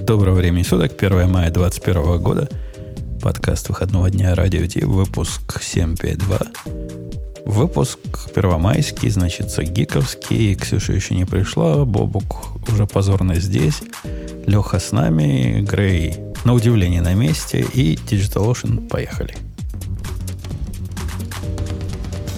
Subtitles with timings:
[0.00, 2.48] Доброго времени суток, 1 мая 2021 года.
[3.20, 6.38] Подкаст выходного дня Радио Ти, выпуск 752.
[7.44, 7.98] Выпуск
[8.34, 10.54] первомайский, значит, гиковский.
[10.54, 13.82] Ксюша еще не пришла, Бобук уже позорно здесь.
[14.46, 19.34] Леха с нами, Грей на удивление на месте и DigitalOcean поехали.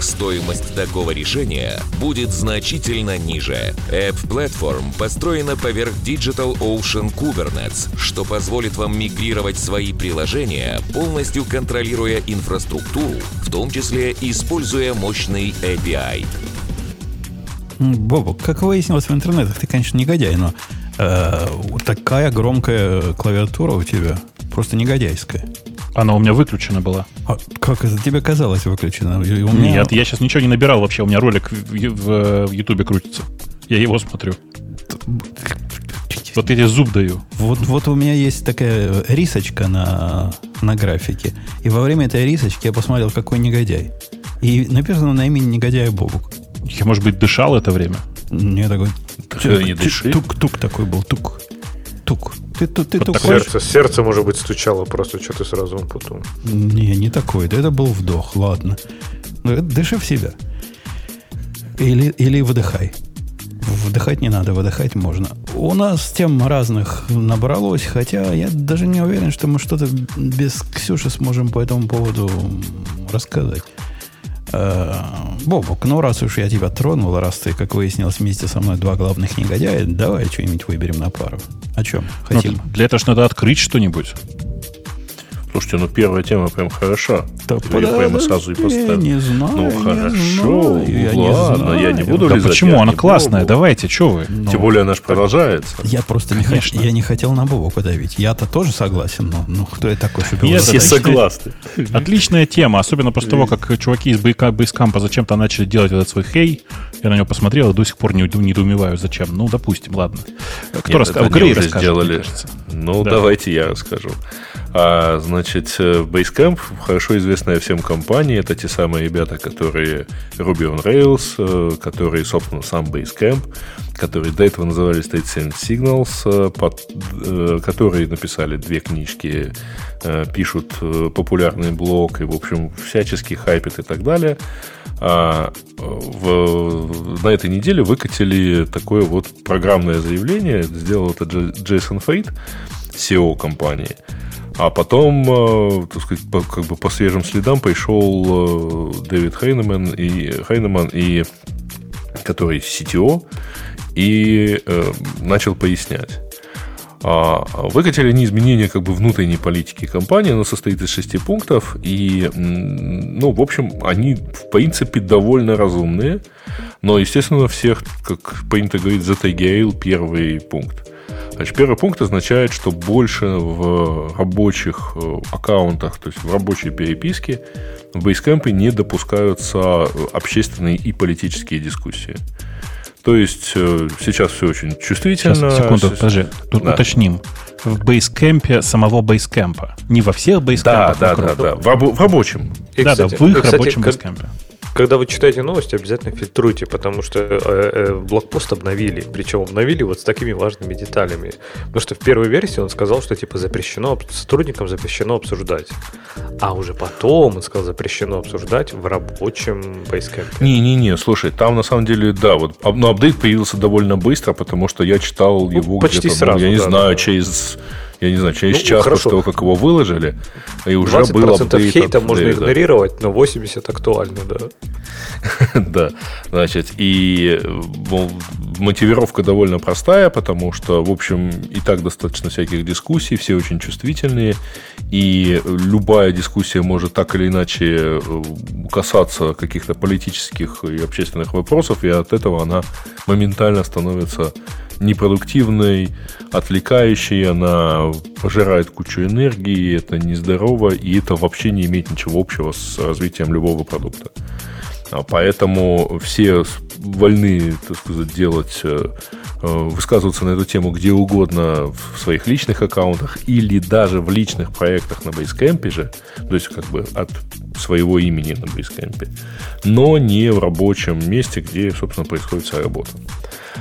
[0.00, 3.74] стоимость такого решения будет значительно ниже.
[3.90, 12.22] App Platform построена поверх Digital Ocean Kubernetes, что позволит вам мигрировать свои приложения, полностью контролируя
[12.26, 16.26] инфраструктуру, в том числе используя мощный API.
[17.78, 20.54] Бобу, как выяснилось в интернетах, ты, конечно, негодяй, но
[20.98, 21.46] э,
[21.84, 24.18] такая громкая клавиатура у тебя
[24.50, 25.46] просто негодяйская.
[25.96, 27.06] Она у меня выключена была.
[27.26, 29.18] А как это тебе казалось выключена?
[29.18, 29.78] У меня...
[29.78, 31.02] Нет, я сейчас ничего не набирал вообще.
[31.02, 33.22] У меня ролик в Ютубе крутится.
[33.68, 34.34] Я его смотрю.
[36.34, 37.22] Вот эти зуб даю.
[37.38, 41.32] Вот, вот у меня есть такая рисочка на, на графике.
[41.62, 43.92] И во время этой рисочки я посмотрел, какой негодяй.
[44.42, 46.30] И написано на имени негодяя Бобук.
[46.64, 47.96] Я, может быть, дышал это время?
[48.30, 48.88] Не такой...
[49.40, 50.10] Ты не дыши.
[50.10, 51.40] Тук-тук такой был, тук.
[52.04, 52.34] Тук.
[52.58, 56.22] Ты, ты, ты вот сердце, сердце, может быть, стучало просто, что ты сразу потом.
[56.44, 57.48] Не, не такой.
[57.48, 58.76] Да это был вдох, ладно.
[59.44, 60.32] Ну, дыши в себя.
[61.78, 62.92] Или, или выдыхай.
[63.86, 65.28] Вдыхать не надо, выдыхать можно.
[65.54, 71.10] У нас тем разных набралось, хотя я даже не уверен, что мы что-то без Ксюши
[71.10, 72.30] сможем по этому поводу
[73.12, 73.62] рассказать.
[74.52, 74.94] Э,
[75.44, 78.96] Бобок, ну раз уж я тебя тронул, раз ты, как выяснилось, вместе со мной два
[78.96, 81.38] главных негодяя, давай что-нибудь выберем на пару.
[81.74, 82.52] О чем ну, хотим?
[82.54, 84.14] Ну, для этого же надо открыть что-нибудь.
[85.56, 87.24] Слушайте, ну первая тема прям хороша.
[87.48, 88.98] Да Ее прямо сразу и поставим.
[88.98, 91.80] Не знаю, ну хорошо, не знаю, я ладно, не знаю.
[91.80, 92.50] я не буду да лизать.
[92.50, 92.78] Почему?
[92.78, 93.48] Она классная, пробовал.
[93.48, 94.26] давайте, что вы?
[94.28, 94.50] Но...
[94.50, 95.74] Тем более она же продолжается.
[95.82, 96.62] Я просто не, хот...
[96.74, 98.18] я не хотел на Бобу подавить.
[98.18, 100.46] Я-то тоже согласен, но ну, кто я такой, чтобы...
[100.46, 101.52] Я все согласны.
[101.94, 106.66] Отличная тема, особенно после того, как чуваки из Бейскампа зачем-то начали делать этот свой хей.
[107.02, 109.28] Я на него посмотрел и до сих пор не недоумеваю, зачем.
[109.30, 110.20] Ну, допустим, ладно.
[110.82, 111.32] Кто расскажет?
[111.32, 112.24] Грей расскажет, сделали.
[112.70, 114.10] Ну, давайте я расскажу.
[114.78, 120.06] А, значит, э, Basecamp, хорошо известная всем компания, это те самые ребята, которые
[120.36, 123.38] Ruby on Rails, э, которые, собственно, сам Basecamp,
[123.94, 126.82] которые до этого назывались State Sense Signals, э, под,
[127.62, 129.50] которые написали две книжки,
[130.34, 130.74] пишут
[131.14, 134.36] популярный блог и, в общем, всячески хайпят и так далее.
[135.00, 142.30] А в, на этой неделе выкатили такое вот программное заявление, сделал это Джейсон Фейт,
[142.92, 143.96] SEO компании–
[144.58, 150.42] а потом, э, так сказать, как бы по свежим следам пришел э, Дэвид Хейнеман и
[150.48, 151.24] Хейнеман, и,
[152.24, 153.26] который CTO,
[153.94, 156.20] и э, начал пояснять.
[157.02, 162.30] А, выкатили они изменения как бы внутренней политики компании, она состоит из шести пунктов, и,
[162.34, 166.20] ну, в общем, они, в принципе, довольно разумные,
[166.82, 170.90] но, естественно, всех, как принято говорить, затегейл первый пункт.
[171.36, 177.40] Значит, первый пункт означает, что больше в рабочих э, аккаунтах, то есть в рабочей переписке
[177.92, 182.16] в Basecamp не допускаются общественные и политические дискуссии.
[183.02, 185.34] То есть э, сейчас все очень чувствительно.
[185.34, 186.72] Сейчас, секунду, подожди, тут да.
[186.72, 187.20] уточним.
[187.64, 189.76] В бейскемпе самого бейскемпа.
[189.90, 190.98] Не во всех бейскемпах.
[190.98, 191.54] Да, да, да, да.
[191.54, 192.52] В, раб- в рабочем.
[192.74, 194.28] И, да, кстати, да, в их кстати, рабочем как, бейскемпе
[194.76, 200.00] когда вы читаете новости, обязательно фильтруйте, потому что э, э, блокпост обновили, причем обновили вот
[200.00, 201.32] с такими важными деталями.
[201.66, 205.68] Потому что в первой версии он сказал, что типа запрещено, сотрудникам запрещено обсуждать.
[206.40, 210.26] А уже потом он сказал, запрещено обсуждать в рабочем Basecamp.
[210.40, 214.84] Не-не-не, слушай, там на самом деле, да, вот, но апдейт появился довольно быстро, потому что
[214.84, 216.94] я читал ну, его почти где-то, сразу, ну, я не да, знаю, да.
[216.96, 217.56] через
[218.00, 218.96] я не знаю, через ну, час хорошо.
[218.96, 220.18] после того, как его выложили,
[220.66, 224.36] и уже был апдейт хейта можно игнорировать, но 80 актуально, да.
[225.60, 225.90] да,
[226.30, 227.40] значит, и
[228.58, 234.34] мотивировка довольно простая, потому что, в общем, и так достаточно всяких дискуссий, все очень чувствительные,
[234.90, 238.22] и любая дискуссия может так или иначе э,
[238.70, 242.62] касаться каких-то политических и общественных вопросов, и от этого она
[243.06, 244.32] моментально становится
[244.80, 245.88] непродуктивной,
[246.32, 252.78] отвлекающей, она пожирает кучу энергии, это нездорово, и это вообще не имеет ничего общего с
[252.78, 254.10] развитием любого продукта.
[254.90, 256.44] А поэтому все
[256.78, 258.88] вольны, так сказать, делать, э,
[259.42, 264.52] э, высказываться на эту тему где угодно в своих личных аккаунтах или даже в личных
[264.52, 267.10] проектах на Basecamp же, то есть как бы от
[267.58, 269.08] своего имени на Basecamp,
[269.64, 272.90] но не в рабочем месте, где, собственно, происходит вся работа.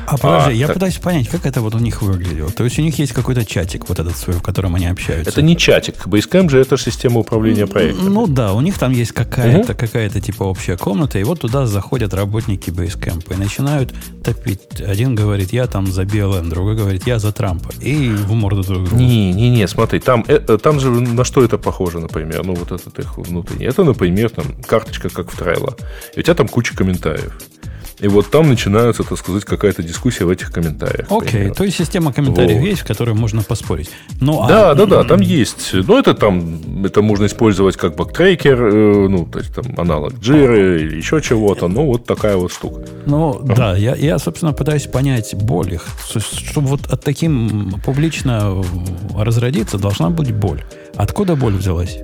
[0.08, 0.76] А подожди, а, я так...
[0.76, 2.52] пытаюсь понять, как это вот у них выглядело.
[2.52, 5.32] То есть у них есть какой-то чатик вот этот свой, в котором они общаются.
[5.32, 6.06] Это не чатик.
[6.06, 8.14] Basecamp же это система управления проектом.
[8.14, 9.80] Ну да, у них там есть какая-то угу.
[9.80, 14.82] какая-то типа общая комната, и вот туда заходят работники Basecamp и начинают топить.
[14.82, 17.70] Один говорит, я там за BLM, другой говорит, я за Трампа.
[17.82, 19.02] И в морду друг другу.
[19.02, 22.44] Не-не-не, смотри, там, э, э, там же на что это похоже, например?
[22.46, 23.66] Ну вот этот их внутренний.
[23.66, 25.78] Это, например, там карточка как в Trello.
[26.16, 27.38] И у тебя там куча комментариев.
[28.06, 31.08] И вот там начинается, так сказать, какая-то дискуссия в этих комментариях.
[31.10, 32.68] Окей, okay, то есть система комментариев вот.
[32.68, 33.90] есть, в которой можно поспорить.
[34.22, 34.76] Ну, да, а...
[34.76, 35.74] да, да, там есть.
[35.74, 40.80] Но это там, это можно использовать как бактрекер, э, ну, то есть там аналог Jira
[40.80, 41.68] или еще чего-то.
[41.68, 42.86] Ну, вот такая вот штука.
[43.08, 43.56] Ну, а?
[43.56, 45.88] да, я, я, собственно, пытаюсь понять боль их.
[46.08, 48.64] Чтобы вот от таким публично
[49.18, 50.64] разродиться, должна быть боль.
[50.96, 51.98] Откуда боль взялась?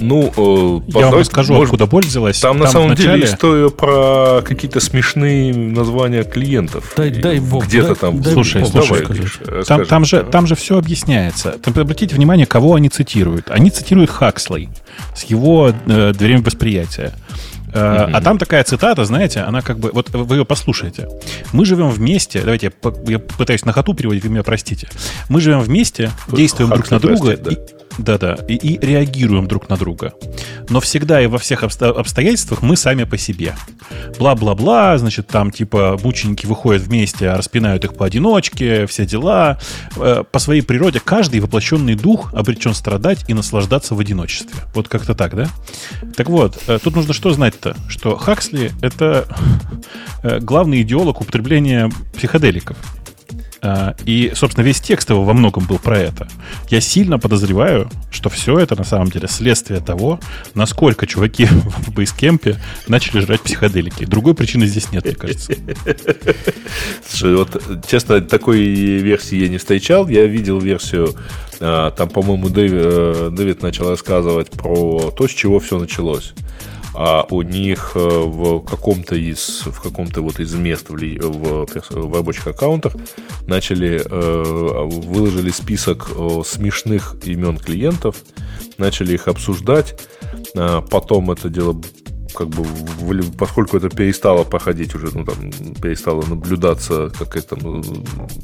[0.00, 2.40] Ну, э, я вам расскажу, может, откуда боль взялась.
[2.40, 3.20] Там, там на самом начале...
[3.20, 6.92] деле история про какие-то смешные названия клиентов.
[6.96, 7.66] Дай, дай бог.
[7.66, 8.20] Где-то дай, там.
[8.20, 11.52] Дай, слушай, бог, слушай, давай, там, там, же, там же все объясняется.
[11.62, 13.50] Там, обратите внимание, кого они цитируют.
[13.50, 14.68] Они цитируют Хакслей
[15.14, 17.12] с его э, дверями восприятия.
[17.72, 18.10] Uh-huh.
[18.12, 19.90] А там такая цитата, знаете, она как бы...
[19.92, 21.08] Вот вы ее послушаете.
[21.52, 22.40] Мы живем вместе...
[22.40, 24.88] Давайте я, я пытаюсь на хоту переводить, вы меня простите.
[25.30, 27.36] Мы живем вместе, действуем Хаксли друг на друга...
[27.36, 27.50] Простит, да.
[27.52, 30.14] и, да-да, и, и реагируем друг на друга.
[30.68, 33.54] Но всегда и во всех обстоятельствах мы сами по себе.
[34.18, 39.58] Бла-бла-бла, значит, там типа мученики выходят вместе, а распинают их поодиночке, все дела.
[39.96, 44.60] Э, по своей природе каждый воплощенный дух обречен страдать и наслаждаться в одиночестве.
[44.74, 45.48] Вот как-то так, да?
[46.16, 47.76] Так вот, э, тут нужно что знать-то?
[47.88, 49.26] Что Хаксли— это
[50.22, 52.76] э, главный идеолог употребления психоделиков.
[53.64, 56.26] А, и, собственно, весь текст его во многом был про это.
[56.68, 60.18] Я сильно подозреваю, что все это на самом деле следствие того,
[60.54, 64.04] насколько чуваки в бейскемпе начали жрать психоделики.
[64.04, 65.54] Другой причины здесь нет, мне кажется.
[67.08, 70.08] Слушай, вот, честно, такой версии я не встречал.
[70.08, 71.14] Я видел версию,
[71.60, 76.34] а, там, по-моему, э, Дэвид начал рассказывать про то, с чего все началось
[76.94, 82.14] а у них э, в каком-то из, в каком-то вот из мест в, в, в
[82.14, 82.94] рабочих аккаунтах
[83.46, 88.16] начали, э, выложили список э, смешных имен клиентов,
[88.78, 89.98] начали их обсуждать,
[90.54, 91.80] а потом это дело
[92.32, 92.64] как бы,
[93.38, 97.82] поскольку это перестало проходить уже, ну, там, перестало наблюдаться, как это, ну,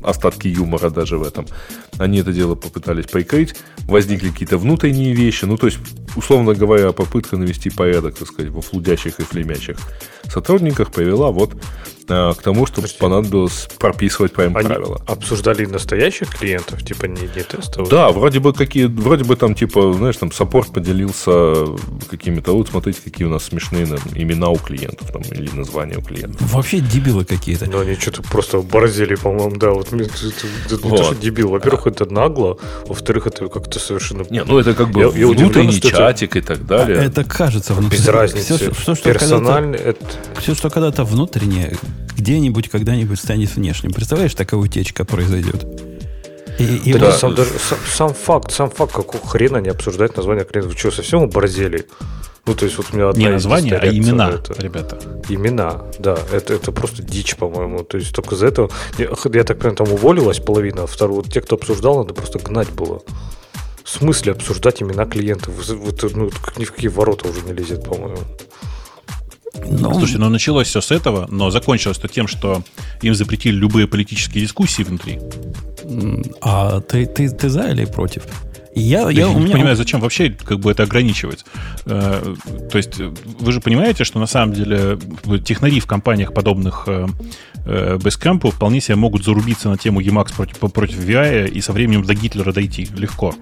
[0.03, 1.47] остатки юмора даже в этом,
[1.99, 5.79] они это дело попытались прикрыть, возникли какие-то внутренние вещи, ну, то есть,
[6.17, 9.79] условно говоря, попытка навести порядок, так сказать, во флудящих и флемящих
[10.33, 11.55] сотрудниках привела вот
[12.11, 12.99] а, к тому, что Подожди.
[12.99, 15.01] понадобилось прописывать прям Они правила.
[15.07, 17.91] обсуждали настоящих клиентов, типа не, не тестовых?
[17.91, 21.67] Да, вроде бы какие, вроде бы там типа, знаешь, там саппорт поделился
[22.11, 26.03] какими-то, вот смотрите, какие у нас смешные там, имена у клиентов там или названия у
[26.03, 26.41] клиентов.
[26.53, 27.67] Вообще дебилы какие-то.
[27.67, 30.97] Ну, они что-то просто борзели, по-моему, да, вот это, это, вот.
[30.97, 31.51] то, что дебил.
[31.51, 31.91] Во-первых, а.
[31.91, 34.25] это нагло, во-вторых, это как-то совершенно...
[34.31, 36.39] Не, ну это как бы я, внутренний я чатик это...
[36.39, 37.01] и так далее.
[37.01, 38.01] А это кажется внутренне.
[38.01, 38.57] Без разницы.
[38.57, 39.99] Все, что, что Персонально это...
[40.39, 41.77] Все, что когда-то внутреннее,
[42.17, 43.93] где-нибудь когда-нибудь станет внешним.
[43.93, 45.67] Представляешь, такая утечка произойдет?
[46.59, 50.45] И, и да, сам, даже, сам, сам факт, сам факт, какого хрена не обсуждать название
[50.45, 50.73] клиентов.
[50.73, 51.87] Вы что, совсем оборзели?
[52.47, 54.99] Ну, то есть, вот у меня одна Не название, а имена, это, ребята.
[55.29, 56.19] Имена, да.
[56.33, 57.85] Это, это просто дичь, по-моему.
[57.85, 58.71] То есть, только за это...
[58.97, 62.39] Я, я так понимаю, там уволилась половина, а вторую, вот те, кто обсуждал, надо просто
[62.39, 63.03] гнать было.
[63.85, 65.55] В смысле обсуждать имена клиентов?
[65.69, 68.19] Вот, ну, ни в какие ворота уже не лезет, по-моему.
[69.55, 72.63] Ну, Слушайте, ну началось все с этого, но закончилось то тем, что
[73.03, 75.21] им запретили любые политические дискуссии внутри.
[76.41, 78.25] А ты, ты, ты за или против?
[78.75, 79.47] Я, я, я у меня...
[79.47, 81.45] не понимаю, зачем вообще как бы это ограничивать.
[81.87, 82.35] Э,
[82.71, 84.99] то есть вы же понимаете, что на самом деле
[85.45, 87.07] технари в компаниях подобных э,
[87.65, 92.05] э, Basecamp вполне себе могут зарубиться на тему Emacs против, против VI и со временем
[92.05, 93.35] до Гитлера дойти легко.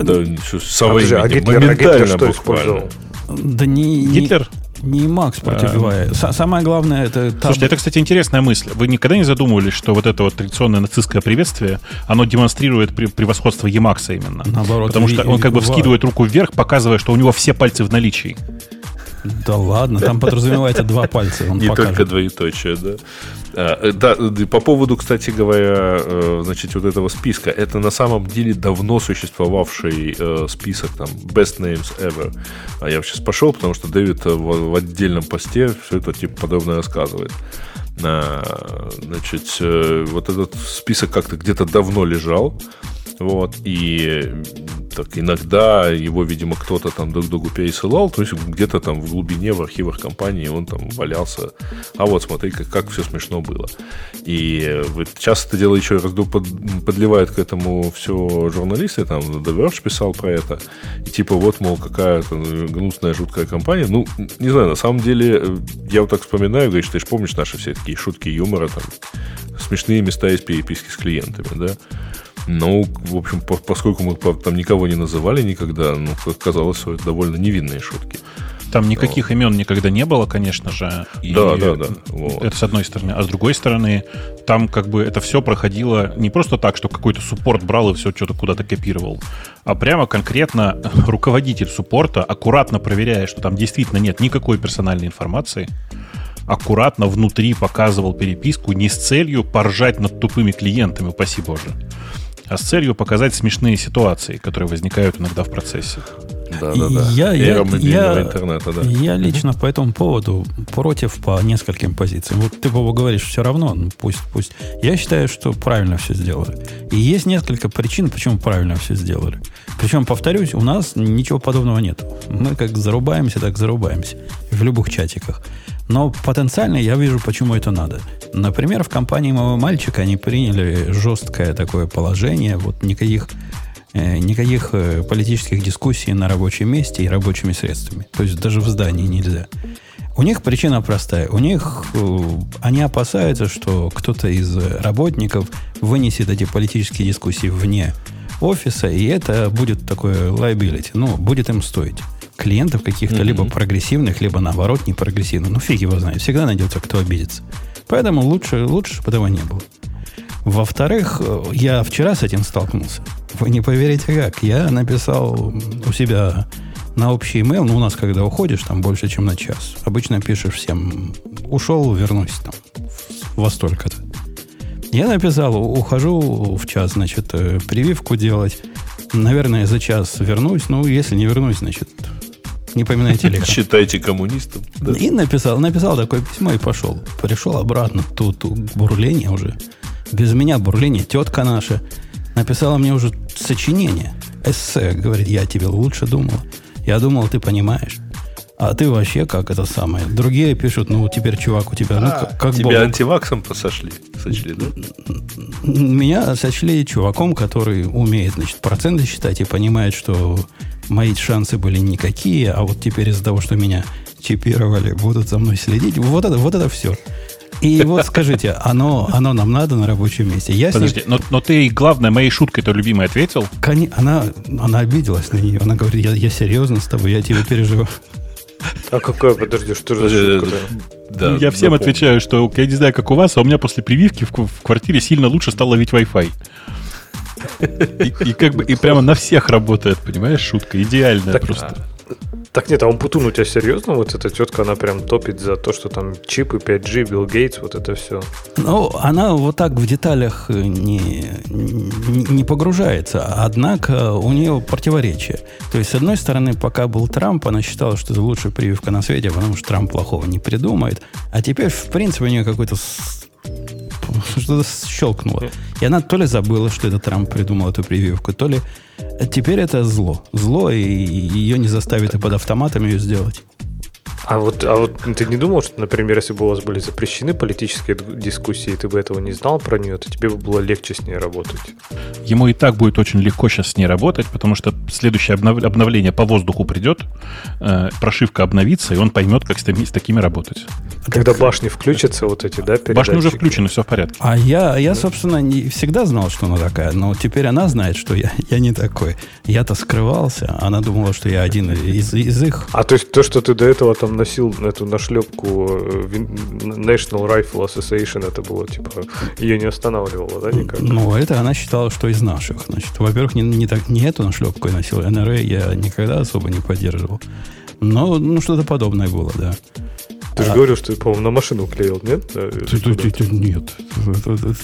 [0.00, 0.24] Да,
[0.60, 2.90] со временем, а Гитлер, моментально а Гитлер что использовал?
[3.28, 4.48] Да не, Гитлер?
[4.82, 7.30] Не Макс против а, Самое главное это...
[7.30, 7.42] Таб...
[7.42, 8.70] Слушайте, это, кстати, интересная мысль.
[8.74, 14.14] Вы никогда не задумывались, что вот это вот традиционное нацистское приветствие, оно демонстрирует превосходство Емакса
[14.14, 14.42] именно?
[14.44, 14.88] Наоборот.
[14.88, 17.92] Потому что он как бы вскидывает руку вверх, показывая, что у него все пальцы в
[17.92, 18.36] наличии.
[19.24, 21.48] Да ладно, там подразумевается два пальца.
[21.48, 22.96] Не только двоеточие, да.
[23.54, 28.26] А, э, да, по поводу, кстати говоря, э, значит, вот этого списка, это на самом
[28.26, 32.34] деле давно существовавший э, список там Best Names Ever.
[32.80, 37.32] А я сейчас пошел, потому что Дэвид в, отдельном посте все это типа подобное рассказывает.
[38.02, 42.58] А, значит, вот этот список как-то где-то давно лежал.
[43.22, 44.32] Вот, и
[44.94, 49.52] так иногда его, видимо, кто-то там друг другу пересылал, то есть где-то там в глубине,
[49.52, 51.52] в архивах компании он там валялся.
[51.96, 53.66] А вот смотри, как, как все смешно было.
[54.24, 56.46] И вот часто это дело еще раз под,
[56.84, 60.58] подливают к этому все журналисты, там The Verge писал про это,
[61.06, 63.86] и типа вот, мол, какая-то гнусная, жуткая компания.
[63.88, 64.06] Ну,
[64.38, 65.58] не знаю, на самом деле,
[65.90, 68.82] я вот так вспоминаю, говоришь, ты же помнишь наши все такие шутки юмора, там,
[69.58, 71.76] смешные места из переписки с клиентами, да?
[72.46, 77.04] Ну, в общем, по поскольку мы там никого не называли никогда, ну, как казалось, это
[77.04, 78.18] довольно невинные шутки.
[78.72, 79.34] Там никаких вот.
[79.34, 81.06] имен никогда не было, конечно же.
[81.20, 81.86] И да, да, да.
[82.06, 82.42] Вот.
[82.42, 83.12] Это с одной стороны.
[83.12, 84.04] А с другой стороны,
[84.46, 88.12] там как бы это все проходило не просто так, что какой-то суппорт брал и все
[88.12, 89.20] что-то куда-то копировал,
[89.64, 95.68] а прямо конкретно руководитель суппорта, аккуратно проверяя, что там действительно нет никакой персональной информации,
[96.46, 101.68] аккуратно внутри показывал переписку не с целью поржать над тупыми клиентами, упаси боже,
[102.52, 106.00] а с целью показать смешные ситуации, которые возникают иногда в процессе.
[106.60, 107.08] Да, да, да.
[107.12, 108.82] Я, я, я, интернета, да.
[108.82, 112.40] Я лично по этому поводу против по нескольким позициям.
[112.42, 114.52] Вот ты, Боба, говоришь, все равно, ну, пусть, пусть.
[114.82, 116.58] Я считаю, что правильно все сделали.
[116.90, 119.40] И есть несколько причин, почему правильно все сделали.
[119.80, 122.04] Причем, повторюсь, у нас ничего подобного нет.
[122.28, 124.18] Мы как зарубаемся, так зарубаемся.
[124.50, 125.42] В любых чатиках.
[125.92, 128.00] Но потенциально я вижу, почему это надо.
[128.32, 133.28] Например, в компании моего мальчика они приняли жесткое такое положение, вот никаких,
[133.92, 138.06] э, никаких э, политических дискуссий на рабочем месте и рабочими средствами.
[138.10, 139.48] То есть даже в здании нельзя.
[140.16, 141.28] У них причина простая.
[141.28, 142.18] У них э,
[142.62, 145.46] они опасаются, что кто-то из работников
[145.82, 147.92] вынесет эти политические дискуссии вне
[148.40, 150.92] офиса, и это будет такое liability.
[150.94, 151.98] Ну, будет им стоить
[152.36, 153.24] клиентов каких-то, mm-hmm.
[153.24, 155.50] либо прогрессивных, либо наоборот не прогрессивных.
[155.50, 156.20] Ну, фиг его знает.
[156.20, 157.42] Всегда найдется, кто обидится.
[157.88, 159.60] Поэтому лучше, лучше, чтобы этого не было.
[160.44, 161.22] Во-вторых,
[161.52, 163.02] я вчера с этим столкнулся.
[163.38, 164.42] Вы не поверите как.
[164.42, 165.52] Я написал
[165.86, 166.48] у себя
[166.96, 169.76] на общий email, ну, у нас, когда уходишь, там больше, чем на час.
[169.84, 172.52] Обычно пишешь всем, ушел, вернусь там
[173.36, 173.96] во столько-то.
[174.90, 178.58] Я написал, ухожу в час, значит, э, прививку делать.
[179.14, 180.68] Наверное, за час вернусь.
[180.68, 181.88] Ну, если не вернусь, значит,
[182.74, 183.46] не поминайте лихо.
[183.46, 184.62] Считайте коммунистом.
[184.80, 184.92] Да.
[184.92, 187.02] И написал, написал такое письмо и пошел.
[187.20, 188.02] Пришел обратно.
[188.16, 189.56] Тут, бурление уже.
[190.12, 191.04] Без меня бурление.
[191.04, 191.82] Тетка наша
[192.34, 194.14] написала мне уже сочинение.
[194.44, 194.92] Эссе.
[194.92, 196.34] Говорит, я тебе лучше думал.
[196.86, 197.98] Я думал, ты понимаешь.
[198.62, 200.06] А ты вообще как это самое?
[200.06, 201.98] Другие пишут, ну, теперь, чувак, у тебя...
[201.98, 202.74] Ну, а, как тебя Бог.
[202.74, 203.90] антиваксом посошли,
[204.22, 204.66] сочли, да?
[205.64, 210.38] Меня сочли чуваком, который умеет, значит, проценты считать и понимает, что
[210.88, 213.84] мои шансы были никакие, а вот теперь из-за того, что меня
[214.20, 215.98] чипировали, будут за мной следить.
[215.98, 216.94] Вот это, вот это все.
[217.62, 220.52] И вот скажите, оно, оно нам надо на рабочем месте.
[220.52, 221.06] Я Подожди, ней...
[221.08, 223.44] но, но ты, главное, моей шуткой-то любимой ответил?
[223.96, 224.26] Она,
[224.60, 225.58] она обиделась на нее.
[225.58, 227.88] Она говорит, я, я серьезно с тобой, я тебе переживаю.
[228.90, 230.42] А какое, подожди, что же
[231.10, 233.58] да, ну, Я всем отвечаю, что я не знаю, как у вас, а у меня
[233.58, 236.30] после прививки в, в квартире сильно лучше стал ловить Wi-Fi.
[237.60, 241.76] И, и как бы и прямо на всех работает, понимаешь, шутка идеальная так, просто.
[242.52, 243.94] Так нет, а он Путун у тебя серьезно?
[243.94, 247.74] Вот эта тетка, она прям топит за то, что там чипы 5G, Билл Гейтс, вот
[247.74, 248.20] это все.
[248.58, 250.98] Ну, она вот так в деталях не,
[251.48, 253.24] не, не погружается.
[253.24, 255.40] Однако у нее противоречие.
[255.72, 259.00] То есть, с одной стороны, пока был Трамп, она считала, что это лучшая прививка на
[259.00, 261.00] свете, потому что Трамп плохого не придумает.
[261.32, 262.76] А теперь, в принципе, у нее какой-то
[264.36, 265.50] что-то щелкнуло.
[265.80, 268.60] И она то ли забыла, что это Трамп придумал эту прививку, то ли
[269.32, 270.24] теперь это зло.
[270.32, 273.42] Зло, и ее не заставит и под автоматом ее сделать.
[274.24, 277.34] А вот, а вот ты не думал, что, например, если бы у вас были запрещены
[277.34, 280.94] политические дискуссии, и ты бы этого не знал про нее, то тебе бы было легче
[280.94, 281.60] с ней работать?
[282.24, 285.62] Ему и так будет очень легко сейчас с ней работать, потому что следующее обнов...
[285.64, 287.00] обновление по воздуху придет,
[287.60, 290.64] э, прошивка обновится, и он поймет, как с, с такими работать.
[291.08, 292.94] Когда башни включатся, вот эти, да, передатчики?
[292.94, 294.16] Башни уже включены, все в порядке.
[294.20, 298.14] А я, я собственно, не всегда знал, что она такая, но теперь она знает, что
[298.14, 299.16] я, я не такой.
[299.44, 302.68] Я-то скрывался, она думала, что я один из, из их.
[302.72, 306.06] А то есть то, что ты до этого там носил эту нашлепку э,
[306.62, 308.90] National Rifle Association, это было типа,
[309.38, 310.80] ее не останавливало, да, никак?
[310.80, 312.66] Ну, это она считала, что из наших.
[312.68, 316.60] Значит, во-первых, не, не, так, не эту нашлепку я носил, НРА я никогда особо не
[316.60, 317.20] поддерживал.
[317.80, 319.54] Ну, ну что-то подобное было, да.
[320.36, 322.34] Ты же говорил, что ты, по-моему, на машину клеил, нет?
[323.30, 323.72] Нет.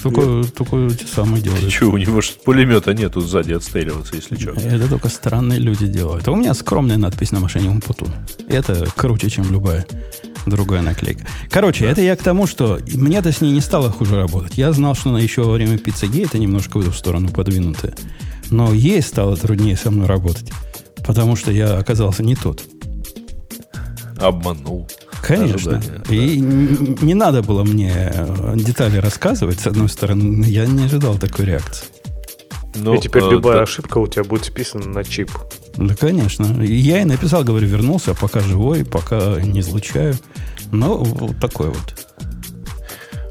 [0.03, 1.71] Только, только те самые делают.
[1.71, 4.51] Что, у него же пулемета нету сзади отстреливаться, если что.
[4.51, 6.27] Это только странные люди делают.
[6.27, 8.09] А у меня скромная надпись на машине Умпутун.
[8.47, 9.85] Это круче, чем любая
[10.45, 11.25] другая наклейка.
[11.49, 14.57] Короче, это я к тому, что мне-то с ней не стало хуже работать.
[14.57, 17.93] Я знал, что она еще во время пиццегейта немножко в эту сторону подвинутая.
[18.49, 20.51] Но ей стало труднее со мной работать.
[21.05, 22.63] Потому что я оказался не тот.
[24.17, 24.87] Обманул.
[25.21, 25.77] Конечно.
[25.77, 27.05] Ожидания, и да.
[27.05, 28.13] не надо было мне
[28.55, 30.45] детали рассказывать, с одной стороны.
[30.45, 31.87] Я не ожидал такой реакции.
[32.75, 33.63] Но, и теперь э, любая да.
[33.63, 35.31] ошибка у тебя будет списана на чип.
[35.75, 36.61] Да, конечно.
[36.63, 40.15] Я и написал, говорю, вернулся, пока живой, пока не излучаю.
[40.71, 41.98] Ну, вот такой вот.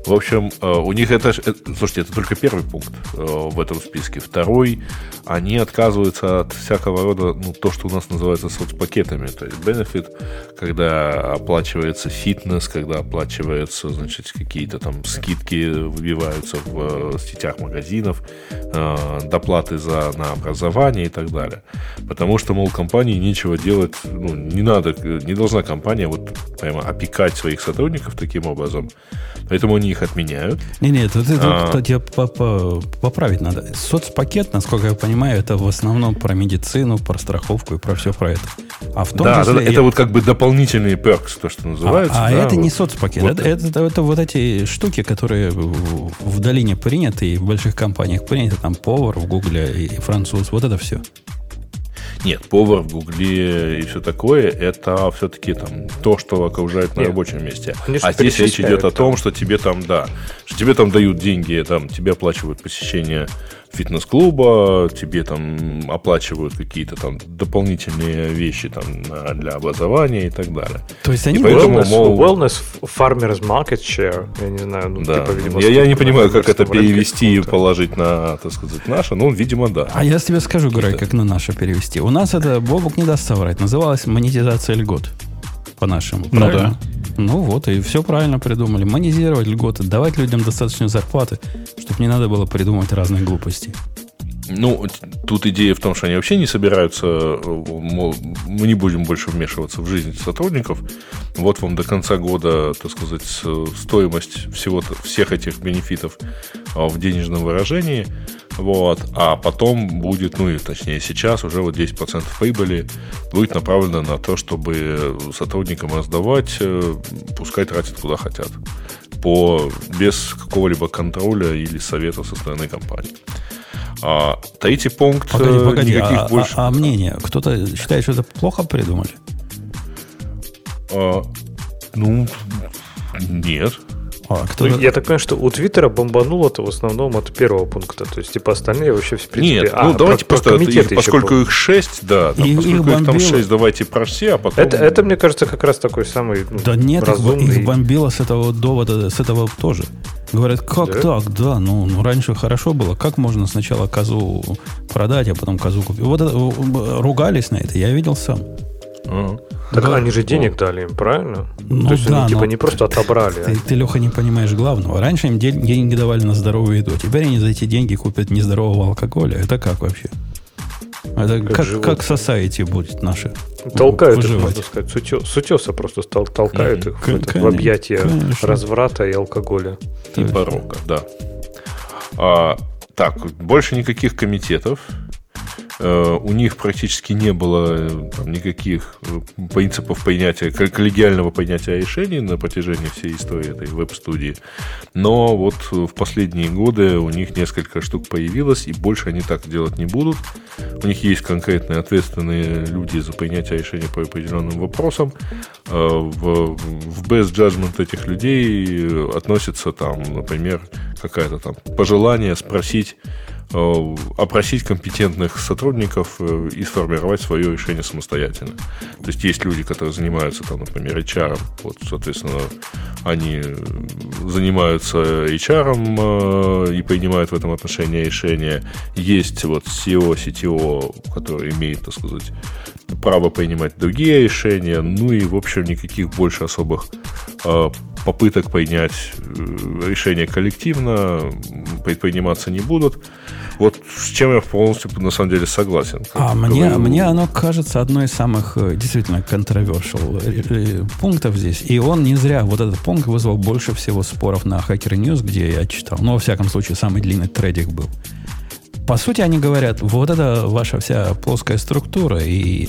[0.09, 1.29] В общем, э, у них это...
[1.29, 4.21] Э, слушайте, это только первый пункт э, в этом списке.
[4.21, 4.83] Второй,
[5.27, 9.27] они отказываются от всякого рода, ну, то, что у нас называется соцпакетами.
[9.27, 10.07] То есть benefit,
[10.57, 18.23] когда оплачивается фитнес, когда оплачиваются, значит, какие-то там скидки выбиваются в сетях магазинов,
[19.25, 21.63] доплаты за, на образование и так далее.
[22.09, 24.95] Потому что, мол, компании нечего делать, ну, не надо,
[25.27, 28.89] не должна компания вот прямо опекать своих сотрудников таким образом.
[29.49, 30.61] Поэтому они их отменяют.
[30.81, 31.71] Не, нет, тут, а...
[31.73, 33.73] тут тебе поправить надо.
[33.75, 38.33] Соцпакет, насколько я понимаю, это в основном про медицину, про страховку и про все про
[38.33, 38.43] это.
[38.95, 39.63] А в том да, числе...
[39.63, 42.15] это, это вот как бы дополнительные perks, то, что называется.
[42.17, 42.63] А, а да, это вот.
[42.63, 43.23] не соцпакет.
[43.23, 43.33] Вот.
[43.33, 47.75] Это, это, это, это вот эти штуки, которые в, в долине приняты и в больших
[47.75, 48.57] компаниях приняты.
[48.57, 50.53] Там повар в Гугле и француз.
[50.53, 51.01] Вот это все.
[52.25, 57.09] Нет, повар в Гугле и все такое, это все-таки там то, что окружает на Нет.
[57.11, 57.75] рабочем месте.
[57.87, 60.09] Они а здесь речь идет о том, что тебе там, да,
[60.45, 63.29] что тебе там дают деньги, там тебе оплачивают посещение
[63.73, 68.85] фитнес-клуба, тебе там оплачивают какие-то там дополнительные вещи там
[69.39, 70.81] для образования и так далее.
[71.03, 72.19] То есть они поэтому, wellness, мол...
[72.19, 75.21] wellness farmers market share, я не знаю, ну, да.
[75.21, 79.15] типа, видимо, я, я не понимаю, как это перевести и положить на, так сказать, наше,
[79.15, 79.89] ну, видимо, да.
[79.93, 82.01] А я тебе скажу, Грай, как на наше перевести.
[82.01, 85.11] У нас это, Бобок не даст соврать, называлось монетизация льгот
[85.79, 86.27] по-нашему.
[86.31, 86.79] Ну да.
[87.17, 88.85] Ну вот, и все правильно придумали.
[88.85, 91.39] Монетизировать льготы, давать людям достаточно зарплаты,
[91.77, 93.75] чтобы не надо было придумывать разные глупости.
[94.51, 94.87] Ну,
[95.27, 97.07] тут идея в том, что они вообще не собираются,
[97.45, 98.15] мол,
[98.47, 100.81] мы не будем больше вмешиваться в жизнь сотрудников.
[101.37, 106.19] Вот вам до конца года, так сказать, стоимость всего всех этих бенефитов
[106.75, 108.07] а, в денежном выражении.
[108.59, 112.89] Вот, а потом будет, ну и точнее сейчас уже вот 10% прибыли
[113.33, 116.95] будет направлено на то, чтобы сотрудникам раздавать, э,
[117.37, 118.49] пускай тратят куда хотят.
[119.23, 123.15] По, без какого-либо контроля или совета со стороны компании.
[124.03, 125.31] А, третий пункт.
[125.31, 126.55] Погоди, э, погоди, никаких а, больше...
[126.57, 127.17] а, а мнение?
[127.23, 129.11] Кто-то считает, что это плохо придумали?
[130.93, 131.23] А,
[131.95, 132.27] ну,
[133.21, 133.79] нет.
[134.31, 138.05] А, кто ну, я так понимаю, что у Твиттера бомбануло-то в основном от первого пункта.
[138.05, 139.61] То есть, типа, остальные вообще в принципе...
[139.63, 142.91] Нет, а, ну давайте про, просто, про их, поскольку их шесть, да, там, и, поскольку
[142.91, 144.63] их, их там шесть, давайте про все, а потом...
[144.63, 147.57] Это, это, мне кажется, как раз такой самый ну, Да нет, разумный...
[147.57, 149.85] их, бомбило с этого довода, с этого тоже.
[150.31, 151.21] Говорят, как да?
[151.21, 151.33] так?
[151.33, 152.95] Да, ну, ну раньше хорошо было.
[152.95, 154.45] Как можно сначала козу
[154.93, 156.03] продать, а потом козу купить?
[156.03, 156.33] Вот это,
[157.01, 158.41] ругались на это, я видел сам.
[159.07, 159.39] А-а.
[159.71, 159.97] Так да.
[159.97, 161.47] они же денег дали им, правильно?
[161.61, 163.45] Ну, То есть да, они типа не просто отобрали.
[163.45, 165.01] Ты, ты, Леха, не понимаешь главного.
[165.01, 166.93] Раньше им деньги давали на здоровую еду.
[166.97, 169.37] Теперь они за эти деньги купят нездорового алкоголя.
[169.37, 170.09] Это как вообще?
[171.17, 173.33] Это как, как, как society будет наши
[173.75, 174.59] Толкают выживать.
[174.59, 178.49] их, можно сказать, с, утеса просто стал, толкают их в, это, в объятия конечно.
[178.49, 179.79] разврата и алкоголя.
[180.17, 181.03] И порока, да.
[182.17, 182.57] А,
[182.95, 184.81] так, больше никаких комитетов.
[185.81, 192.21] Э, у них практически не было э, там, никаких э, принципов принятия, коллегиального принятия решений
[192.21, 194.37] на протяжении всей истории этой веб-студии.
[194.95, 199.79] Но вот в последние годы у них несколько штук появилось, и больше они так делать
[199.79, 200.17] не будут.
[200.83, 205.13] У них есть конкретные ответственные люди за принятие решений по определенным вопросам.
[205.67, 210.61] В, в best judgment этих людей относится там, например,
[211.01, 212.97] какая-то там пожелание спросить
[213.51, 218.53] опросить компетентных сотрудников э, и сформировать свое решение самостоятельно.
[219.01, 222.41] То есть есть люди, которые занимаются, там, например, HR, вот, соответственно,
[223.05, 223.41] они
[224.25, 228.63] занимаются HR э, и принимают в этом отношении решения.
[228.97, 232.33] Есть вот SEO, CTO, который имеет, так сказать,
[233.03, 236.87] право принимать другие решения, ну и, в общем, никаких больше особых
[238.05, 239.13] попыток принять
[239.87, 241.31] решение коллективно
[241.85, 243.03] предприниматься не будут.
[243.59, 246.03] Вот с чем я полностью, на самом деле, согласен.
[246.15, 251.63] А мне, мне оно кажется одной из самых э, действительно controversial э, э, пунктов здесь.
[251.67, 255.51] И он не зря, вот этот пункт вызвал больше всего споров на Hacker News, где
[255.51, 255.99] я читал.
[256.01, 257.89] Но, во всяком случае, самый длинный тредик был.
[258.87, 262.69] По сути, они говорят, вот это ваша вся плоская структура и э,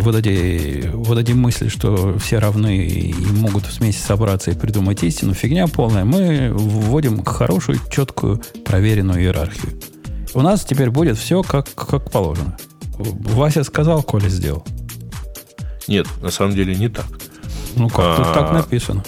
[0.00, 5.34] вот, эти, вот эти мысли, что все равны и могут вместе собраться и придумать истину,
[5.34, 6.04] фигня полная.
[6.04, 9.72] Мы вводим хорошую, четкую, проверенную иерархию.
[10.34, 12.56] У нас теперь будет все как, как положено.
[12.98, 14.64] Вася сказал, Коля сделал.
[15.88, 17.06] Нет, на самом деле не так.
[17.76, 19.04] Ну как, а, тут так написано.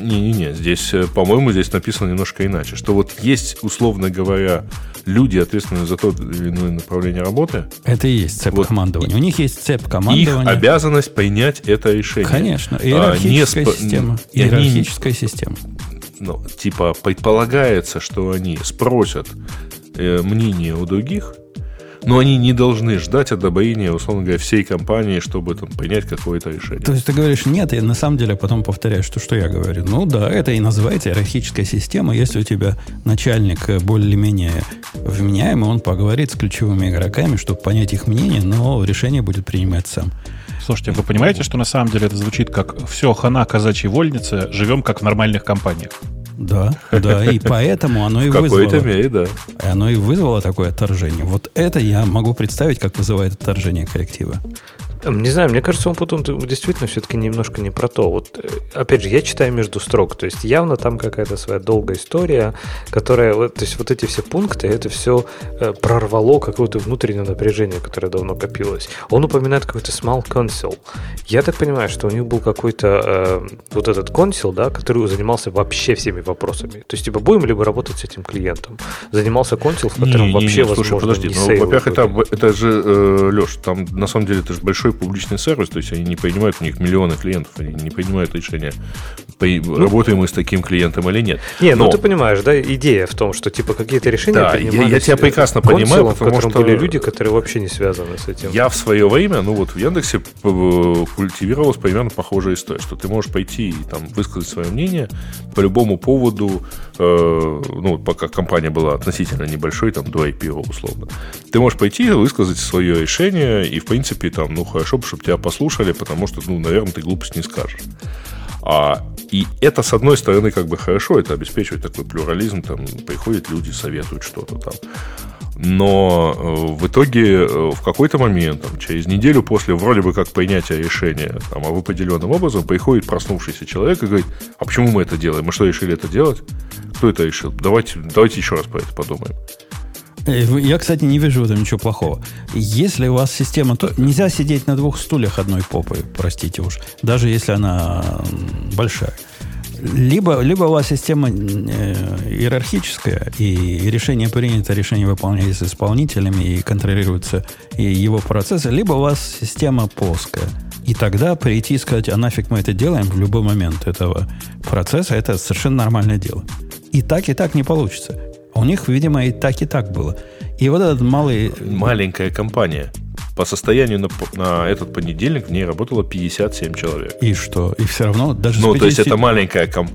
[0.00, 2.76] Не-не-не, здесь, э, по-моему, здесь написано немножко иначе.
[2.76, 4.64] Что вот есть, условно говоря,
[5.08, 7.64] люди, ответственные за то или иное направление работы.
[7.84, 9.16] Это и есть цепь вот, командования.
[9.16, 10.42] У них есть цепь командования.
[10.42, 12.28] Их обязанность принять это решение.
[12.28, 12.76] Конечно.
[12.76, 14.18] Иерархическая а, не система.
[14.32, 15.56] И иерархическая они, система.
[16.20, 19.28] Ну, типа, предполагается, что они спросят
[19.94, 21.34] э, мнение у других–
[22.08, 26.80] но они не должны ждать одобрения, условно говоря, всей компании, чтобы там принять какое-то решение.
[26.80, 29.84] То есть ты говоришь, нет, и на самом деле потом повторяешь, что, что я говорю.
[29.86, 32.16] Ну да, это и называется иерархическая система.
[32.16, 34.52] Если у тебя начальник более-менее
[34.94, 40.10] вменяемый, он поговорит с ключевыми игроками, чтобы понять их мнение, но решение будет принимать сам.
[40.64, 44.82] Слушайте, вы понимаете, что на самом деле это звучит как все хана казачьей вольницы, живем
[44.82, 45.90] как в нормальных компаниях?
[46.38, 48.64] Да, да, и поэтому оно и вызвало...
[48.64, 49.26] какой мере, да.
[49.58, 51.24] Оно и вызвало такое отторжение.
[51.24, 54.36] Вот это я могу представить, как вызывает отторжение коллектива.
[55.04, 58.10] Не знаю, мне кажется, он потом действительно все-таки немножко не про то.
[58.10, 61.96] Вот, э, опять же, я читаю между строк, то есть явно там какая-то своя долгая
[61.96, 62.54] история,
[62.90, 65.24] которая, то есть вот эти все пункты, это все
[65.60, 68.88] э, прорвало какое-то внутреннее напряжение, которое давно копилось.
[69.10, 70.76] Он упоминает какой-то small council.
[71.26, 75.50] Я так понимаю, что у них был какой-то э, вот этот консил, да, который занимался
[75.50, 76.84] вообще всеми вопросами.
[76.86, 78.78] То есть, типа, будем либо работать с этим клиентом.
[79.12, 82.24] Занимался консил, в котором не, вообще не, не, слушай, возможно подожди, не ну, во-первых, это,
[82.30, 85.92] это же, э, Леш, там на самом деле это же большой публичный сервис, то есть
[85.92, 88.72] они не принимают, у них миллионы клиентов, они не принимают решения,
[89.40, 91.40] ну, работаем мы с таким клиентом или нет.
[91.60, 91.84] Не, ну Но...
[91.84, 95.16] ну ты понимаешь, да, идея в том, что типа какие-то решения да, я, я тебя
[95.16, 96.60] прекрасно понимаю, потому в котором что...
[96.60, 98.50] были люди, которые вообще не связаны с этим.
[98.52, 103.30] Я в свое время, ну вот в Яндексе культивировалась примерно похожая история, что ты можешь
[103.30, 105.08] пойти и там высказать свое мнение
[105.54, 106.62] по любому поводу,
[106.98, 111.08] э, ну пока компания была относительно небольшой, там до IPO условно,
[111.52, 115.24] ты можешь пойти и высказать свое решение, и в принципе там, ну хорошо бы, чтобы
[115.24, 117.80] тебя послушали, потому что, ну, наверное, ты глупость не скажешь.
[118.62, 123.50] А, и это, с одной стороны, как бы хорошо, это обеспечивает такой плюрализм, там приходят
[123.50, 124.74] люди, советуют что-то там.
[125.56, 130.28] Но э, в итоге э, в какой-то момент, там, через неделю после вроде бы как
[130.28, 134.26] принятия решения там, об определенном образом, приходит проснувшийся человек и говорит,
[134.60, 135.44] а почему мы это делаем?
[135.46, 136.42] Мы что, решили это делать?
[136.94, 137.50] Кто это решил?
[137.50, 139.34] Давайте, давайте еще раз про это подумаем.
[140.28, 142.22] Э, я, кстати, не вижу в этом ничего плохого.
[142.54, 147.28] Если у вас система, то нельзя сидеть на двух стульях одной попой, простите уж, даже
[147.28, 148.04] если она
[148.76, 149.14] большая.
[149.80, 151.32] Либо, либо у вас система э,
[152.30, 157.44] иерархическая, и решение принято, решение выполняется исполнителями и контролируется
[157.76, 160.48] и его процессы, либо у вас система плоская.
[160.84, 164.26] И тогда прийти и сказать, а нафиг мы это делаем в любой момент этого
[164.64, 166.44] процесса, это совершенно нормальное дело.
[166.92, 168.27] И так, и так не получится.
[168.58, 170.16] У них, видимо, и так, и так было.
[170.58, 171.52] И вот этот малый...
[171.60, 172.90] Маленькая компания.
[173.36, 177.12] По состоянию на, на этот понедельник в ней работало 57 человек.
[177.20, 177.72] И что?
[177.78, 178.60] И все равно даже...
[178.60, 178.80] Ну, 50...
[178.80, 179.90] то есть это маленькая ком-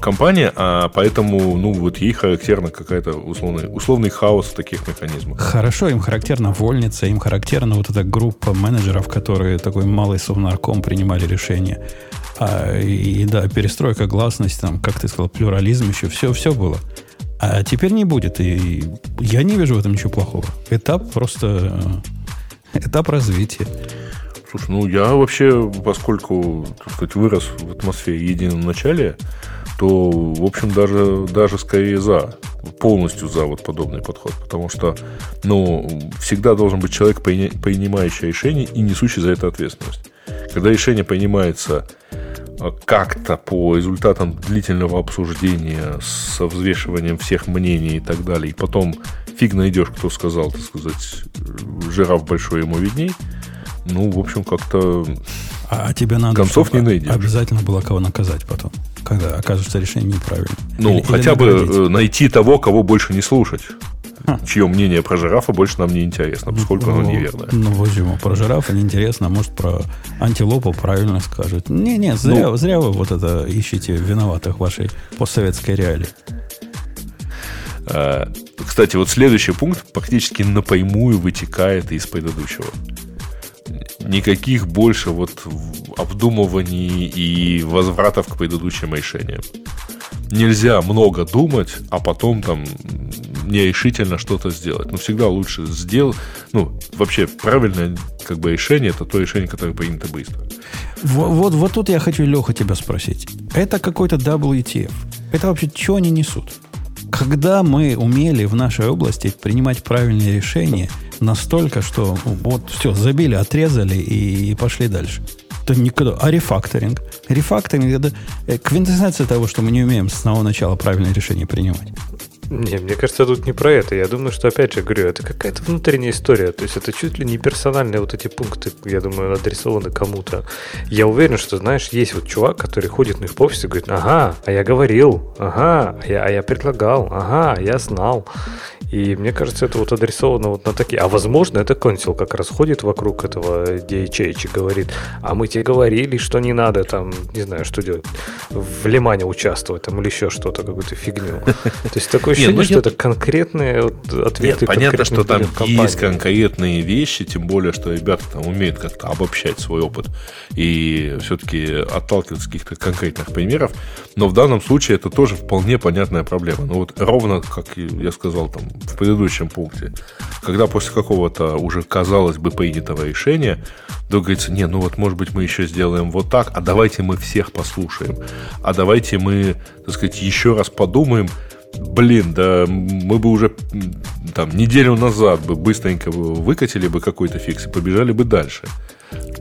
[0.00, 5.40] компания, а поэтому, ну, вот ей характерно какая-то условный, условный хаос в таких механизмах.
[5.40, 11.26] Хорошо, им характерно вольница, им характерна вот эта группа менеджеров, которые такой малый совнарком принимали
[11.26, 11.84] решения.
[12.38, 16.78] А, и да, перестройка гласности, там, как ты сказал, плюрализм еще, все, все было.
[17.46, 18.40] А теперь не будет.
[18.40, 18.84] И
[19.20, 20.46] я не вижу в этом ничего плохого.
[20.70, 22.02] Этап просто...
[22.72, 23.66] Этап развития.
[24.50, 29.16] Слушай, ну я вообще, поскольку, так сказать, вырос в атмосфере едином начале,
[29.78, 32.36] то, в общем, даже, даже скорее за,
[32.80, 34.32] полностью за вот подобный подход.
[34.40, 34.96] Потому что,
[35.42, 35.86] ну,
[36.20, 40.10] всегда должен быть человек, принимающий решение и несущий за это ответственность.
[40.52, 41.86] Когда решение принимается
[42.84, 48.94] как-то по результатам длительного обсуждения со взвешиванием всех мнений и так далее, и потом
[49.38, 51.24] фиг найдешь, кто сказал, так сказать,
[51.90, 53.12] жираф большой ему видней,
[53.86, 55.04] ну, в общем, как-то
[55.70, 57.10] а, а тебе надо концов не найдешь.
[57.10, 58.70] Обязательно было кого наказать потом,
[59.02, 60.56] когда окажется решение неправильным.
[60.78, 63.62] Ну, или, хотя или бы э, найти того, кого больше не слушать.
[64.46, 67.48] Чье мнение про жирафа больше нам не интересно, поскольку ну, оно неверное.
[67.52, 68.18] Ну, почему?
[68.18, 69.82] Про жирафа неинтересно, а может, про
[70.20, 71.68] антилопу правильно скажет.
[71.68, 76.08] Не-не, зря, ну, зря вы вот это ищете виноватых в вашей постсоветской реалии.
[77.86, 82.66] А, кстати, вот следующий пункт практически напрямую вытекает из предыдущего.
[84.00, 85.46] Никаких больше вот
[85.96, 89.42] обдумываний и возвратов к предыдущим решениям.
[90.30, 92.64] Нельзя много думать, а потом там
[93.46, 94.90] нерешительно что-то сделать.
[94.90, 96.16] Но всегда лучше сделать.
[96.52, 100.40] Ну, вообще, правильное как бы решение это то решение, которое принято быстро.
[101.02, 103.28] Вот, вот, вот тут я хочу, Леха, тебя спросить.
[103.54, 104.92] Это какой-то WTF.
[105.32, 106.52] Это вообще что они несут?
[107.12, 113.96] Когда мы умели в нашей области принимать правильные решения настолько, что вот все, забили, отрезали
[113.96, 115.22] и, и пошли дальше.
[115.66, 116.16] То никогда.
[116.20, 117.00] А рефакторинг?
[117.28, 118.14] Рефакторинг это
[118.46, 121.92] э, квинтэссенция того, что мы не умеем с самого начала правильные решения принимать.
[122.50, 123.94] Не, мне кажется, тут не про это.
[123.94, 126.52] Я думаю, что, опять же, говорю, это какая-то внутренняя история.
[126.52, 130.44] То есть это чуть ли не персональные вот эти пункты, я думаю, адресованы кому-то.
[130.86, 133.88] Я уверен, что, знаешь, есть вот чувак, который ходит на их по офису и говорит,
[133.88, 138.26] ага, а я говорил, ага, а я, а я предлагал, ага, я знал.
[138.94, 141.00] И мне кажется, это вот адресовано вот на такие.
[141.00, 145.64] А возможно, это консил как раз ходит вокруг этого DHH и говорит, а мы тебе
[145.64, 148.04] говорили, что не надо там, не знаю, что делать,
[148.50, 151.40] в Лимане участвовать там или еще что-то, какую-то фигню.
[151.40, 153.90] То есть такое ощущение, ну что это конкретные
[154.24, 154.64] ответы.
[154.64, 159.82] Понятно, что там есть конкретные вещи, тем более, что ребята там умеют как-то обобщать свой
[159.82, 160.06] опыт
[160.54, 163.72] и все-таки отталкиваться от каких-то конкретных примеров.
[164.14, 166.64] Но в данном случае это тоже вполне понятная проблема.
[166.64, 169.92] Ну вот ровно, как я сказал там в предыдущем пункте,
[170.42, 173.64] когда после какого-то уже, казалось бы, принятого решения,
[174.08, 177.16] вдруг говорится, не, ну вот, может быть, мы еще сделаем вот так, а давайте мы
[177.16, 178.18] всех послушаем,
[178.62, 181.28] а давайте мы, так сказать, еще раз подумаем,
[181.78, 183.54] блин, да мы бы уже
[184.34, 188.62] там неделю назад бы быстренько выкатили бы какой-то фикс и побежали бы дальше.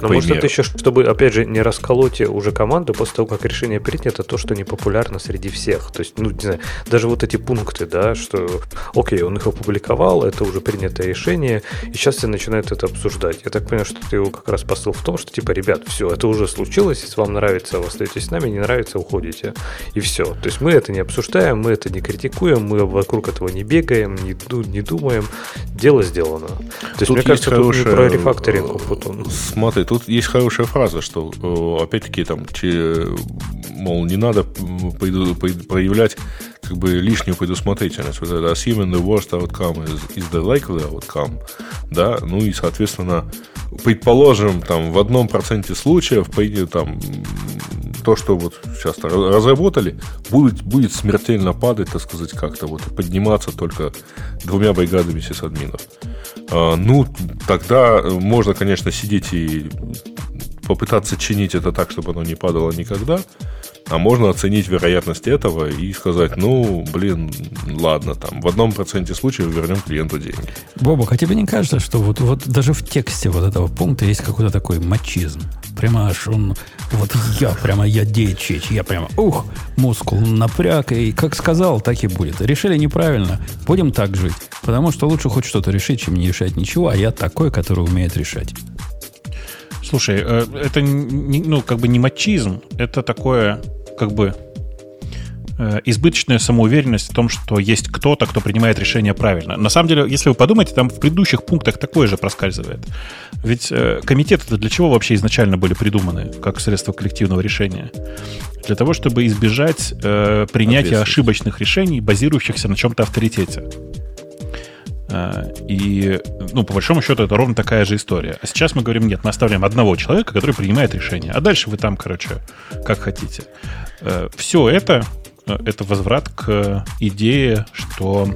[0.01, 3.79] Но может это еще, чтобы, опять же, не расколоть уже команду после того, как решение
[3.79, 5.91] принято, то, что не популярно среди всех.
[5.91, 8.61] То есть, ну, не знаю, даже вот эти пункты, да, что,
[8.95, 13.39] окей, он их опубликовал, это уже принятое решение, и сейчас все начинают это обсуждать.
[13.45, 16.09] Я так понимаю, что ты его как раз посыл в том, что, типа, ребят, все,
[16.09, 19.53] это уже случилось, если вам нравится, вы остаетесь с нами, не нравится, уходите.
[19.93, 20.25] И все.
[20.25, 24.15] То есть, мы это не обсуждаем, мы это не критикуем, мы вокруг этого не бегаем,
[24.15, 24.35] не,
[24.67, 25.25] не думаем,
[25.73, 26.47] дело сделано.
[26.47, 28.85] То есть, тут мне кажется, тут не про рефакторинг.
[28.85, 29.25] Вот он.
[29.29, 32.45] Смотри, тут есть хорошая фраза, что, э, опять-таки, там,
[33.71, 36.17] мол, не надо проявлять
[36.63, 38.19] как бы лишнюю предусмотрительность.
[38.21, 41.39] Вот это assuming the worst outcome is, is the likely outcome,
[41.91, 43.29] да, ну и, соответственно,
[43.83, 46.27] предположим, там, в одном проценте случаев,
[46.69, 46.99] там,
[48.03, 49.99] то, что вот сейчас разработали,
[50.29, 53.93] будет, будет смертельно падать, так сказать, как-то вот, подниматься только
[54.43, 55.81] двумя бригадами сисадминов.
[56.51, 57.07] А, ну,
[57.47, 59.69] тогда можно, конечно, сидеть и
[60.67, 63.21] попытаться чинить это так, чтобы оно не падало никогда,
[63.89, 67.31] а можно оценить вероятность этого и сказать, ну, блин,
[67.67, 70.49] ладно, там, в одном проценте случаев вернем клиенту деньги.
[70.75, 74.21] Бобок, а тебе не кажется, что вот, вот даже в тексте вот этого пункта есть
[74.21, 75.41] какой-то такой мачизм?
[75.77, 76.55] Прямо аж он,
[76.91, 79.45] вот я, прямо я дечечь, я прямо, ух,
[79.77, 82.41] мускул напряг, и как сказал, так и будет.
[82.41, 86.89] Решили неправильно, будем так жить, потому что лучше хоть что-то решить, чем не решать ничего,
[86.89, 88.53] а я такой, который умеет решать.
[89.93, 93.61] Слушай, э, это не, ну, как бы не мачизм, это такое,
[93.95, 94.33] как бы,
[95.59, 99.55] э, избыточная самоуверенность в том, что есть кто-то, кто принимает решение правильно.
[99.55, 102.79] На самом деле, если вы подумаете, там в предыдущих пунктах такое же проскальзывает.
[103.43, 107.91] Ведь э, комитеты для чего вообще изначально были придуманы, как средство коллективного решения?
[108.65, 113.63] Для того, чтобы избежать э, принятия ошибочных решений, базирующихся на чем-то авторитете.
[115.13, 116.19] А, и,
[116.53, 118.39] ну, по большому счету, это ровно такая же история.
[118.41, 121.31] А сейчас мы говорим, нет, мы оставляем одного человека, который принимает решение.
[121.31, 122.29] А дальше вы там, короче,
[122.83, 123.43] как хотите.
[124.01, 125.05] Э, Все это,
[125.45, 128.27] э, это возврат к идее, что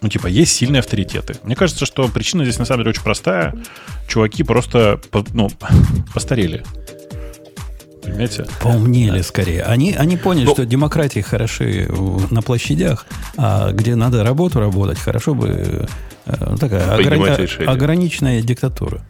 [0.00, 1.36] ну, типа, есть сильные авторитеты.
[1.42, 3.54] Мне кажется, что причина здесь на самом деле очень простая.
[4.06, 5.00] Чуваки просто,
[5.34, 5.50] ну,
[6.14, 6.64] постарели
[8.08, 8.46] понимаете?
[8.60, 9.62] Поумнели скорее.
[9.62, 10.50] Они, они поняли, Но...
[10.50, 11.88] Ну, что демократии хороши
[12.30, 15.86] на площадях, а где надо работу работать, хорошо бы
[16.26, 17.64] э, такая ограни...
[17.64, 19.02] ограниченная диктатура.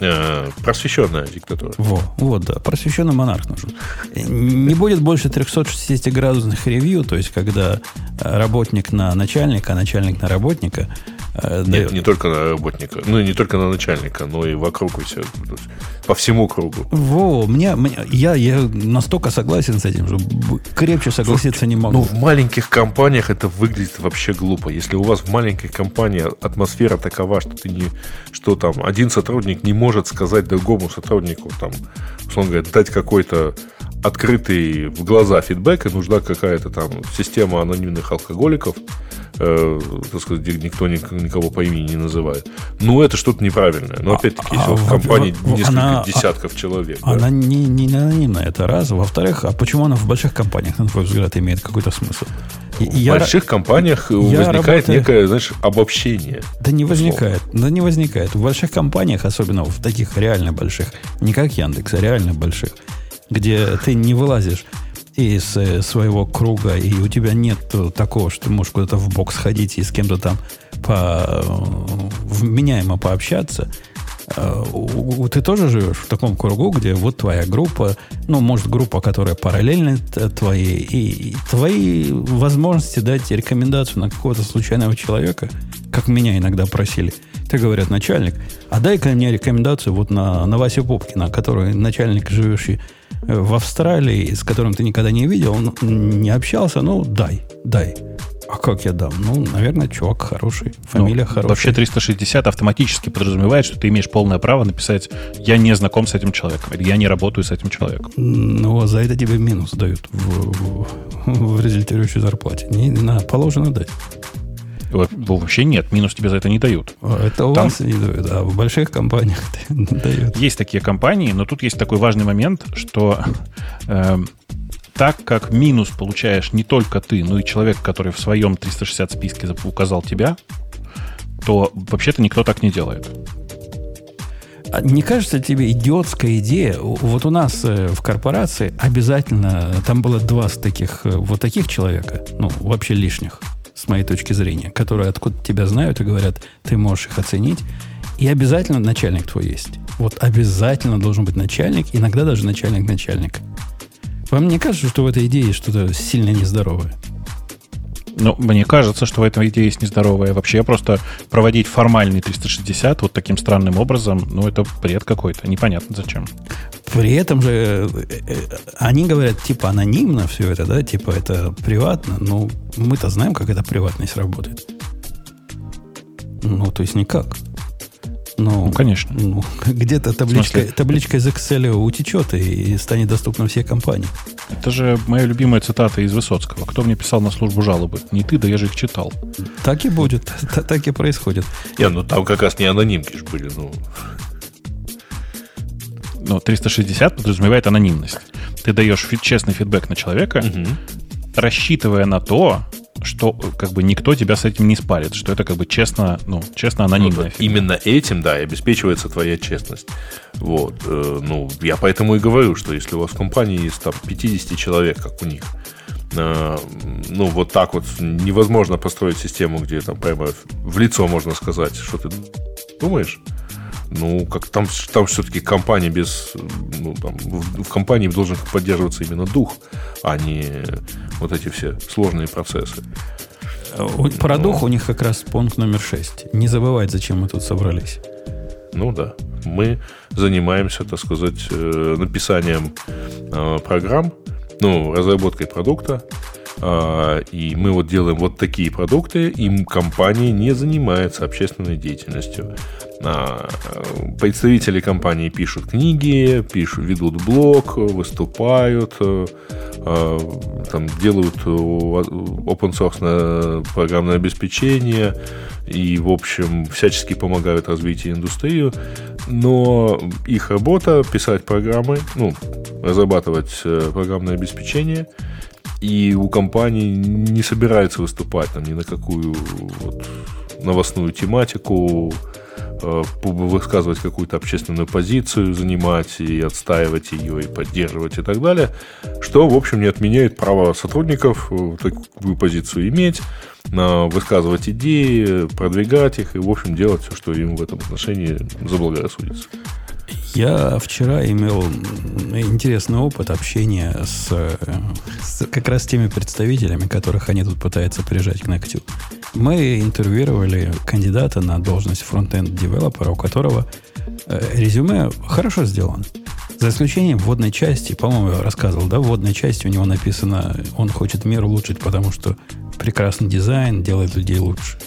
[0.00, 1.74] Э, просвещенная диктатура.
[1.76, 2.54] Во, вот, да.
[2.54, 3.72] Просвещенный монарх нужен.
[4.14, 7.80] Не будет больше 360-градусных ревью, то есть, когда
[8.18, 10.88] работник на начальника, а начальник на работника.
[11.34, 11.92] Э, Нет, дает...
[11.92, 13.00] не только на работника.
[13.06, 15.22] Ну, не только на начальника, но и вокруг все.
[16.06, 16.86] По всему кругу.
[16.90, 20.18] Во, мне, мне, я, я настолько согласен с этим, что
[20.74, 21.98] крепче согласиться не могу.
[21.98, 24.70] Ну, в маленьких компаниях это выглядит вообще глупо.
[24.70, 27.84] Если у вас в маленькой компании атмосфера такова, что ты не,
[28.32, 31.72] что там один сотрудник не может может сказать другому сотруднику, там,
[32.26, 33.54] условно говоря, дать какой-то
[34.02, 38.76] открытый в глаза фидбэк, и нужна какая-то там система анонимных алкоголиков,
[39.38, 42.46] э, так сказать, где никто никого по имени не называет.
[42.80, 43.98] Ну, это что-то неправильное.
[44.00, 46.98] Но опять-таки, если а, в компании в, несколько она, десятков человек.
[47.02, 47.30] Она да?
[47.30, 48.90] не, не анонимная, это раз.
[48.90, 52.24] Во-вторых, а почему она в больших компаниях, на твой взгляд, имеет какой-то смысл?
[52.78, 54.98] В я, больших компаниях я возникает работаю...
[54.98, 56.42] некое, знаешь, обобщение.
[56.60, 57.42] Да не возникает.
[57.52, 58.34] Да не возникает.
[58.34, 60.86] В больших компаниях, особенно в таких реально больших,
[61.20, 62.70] не как Яндекс, а реально больших,
[63.30, 64.64] где ты не вылазишь
[65.16, 67.58] из э, своего круга, и у тебя нет
[67.94, 70.36] такого, что ты можешь куда-то в бок сходить и с кем-то там
[70.82, 71.42] по, э,
[72.22, 73.70] вменяемо пообщаться,
[74.36, 74.64] э,
[75.30, 77.96] ты тоже живешь в таком кругу, где вот твоя группа,
[78.28, 79.98] ну, может, группа, которая параллельна
[80.36, 85.48] твоей, и твои возможности дать рекомендацию на какого-то случайного человека,
[85.92, 87.12] как меня иногда просили.
[87.50, 88.34] Ты говорят, начальник,
[88.70, 92.80] а дай-ка мне рекомендацию вот на, на Васю Попкина, который начальник, живущий
[93.22, 97.94] в Австралии, с которым ты никогда не видел, он не общался, ну, дай, дай.
[98.48, 99.12] А как я дам?
[99.18, 101.48] Ну, наверное, чувак хороший, фамилия ну, хорошая.
[101.48, 106.32] Вообще 360 автоматически подразумевает, что ты имеешь полное право написать «я не знаком с этим
[106.32, 108.12] человеком» или «я не работаю с этим человеком».
[108.16, 110.86] Ну, за это тебе минус дают в, в,
[111.26, 112.66] в результирующей зарплате.
[112.70, 113.88] Не, на, положено дать.
[114.90, 116.94] Вообще нет, минус тебе за это не дают.
[117.02, 117.64] Это у Там...
[117.64, 120.36] вас не дают, а в больших компаниях дают.
[120.36, 123.20] Есть такие компании, но тут есть такой важный момент, что
[123.86, 124.18] э,
[124.94, 129.48] так как минус получаешь не только ты, но и человек, который в своем 360 списке
[129.64, 130.36] указал тебя,
[131.46, 133.08] то вообще-то никто так не делает.
[134.72, 136.76] А не кажется тебе идиотская идея?
[136.78, 142.24] Вот у нас э, в корпорации обязательно, там было два таких, э, вот таких человека,
[142.38, 143.40] ну, вообще лишних
[143.80, 147.60] с моей точки зрения, которые откуда тебя знают и говорят, ты можешь их оценить.
[148.18, 149.78] И обязательно начальник твой есть.
[149.98, 153.40] Вот обязательно должен быть начальник, иногда даже начальник начальника.
[154.30, 156.92] Вам не кажется, что в этой идее что-то сильно нездоровое?
[158.20, 160.34] Ну, мне кажется, что в этом идее есть нездоровая.
[160.34, 165.48] Вообще просто проводить формальный 360 вот таким странным образом, ну, это бред какой-то.
[165.48, 166.26] Непонятно зачем.
[166.92, 168.34] При этом же э, э,
[168.78, 172.16] они говорят, типа, анонимно все это, да, типа, это приватно.
[172.20, 174.68] Ну, мы-то знаем, как эта приватность работает.
[176.42, 177.36] Ну, то есть никак.
[178.40, 179.14] Ну, ну конечно.
[179.18, 184.08] Ну, где-то табличка, табличка из Excel утечет и станет доступна всей компании.
[184.50, 186.64] Это же моя любимая цитата из Высоцкого.
[186.64, 188.00] Кто мне писал на службу жалобы?
[188.12, 189.12] Не ты, да я же их читал.
[189.62, 190.32] Так и будет.
[190.70, 191.44] Так и происходит.
[191.78, 193.50] Не, ну там как раз не анонимки же были.
[193.54, 193.72] Ну,
[196.20, 198.18] ну 360 подразумевает анонимность.
[198.62, 200.42] Ты даешь честный фидбэк на человека,
[201.34, 202.62] рассчитывая на то,
[203.02, 206.42] что как бы никто тебя с этим не спалит, что это как бы честно, ну,
[206.54, 207.24] честно анонимно.
[207.24, 209.88] Ну, именно этим, да, и обеспечивается твоя честность.
[210.34, 210.74] Вот.
[210.86, 214.58] Э, ну, я поэтому и говорю, что если у вас в компании есть там 50
[214.58, 215.42] человек, как у них,
[216.12, 216.56] э,
[217.08, 221.98] ну, вот так вот невозможно построить систему, где там прямо в лицо можно сказать, что
[221.98, 222.10] ты
[222.80, 223.20] думаешь.
[223.90, 226.32] Ну, как там, там все-таки компания без...
[226.78, 229.56] Ну, там, в, в компании должен поддерживаться именно дух,
[230.02, 230.64] а не
[231.18, 232.82] вот эти все сложные процессы.
[234.20, 234.42] Про Но...
[234.44, 236.32] дух у них как раз пункт номер 6.
[236.34, 238.00] Не забывать, зачем мы тут собрались.
[238.72, 239.14] Ну да.
[239.44, 244.12] Мы занимаемся, так сказать, э, написанием э, программ,
[244.60, 246.04] ну, разработкой продукта,
[246.62, 252.54] и мы вот делаем вот такие продукты, и компания не занимается общественной деятельностью.
[253.02, 253.48] А,
[254.20, 260.18] представители компании пишут книги, пишут, ведут блог, выступают, а,
[260.70, 265.14] там, делают open source программное обеспечение
[265.66, 268.70] и, в общем, всячески помогают развитию индустрии.
[269.28, 272.34] Но их работа писать программы, ну,
[272.82, 275.06] разрабатывать э, программное обеспечение–
[275.80, 279.34] и у компании не собирается выступать там ни на какую
[279.80, 280.06] вот,
[280.62, 282.12] новостную тематику,
[282.82, 288.70] э, высказывать какую-то общественную позицию, занимать и отстаивать ее, и поддерживать и так далее,
[289.20, 293.20] что, в общем, не отменяет право сотрудников э, такую позицию иметь,
[293.66, 299.48] высказывать идеи, продвигать их и, в общем, делать все, что им в этом отношении заблагорассудится.
[300.34, 301.62] Я вчера имел
[302.34, 304.28] интересный опыт общения с,
[305.22, 308.80] с как раз теми представителями, которых они тут пытаются прижать к ногтю.
[309.34, 313.66] Мы интервьюировали кандидата на должность фронтенд девелопера, у которого
[314.26, 316.04] э, резюме хорошо сделано.
[316.58, 321.24] За исключением вводной части, по-моему, я рассказывал, да, вводной части у него написано, он хочет
[321.24, 322.36] мир улучшить, потому что
[322.78, 324.78] прекрасный дизайн делает людей лучше.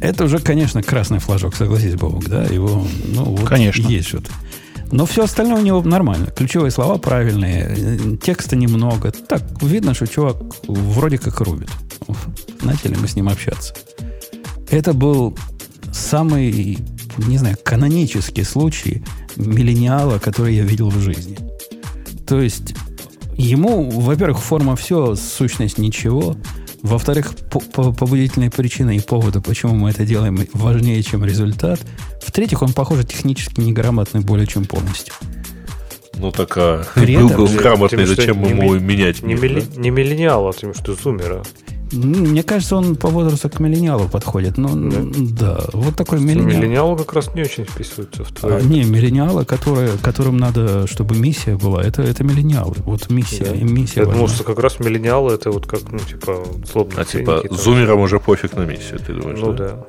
[0.00, 2.44] Это уже, конечно, красный флажок, согласись, Бог, да?
[2.44, 3.86] Его, ну, вот конечно.
[3.88, 4.30] есть что-то.
[4.90, 6.26] Но все остальное у него нормально.
[6.26, 9.10] Ключевые слова правильные, текста немного.
[9.10, 10.36] Так, видно, что чувак
[10.66, 11.70] вроде как рубит.
[12.62, 13.74] Начали мы с ним общаться.
[14.70, 15.36] Это был
[15.92, 16.78] самый,
[17.18, 19.04] не знаю, канонический случай
[19.36, 21.38] миллениала, который я видел в жизни.
[22.26, 22.74] То есть
[23.36, 26.36] ему, во-первых, форма все, сущность ничего.
[26.82, 31.80] Во-вторых, по по побудительные причины и поводы, почему мы это делаем, важнее, чем результат.
[32.22, 35.14] В-третьих, он, похоже, технически неграмотный более чем полностью.
[36.14, 39.22] Ну так а был, был грамотный, зачем ему менять?
[39.22, 41.42] Не, мили, не миллениал, а тем, что зумера.
[41.92, 44.58] Мне кажется, он по возрасту к миллениалу подходит.
[44.58, 46.58] Ну, да, да вот такой миллениал.
[46.58, 48.56] Миллениалы как раз не очень вписываются в твою...
[48.56, 52.74] А, не, миллениалы, которые, которым надо, чтобы миссия была, это, это миллениалы.
[52.78, 53.54] Вот миссия да.
[53.54, 54.14] и миссия Я важна.
[54.14, 58.20] думал, что как раз миллениалы это вот как, ну, типа, злобные А типа, зумерам уже
[58.20, 59.68] пофиг на миссию, ты думаешь, Ну да.
[59.68, 59.86] да.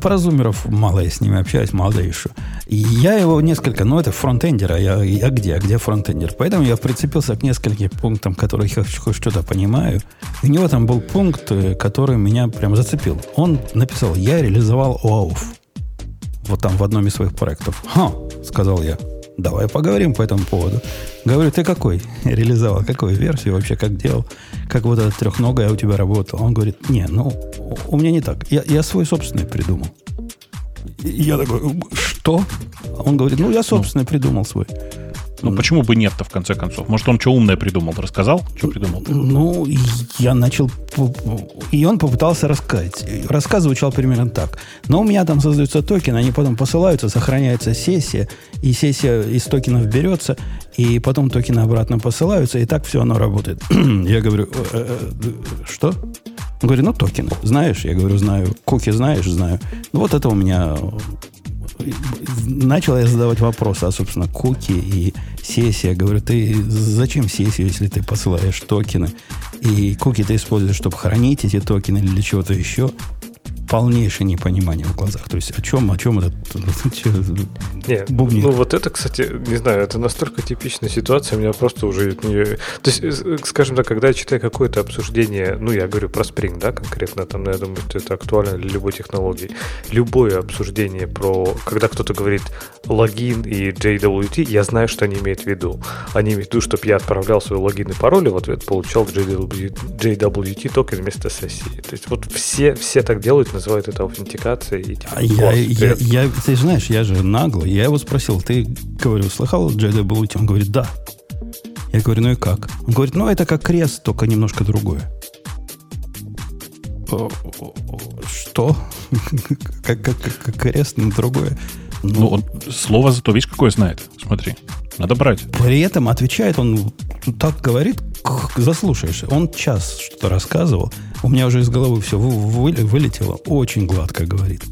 [0.00, 2.30] Про зумеров мало я с ними общаюсь, мало еще.
[2.66, 6.32] Я его несколько, ну это фронтендер, а я, я где, а где фронтендер?
[6.38, 10.00] Поэтому я прицепился к нескольким пунктам, которые я хоть что-то понимаю.
[10.42, 13.20] у него там был пункт, э, который меня прям зацепил.
[13.36, 15.44] Он написал, я реализовал ОАУФ.
[16.48, 17.82] Вот там в одном из своих проектов.
[17.86, 18.10] Ха,
[18.44, 18.98] сказал я.
[19.38, 20.80] Давай поговорим по этому поводу.
[21.24, 22.84] Говорю, ты какой реализовал?
[22.84, 24.26] Какую версию вообще, как делал?
[24.68, 26.40] Как вот эта трехногая у тебя работала?
[26.40, 27.32] Он говорит, не, ну,
[27.88, 28.50] у меня не так.
[28.50, 29.86] Я, я свой собственный придумал.
[31.02, 31.60] И я такой,
[31.92, 32.44] что?
[32.98, 34.66] Он говорит, ну, я собственный придумал свой.
[35.42, 36.88] Ну, почему бы нет-то, в конце концов?
[36.88, 37.94] Может, он что умное придумал?
[37.96, 39.02] Рассказал, что придумал?
[39.08, 39.66] Ну,
[40.18, 40.70] я начал...
[41.72, 43.04] И он попытался рассказать.
[43.28, 44.58] Рассказ звучал примерно так.
[44.88, 48.28] Но у меня там создаются токены, они потом посылаются, сохраняется сессия,
[48.62, 50.36] и сессия из токенов берется,
[50.76, 53.62] и потом токены обратно посылаются, и так все оно работает.
[53.70, 55.88] я говорю, «Э, э, э, что?
[56.62, 57.30] Он говорит, ну, токены.
[57.42, 57.84] Знаешь?
[57.84, 58.54] Я говорю, знаю.
[58.64, 59.26] Куки знаешь?
[59.26, 59.58] Знаю.
[59.92, 60.76] Ну, вот это у меня
[62.46, 65.94] начал я задавать вопросы, а, собственно, куки и сессия.
[65.94, 69.10] Говорю, ты зачем сессию, если ты посылаешь токены?
[69.60, 72.90] И куки ты используешь, чтобы хранить эти токены или для чего-то еще
[73.72, 75.26] полнейшее непонимание в глазах.
[75.30, 76.34] То есть о чем, о чем этот
[77.88, 78.44] Нет, бубнит?
[78.44, 82.44] Ну вот это, кстати, не знаю, это настолько типичная ситуация, у меня просто уже не...
[82.44, 86.58] То есть, э, скажем так, когда я читаю какое-то обсуждение, ну я говорю про Spring,
[86.58, 89.50] да, конкретно, там, ну, я думаю, что это актуально для любой технологии.
[89.90, 91.56] Любое обсуждение про...
[91.64, 92.42] Когда кто-то говорит
[92.86, 95.80] логин и JWT, я знаю, что они имеют в виду.
[96.12, 99.06] Они имеют в виду, чтобы я отправлял свой логин и пароль, и в ответ получал
[99.06, 101.80] JWT, JWT токен вместо сессии.
[101.80, 104.92] То есть вот все, все так делают, называют это аутентикацией.
[104.92, 107.70] И, типа, я, я, я, ты знаешь, я же наглый.
[107.70, 108.64] Я его спросил, ты,
[109.00, 110.38] говорю, слыхал JWT?
[110.40, 110.88] Он говорит, да.
[111.92, 112.68] Я говорю, ну и как?
[112.86, 115.10] Он говорит, ну это как крест, только немножко другое.
[118.26, 118.76] Что?
[119.84, 121.56] как, как, как крест, но другое?
[122.02, 124.02] Ну, ну он слово зато, видишь, какое знает.
[124.20, 124.56] Смотри,
[124.98, 125.42] надо брать.
[125.52, 126.92] При этом отвечает он
[127.38, 128.02] так говорит,
[128.56, 129.24] заслушаешь.
[129.28, 130.92] Он час что-то рассказывал.
[131.22, 133.34] У меня уже из головы все вылетело.
[133.46, 134.62] Очень гладко говорит.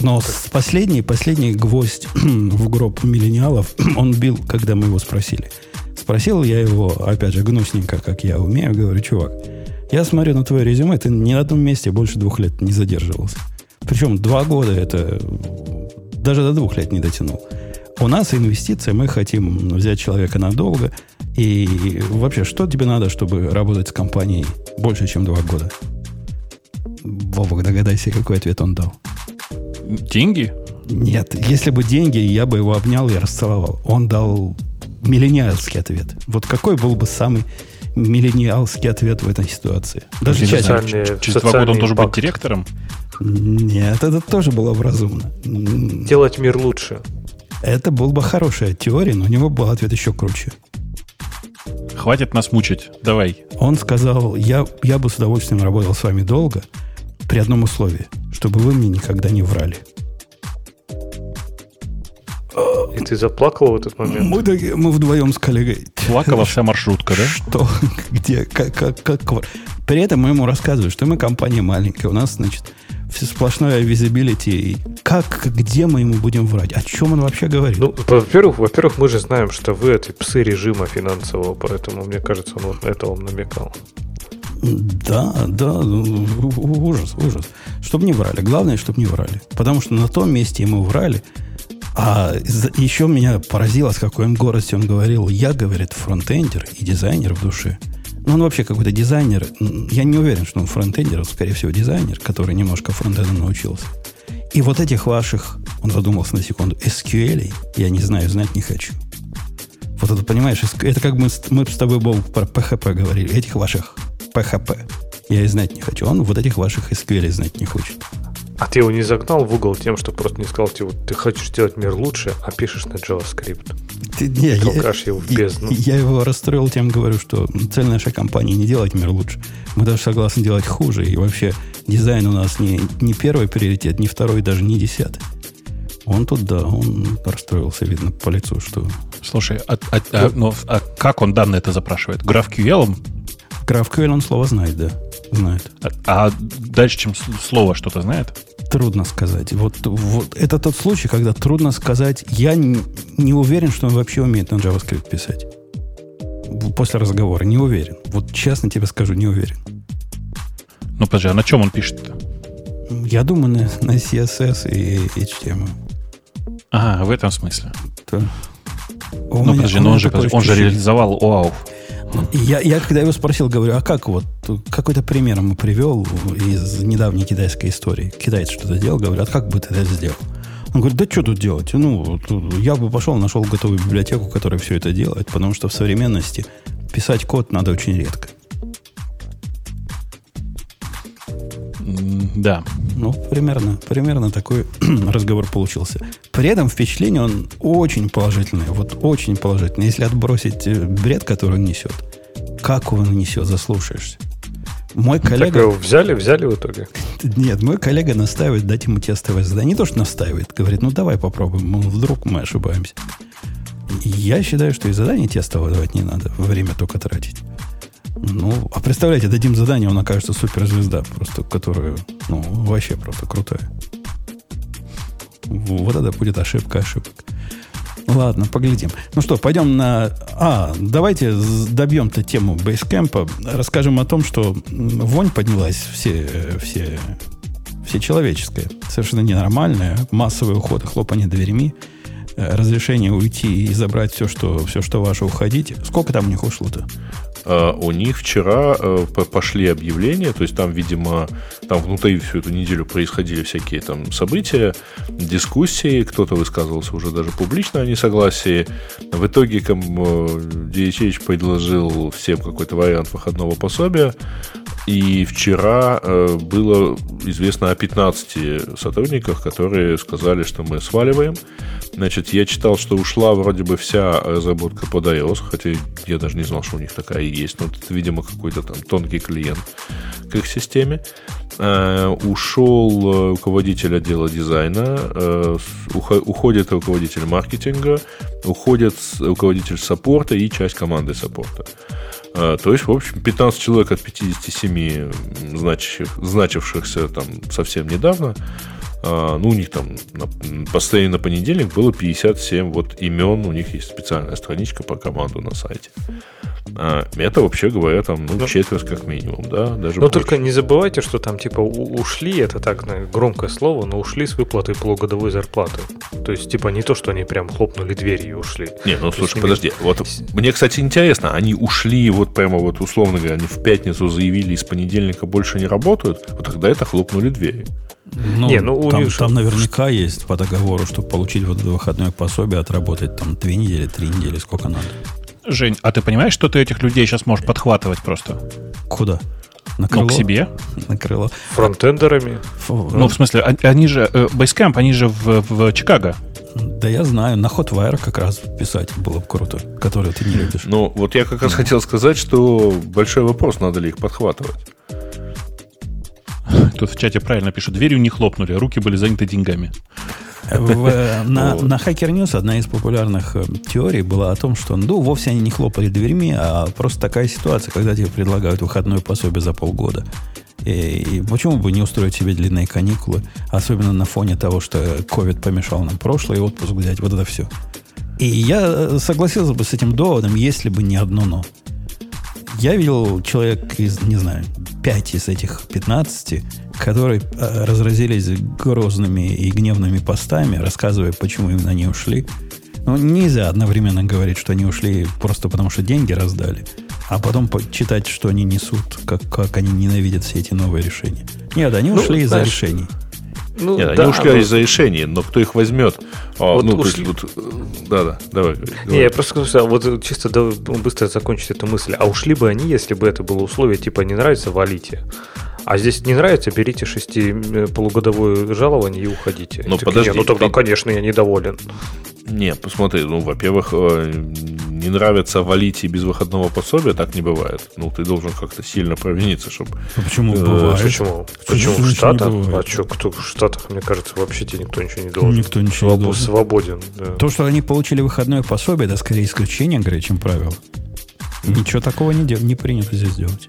[0.00, 0.20] Но
[0.52, 5.50] последний, последний гвоздь в гроб миллениалов он бил, когда мы его спросили.
[5.96, 9.32] Спросил я его, опять же, гнусненько, как я умею, говорю, чувак,
[9.90, 13.38] я смотрю на твое резюме, ты ни на одном месте больше двух лет не задерживался.
[13.80, 15.20] Причем два года это
[16.14, 17.40] даже до двух лет не дотянул.
[17.98, 20.92] У нас инвестиция, мы хотим взять человека надолго.
[21.36, 24.46] И вообще, что тебе надо, чтобы работать с компанией
[24.78, 25.70] больше, чем два года?
[27.04, 28.94] Бобок, догадайся, какой ответ он дал.
[29.84, 30.52] Деньги?
[30.88, 33.80] Нет, если бы деньги, я бы его обнял и расцеловал.
[33.84, 34.56] Он дал
[35.02, 36.16] миллениальский ответ.
[36.26, 37.44] Вот какой был бы самый
[37.94, 40.04] миллениалский ответ в этой ситуации?
[40.20, 42.64] Даже социальные, через два года он должен быть директором?
[43.20, 45.30] Нет, это тоже было бы разумно.
[45.44, 47.00] Делать мир лучше.
[47.62, 50.52] Это была бы хорошая теория, но у него был ответ еще круче.
[51.96, 52.90] Хватит нас мучить.
[53.02, 53.44] Давай.
[53.58, 56.62] Он сказал, я, я бы с удовольствием работал с вами долго,
[57.28, 59.76] при одном условии, чтобы вы мне никогда не врали.
[62.96, 64.30] И ты заплакал в этот момент?
[64.30, 65.86] Мы, мы вдвоем с коллегой.
[66.06, 67.24] Плакала вся маршрутка, да?
[67.26, 67.68] Что?
[68.10, 68.44] Где?
[68.46, 69.20] Как, как, как?
[69.86, 72.08] При этом мы ему рассказываем, что мы компания маленькая.
[72.08, 72.72] У нас, значит,
[73.10, 74.78] все сплошное визибилити.
[75.02, 76.72] Как, где мы ему будем врать?
[76.72, 77.78] О чем он вообще говорит?
[77.78, 82.54] Ну, во-первых, во-первых, мы же знаем, что вы это псы режима финансового, поэтому, мне кажется,
[82.56, 83.72] он вот на это вам намекал.
[84.62, 87.48] Да, да, ужас, ужас.
[87.82, 88.40] Чтобы не врали.
[88.40, 89.40] Главное, чтобы не врали.
[89.56, 91.22] Потому что на том месте ему врали.
[91.94, 92.34] А
[92.76, 95.28] еще меня поразило, с какой гордостью он говорил.
[95.28, 97.78] Я, говорит, фронтендер и дизайнер в душе.
[98.26, 99.46] Ну, он вообще какой-то дизайнер.
[99.90, 103.86] Я не уверен, что он фронтендер, он, скорее всего, дизайнер, который немножко фронтенду научился.
[104.52, 106.76] И вот этих ваших, Он задумался на секунду.
[106.76, 108.92] SQL я не знаю, знать не хочу.
[110.00, 113.32] Вот это, понимаешь, это как мы, мы с тобой, Бог, про PHP говорили.
[113.32, 113.94] Этих ваших
[114.34, 114.90] PHP
[115.28, 116.06] я и знать не хочу.
[116.06, 117.96] Он вот этих ваших SQL знать не хочет.
[118.58, 121.48] А ты его не загнал в угол тем, что просто не сказал, тебе, ты хочешь
[121.48, 123.74] сделать мир лучше, а пишешь на JavaScript.
[124.18, 125.70] Ты, не, я, его в бездну.
[125.70, 129.40] Я, я его расстроил тем, говорю, что цель нашей компании не делать мир лучше.
[129.74, 131.04] Мы даже согласны делать хуже.
[131.04, 131.52] И вообще
[131.86, 135.20] дизайн у нас не, не первый приоритет, не второй, даже не десятый.
[136.06, 138.86] Он тут, да, он расстроился, видно, по лицу, что...
[139.22, 142.22] Слушай, а, а, а, ну, а как он данные это запрашивает?
[142.22, 142.96] GraphQL?
[143.66, 144.90] GraphQL он слово знает, да,
[145.32, 145.70] знает.
[146.06, 148.36] А, а дальше, чем слово что-то знает?
[148.70, 149.52] Трудно сказать.
[149.52, 152.24] Вот, вот это тот случай, когда трудно сказать.
[152.28, 152.78] Я не,
[153.16, 155.46] не уверен, что он вообще умеет на JavaScript писать.
[156.76, 157.96] После разговора не уверен.
[158.06, 159.56] Вот честно тебе скажу, не уверен.
[160.98, 162.16] Ну, подожди, а на чем он пишет-то?
[163.04, 165.68] Я думаю, на, на CSS и HTML.
[166.70, 167.72] А, в этом смысле.
[168.10, 168.20] Да.
[169.12, 171.52] Ну, меня, подожди, но он же, он же реализовал ОАУ.
[172.32, 174.24] Я, я когда его спросил, говорю, а как вот,
[174.70, 178.12] какой-то пример ему привел из недавней китайской истории.
[178.18, 180.16] Китаец что-то делал, говорю, а как бы ты это сделал?
[180.74, 181.72] Он говорит, да что тут делать?
[181.72, 182.20] Ну,
[182.60, 186.44] я бы пошел, нашел готовую библиотеку, которая все это делает, потому что в современности
[186.92, 188.28] писать код надо очень редко.
[192.34, 192.64] Да.
[192.94, 194.66] Ну, примерно, примерно такой
[195.08, 196.00] разговор получился.
[196.32, 198.68] При этом впечатление он очень положительное.
[198.68, 199.86] Вот очень положительное.
[199.86, 201.92] Если отбросить э, бред, который он несет,
[202.62, 204.18] как он несет, заслушаешься.
[204.94, 205.52] Мой коллега...
[205.52, 206.88] Так его взяли, взяли в итоге?
[207.22, 209.74] Нет, мой коллега настаивает дать ему тестовое задание.
[209.74, 212.94] Не то, что настаивает, говорит, ну давай попробуем, мол, вдруг мы ошибаемся.
[214.02, 217.36] Я считаю, что и задание тестовое давать не надо, время только тратить.
[218.16, 221.96] Ну, а представляете, дадим задание, он окажется суперзвезда, просто которая,
[222.28, 223.60] ну, вообще просто крутая.
[225.44, 227.12] Вот это будет ошибка ошибок.
[228.08, 228.90] Ладно, поглядим.
[229.14, 230.12] Ну что, пойдем на...
[230.32, 231.34] А, давайте
[231.70, 233.28] добьем-то тему бейскэмпа.
[233.44, 236.28] Расскажем о том, что вонь поднялась все,
[236.62, 236.98] все,
[237.86, 238.68] все человеческая.
[238.88, 239.98] Совершенно ненормальная.
[240.12, 241.74] Массовый уход и хлопание дверями.
[242.36, 245.74] Э, разрешение уйти и забрать все, что, все, что ваше, уходить.
[245.84, 246.86] Сколько там у них ушло-то?
[247.48, 251.28] А, у них вчера э, пошли объявления, то есть там, видимо,
[251.68, 254.74] там внутри всю эту неделю происходили всякие там события,
[255.08, 258.66] дискуссии, кто-то высказывался уже даже публично о несогласии.
[259.12, 264.12] В итоге DHH предложил всем какой-то вариант выходного пособия,
[264.86, 271.34] и вчера э, было известно о 15 сотрудниках, которые сказали, что мы сваливаем.
[271.92, 275.72] Значит, я читал, что ушла вроде бы вся разработка под iOS, хотя
[276.06, 277.58] я даже не знал, что у них такая есть.
[277.58, 279.58] Но это, видимо, какой-то там тонкий клиент
[280.30, 281.02] к их системе.
[281.58, 285.58] Э, ушел э, руководитель отдела дизайна,
[285.94, 288.00] уходит руководитель маркетинга,
[288.44, 291.64] уходит руководитель саппорта и часть команды саппорта.
[292.36, 295.12] А, то есть, в общем, 15 человек от 57
[295.56, 298.34] значивших, значившихся там совсем недавно,
[299.02, 299.96] а, ну, у них там
[300.72, 305.54] постоянно на понедельник было 57 вот имен, у них есть специальная страничка по команду на
[305.54, 305.90] сайте.
[306.74, 310.50] А, это, вообще говоря, там, ну, ну четверть как минимум, да, даже Но только не
[310.50, 315.80] забывайте, что там, типа, ушли, это так, громкое слово, но ушли с выплатой полугодовой зарплаты.
[316.24, 318.68] То есть, типа, не то, что они прям хлопнули дверью и ушли.
[318.84, 320.02] Не, ну, слушай, подожди, вот
[320.32, 324.56] мне, кстати, интересно, они ушли вот прямо вот, условно говоря, они в пятницу заявили, и
[324.56, 327.66] с понедельника больше не работают, вот тогда это хлопнули дверью.
[328.14, 332.60] Ну, не, ну там, там наверняка есть по договору, чтобы получить вот это выходное пособие,
[332.60, 334.86] отработать там две недели, три недели, сколько надо.
[335.46, 338.38] Жень, а ты понимаешь, что ты этих людей сейчас можешь подхватывать просто?
[338.88, 339.20] Куда?
[339.78, 340.02] На крыло?
[340.04, 340.48] Ну, к себе.
[340.88, 341.30] На крыло.
[341.50, 342.38] Фронтендерами?
[342.60, 346.16] Фу, ну, в смысле, они же, э, Basecamp, они же в, в Чикаго.
[346.54, 350.62] Да я знаю, на Hotwire как раз писать было бы круто, который ты не любишь.
[350.64, 354.56] Ну, вот я как раз хотел сказать, что большой вопрос, надо ли их подхватывать.
[356.78, 359.72] Тут в чате правильно пишут, дверью не хлопнули, руки были заняты деньгами.
[360.50, 364.76] В, э, на, на Hacker News одна из популярных э, теорий была о том, что
[364.76, 369.40] ну, вовсе они не хлопали дверьми, а просто такая ситуация, когда тебе предлагают выходное пособие
[369.40, 370.04] за полгода.
[370.64, 375.40] И, и почему бы не устроить себе длинные каникулы, особенно на фоне того, что COVID
[375.40, 377.48] помешал нам прошлый отпуск взять, вот это все.
[378.18, 381.44] И я э, согласился бы с этим доводом, если бы не одно но.
[382.58, 384.44] Я видел человек из, не знаю,
[384.82, 386.42] 5 из этих 15,
[386.78, 392.26] которые э, разразились грозными и гневными постами, рассказывая, почему именно они ушли.
[392.84, 396.64] Ну, нельзя одновременно говорить, что они ушли просто потому, что деньги раздали,
[397.08, 401.26] а потом читать, что они несут, как, как они ненавидят все эти новые решения.
[401.56, 402.86] Нет, они ну, ушли из-за решений.
[403.58, 404.36] Ну, Нет, да, они ушли но...
[404.36, 405.98] из-за решения, но кто их возьмет?
[406.38, 407.04] А, вот ну, ушли...
[407.04, 407.24] вот,
[407.88, 408.56] да, да, давай.
[408.56, 408.86] давай.
[408.86, 411.94] Не, я просто скажу, вот чисто да, быстро закончить эту мысль.
[411.94, 415.04] А ушли бы они, если бы это было условие, типа, не нравится, валите.
[415.64, 419.64] А здесь не нравится, берите шести э, полугодовое жалование и уходите.
[419.66, 420.12] Ну, подожди.
[420.14, 421.58] ну, тогда, конечно, я недоволен.
[422.28, 424.12] Не, посмотри, ну, во-первых, э,
[424.68, 427.70] не нравится валить и без выходного пособия, так не бывает.
[427.76, 429.78] Ну, ты должен как-то сильно провиниться, чтобы...
[429.96, 430.82] А почему э, бывает?
[430.82, 431.26] Почему?
[431.46, 432.32] Почему, почему в Штатах?
[432.52, 435.34] А что, кто в Штатах, мне кажется, вообще тебе никто ничего не должен.
[435.34, 436.25] Никто ничего не должен.
[436.26, 437.06] Свободен, да.
[437.16, 440.52] То, что они получили выходное пособие, это скорее исключение, говоря, чем правило.
[441.44, 442.40] Ничего такого не, дел...
[442.40, 443.48] не принято здесь делать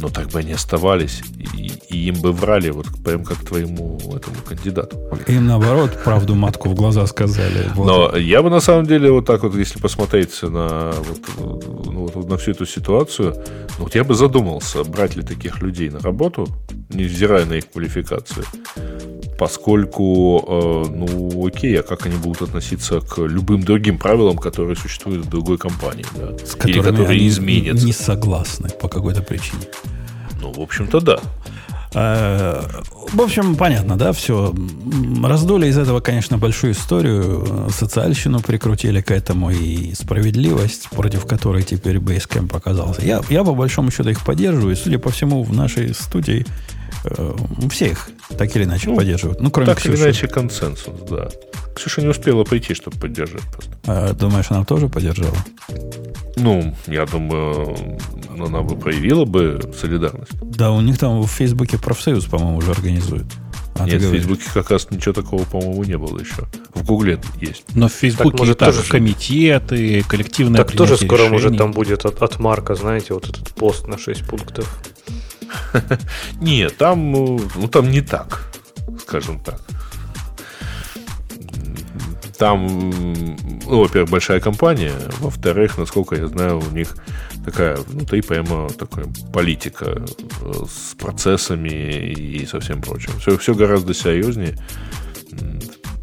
[0.00, 1.22] но так бы они оставались,
[1.54, 4.98] и, и им бы врали, вот прям как твоему этому кандидату.
[5.28, 7.68] Им наоборот правду матку в глаза сказали.
[7.74, 7.86] Вот.
[7.86, 11.20] Но я бы на самом деле вот так вот, если посмотреть на, вот,
[11.86, 13.34] ну, вот, на всю эту ситуацию,
[13.78, 16.48] ну, вот я бы задумался, брать ли таких людей на работу,
[16.90, 18.44] невзирая на их квалификацию
[19.40, 25.24] поскольку, э, ну, окей, а как они будут относиться к любым другим правилам, которые существуют
[25.24, 26.36] в другой компании, да?
[26.44, 27.86] С которыми Или которые они изменятся.
[27.86, 29.62] не согласны по какой-то причине.
[30.42, 31.20] Ну, в общем-то, да.
[31.94, 32.62] Э,
[33.14, 34.54] в общем, понятно, да, все.
[35.24, 37.70] Раздули из этого, конечно, большую историю.
[37.70, 43.00] Социальщину прикрутили к этому и справедливость, против которой теперь Basecamp оказался.
[43.00, 44.74] Я, я по большому счету их поддерживаю.
[44.74, 46.44] И, судя по всему, в нашей студии
[47.70, 49.40] все их так или иначе ну, поддерживают.
[49.40, 49.94] Ну, кроме так Ксюши.
[49.94, 51.28] или иначе консенсус, да.
[51.74, 53.70] Ксюша не успела прийти, чтобы поддержать просто.
[53.86, 55.36] А, думаешь, она тоже поддержала?
[56.36, 57.98] Ну, я думаю,
[58.38, 60.32] она бы проявила бы солидарность.
[60.42, 63.26] Да, у них там в Фейсбуке профсоюз, по-моему, уже организует.
[63.78, 66.46] А Нет, в Фейсбуке как раз ничего такого, по-моему, не было еще.
[66.74, 67.64] В Гугле есть.
[67.74, 71.30] Но в Фейсбуке так, может, тоже комитеты, коллективные Так тоже скоро решений.
[71.30, 74.82] может там будет от, от Марка, знаете, вот этот пост на 6 пунктов.
[76.40, 78.52] Нет, там, ну, там не так,
[79.00, 79.60] скажем так.
[82.38, 82.90] Там,
[83.66, 86.96] ну, во-первых, большая компания, во-вторых, насколько я знаю, у них
[87.44, 90.02] такая, ну, ты прямо такая политика
[90.42, 93.12] э, с процессами и со всем прочим.
[93.18, 94.56] Все, все гораздо серьезнее.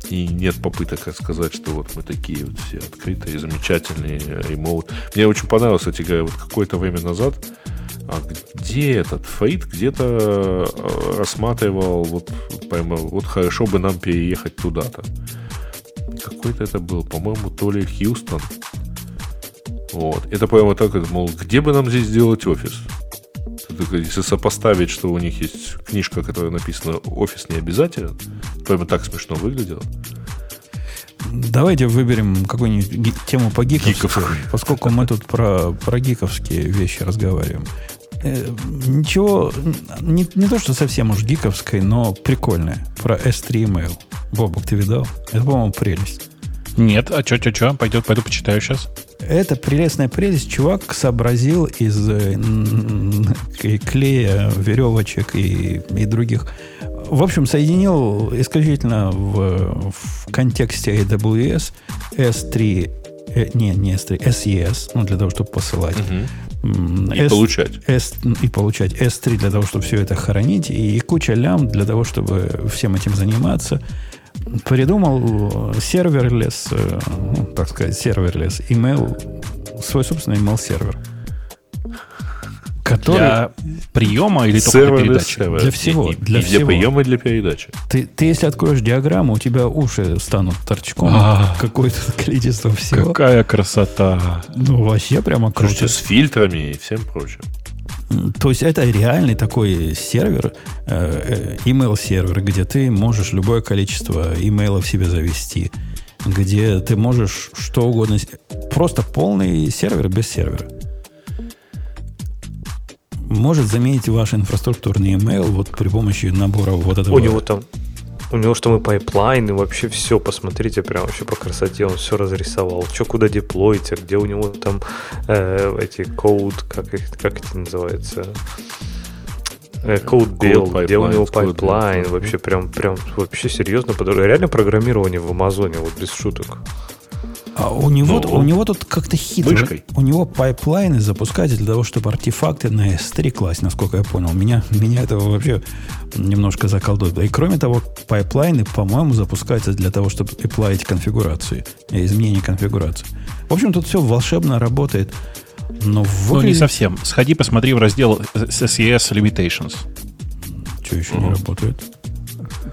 [0.10, 4.92] И нет попыток сказать, что вот мы такие вот все открытые, замечательные, ремоут.
[5.16, 7.36] Мне очень понравилось, кстати говоря, вот какое-то время назад
[8.08, 8.22] а
[8.54, 12.32] где этот Фейт где-то э, рассматривал, вот,
[12.70, 15.04] прямо, вот хорошо бы нам переехать туда-то.
[16.24, 18.40] Какой-то это был, по-моему, то ли Хьюстон.
[19.92, 20.26] Вот.
[20.32, 22.80] Это прямо так, мол, где бы нам здесь сделать офис?
[23.92, 28.18] Если сопоставить, что у них есть книжка, которая написана «Офис не обязателен»,
[28.66, 29.82] прямо так смешно выглядело.
[31.32, 34.08] Давайте выберем какую-нибудь тему по гиковски,
[34.52, 37.66] поскольку мы тут про, про гиковские вещи разговариваем.
[38.24, 39.52] Э, ничего,
[40.02, 42.86] не, не то, что совсем уж гиковской, но прикольное.
[43.02, 43.92] Про S3 email.
[44.32, 45.08] Бобок, ты видал?
[45.32, 46.27] Это, по-моему, прелесть.
[46.78, 47.74] Нет, а что, что, что?
[47.74, 48.88] Пойдет, пойду почитаю сейчас.
[49.20, 50.50] Это прелестная прелесть.
[50.50, 52.36] Чувак сообразил из э,
[53.84, 56.48] клея, веревочек и, и других.
[56.82, 61.74] В общем, соединил исключительно в, в контексте AWS
[62.16, 62.92] S3,
[63.30, 66.00] э, не, не S3, SES, ну, для того, чтобы посылать.
[66.00, 66.28] Угу
[66.64, 67.72] и S, получать.
[67.88, 72.04] S, и получать S3 для того, чтобы все это хранить, и куча лямбд для того,
[72.04, 73.82] чтобы всем этим заниматься.
[74.66, 77.00] Придумал serverless, э,
[77.36, 79.44] ну, так сказать, serverless, email,
[79.82, 80.98] свой собственный email сервер.
[82.88, 83.18] Который...
[83.18, 83.52] Для
[83.92, 85.36] приема или только для передачи?
[85.36, 85.62] Сервер.
[85.62, 86.12] Для всего.
[86.12, 86.58] И, для, и всего.
[86.60, 87.70] для приема и для передачи.
[87.90, 91.10] Ты, ты, если откроешь диаграмму, у тебя уши станут торчком.
[91.12, 93.08] А, какое-то количество всего.
[93.08, 94.42] Какая красота.
[94.56, 95.74] Ну, вообще прямо круто.
[95.74, 97.42] Слушайте, с фильтрами и всем прочим.
[98.40, 100.54] То есть это реальный такой сервер,
[100.86, 105.72] э, э, email сервер, где ты можешь любое количество имейлов себе завести,
[106.26, 108.18] где ты можешь что угодно,
[108.72, 110.68] просто полный сервер без сервера
[113.30, 117.16] может заменить ваш инфраструктурный email вот при помощи набора вот этого.
[117.16, 117.62] У него там
[118.32, 122.18] у него что мы pipeline и вообще все, посмотрите, прям вообще по красоте он все
[122.18, 122.86] разрисовал.
[122.94, 124.82] Что куда деплоить, а где у него там
[125.28, 126.90] э, эти код, как,
[127.22, 128.26] как это называется?
[130.06, 135.32] Код э, build, где у него pipeline, вообще прям, прям вообще серьезно, реально программирование в
[135.32, 136.58] Амазоне, вот без шуток.
[137.58, 139.52] А у него, ну, у него тут как-то хитро.
[139.52, 139.84] Мышкой.
[139.96, 144.32] У него пайплайны запускать для того, чтобы артефакты на S3 класть, насколько я понял.
[144.34, 145.64] Меня, меня это вообще
[146.16, 147.18] немножко заколдует.
[147.18, 153.08] И кроме того, пайплайны, по-моему, запускаются для того, чтобы apply ить конфигурации, изменение конфигурации.
[153.50, 155.12] В общем, тут все волшебно работает.
[155.84, 156.30] Но выглядит...
[156.30, 156.98] Ну, не совсем.
[157.04, 159.76] Сходи, посмотри в раздел SES Limitations.
[160.84, 161.24] Что еще угу.
[161.24, 161.84] не работает?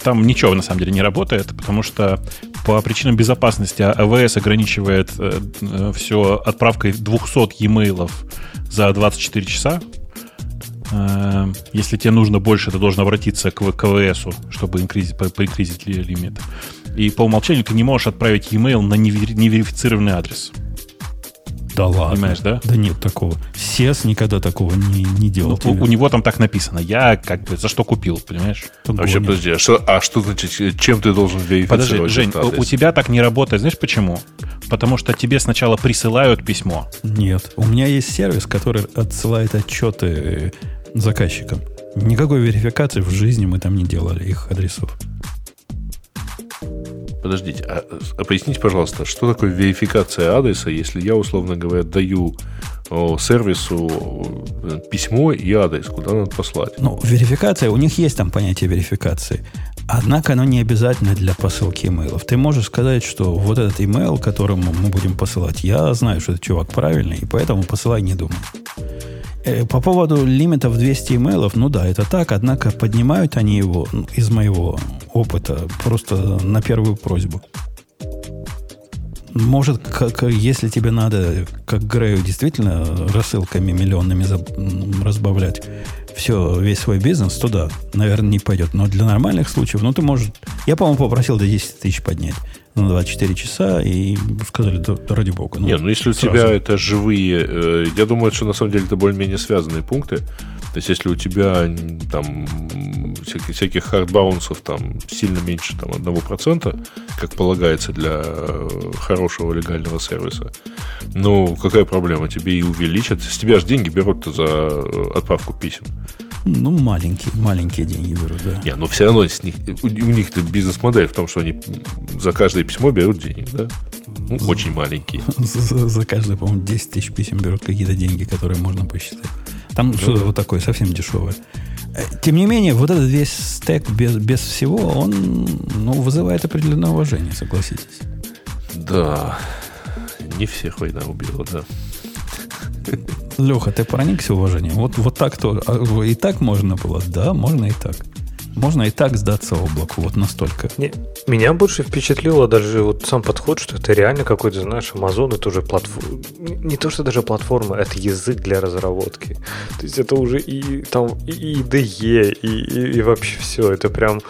[0.05, 2.23] там ничего на самом деле не работает, потому что
[2.65, 8.11] по причинам безопасности АВС ограничивает э, э, все отправкой 200 e-mail
[8.71, 9.81] за 24 часа.
[10.91, 16.41] Э, если тебе нужно больше, ты должен обратиться к КВСу, чтобы прикризить лимит.
[16.97, 20.53] И по умолчанию ты не можешь отправить e-mail на неверифицированный адрес.
[21.75, 22.15] Да ладно.
[22.15, 22.61] Понимаешь, да?
[22.65, 23.37] Да нет такого.
[23.55, 25.59] SES никогда такого не, не делал.
[25.65, 26.79] Ну, у, у него там так написано.
[26.79, 28.65] Я как бы за что купил, понимаешь?
[28.87, 31.69] Вообще, подожди, а что, а что значит, чем ты должен верифицировать?
[31.69, 33.61] Подожди, Жень, у, у тебя так не работает.
[33.61, 34.21] Знаешь почему?
[34.71, 36.89] Потому что тебе сначала присылают письмо.
[37.03, 37.53] Нет.
[37.57, 40.53] У меня есть сервис, который отсылает отчеты
[40.95, 41.61] заказчикам.
[41.97, 44.97] Никакой верификации в жизни мы там не делали их адресов.
[47.25, 47.83] Подождите, а,
[48.19, 52.37] а поясните, пожалуйста, что такое верификация адреса, если я, условно говоря, даю
[53.19, 56.79] сервису э, письмо и адрес, куда надо послать?
[56.79, 59.43] Ну, верификация, у них есть там понятие верификации.
[59.89, 62.27] Однако оно не обязательно для посылки имейлов.
[62.27, 66.45] Ты можешь сказать, что вот этот имейл, которому мы будем посылать, я знаю, что этот
[66.45, 68.37] чувак правильный, и поэтому посылай не думай.
[69.45, 74.31] Э, по поводу лимитов 200 имейлов, ну да, это так, однако поднимают они его из
[74.31, 74.79] моего
[75.13, 77.43] опыта просто на первую просьбу.
[79.35, 84.25] Может, как, если тебе надо, как Грею, действительно рассылками миллионными
[85.05, 85.61] разбавлять
[86.17, 88.75] все, весь свой бизнес, то да, наверное, не пойдет.
[88.75, 90.29] Но для нормальных случаев, ну, ты можешь...
[90.67, 92.37] Я, по-моему, попросил до 10 тысяч поднять
[92.75, 94.17] на 24 часа и
[94.47, 95.59] сказали, да, да ради бога.
[95.61, 96.29] Ну, Нет, ну если сразу.
[96.29, 100.19] у тебя это живые, э, я думаю, что на самом деле это более-менее связанные пункты.
[100.19, 101.73] То есть если у тебя
[102.11, 102.47] там
[103.23, 108.69] всяких, всяких хардбаунсов там сильно меньше там, 1%, как полагается для э,
[108.99, 110.51] хорошего легального сервиса,
[111.15, 112.29] ну какая проблема?
[112.29, 113.23] Тебе и увеличат.
[113.23, 115.85] С тебя же деньги берут за э, отправку писем.
[116.45, 118.61] Ну, маленькие, маленькие деньги берут, да.
[118.65, 121.61] Не, но все равно с них, у, у них бизнес-модель в том, что они
[122.21, 123.69] за каждое письмо берут деньги, да?
[124.29, 125.23] Ну, за, очень маленькие.
[125.39, 129.31] За, за каждое, по-моему, 10 тысяч писем берут какие-то деньги, которые можно посчитать.
[129.75, 129.99] Там да.
[129.99, 131.35] что-то вот такое, совсем дешевое.
[131.95, 136.91] Э, тем не менее, вот этот весь стек без, без всего, он ну, вызывает определенное
[136.91, 138.01] уважение, согласитесь.
[138.75, 139.39] Да.
[140.39, 141.65] Не всех война убила, да.
[143.39, 144.75] Леха, ты проникся уважением?
[144.75, 145.61] Вот, вот так то.
[145.67, 147.03] А, и так можно было?
[147.07, 147.97] Да, можно и так.
[148.57, 150.71] Можно и так сдаться облаку, вот настолько.
[150.77, 150.93] Не,
[151.27, 155.61] меня больше впечатлило даже вот сам подход, что это реально какой-то, знаешь, Amazon это уже
[155.61, 156.23] платформа.
[156.39, 159.35] Не то, что даже платформа, это язык для разработки.
[159.79, 163.73] То есть это уже и там и IDE, и, и, и вообще все.
[163.73, 164.21] Это прям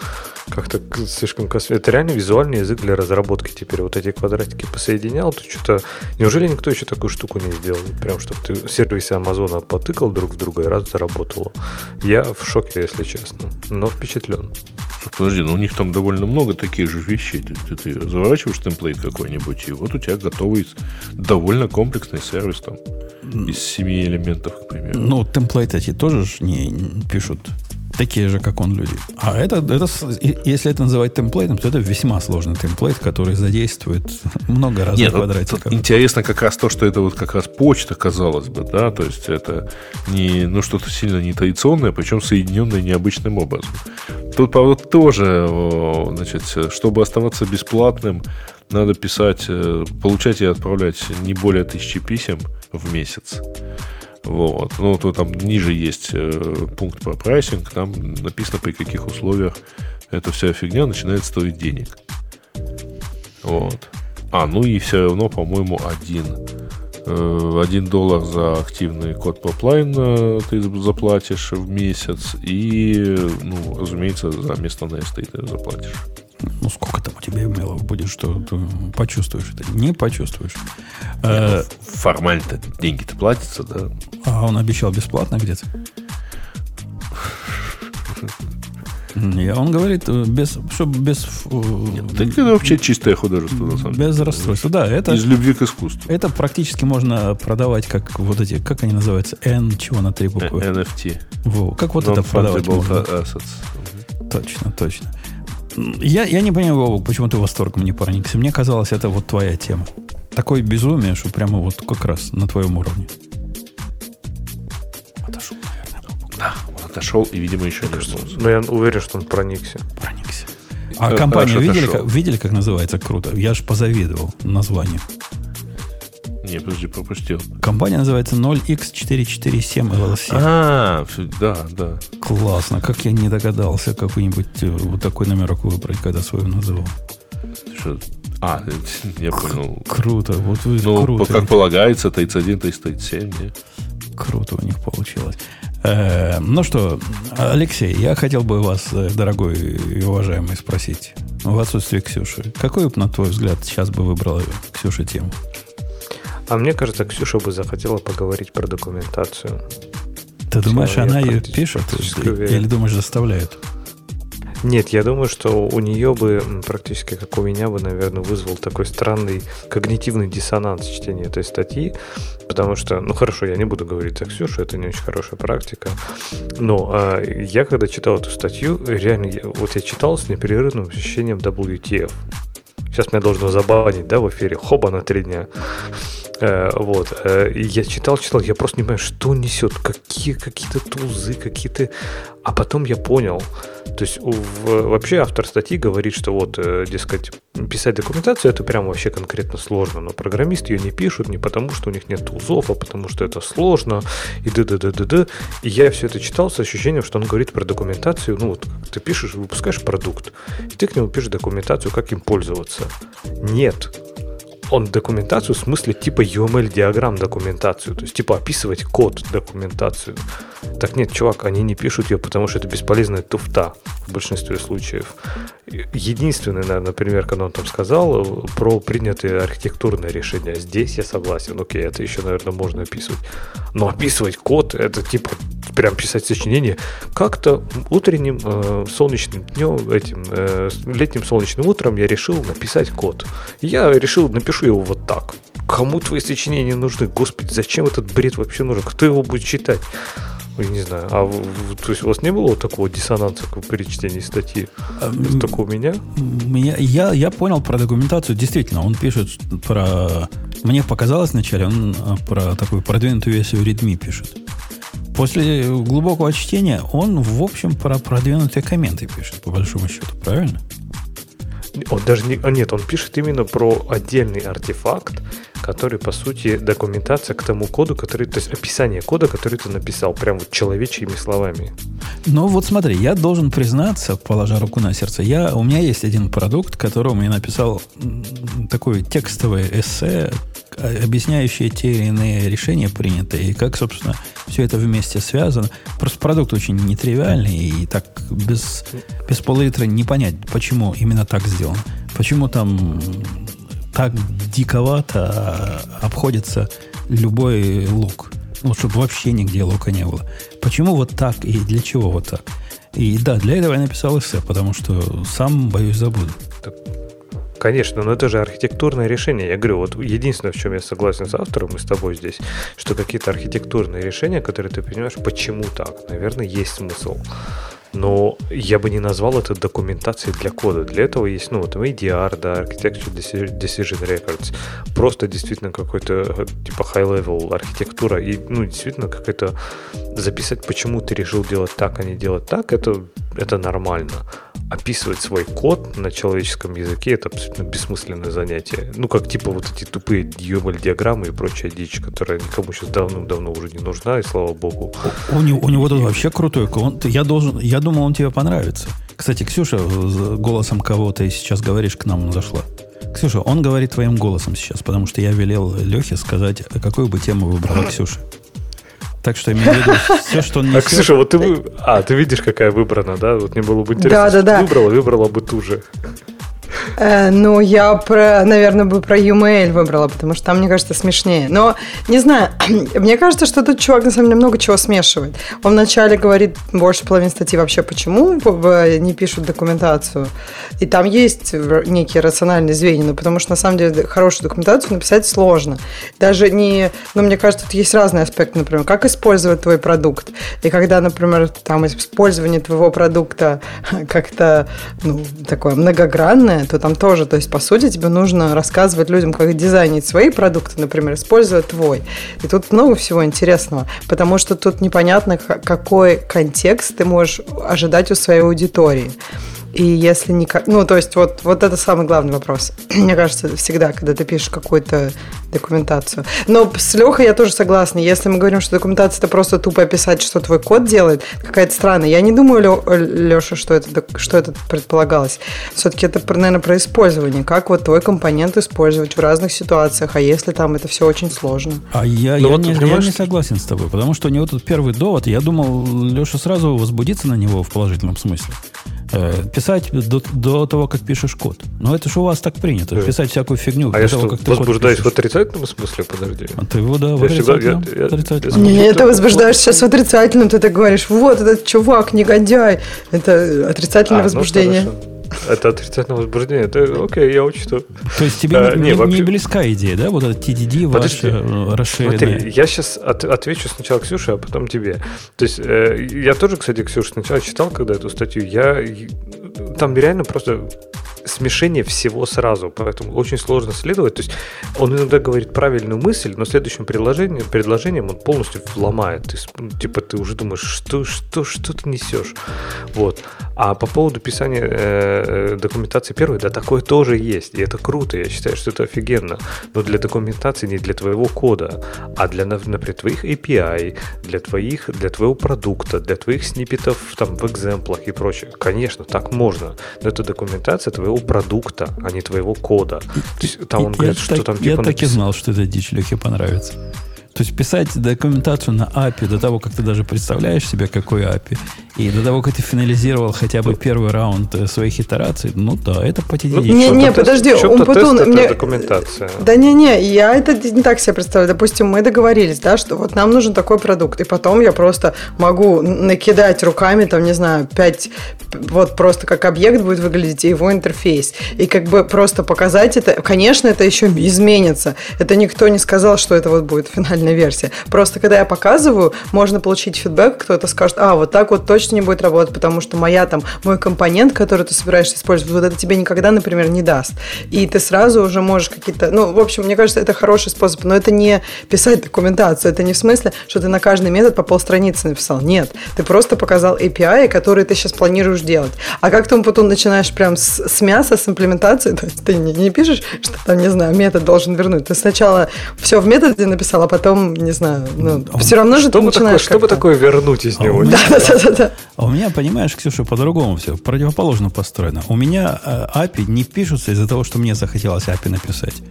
[0.51, 1.79] как-то слишком косвенно.
[1.79, 3.83] Это реально визуальный язык для разработки теперь.
[3.83, 5.81] Вот эти квадратики посоединял, то что-то...
[6.19, 7.81] Неужели никто еще такую штуку не сделал?
[8.01, 11.53] Прям, чтобы ты сервисы Амазона потыкал друг с друга и раз заработало.
[12.03, 13.51] Я в шоке, если честно.
[13.71, 14.51] Но впечатлен.
[15.17, 17.43] Подожди, ну у них там довольно много таких же вещей.
[17.43, 20.67] Ты, ты, ты заворачиваешь темплейт какой-нибудь, и вот у тебя готовый
[21.13, 22.77] довольно комплексный сервис там
[23.47, 24.99] из семи элементов, к примеру.
[24.99, 27.39] Ну, темплейты эти тоже не пишут
[27.97, 28.95] такие же, как он люди.
[29.17, 29.87] А это, это,
[30.45, 34.05] если это называть темплейтом, то это весьма сложный темплейт, который задействует
[34.49, 35.73] много разных Нет, квадратиков.
[35.73, 39.29] интересно как раз то, что это вот как раз почта, казалось бы, да, то есть
[39.29, 39.71] это
[40.09, 43.71] не, ну, что-то сильно нетрадиционное, причем соединенное необычным образом.
[44.37, 45.49] Тут, правда, тоже,
[46.15, 48.23] значит, чтобы оставаться бесплатным,
[48.71, 52.39] надо писать, э, получать и отправлять не более тысячи писем
[52.73, 53.41] в месяц.
[54.25, 54.73] Вот.
[54.79, 59.55] Ну, то там ниже есть э, пункт про прайсинг, там написано, при каких условиях
[60.11, 61.99] эта вся фигня начинает стоить денег.
[63.43, 63.89] Вот.
[64.33, 66.25] А, ну и все равно, по-моему, один.
[67.07, 72.35] Э, один доллар за активный код поплайн э, ты заплатишь в месяц.
[72.43, 75.93] И, ну, разумеется, за место на ты заплатишь.
[76.61, 78.59] Ну, сколько там у тебя имейлов будет, что ты
[78.93, 79.71] почувствуешь это?
[79.73, 80.55] Не почувствуешь.
[81.23, 83.91] Э, ну, формально-то деньги-то платятся, да?
[84.25, 85.67] А он обещал бесплатно где-то?
[89.15, 91.25] Не, он говорит, э, без, что без...
[91.45, 91.63] Э,
[92.19, 94.09] Нет, это вообще чистое художество, на самом деле.
[94.09, 94.87] Без расстройства, да.
[94.87, 96.11] Это, Из любви к искусству.
[96.13, 100.61] Это практически можно продавать как вот эти, как они называются, N, чего на три буквы?
[100.61, 101.21] NFT.
[101.45, 102.95] Во, как вот это продавать можно?
[102.95, 103.43] Assets.
[104.33, 105.13] Точно, точно.
[105.77, 108.39] Я, я не понимаю, почему ты восторгом не проникся.
[108.39, 109.87] Мне казалось, это вот твоя тема.
[110.35, 113.07] Такое безумие, что прямо вот как раз на твоем уровне.
[115.27, 116.19] Отошел, наверное.
[116.37, 118.39] Да, он отошел и, видимо, еще не вернулся.
[118.39, 119.79] Но я уверен, что он проникся.
[120.01, 120.47] Проникся.
[120.99, 123.35] А э, компанию видели как, видели, как называется круто?
[123.35, 125.01] Я же позавидовал названию.
[126.55, 127.41] Не, подожди, пропустил.
[127.61, 130.29] Компания называется 0x447 LLC.
[130.31, 131.05] А,
[131.41, 131.99] да, да.
[132.21, 132.81] Классно.
[132.81, 136.87] Как я не догадался какой-нибудь э, вот такой номерок выбрать, когда свою называл.
[137.77, 137.99] Что?
[138.41, 138.63] А,
[139.19, 139.83] я понял.
[139.89, 140.35] Круто.
[140.35, 141.33] Вот вы ну, круто.
[141.33, 143.53] как полагается, 31, 37, не?
[144.15, 145.37] Круто у них получилось.
[145.83, 147.01] Э, ну что,
[147.37, 152.53] Алексей, я хотел бы вас, э, дорогой и уважаемый, спросить в отсутствие Ксюши.
[152.61, 154.41] Какой, на твой взгляд, сейчас бы выбрала
[154.73, 155.33] Ксюша тему?
[156.49, 159.61] А мне кажется, Ксюша бы захотела поговорить про документацию.
[160.51, 161.83] Ты думаешь, она ее пишет?
[162.27, 163.59] Или думаешь, заставляет?
[164.65, 168.87] Нет, я думаю, что у нее бы практически как у меня бы, наверное, вызвал такой
[168.87, 171.93] странный когнитивный диссонанс чтения этой статьи,
[172.49, 175.91] потому что, ну хорошо, я не буду говорить за Ксюшу, это не очень хорошая практика,
[176.59, 181.37] но а, я когда читал эту статью, реально, я, вот я читал с непрерывным ощущением
[181.37, 182.11] WTF.
[182.87, 185.47] Сейчас меня должно забанить, да, в эфире, хоба на три дня.
[186.45, 187.21] Э, вот.
[187.25, 191.89] Э, я читал, читал, я просто не понимаю, что несет, какие какие-то тузы, какие-то...
[192.43, 193.43] А потом я понял,
[193.97, 197.31] то есть вообще автор статьи говорит, что вот, э, дескать,
[197.71, 201.89] писать документацию это прям вообще конкретно сложно, но программисты ее не пишут не потому, что
[201.89, 204.03] у них нет тулзов, а потому что это сложно,
[204.45, 205.27] и д д д д д
[205.63, 209.01] И я все это читал с ощущением, что он говорит про документацию, ну вот ты
[209.01, 212.83] пишешь, выпускаешь продукт, и ты к нему пишешь документацию, как им пользоваться.
[213.25, 213.91] Нет,
[214.71, 220.17] он документацию в смысле типа UML-диаграмм документацию, то есть типа описывать код документацию.
[220.81, 223.75] Так нет, чувак, они не пишут ее, потому что это бесполезная туфта
[224.07, 225.15] в большинстве случаев.
[225.67, 230.55] Единственный, наверное, пример, когда он там сказал э, про принятые архитектурные решения.
[230.55, 233.21] Здесь я согласен, окей, это еще, наверное, можно описывать.
[233.73, 235.31] Но описывать код, это типа
[235.75, 236.77] прям писать сочинение,
[237.15, 243.27] как-то утренним э, солнечным днем, этим э, летним солнечным утром я решил написать код.
[243.61, 245.35] Я решил, напишу его вот так.
[245.67, 247.07] Кому твои сочинения нужны?
[247.07, 248.83] Господи, зачем этот бред вообще нужен?
[248.83, 249.81] Кто его будет читать?
[250.59, 251.09] Я не знаю.
[251.11, 251.31] А
[251.77, 254.69] то есть у вас не было вот такого диссонанса при чтении статьи?
[255.01, 255.95] А, только у меня?
[256.17, 258.37] меня я, я понял про документацию.
[258.37, 259.31] Действительно, он пишет
[259.67, 260.29] про...
[260.63, 264.37] Мне показалось вначале, он а, про такую продвинутую версию Redmi пишет.
[265.17, 270.61] После глубокого чтения он, в общем, про продвинутые комменты пишет, по большому счету, правильно?
[271.91, 272.39] Он даже не...
[272.43, 275.21] А нет, он пишет именно про отдельный артефакт,
[275.65, 280.13] который, по сути, документация к тому коду, который, то есть описание кода, который ты написал,
[280.13, 281.73] прям вот человечьими словами.
[282.27, 286.29] Ну вот смотри, я должен признаться, положа руку на сердце, я, у меня есть один
[286.29, 287.81] продукт, которому я написал
[288.69, 290.31] такое текстовое эссе,
[290.77, 294.15] объясняющее те или иные решения принятые, и как, собственно,
[294.47, 295.71] все это вместе связано.
[295.99, 298.85] Просто продукт очень нетривиальный, и так без,
[299.27, 301.79] без пол-литра не понять, почему именно так сделано.
[302.15, 303.01] Почему там
[303.95, 304.13] так
[304.51, 306.69] диковато обходится
[307.09, 308.33] любой лук.
[308.63, 310.23] Ну, чтобы вообще нигде лука не было.
[310.61, 312.43] Почему вот так и для чего вот так?
[312.95, 316.33] И да, для этого я написал эссе, потому что сам, боюсь, забуду.
[317.59, 319.49] Конечно, но это же архитектурное решение.
[319.49, 322.39] Я говорю, вот единственное, в чем я согласен с автором и с тобой здесь,
[322.77, 327.17] что какие-то архитектурные решения, которые ты понимаешь, почему так, наверное, есть смысл
[327.95, 330.85] но я бы не назвал это документацией для кода.
[330.85, 334.55] Для этого есть, ну, вот ADR, да, Architecture Decision Records,
[334.95, 339.55] просто действительно какой-то типа high-level архитектура, и, ну, действительно какая-то
[340.17, 343.05] записать, почему ты решил делать так, а не делать так, это,
[343.37, 344.25] это нормально
[344.71, 348.93] описывать свой код на человеческом языке это абсолютно бессмысленное занятие.
[348.97, 353.69] Ну, как типа вот эти тупые UML-диаграммы и прочая дичь, которая никому сейчас давным-давно уже
[353.69, 354.93] не нужна, и слава богу.
[355.33, 358.31] У, у, него, у него тут вообще крутой он, я, должен, я думал, он тебе
[358.31, 358.89] понравится.
[359.17, 362.63] Кстати, Ксюша голосом кого ты сейчас говоришь к нам зашла.
[363.15, 367.47] Ксюша, он говорит твоим голосом сейчас, потому что я велел Лехе сказать, какую бы тему
[367.49, 368.19] выбрала Ксюша.
[369.25, 370.85] Так что имею в виду все, что он несет.
[370.85, 371.65] А, Ксюша, вот ты...
[371.79, 373.37] А, ты видишь, какая выбрана, да?
[373.37, 374.61] Вот мне было бы интересно, да, да, да.
[374.61, 375.83] выбрала, выбрала бы ту же.
[376.97, 381.49] Э, ну, я, про, наверное, бы про UML выбрала, потому что там, мне кажется, смешнее.
[381.49, 381.75] Но,
[382.09, 382.51] не знаю,
[382.95, 385.35] мне кажется, что этот чувак, на самом деле, много чего смешивает.
[385.63, 390.29] Он вначале говорит больше половины статьи вообще, почему не пишут документацию.
[390.81, 395.27] И там есть некие рациональные звенья, но потому что, на самом деле, хорошую документацию написать
[395.27, 395.79] сложно.
[396.19, 396.91] Даже не...
[397.15, 400.31] Ну, мне кажется, тут есть разные аспекты, например, как использовать твой продукт.
[400.63, 403.61] И когда, например, там использование твоего продукта
[404.09, 404.69] как-то,
[405.03, 409.55] ну, такое многогранное, то там тоже, то есть, по сути, тебе нужно рассказывать людям, как
[409.55, 412.03] дизайнить свои продукты, например, используя твой.
[412.43, 418.17] И тут много всего интересного, потому что тут непонятно, какой контекст ты можешь ожидать у
[418.17, 419.13] своей аудитории.
[419.75, 420.49] И если не...
[420.67, 422.73] Ну, то есть вот, вот это самый главный вопрос.
[422.95, 425.13] Мне кажется, всегда, когда ты пишешь какую-то
[425.53, 426.25] документацию.
[426.47, 427.99] Но с Лехой я тоже согласна.
[427.99, 432.09] Если мы говорим, что документация это просто тупо описать, что твой код делает, какая-то странная.
[432.09, 435.39] Я не думаю, Леша, что это, что это предполагалось.
[435.75, 437.45] Все-таки это, наверное, про использование.
[437.45, 441.75] Как вот твой компонент использовать в разных ситуациях, а если там это все очень сложно.
[441.93, 444.47] А я, ну, я, вот, не, я не согласен с тобой, потому что у него
[444.47, 448.55] тут первый довод, я думал, Леша сразу возбудится на него в положительном смысле.
[449.13, 451.59] Э, писать до, до того, как пишешь код.
[451.81, 452.97] Но это же у вас так принято.
[452.97, 453.93] Писать всякую фигню.
[453.95, 456.05] А я того, что, как возбуждаюсь в отрицательном смысле?
[456.05, 456.47] Подожди.
[456.57, 457.85] А ты его, да, в отрицательном.
[457.93, 458.63] Я, я, отрицательном.
[458.63, 460.49] Не, не, это возбуждаешь сейчас в отрицательном.
[460.49, 462.81] Ты так говоришь, вот этот чувак, негодяй.
[463.11, 464.83] Это отрицательное а, ну, возбуждение.
[464.85, 465.14] Ну,
[465.49, 466.65] это отрицательное возбуждение.
[466.65, 467.81] Это окей, я учту.
[468.19, 469.19] То есть тебе а, не, не, вообще...
[469.19, 470.11] не близка идея, да?
[470.11, 472.19] Вот этот TDD Подожди, ваш расширенный.
[472.19, 475.01] Смотри, я сейчас от, отвечу сначала Ксюше, а потом тебе.
[475.37, 478.45] То есть э, я тоже, кстати, Ксюша, сначала читал, когда эту статью.
[478.45, 478.85] Я
[479.79, 480.69] там реально просто
[481.25, 484.15] смешение всего сразу, поэтому очень сложно следовать.
[484.15, 484.33] То есть
[484.79, 489.25] он иногда говорит правильную мысль, но следующим предложением, предложением он полностью вломает.
[489.25, 492.35] Ты, ну, типа ты уже думаешь, что, что, что ты несешь.
[492.95, 493.23] Вот.
[493.57, 497.55] А по поводу писания э, э, документации первой, да, такое тоже есть.
[497.55, 499.39] И это круто, я считаю, что это офигенно.
[499.75, 501.83] Но для документации не для твоего кода,
[502.17, 507.47] а для, например, твоих API, для, твоих, для твоего продукта, для твоих сниппетов там, в
[507.47, 508.51] экземплах и прочее.
[508.59, 509.77] Конечно, так можно.
[510.03, 513.01] Но это документация твоего твоего продукта, а не твоего кода.
[513.01, 514.69] То есть там он я говорит, что там типа...
[514.69, 516.73] Я так и знал, что эта дичь Лехе понравится.
[517.35, 521.59] То есть писать документацию на API до того, как ты даже представляешь себе, какой API,
[521.97, 526.05] и до того, как ты финализировал хотя бы первый раунд э, своих итераций, ну да,
[526.05, 526.57] это потедить.
[526.57, 528.17] Ну, не, не, подожди, он потом...
[528.17, 528.49] Мне...
[528.49, 529.31] документация.
[529.41, 531.49] Да не, не, я это не так себе представляю.
[531.49, 535.83] Допустим, мы договорились, да, что вот нам нужен такой продукт, и потом я просто могу
[535.83, 538.11] накидать руками, там, не знаю, пять,
[538.53, 541.33] вот просто как объект будет выглядеть и его интерфейс.
[541.59, 544.97] И как бы просто показать это, конечно, это еще изменится.
[545.21, 547.71] Это никто не сказал, что это вот будет финальная версия.
[547.89, 552.01] Просто когда я показываю, можно получить фидбэк, кто-то скажет, а, вот так вот точно не
[552.01, 555.97] будет работать, потому что моя там, мой компонент, который ты собираешься использовать, вот это тебе
[555.97, 557.13] никогда, например, не даст.
[557.51, 560.95] И ты сразу уже можешь какие-то, ну, в общем, мне кажется, это хороший способ, но
[560.95, 565.09] это не писать документацию, это не в смысле, что ты на каждый метод по полстраницы
[565.09, 565.41] написал.
[565.41, 568.73] Нет, ты просто показал API, которые ты сейчас планируешь делать.
[569.01, 572.53] А как ты потом начинаешь прям с, с мяса, с имплементацией, то есть ты не,
[572.53, 574.87] не пишешь, что там, не знаю, метод должен вернуть.
[574.87, 578.89] Ты сначала все в методе написал, а потом не знаю, ну, а все равно же
[578.89, 579.43] что ты начинаешь...
[579.43, 580.85] Такое, чтобы такое вернуть из него?
[580.85, 581.73] Да, да, да, да.
[581.97, 585.03] А у меня, понимаешь, Ксюша, по-другому все, противоположно построено.
[585.09, 588.83] У меня э, API не пишутся из-за того, что мне захотелось API написать.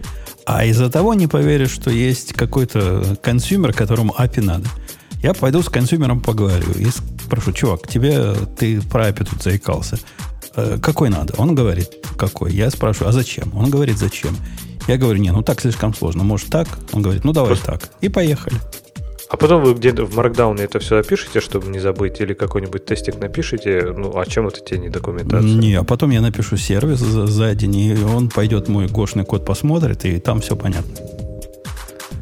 [0.46, 4.68] А из-за того, не поверишь, что есть какой-то consumer, которому API надо.
[5.22, 6.86] Я пойду с consumer ом поговорю и
[7.24, 9.98] спрошу, чувак, тебе ты про API тут заикался.
[10.56, 11.34] Э, какой надо?
[11.38, 12.52] Он говорит, какой.
[12.52, 13.54] Я спрашиваю, а зачем?
[13.56, 14.36] Он говорит, зачем.
[14.86, 16.24] Я говорю, не, ну так слишком сложно.
[16.24, 16.68] Может так?
[16.92, 17.72] Он говорит, ну давай Просто...
[17.72, 17.90] так.
[18.00, 18.56] И поехали.
[19.28, 23.18] А потом вы где-то в Markdown это все опишете, чтобы не забыть, или какой-нибудь тестик
[23.18, 25.48] напишите, ну, а чем это тебе не документация?
[25.48, 29.44] Не, а потом я напишу сервис за, за день, и он пойдет мой гошный код
[29.44, 30.94] посмотрит, и там все понятно.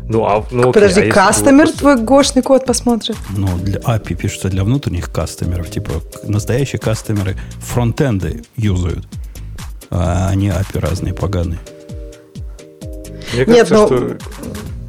[0.08, 1.78] Ну, а, ну, окей, Подожди, а кастомер просто...
[1.78, 3.16] твой гошный код посмотрит?
[3.36, 5.70] Ну, для API пишется для внутренних кастомеров.
[5.70, 5.92] Типа,
[6.24, 9.06] настоящие кастомеры фронтенды юзают,
[9.90, 11.60] а они API разные, поганые.
[13.32, 13.86] Мне кажется, Нет, но...
[13.86, 14.16] что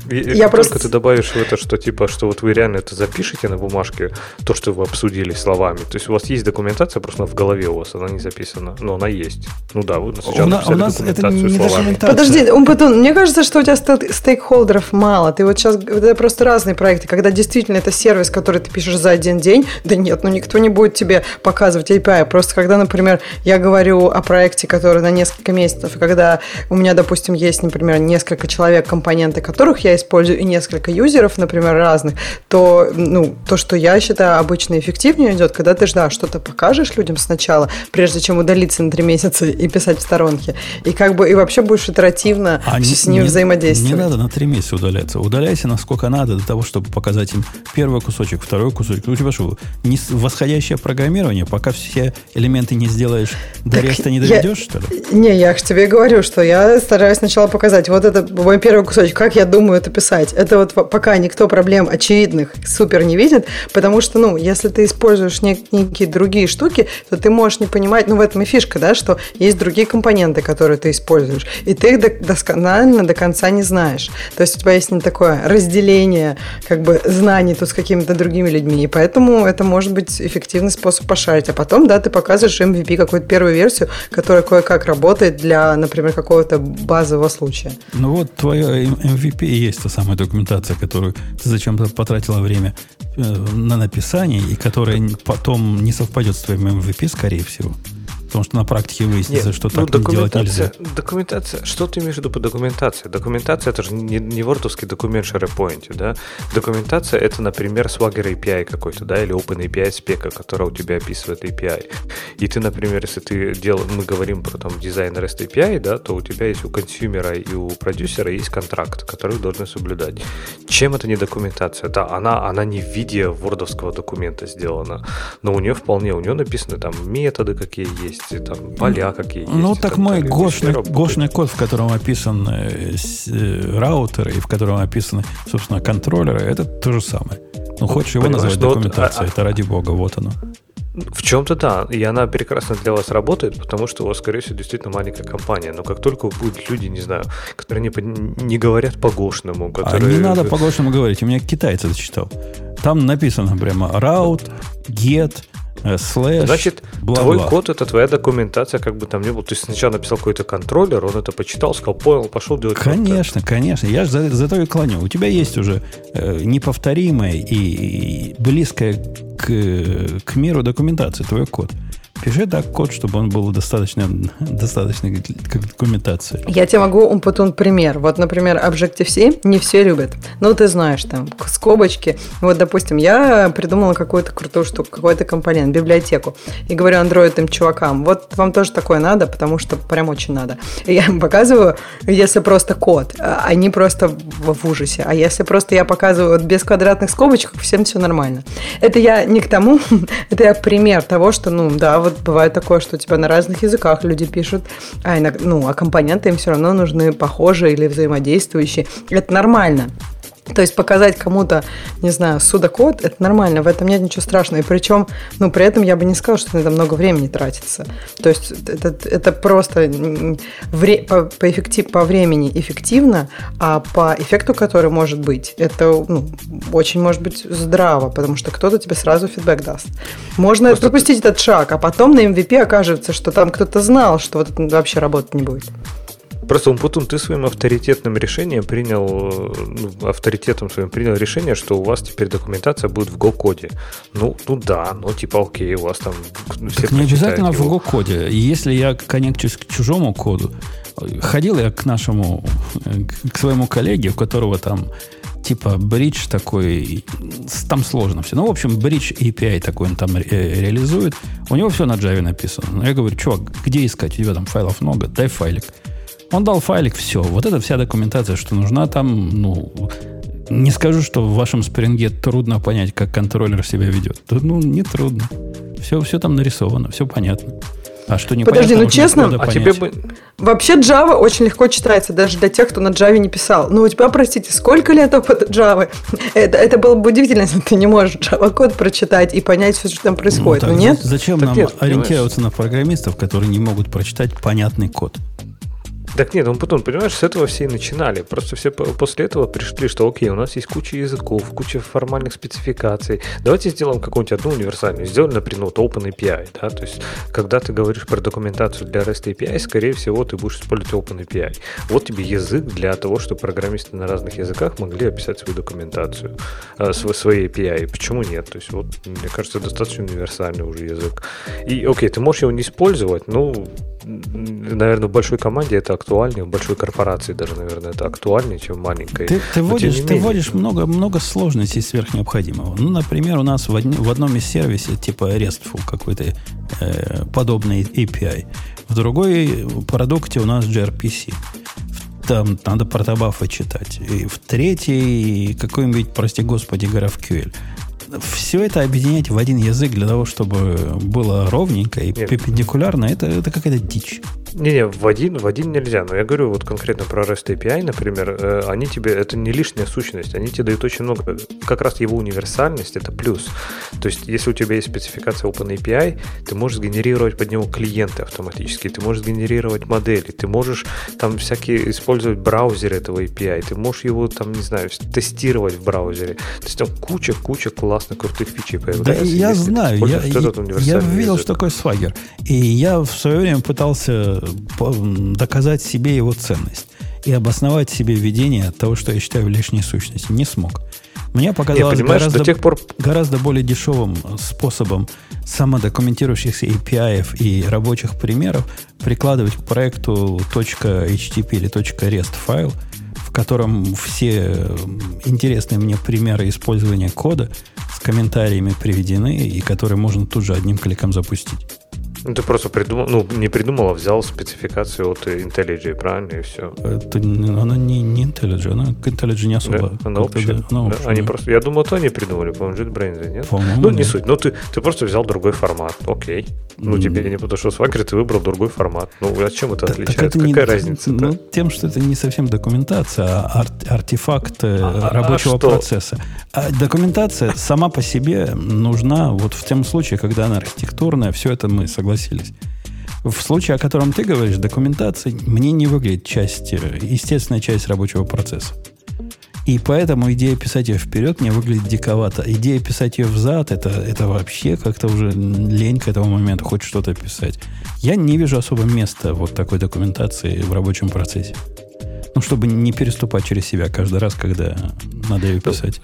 [0.09, 0.73] я просто...
[0.73, 4.11] Только ты добавишь в это, что типа, что вот вы реально это запишете на бумажке,
[4.45, 5.77] то, что вы обсудили словами.
[5.77, 8.95] То есть у вас есть документация, просто в голове у вас она не записана, но
[8.95, 9.47] она есть.
[9.73, 11.97] Ну да, вы сначала у, на, у нас это не словами.
[11.99, 15.31] Подожди, Умпутун, мне кажется, что у тебя стейкхолдеров мало.
[15.31, 19.11] Ты вот сейчас, это просто разные проекты, когда действительно это сервис, который ты пишешь за
[19.11, 22.25] один день, да нет, ну никто не будет тебе показывать API.
[22.25, 26.39] Просто когда, например, я говорю о проекте, который на несколько месяцев, и когда
[26.69, 31.73] у меня, допустим, есть, например, несколько человек, компоненты которых я использую, и несколько юзеров, например,
[31.73, 32.15] разных,
[32.47, 37.17] то, ну, то, что я считаю обычно эффективнее идет, когда ты да, что-то покажешь людям
[37.17, 40.55] сначала, прежде чем удалиться на три месяца и писать в сторонке.
[40.83, 43.93] И как бы и вообще будешь итеративно а с ними не, взаимодействовать.
[43.93, 45.19] Не надо на три месяца удаляться.
[45.19, 49.07] Удаляйся насколько надо для того, чтобы показать им первый кусочек, второй кусочек.
[49.07, 53.31] У тебя что, не восходящее программирование, пока все элементы не сделаешь,
[53.65, 54.85] до реста не доведешь, я, что ли?
[55.11, 57.89] Не, я же тебе говорю, что я стараюсь сначала показать.
[57.89, 60.33] Вот это мой первый кусочек, как я думаю, это писать.
[60.33, 65.41] Это вот пока никто проблем очевидных супер не видит, потому что, ну, если ты используешь
[65.41, 68.95] нек- некие другие штуки, то ты можешь не понимать, ну, в этом и фишка, да,
[68.95, 74.09] что есть другие компоненты, которые ты используешь, и ты их досконально до конца не знаешь.
[74.35, 78.49] То есть у тебя есть не такое разделение как бы знаний тут с какими-то другими
[78.49, 81.49] людьми, и поэтому это может быть эффективный способ пошарить.
[81.49, 86.59] А потом, да, ты показываешь MVP какую-то первую версию, которая кое-как работает для, например, какого-то
[86.59, 87.73] базового случая.
[87.93, 92.73] Ну вот твоя MVP и есть та самая документация, которую ты зачем-то потратила время
[93.17, 93.21] э,
[93.55, 97.73] на написание, и которая потом не совпадет с твоим MVP, скорее всего.
[98.33, 100.71] Потому что на практике выяснится, Нет, что ну, так делать нельзя.
[100.95, 103.07] Документация, что ты имеешь в виду по документации?
[103.07, 106.15] Документация это же не, не вордовский документ в SharePoint, да?
[106.55, 111.43] Документация это, например, Swagger API какой-то, да, или Open API спека, которая у тебя описывает
[111.43, 111.91] API.
[112.39, 116.15] И ты, например, если ты делал, мы говорим про там дизайн REST API, да, то
[116.15, 120.23] у тебя есть у консюмера и у продюсера есть контракт, который должны соблюдать.
[120.67, 121.87] Чем это не документация?
[121.87, 125.05] Да, она, она не в виде вордовского документа сделана,
[125.43, 129.45] но у нее вполне, у нее написаны там методы какие есть, есть, там поля какие
[129.45, 129.61] ну, есть.
[129.61, 132.95] Ну, так мой гошный, гошный код, в котором описан э,
[133.27, 137.39] э, раутер и в котором описаны, собственно, контроллеры, это то же самое.
[137.79, 140.31] Ну, хочешь его назвать документацией, вот, а, это ради бога, вот оно.
[140.93, 144.55] В чем-то да, и она прекрасно для вас работает, потому что у вас, скорее всего,
[144.55, 145.73] действительно маленькая компания.
[145.73, 147.23] Но как только будут люди, не знаю,
[147.55, 150.07] которые не, не говорят по-гошному, которые...
[150.07, 152.29] А не надо по-гошному говорить, у меня китайцы зачитал.
[152.83, 154.51] Там написано прямо route,
[154.87, 155.43] get,
[155.97, 157.21] слэш, Значит, бла -бла.
[157.21, 159.43] твой код это твоя документация, как бы там ни было.
[159.43, 163.45] Ты сначала написал какой-то контроллер, он это почитал, сказал, понял, пошел делать Конечно, контент.
[163.47, 163.87] конечно.
[163.87, 164.99] Я же за, за то и клоню.
[165.01, 165.81] У тебя есть уже
[166.13, 168.93] э, неповторимая и, и близкая
[169.37, 169.45] к,
[170.23, 171.71] к миру документация, твой код.
[172.23, 174.07] Пиши так код, чтобы он был достаточно,
[174.39, 175.09] достаточно
[175.51, 176.41] как документация.
[176.47, 177.99] Я тебе могу, Умпутун, пример.
[177.99, 180.11] Вот, например, Objective-C не все любят.
[180.39, 182.17] Ну, ты знаешь, там, скобочки.
[182.39, 186.37] Вот, допустим, я придумала какую-то крутую штуку, какой-то компонент, библиотеку.
[186.69, 190.57] И говорю андроидным чувакам, вот вам тоже такое надо, потому что прям очень надо.
[190.85, 195.03] И я им показываю, если просто код, а они просто в ужасе.
[195.05, 198.43] А если просто я показываю вот без квадратных скобочек, всем все нормально.
[198.79, 199.81] Это я не к тому,
[200.29, 203.63] это я пример того, что, ну, да, вот бывает такое, что у тебя на разных
[203.63, 204.63] языках люди пишут,
[205.03, 208.87] а, ну, а компоненты им все равно нужны похожие или взаимодействующие.
[209.09, 209.89] Это нормально.
[210.53, 211.63] То есть показать кому-то,
[212.01, 214.61] не знаю, судокод, это нормально, в этом нет ничего страшного.
[214.61, 215.07] И причем,
[215.39, 217.85] ну, при этом я бы не сказала, что на это много времени тратится.
[218.21, 219.89] То есть это, это просто
[220.71, 223.29] вре, по, по, эффектив, по времени эффективно,
[223.59, 226.29] а по эффекту, который может быть, это ну,
[226.73, 229.87] очень может быть здраво, потому что кто-то тебе сразу фидбэк даст.
[230.37, 230.89] Можно просто...
[230.89, 234.61] пропустить этот шаг, а потом на MVP окажется, что там кто-то знал, что вот это
[234.75, 235.63] вообще работать не будет.
[236.47, 242.01] Просто Умпутун, ты своим авторитетным решением принял, ну, авторитетом своим принял решение, что у вас
[242.01, 243.71] теперь документация будет в Go-коде.
[244.13, 246.13] Ну, ну да, ну типа окей, у вас там
[246.69, 247.63] все Так не обязательно его.
[247.69, 248.29] в Go-коде.
[248.31, 250.51] Если я коннекчусь к чужому коду,
[251.21, 252.43] ходил я к нашему,
[253.31, 254.87] к своему коллеге, у которого там
[255.43, 257.03] типа бридж такой,
[257.67, 258.35] там сложно все.
[258.35, 261.15] Ну, в общем, бридж API такой он там ре- реализует.
[261.49, 262.83] У него все на Java написано.
[262.85, 264.13] Я говорю, чувак, где искать?
[264.13, 265.63] У тебя там файлов много, дай файлик.
[266.33, 267.21] Он дал файлик, все.
[267.21, 269.71] Вот это вся документация, что нужна там, ну,
[270.49, 274.19] не скажу, что в вашем спринге трудно понять, как контроллер себя ведет.
[274.27, 275.29] Да, ну, не трудно.
[275.79, 277.53] Все, все там нарисовано, все понятно.
[278.07, 279.93] А что не Подожди, ну честно, а тебе бы...
[280.37, 283.69] Вообще Java очень легко читается, даже для тех, кто на Java не писал.
[283.69, 285.87] Ну, у тебя, простите, сколько лет опыта Java?
[286.33, 290.01] Это, это было бы удивительно, если ты не можешь Java-код прочитать и понять все, что
[290.03, 290.63] там происходит.
[290.63, 290.99] Ну, так, ну нет?
[291.01, 295.17] Зачем так нам нет, ориентироваться на программистов, которые не могут прочитать понятный код?
[296.15, 298.21] Так нет, он потом, понимаешь, с этого все и начинали.
[298.21, 303.19] Просто все после этого пришли, что окей, у нас есть куча языков, куча формальных спецификаций.
[303.43, 305.07] Давайте сделаем какую-нибудь одну универсальную.
[305.07, 306.49] Сделали, например, вот Open API.
[306.61, 306.69] Да?
[306.69, 307.01] То есть,
[307.31, 311.57] когда ты говоришь про документацию для REST API, скорее всего, ты будешь использовать Open API.
[311.89, 316.37] Вот тебе язык для того, чтобы программисты на разных языках могли описать свою документацию,
[316.77, 317.89] э, свои API.
[317.91, 318.49] Почему нет?
[318.51, 321.23] То есть, вот, мне кажется, достаточно универсальный уже язык.
[321.65, 323.67] И, окей, ты можешь его не использовать, ну,
[324.05, 328.79] наверное, в большой команде это актуальнее, в большой корпорации даже, наверное, это актуальнее, чем в
[328.79, 329.27] маленькой.
[329.27, 332.75] Ты, ты вводишь, ты вводишь много, много сложностей сверх необходимого.
[332.77, 336.33] Ну, например, у нас в, одни, в одном из сервисов типа RESTful какой-то
[336.79, 338.45] э, подобный API.
[338.87, 341.33] В другой продукте у нас gRPC.
[342.27, 343.99] Там надо протобафы читать.
[343.99, 347.53] И в третий какой-нибудь, прости господи, GraphQL
[348.19, 352.29] все это объединять в один язык для того, чтобы было ровненько и Нет.
[352.29, 354.21] перпендикулярно, это, это какая-то дичь.
[354.53, 356.05] Не-не, в один, в один нельзя.
[356.07, 359.85] Но я говорю вот конкретно про REST API, например, э, они тебе, это не лишняя
[359.85, 361.37] сущность, они тебе дают очень много.
[361.65, 363.47] Как раз его универсальность это плюс.
[364.01, 368.89] То есть, если у тебя есть спецификация OpenAPI, ты можешь сгенерировать под него клиенты автоматически,
[368.89, 370.85] ты можешь сгенерировать модели, ты можешь
[371.17, 376.35] там всякие использовать браузер этого API, ты можешь его там, не знаю, тестировать в браузере.
[376.59, 379.23] То есть там куча-куча классных крутых фичей появляется.
[379.23, 382.13] Да, я знаю, я, я, я видел, что такое свагер.
[382.45, 384.42] И я в свое время пытался
[385.35, 386.87] доказать себе его ценность
[387.25, 390.35] и обосновать себе введение того, что я считаю лишней сущностью.
[390.35, 390.81] Не смог.
[391.33, 392.77] Мне показалось гораздо, до тех пор...
[392.99, 395.07] гораздо более дешевым способом
[395.45, 398.65] самодокументирующихся API и рабочих примеров
[398.99, 402.71] прикладывать к проекту .htp или .rest файл,
[403.15, 404.67] в котором все
[405.25, 407.49] интересные мне примеры использования кода
[407.95, 411.67] с комментариями приведены и которые можно тут же одним кликом запустить.
[412.25, 416.73] Ну, ты просто придумал, ну, не придумал, а взял спецификацию от IntelliJ, правильно, и все.
[416.77, 419.89] Это, она не, не IntelliJ, она к IntelliJ не особо.
[419.89, 420.53] Да, она общая.
[420.53, 421.27] Да, она общая да, они да.
[421.27, 423.47] просто, я думаю, то они придумали, по-моему, JetBrains, нет?
[423.47, 424.07] По-моему, ну, не нет.
[424.07, 426.47] суть, ну, ты, ты просто взял другой формат, окей.
[426.77, 427.01] Ну, mm.
[427.01, 429.09] тебе не потому что Swagger ты выбрал другой формат.
[429.19, 430.25] Ну, а чем это да, отличается?
[430.25, 431.11] Это Какая не, разница?
[431.11, 436.17] Ну, тем, что это не совсем документация, а ар- артефакт а, а, рабочего а процесса.
[436.53, 441.67] А документация сама по себе нужна вот в тем случае, когда она архитектурная, все это
[441.67, 442.53] мы согласны согласились.
[443.23, 448.25] В случае, о котором ты говоришь, документация мне не выглядит часть, э, естественная часть рабочего
[448.25, 448.73] процесса.
[449.65, 452.43] И поэтому идея писать ее вперед мне выглядит диковато.
[452.45, 457.13] Идея писать ее взад, это, это вообще как-то уже лень к этому моменту хоть что-то
[457.13, 457.59] писать.
[457.99, 461.55] Я не вижу особо места вот такой документации в рабочем процессе.
[462.35, 464.75] Ну, чтобы не переступать через себя каждый раз, когда
[465.29, 466.01] надо ее писать.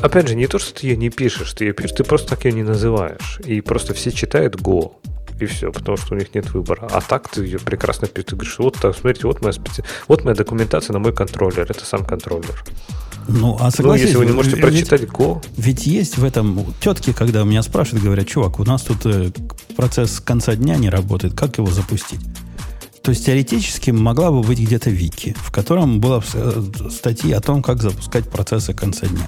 [0.00, 2.44] Опять же, не то, что ты ее не пишешь, ты ее пишешь, ты просто так
[2.46, 3.38] ее не называешь.
[3.44, 4.94] И просто все читают Go
[5.40, 6.88] и все, потому что у них нет выбора.
[6.92, 8.30] А так ты ее прекрасно пишешь.
[8.30, 9.84] Ты говоришь, вот так, смотрите, вот моя, специ...
[10.08, 11.66] вот моя документация на мой контроллер.
[11.70, 12.64] Это сам контроллер.
[13.28, 15.44] Ну, а согласись, ну, если вы не можете прочитать ведь, Go.
[15.56, 16.74] Ведь есть в этом...
[16.80, 19.30] Тетки, когда меня спрашивают, говорят, чувак, у нас тут э,
[19.76, 22.20] процесс конца дня не работает, как его запустить?
[23.08, 27.62] То есть теоретически могла бы быть где-то вики, в котором была э, статья о том,
[27.62, 29.26] как запускать процессы конца дня.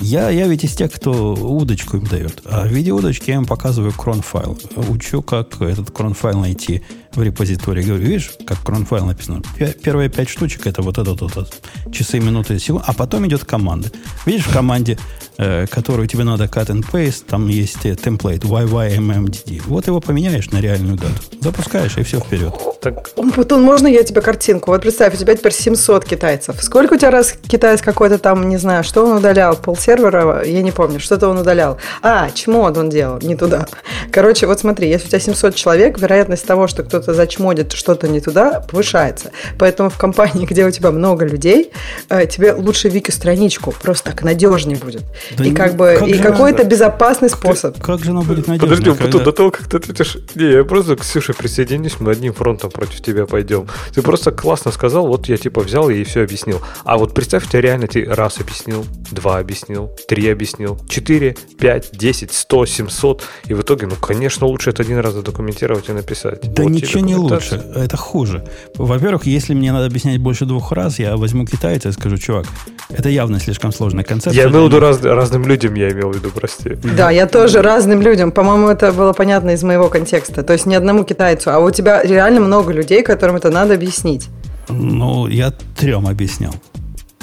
[0.00, 2.42] Я, я ведь из тех, кто удочку им дает.
[2.44, 4.58] А в виде удочки я им показываю кронфайл.
[4.76, 6.82] Учу, как этот кронфайл найти
[7.14, 7.82] в репозитории.
[7.82, 9.42] Говорю, видишь, как кронфайл написано.
[9.82, 11.62] Первые пять штучек это вот этот вот, вот
[11.92, 12.84] часы, минуты, секунды.
[12.86, 13.90] А потом идет команда.
[14.26, 14.98] Видишь, в команде
[15.38, 19.62] Э, которую тебе надо cut and paste, там есть э, темплейт YYMMDD.
[19.66, 21.14] Вот его поменяешь на реальную дату.
[21.40, 22.54] Запускаешь, и все вперед.
[22.80, 24.70] Так, Путун, можно я тебе картинку?
[24.70, 26.62] Вот представь, у тебя теперь 700 китайцев.
[26.62, 29.56] Сколько у тебя раз китаец какой-то там, не знаю, что он удалял?
[29.56, 31.78] Пол сервера, я не помню, что-то он удалял.
[32.02, 33.66] А, чмод он делал, не туда.
[34.12, 38.20] Короче, вот смотри, если у тебя 700 человек, вероятность того, что кто-то зачмодит что-то не
[38.20, 39.30] туда, повышается.
[39.58, 41.72] Поэтому в компании, где у тебя много людей,
[42.08, 45.02] э, тебе лучше вики-страничку, просто так надежнее будет.
[45.36, 47.76] Да и как бы как и какой-то безопасный способ.
[47.76, 48.68] Как, как же оно будет надежно?
[48.68, 49.18] Подожди, когда...
[49.18, 53.26] до того, как ты ответишь, не, я просто, Ксюша, присоединись, мы одним фронтом против тебя
[53.26, 53.66] пойдем.
[53.94, 56.60] Ты просто классно сказал, вот я типа взял и все объяснил.
[56.84, 62.32] А вот представь, тебя реально ты раз объяснил, два объяснил, три объяснил, четыре, пять, десять,
[62.32, 66.40] сто, семьсот, и в итоге, ну, конечно, лучше это один раз задокументировать и написать.
[66.42, 68.44] Да вот ничего не лучше, это хуже.
[68.76, 72.46] Во-первых, если мне надо объяснять больше двух раз, я возьму китайца и скажу, чувак,
[72.90, 74.44] это явно слишком сложная концепция.
[74.44, 76.76] Я имел в виду раз, разным людям, я имел в виду, прости.
[76.96, 78.32] Да, я тоже разным людям.
[78.32, 80.42] По-моему, это было понятно из моего контекста.
[80.42, 84.28] То есть не одному китайцу, а у тебя реально много людей, которым это надо объяснить.
[84.68, 86.54] Ну, я трем объяснял.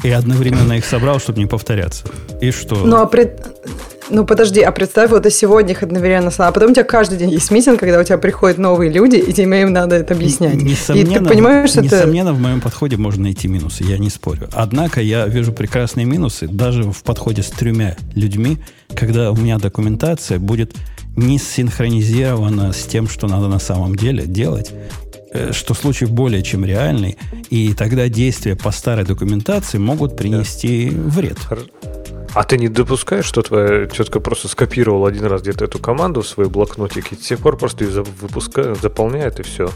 [0.03, 2.05] И одновременно их собрал, чтобы не повторяться.
[2.41, 2.75] И что?
[2.75, 3.45] Ну, а пред...
[4.09, 7.29] Ну, подожди, а представь, вот и сегодня их одновременно А потом у тебя каждый день
[7.29, 10.55] есть митинг, когда у тебя приходят новые люди, и тебе им надо это объяснять.
[10.55, 12.37] Несомненно, и ты понимаешь, что несомненно, это...
[12.37, 14.49] в моем подходе можно найти минусы, я не спорю.
[14.53, 18.57] Однако я вижу прекрасные минусы даже в подходе с тремя людьми,
[18.95, 20.73] когда у меня документация будет
[21.15, 24.71] не синхронизирована с тем, что надо на самом деле делать,
[25.51, 27.17] что случай более чем реальный,
[27.49, 31.09] и тогда действия по старой документации могут принести да.
[31.09, 31.37] вред.
[32.33, 36.27] А ты не допускаешь, что твоя тетка просто скопировала один раз где-то эту команду в
[36.27, 39.71] свой блокнотик и до сих пор просто ее выпускает, заполняет и все.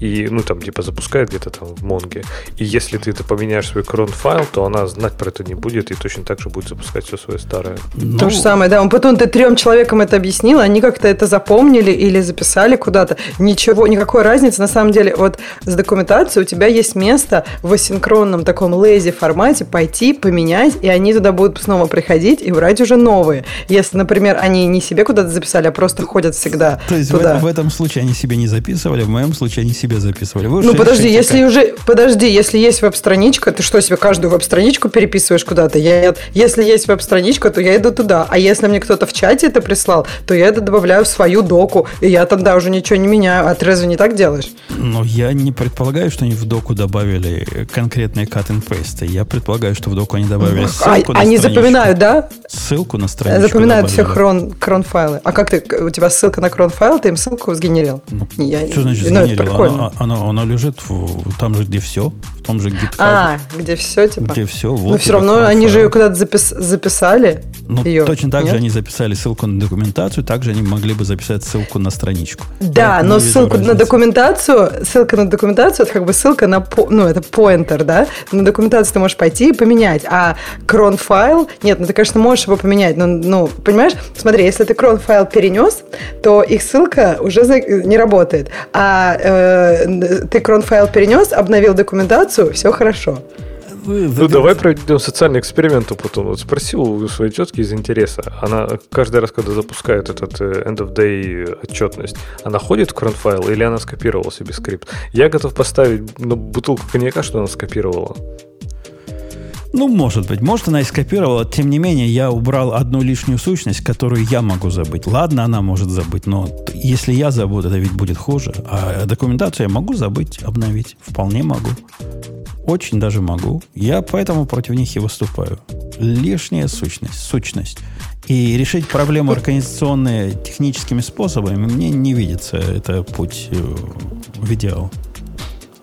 [0.00, 2.24] И, ну, там, типа, запускает где-то там в Монге.
[2.56, 5.90] И если ты это поменяешь свой крон файл, то она знать про это не будет
[5.90, 7.78] и точно так же будет запускать все свое старое.
[7.94, 8.80] Ну, То же самое, да.
[8.80, 13.16] Он потом ты трем человекам это объяснил, они как-то это запомнили или записали куда-то.
[13.38, 14.60] Ничего, никакой разницы.
[14.60, 19.64] На самом деле, вот с документацией у тебя есть место в асинхронном таком лейзи формате
[19.64, 23.44] пойти, поменять, и они туда будут снова приходить и брать уже новые.
[23.68, 27.36] Если, например, они не себе куда-то записали, а просто ходят всегда То есть туда.
[27.36, 30.46] В, в этом случае они себе не записывали, в моем случае они себе записывали.
[30.46, 31.48] Вы ну подожди, если как...
[31.48, 35.78] уже, подожди, если есть веб-страничка, ты что себе каждую веб-страничку переписываешь куда-то?
[35.78, 36.18] Я нет.
[36.32, 38.26] Если есть веб-страничка, то я иду туда.
[38.28, 41.86] А если мне кто-то в чате это прислал, то я это добавляю в свою доку,
[42.00, 43.48] и я тогда уже ничего не меняю.
[43.48, 44.50] А ты разве не так делаешь?
[44.88, 49.06] Ну, я не предполагаю, что они в доку добавили конкретные cut and paste.
[49.06, 52.28] Я предполагаю, что в доку они добавили а, ссылку а, на Они запоминают, да?
[52.48, 54.04] Ссылку на страничку Запоминают добавили.
[54.04, 55.20] все крон, крон файлы.
[55.24, 58.02] А как ты, у тебя ссылка на крон файл, ты им ссылку сгенерил?
[58.10, 59.62] Ну, я, что значит ну, сгенерил?
[59.62, 62.12] Оно, оно, оно лежит в, там же, где все,
[62.48, 62.94] том же GitHub.
[62.98, 64.32] А, где все, типа?
[64.32, 64.92] Где все, вот.
[64.92, 67.44] Но все равно они же ее куда-то запис, записали.
[67.68, 68.52] Ну, ее, точно так нет?
[68.52, 72.46] же они записали ссылку на документацию, также они могли бы записать ссылку на страничку.
[72.60, 73.72] Да, но ссылку разницы.
[73.72, 78.06] на документацию, ссылка на документацию, это как бы ссылка на, ну, это pointer, да?
[78.32, 82.46] На документацию ты можешь пойти и поменять, а крон файл, нет, ну ты, конечно, можешь
[82.46, 85.82] его поменять, но, ну, понимаешь, смотри, если ты крон файл перенес,
[86.22, 87.42] то их ссылка уже
[87.84, 93.18] не работает, а э, ты крон файл перенес, обновил документацию, все хорошо.
[93.84, 96.26] Ну, давай проведем социальный эксперимент, Путун.
[96.26, 98.22] Вот спроси у своей тетки из интереса.
[98.42, 103.48] Она каждый раз, когда запускает этот э, end of day отчетность, она ходит в кронфайл
[103.48, 104.88] или она скопировала себе скрипт?
[105.12, 108.14] Я готов поставить на бутылку коньяка, что она скопировала.
[109.72, 110.40] Ну, может быть.
[110.40, 111.44] Может, она и скопировала.
[111.44, 115.06] Тем не менее, я убрал одну лишнюю сущность, которую я могу забыть.
[115.06, 118.54] Ладно, она может забыть, но если я забуду, это ведь будет хуже.
[118.66, 120.96] А документацию я могу забыть, обновить.
[121.00, 121.70] Вполне могу.
[122.64, 123.62] Очень даже могу.
[123.74, 125.58] Я поэтому против них и выступаю.
[125.98, 127.78] Лишняя сущность, сущность.
[128.26, 132.58] И решить проблему организационные техническими способами мне не видится.
[132.58, 133.76] Это путь э,
[134.36, 134.90] в идеал.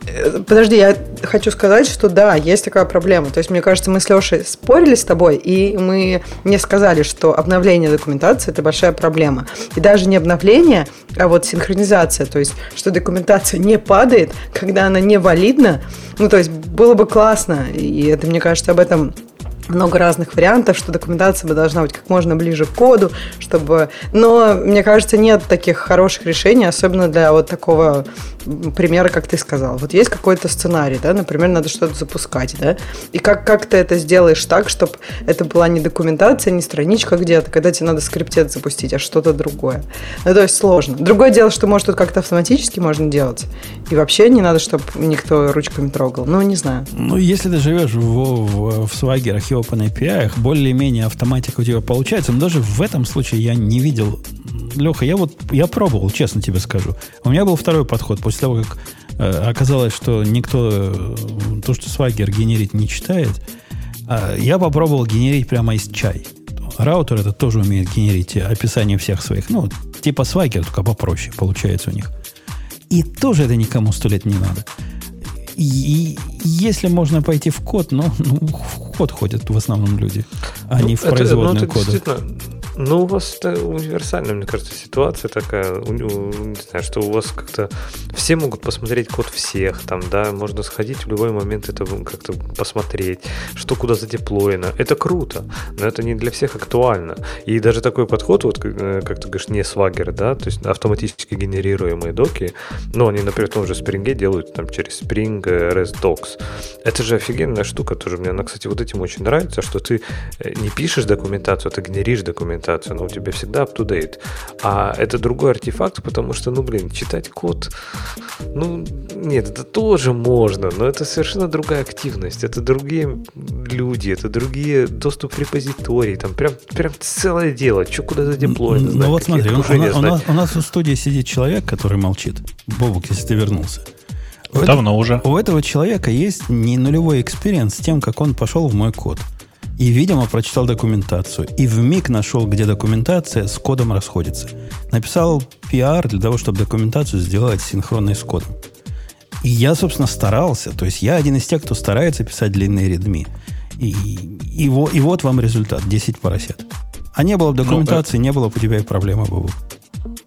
[0.07, 3.29] Э, подожди, я хочу сказать, что да, есть такая проблема.
[3.29, 7.37] То есть, мне кажется, мы с Лешей спорили с тобой, и мы не сказали, что
[7.37, 9.47] обновление документации– это большая проблема.
[9.75, 10.87] И даже не обновление,
[11.17, 12.25] а вот синхронизация.
[12.25, 15.81] То есть, что документация не падает, когда она не валидна.
[16.17, 19.13] Ну, то есть, было бы классно, и это, мне кажется, об этом
[19.67, 23.89] много разных вариантов, что документация бы должна быть как можно ближе к коду, чтобы...
[24.13, 28.05] Но, мне кажется, нет таких хороших решений, особенно для вот такого
[28.75, 29.77] примера, как ты сказал.
[29.77, 32.77] Вот есть какой-то сценарий, да, например, надо что-то запускать, да,
[33.11, 34.93] и как, как ты это сделаешь так, чтобы
[35.25, 39.83] это была не документация, не страничка где-то, когда тебе надо скриптет запустить, а что-то другое.
[40.25, 40.95] Ну, то есть сложно.
[40.95, 43.45] Другое дело, что, может, тут как-то автоматически можно делать,
[43.89, 46.25] и вообще не надо, чтобы никто ручками трогал.
[46.25, 46.85] Ну, не знаю.
[46.91, 52.39] Ну, если ты живешь в, в, в и OpenAPI, более-менее автоматика у тебя получается, но
[52.39, 54.21] даже в этом случае я не видел
[54.75, 56.95] Леха, я вот я пробовал, честно тебе скажу.
[57.23, 58.19] У меня был второй подход.
[58.19, 58.77] После того, как
[59.17, 61.15] э, оказалось, что никто э,
[61.65, 63.31] то, что Swagger генерит, не читает,
[64.07, 66.25] э, я попробовал генерить прямо из чай.
[66.77, 69.49] Раутер это тоже умеет генерить описание всех своих.
[69.49, 69.69] Ну,
[70.01, 72.11] типа Swagger, только попроще получается у них.
[72.89, 74.65] И тоже это никому сто лет не надо.
[75.55, 80.25] И, если можно пойти в код, ну, ну в код ходят в основном люди,
[80.69, 82.21] а ну, не в производную это, ну, это кода.
[82.77, 87.69] Ну, у вас это универсальная, мне кажется, ситуация такая, не знаю, что у вас как-то
[88.13, 93.19] все могут посмотреть код всех, там, да, можно сходить в любой момент это как-то посмотреть,
[93.55, 94.73] что куда задеплоено.
[94.77, 95.45] Это круто,
[95.79, 97.15] но это не для всех актуально.
[97.45, 101.35] И даже такой подход, вот э, как ты говоришь, не свагер, да, то есть автоматически
[101.35, 102.53] генерируемые доки,
[102.93, 106.41] ну, они, например, в том же Spring делают там через Spring э, REST Docs.
[106.83, 108.17] Это же офигенная штука тоже.
[108.17, 110.01] Мне она, кстати, вот этим очень нравится, что ты
[110.39, 114.19] э, не пишешь документацию, а ты генеришь документацию документацию, но у тебя всегда up-to-date.
[114.63, 117.71] А это другой артефакт, потому что, ну, блин, читать код,
[118.53, 118.83] ну,
[119.15, 123.17] нет, это тоже можно, но это совершенно другая активность, это другие
[123.71, 128.91] люди, это другие доступ в репозиторий, там прям, прям целое дело, что куда задеплоить, Ну,
[128.91, 132.35] знать, вот смотри, у, у, у, нас, у нас в студии сидит человек, который молчит.
[132.67, 133.81] Бобук, если ты вернулся.
[134.53, 135.21] Давно это, уже.
[135.23, 139.19] У этого человека есть не нулевой experience с тем, как он пошел в мой код.
[139.77, 141.47] И, видимо, прочитал документацию.
[141.57, 144.49] И в миг нашел, где документация с кодом расходится.
[144.91, 148.49] Написал PR для того, чтобы документацию сделать синхронной с кодом.
[149.43, 150.71] И я, собственно, старался.
[150.71, 153.27] То есть я один из тех, кто старается писать длинные readme.
[153.77, 155.87] И, и, и, и вот вам результат.
[155.87, 156.65] 10 поросят.
[157.13, 159.47] А не было бы ну, документации, ну, не было бы у тебя и проблемы бы.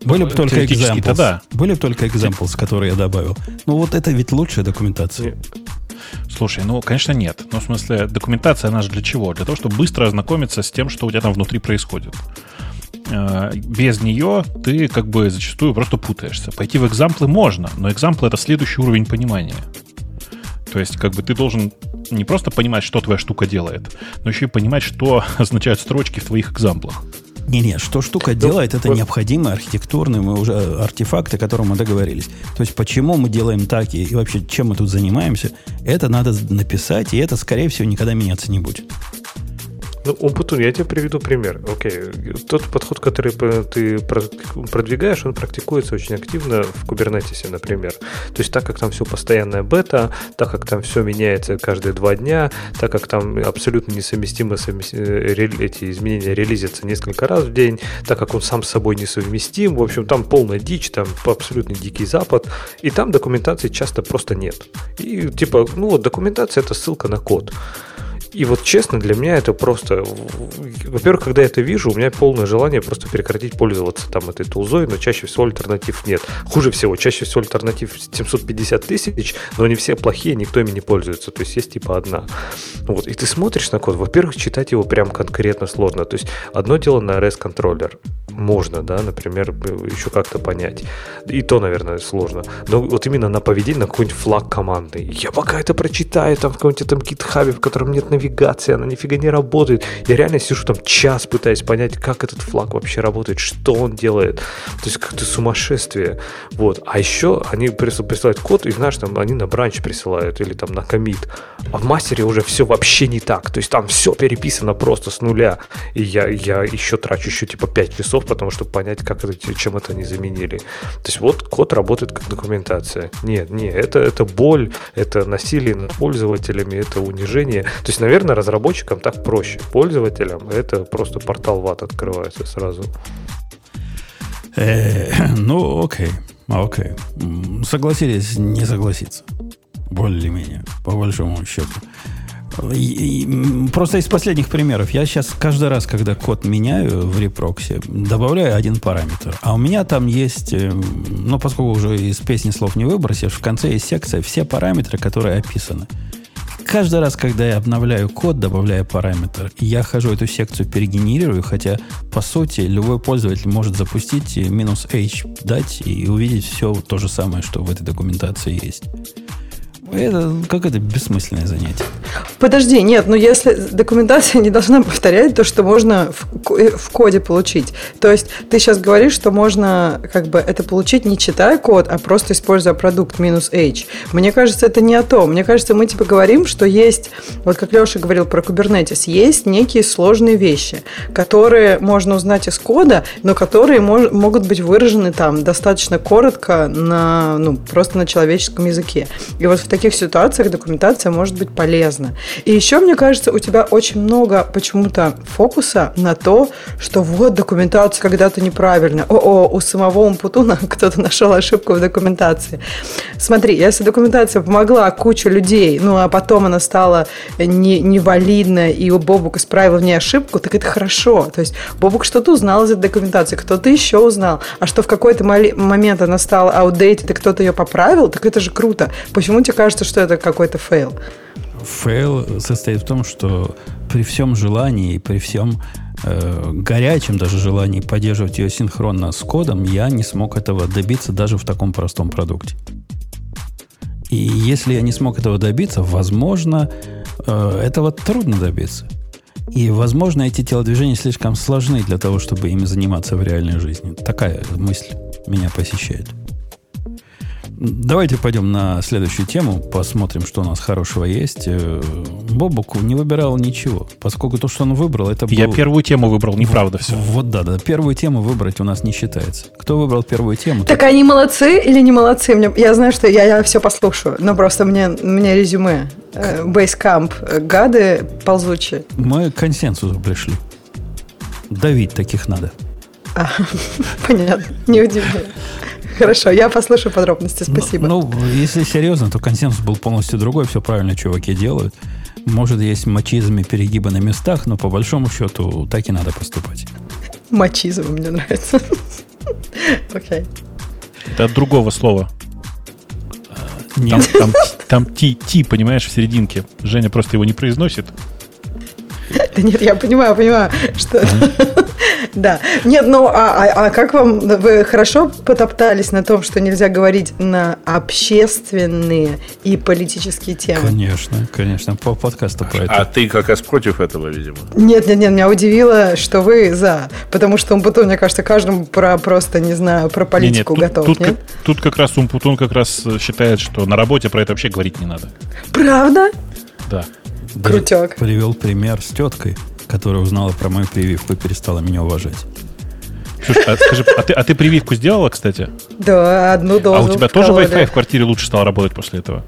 [0.04, 1.16] Были бы только examples.
[1.16, 1.42] Да.
[1.52, 3.36] Были бы только examples, которые я добавил.
[3.66, 5.36] Ну вот это ведь лучшая документация.
[6.38, 7.42] Слушай, ну, конечно, нет.
[7.50, 9.34] Ну, в смысле, документация, она же для чего?
[9.34, 12.14] Для того, чтобы быстро ознакомиться с тем, что у тебя там внутри происходит.
[13.10, 16.52] Э, без нее ты как бы зачастую просто путаешься.
[16.52, 19.56] Пойти в экзамплы можно, но экзамплы— это следующий уровень понимания.
[20.72, 21.72] То есть, как бы ты должен
[22.12, 26.26] не просто понимать, что твоя штука делает, но еще и понимать, что означают строчки в
[26.26, 27.02] твоих экзамплах.
[27.48, 28.96] Не-не, что штука ну, делает, это вот.
[28.96, 32.26] необходимые архитектурные мы уже артефакты, о которых мы договорились.
[32.56, 35.52] То есть, почему мы делаем так и, и вообще чем мы тут занимаемся,
[35.84, 38.84] это надо написать, и это, скорее всего, никогда меняться не будет.
[40.08, 41.60] Ну, Умпутун, я тебе приведу пример.
[41.70, 41.92] Окей,
[42.48, 43.30] тот подход, который
[43.64, 47.92] ты продвигаешь, он практикуется очень активно в Кубернетисе, например.
[47.92, 52.16] То есть так как там все постоянная бета, так как там все меняется каждые два
[52.16, 54.94] дня, так как там абсолютно несовместимо совмест...
[54.94, 59.76] Э, эти изменения релизятся несколько раз в день, так как он сам с собой несовместим,
[59.76, 62.48] в общем, там полная дичь, там абсолютно дикий запад,
[62.80, 64.68] и там документации часто просто нет.
[64.98, 67.52] И типа, ну вот документация это ссылка на код.
[68.32, 70.04] И вот честно, для меня это просто...
[70.86, 74.86] Во-первых, когда я это вижу, у меня полное желание просто прекратить пользоваться там этой тулзой,
[74.86, 76.22] но чаще всего альтернатив нет.
[76.46, 81.30] Хуже всего, чаще всего альтернатив 750 тысяч, но они все плохие, никто ими не пользуется.
[81.30, 82.26] То есть есть типа одна.
[82.82, 83.06] Вот.
[83.06, 86.04] И ты смотришь на код, во-первых, читать его прям конкретно сложно.
[86.04, 87.98] То есть одно дело на REST контроллер.
[88.38, 89.50] Можно, да, например,
[89.84, 90.84] еще как-то понять.
[91.26, 92.44] И то, наверное, сложно.
[92.68, 95.10] Но вот именно на поведение, на какой-нибудь флаг команды.
[95.12, 99.16] Я пока это прочитаю там в каком-нибудь там гитхабе, в котором нет навигации, она нифига
[99.16, 99.84] не работает.
[100.06, 104.36] Я реально сижу там час, пытаясь понять, как этот флаг вообще работает, что он делает.
[104.36, 106.20] То есть как-то сумасшествие.
[106.52, 106.80] Вот.
[106.86, 110.82] А еще они присылают код, и знаешь, там они на бранч присылают или там на
[110.82, 111.28] комит.
[111.72, 113.50] А в мастере уже все вообще не так.
[113.50, 115.58] То есть там все переписано просто с нуля.
[115.94, 119.76] И я, я еще трачу еще типа 5 часов, потому что понять, как это, чем
[119.76, 120.58] это они заменили.
[120.58, 123.10] То есть вот код работает как документация.
[123.22, 127.62] Нет, нет, это, это боль, это насилие над пользователями, это унижение.
[127.62, 129.60] То есть, наверное, разработчикам так проще.
[129.72, 132.84] Пользователям это просто портал ват открывается сразу.
[134.56, 136.10] Э, ну, окей.
[136.48, 136.92] Окей.
[137.64, 139.24] Согласились не согласиться.
[139.90, 141.80] Более-менее, по большому счету.
[142.72, 144.90] И, и, просто из последних примеров.
[144.90, 149.38] Я сейчас каждый раз, когда код меняю в репроксе, добавляю один параметр.
[149.42, 153.40] А у меня там есть, э, ну, поскольку уже из песни слов не выбросишь, в
[153.40, 155.86] конце есть секция все параметры, которые описаны.
[156.68, 161.78] Каждый раз, когда я обновляю код, добавляю параметр, я хожу эту секцию перегенерирую, хотя,
[162.12, 167.42] по сути, любой пользователь может запустить минус h дать и увидеть все то же самое,
[167.42, 168.84] что в этой документации есть.
[169.92, 171.84] Это как это бессмысленное занятие.
[172.38, 177.20] Подожди, нет, но если документация не должна повторять то, что можно в, э, в коде
[177.20, 177.72] получить.
[178.00, 181.98] То есть ты сейчас говоришь, что можно как бы это получить не читая код, а
[181.98, 183.86] просто используя продукт минус H.
[184.12, 185.30] Мне кажется, это не о том.
[185.30, 187.10] Мне кажется, мы типа говорим, что есть,
[187.44, 190.82] вот как Леша говорил про Kubernetes, есть некие сложные вещи,
[191.12, 197.38] которые можно узнать из кода, но которые мож, могут быть выражены там достаточно коротко на,
[197.38, 199.08] ну, просто на человеческом языке.
[199.38, 202.14] И вот в таких ситуациях документация может быть полезна.
[202.44, 208.02] И еще, мне кажется, у тебя очень много почему-то фокуса на то, что вот документация
[208.02, 209.04] когда-то неправильная.
[209.08, 212.60] О-о, у самого Умпутуна кто-то нашел ошибку в документации.
[213.18, 217.06] Смотри, если документация помогла куче людей, ну а потом она стала
[217.38, 221.30] не, невалидна, и Бобук исправил в ней ошибку, так это хорошо.
[221.34, 224.40] То есть Бобук что-то узнал из этой документации, кто-то еще узнал.
[224.60, 228.50] А что в какой-то момент она стала outdated, и кто-то ее поправил, так это же
[228.50, 228.90] круто.
[229.12, 230.92] Почему тебе кажется, что это какой-то фейл?
[231.62, 233.56] Фейл состоит в том, что
[233.88, 235.60] при всем желании, при всем
[236.04, 241.36] э, горячем даже желании поддерживать ее синхронно с кодом, я не смог этого добиться даже
[241.38, 242.56] в таком простом продукте.
[244.10, 246.70] И если я не смог этого добиться, возможно,
[247.26, 248.88] э, этого трудно добиться.
[249.50, 253.94] И, возможно, эти телодвижения слишком сложны для того, чтобы ими заниматься в реальной жизни.
[253.94, 254.94] Такая мысль
[255.26, 256.06] меня посещает.
[257.60, 261.48] Давайте пойдем на следующую тему, посмотрим, что у нас хорошего есть.
[261.48, 261.82] Э,
[262.30, 266.78] Бобук не выбирал ничего, поскольку то, что он выбрал, это Я первую тему выбрал, неправда
[266.78, 266.94] все.
[266.94, 269.46] Вот да, да, первую тему выбрать у нас не считается.
[269.58, 270.64] Кто выбрал первую тему?
[270.64, 272.36] Так они молодцы или не молодцы?
[272.36, 275.90] Мне, я знаю, что я, я все послушаю, но просто мне, мне резюме.
[276.44, 278.84] Бейскамп, э, гады ползучие.
[278.96, 280.34] Мы к консенсусу пришли.
[281.50, 282.52] Давить таких надо.
[283.16, 283.28] А,
[284.06, 285.26] понятно, не удивляюсь.
[285.98, 287.88] Хорошо, я послушаю подробности, спасибо.
[287.88, 291.74] Ну, ну, если серьезно, то консенсус был полностью другой, все правильно чуваки делают.
[292.24, 296.66] Может, есть мачизм и перегибы на местах, но по большому счету так и надо поступать.
[297.30, 298.60] Мачизм мне нравится.
[299.92, 300.24] Окей.
[301.12, 302.08] Это от другого слова.
[303.76, 304.08] Нет.
[304.12, 306.44] Там, там, там ти, ти, понимаешь, в серединке.
[306.62, 307.86] Женя просто его не произносит.
[309.10, 311.00] Да нет, я понимаю, понимаю, что
[312.14, 312.40] Да.
[312.64, 317.14] Нет, ну а, а, а как вам, вы хорошо потоптались на том, что нельзя говорить
[317.18, 320.60] на общественные и политические темы?
[320.62, 322.72] Конечно, конечно, по подкасту про это.
[322.72, 324.38] А ты как раз против этого, видимо?
[324.54, 328.98] Нет, нет, нет, меня удивило, что вы за, потому что Умпутун, мне кажется, каждому про
[328.98, 331.08] просто, не знаю, про политику нет, нет, готов, тут, нет?
[331.08, 334.80] Как, тут как раз Умпутун как раз считает, что на работе про это вообще говорить
[334.80, 335.08] не надо.
[335.52, 336.10] Правда?
[336.70, 336.84] Да.
[337.42, 337.96] Крутяк.
[337.96, 339.36] Привел пример с теткой,
[339.68, 342.16] которая узнала про мою прививку и перестала меня уважать.
[343.24, 345.50] Слушай, а скажи, а ты, а ты прививку сделала, кстати?
[345.78, 346.76] Да, одну дозу.
[346.76, 349.24] А у тебя тоже Wi-Fi в квартире лучше стал работать после этого?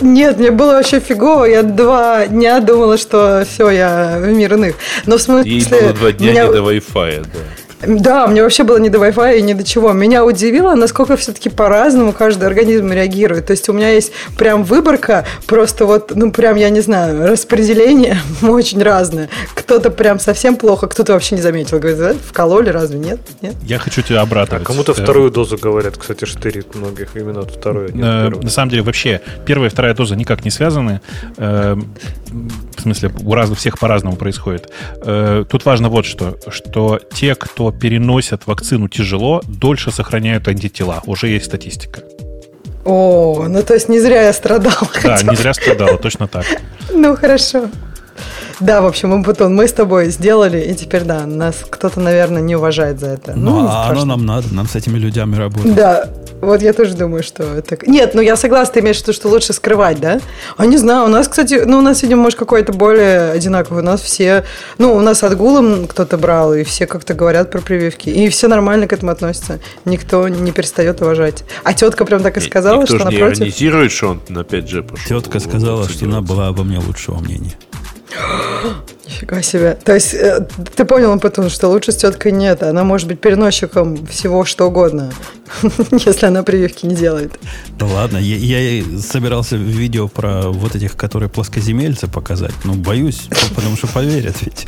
[0.00, 1.44] Нет, мне было вообще фигово.
[1.44, 4.76] Я два дня думала, что все, я в мир иных.
[5.06, 5.50] Но в смысле...
[5.50, 6.46] Ей было два дня меня...
[6.46, 7.38] не до Wi-Fi, да.
[7.82, 9.92] Да, мне вообще было не до Wi-Fi и ни до чего.
[9.92, 13.46] Меня удивило, насколько все-таки по-разному каждый организм реагирует.
[13.46, 18.18] То есть у меня есть прям выборка, просто вот, ну прям, я не знаю, распределение
[18.42, 19.28] очень разное.
[19.54, 21.78] Кто-то прям совсем плохо, кто-то вообще не заметил.
[21.78, 23.20] Говорит, вкололи, разве нет?
[23.40, 23.54] нет?
[23.62, 24.62] Я хочу тебя обратовать.
[24.62, 27.16] А кому-то вторую дозу говорят, кстати, штырит многих.
[27.16, 27.94] Именно вторую.
[27.94, 31.00] Нет, э, на самом деле, вообще, первая и вторая доза никак не связаны.
[31.38, 31.76] Э,
[32.76, 34.70] в смысле, у разных всех по-разному происходит.
[35.02, 41.02] Э, тут важно вот что, что те, кто переносят вакцину тяжело, дольше сохраняют антитела.
[41.06, 42.02] Уже есть статистика.
[42.84, 44.88] О, ну то есть не зря я страдала.
[45.02, 46.46] Да, не зря страдала, точно так.
[46.92, 47.68] Ну хорошо.
[48.60, 52.56] Да, в общем, Батон, мы с тобой сделали, и теперь, да, нас кто-то, наверное, не
[52.56, 53.32] уважает за это.
[53.34, 55.74] Ну, ну а оно нам надо, нам с этими людьми работать.
[55.74, 56.08] Да,
[56.40, 57.78] вот я тоже думаю, что это...
[57.86, 60.20] Нет, ну я согласна, ты имеешь в виду, что лучше скрывать, да?
[60.56, 63.82] А не знаю, у нас, кстати, ну у нас, видимо, может, какой-то более одинаковый.
[63.82, 64.44] У нас все...
[64.78, 68.08] Ну, у нас отгулом кто-то брал, и все как-то говорят про прививки.
[68.08, 69.60] И все нормально к этому относятся.
[69.84, 71.44] Никто не перестает уважать.
[71.62, 73.40] А тетка прям так и сказала, Никто что напротив...
[73.40, 75.20] не иронизирует, что он на 5G пошел.
[75.20, 77.54] Тетка сказала, что она была обо мне лучшего мнения.
[79.06, 79.78] Нифига себе.
[79.84, 82.62] То есть э, ты понял, потом, что лучше с теткой нет.
[82.62, 85.12] Она может быть переносчиком всего что угодно,
[85.90, 87.38] если она прививки не делает.
[87.78, 92.54] Да ладно, я, я собирался видео про вот этих, которые плоскоземельцы показать.
[92.64, 94.66] Но боюсь, потому что поверят ведь.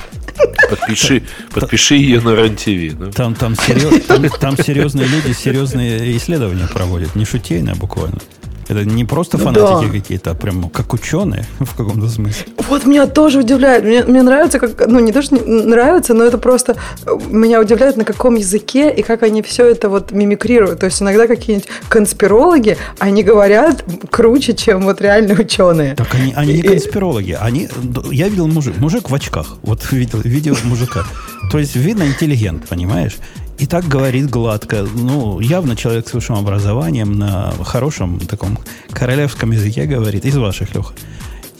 [0.70, 2.98] Подпиши, подпиши ее на РЕН-ТВ.
[2.98, 3.12] Да?
[3.12, 7.14] Там, там, серьез, там, там серьезные люди серьезные исследования проводят.
[7.14, 8.18] Не шутейно буквально.
[8.68, 9.92] Это не просто ну фанатики да.
[9.92, 12.46] какие-то, а прям как ученые в каком-то смысле.
[12.68, 13.84] Вот меня тоже удивляет.
[13.84, 16.76] Мне, мне нравится, как, ну не то, что нравится, но это просто
[17.06, 20.80] э, меня удивляет, на каком языке и как они все это вот мимикрируют.
[20.80, 25.94] То есть иногда какие-нибудь конспирологи, они говорят круче, чем вот реальные ученые.
[25.94, 27.36] Так они, они не конспирологи.
[27.40, 27.68] Они,
[28.10, 29.58] я видел мужик, мужик в очках.
[29.62, 31.04] Вот видел видео мужика.
[31.50, 33.16] То есть видно интеллигент, понимаешь?
[33.58, 34.86] И так говорит гладко.
[34.94, 38.58] Ну, явно человек с высшим образованием на хорошем таком
[38.90, 40.94] королевском языке говорит, из ваших, Леха.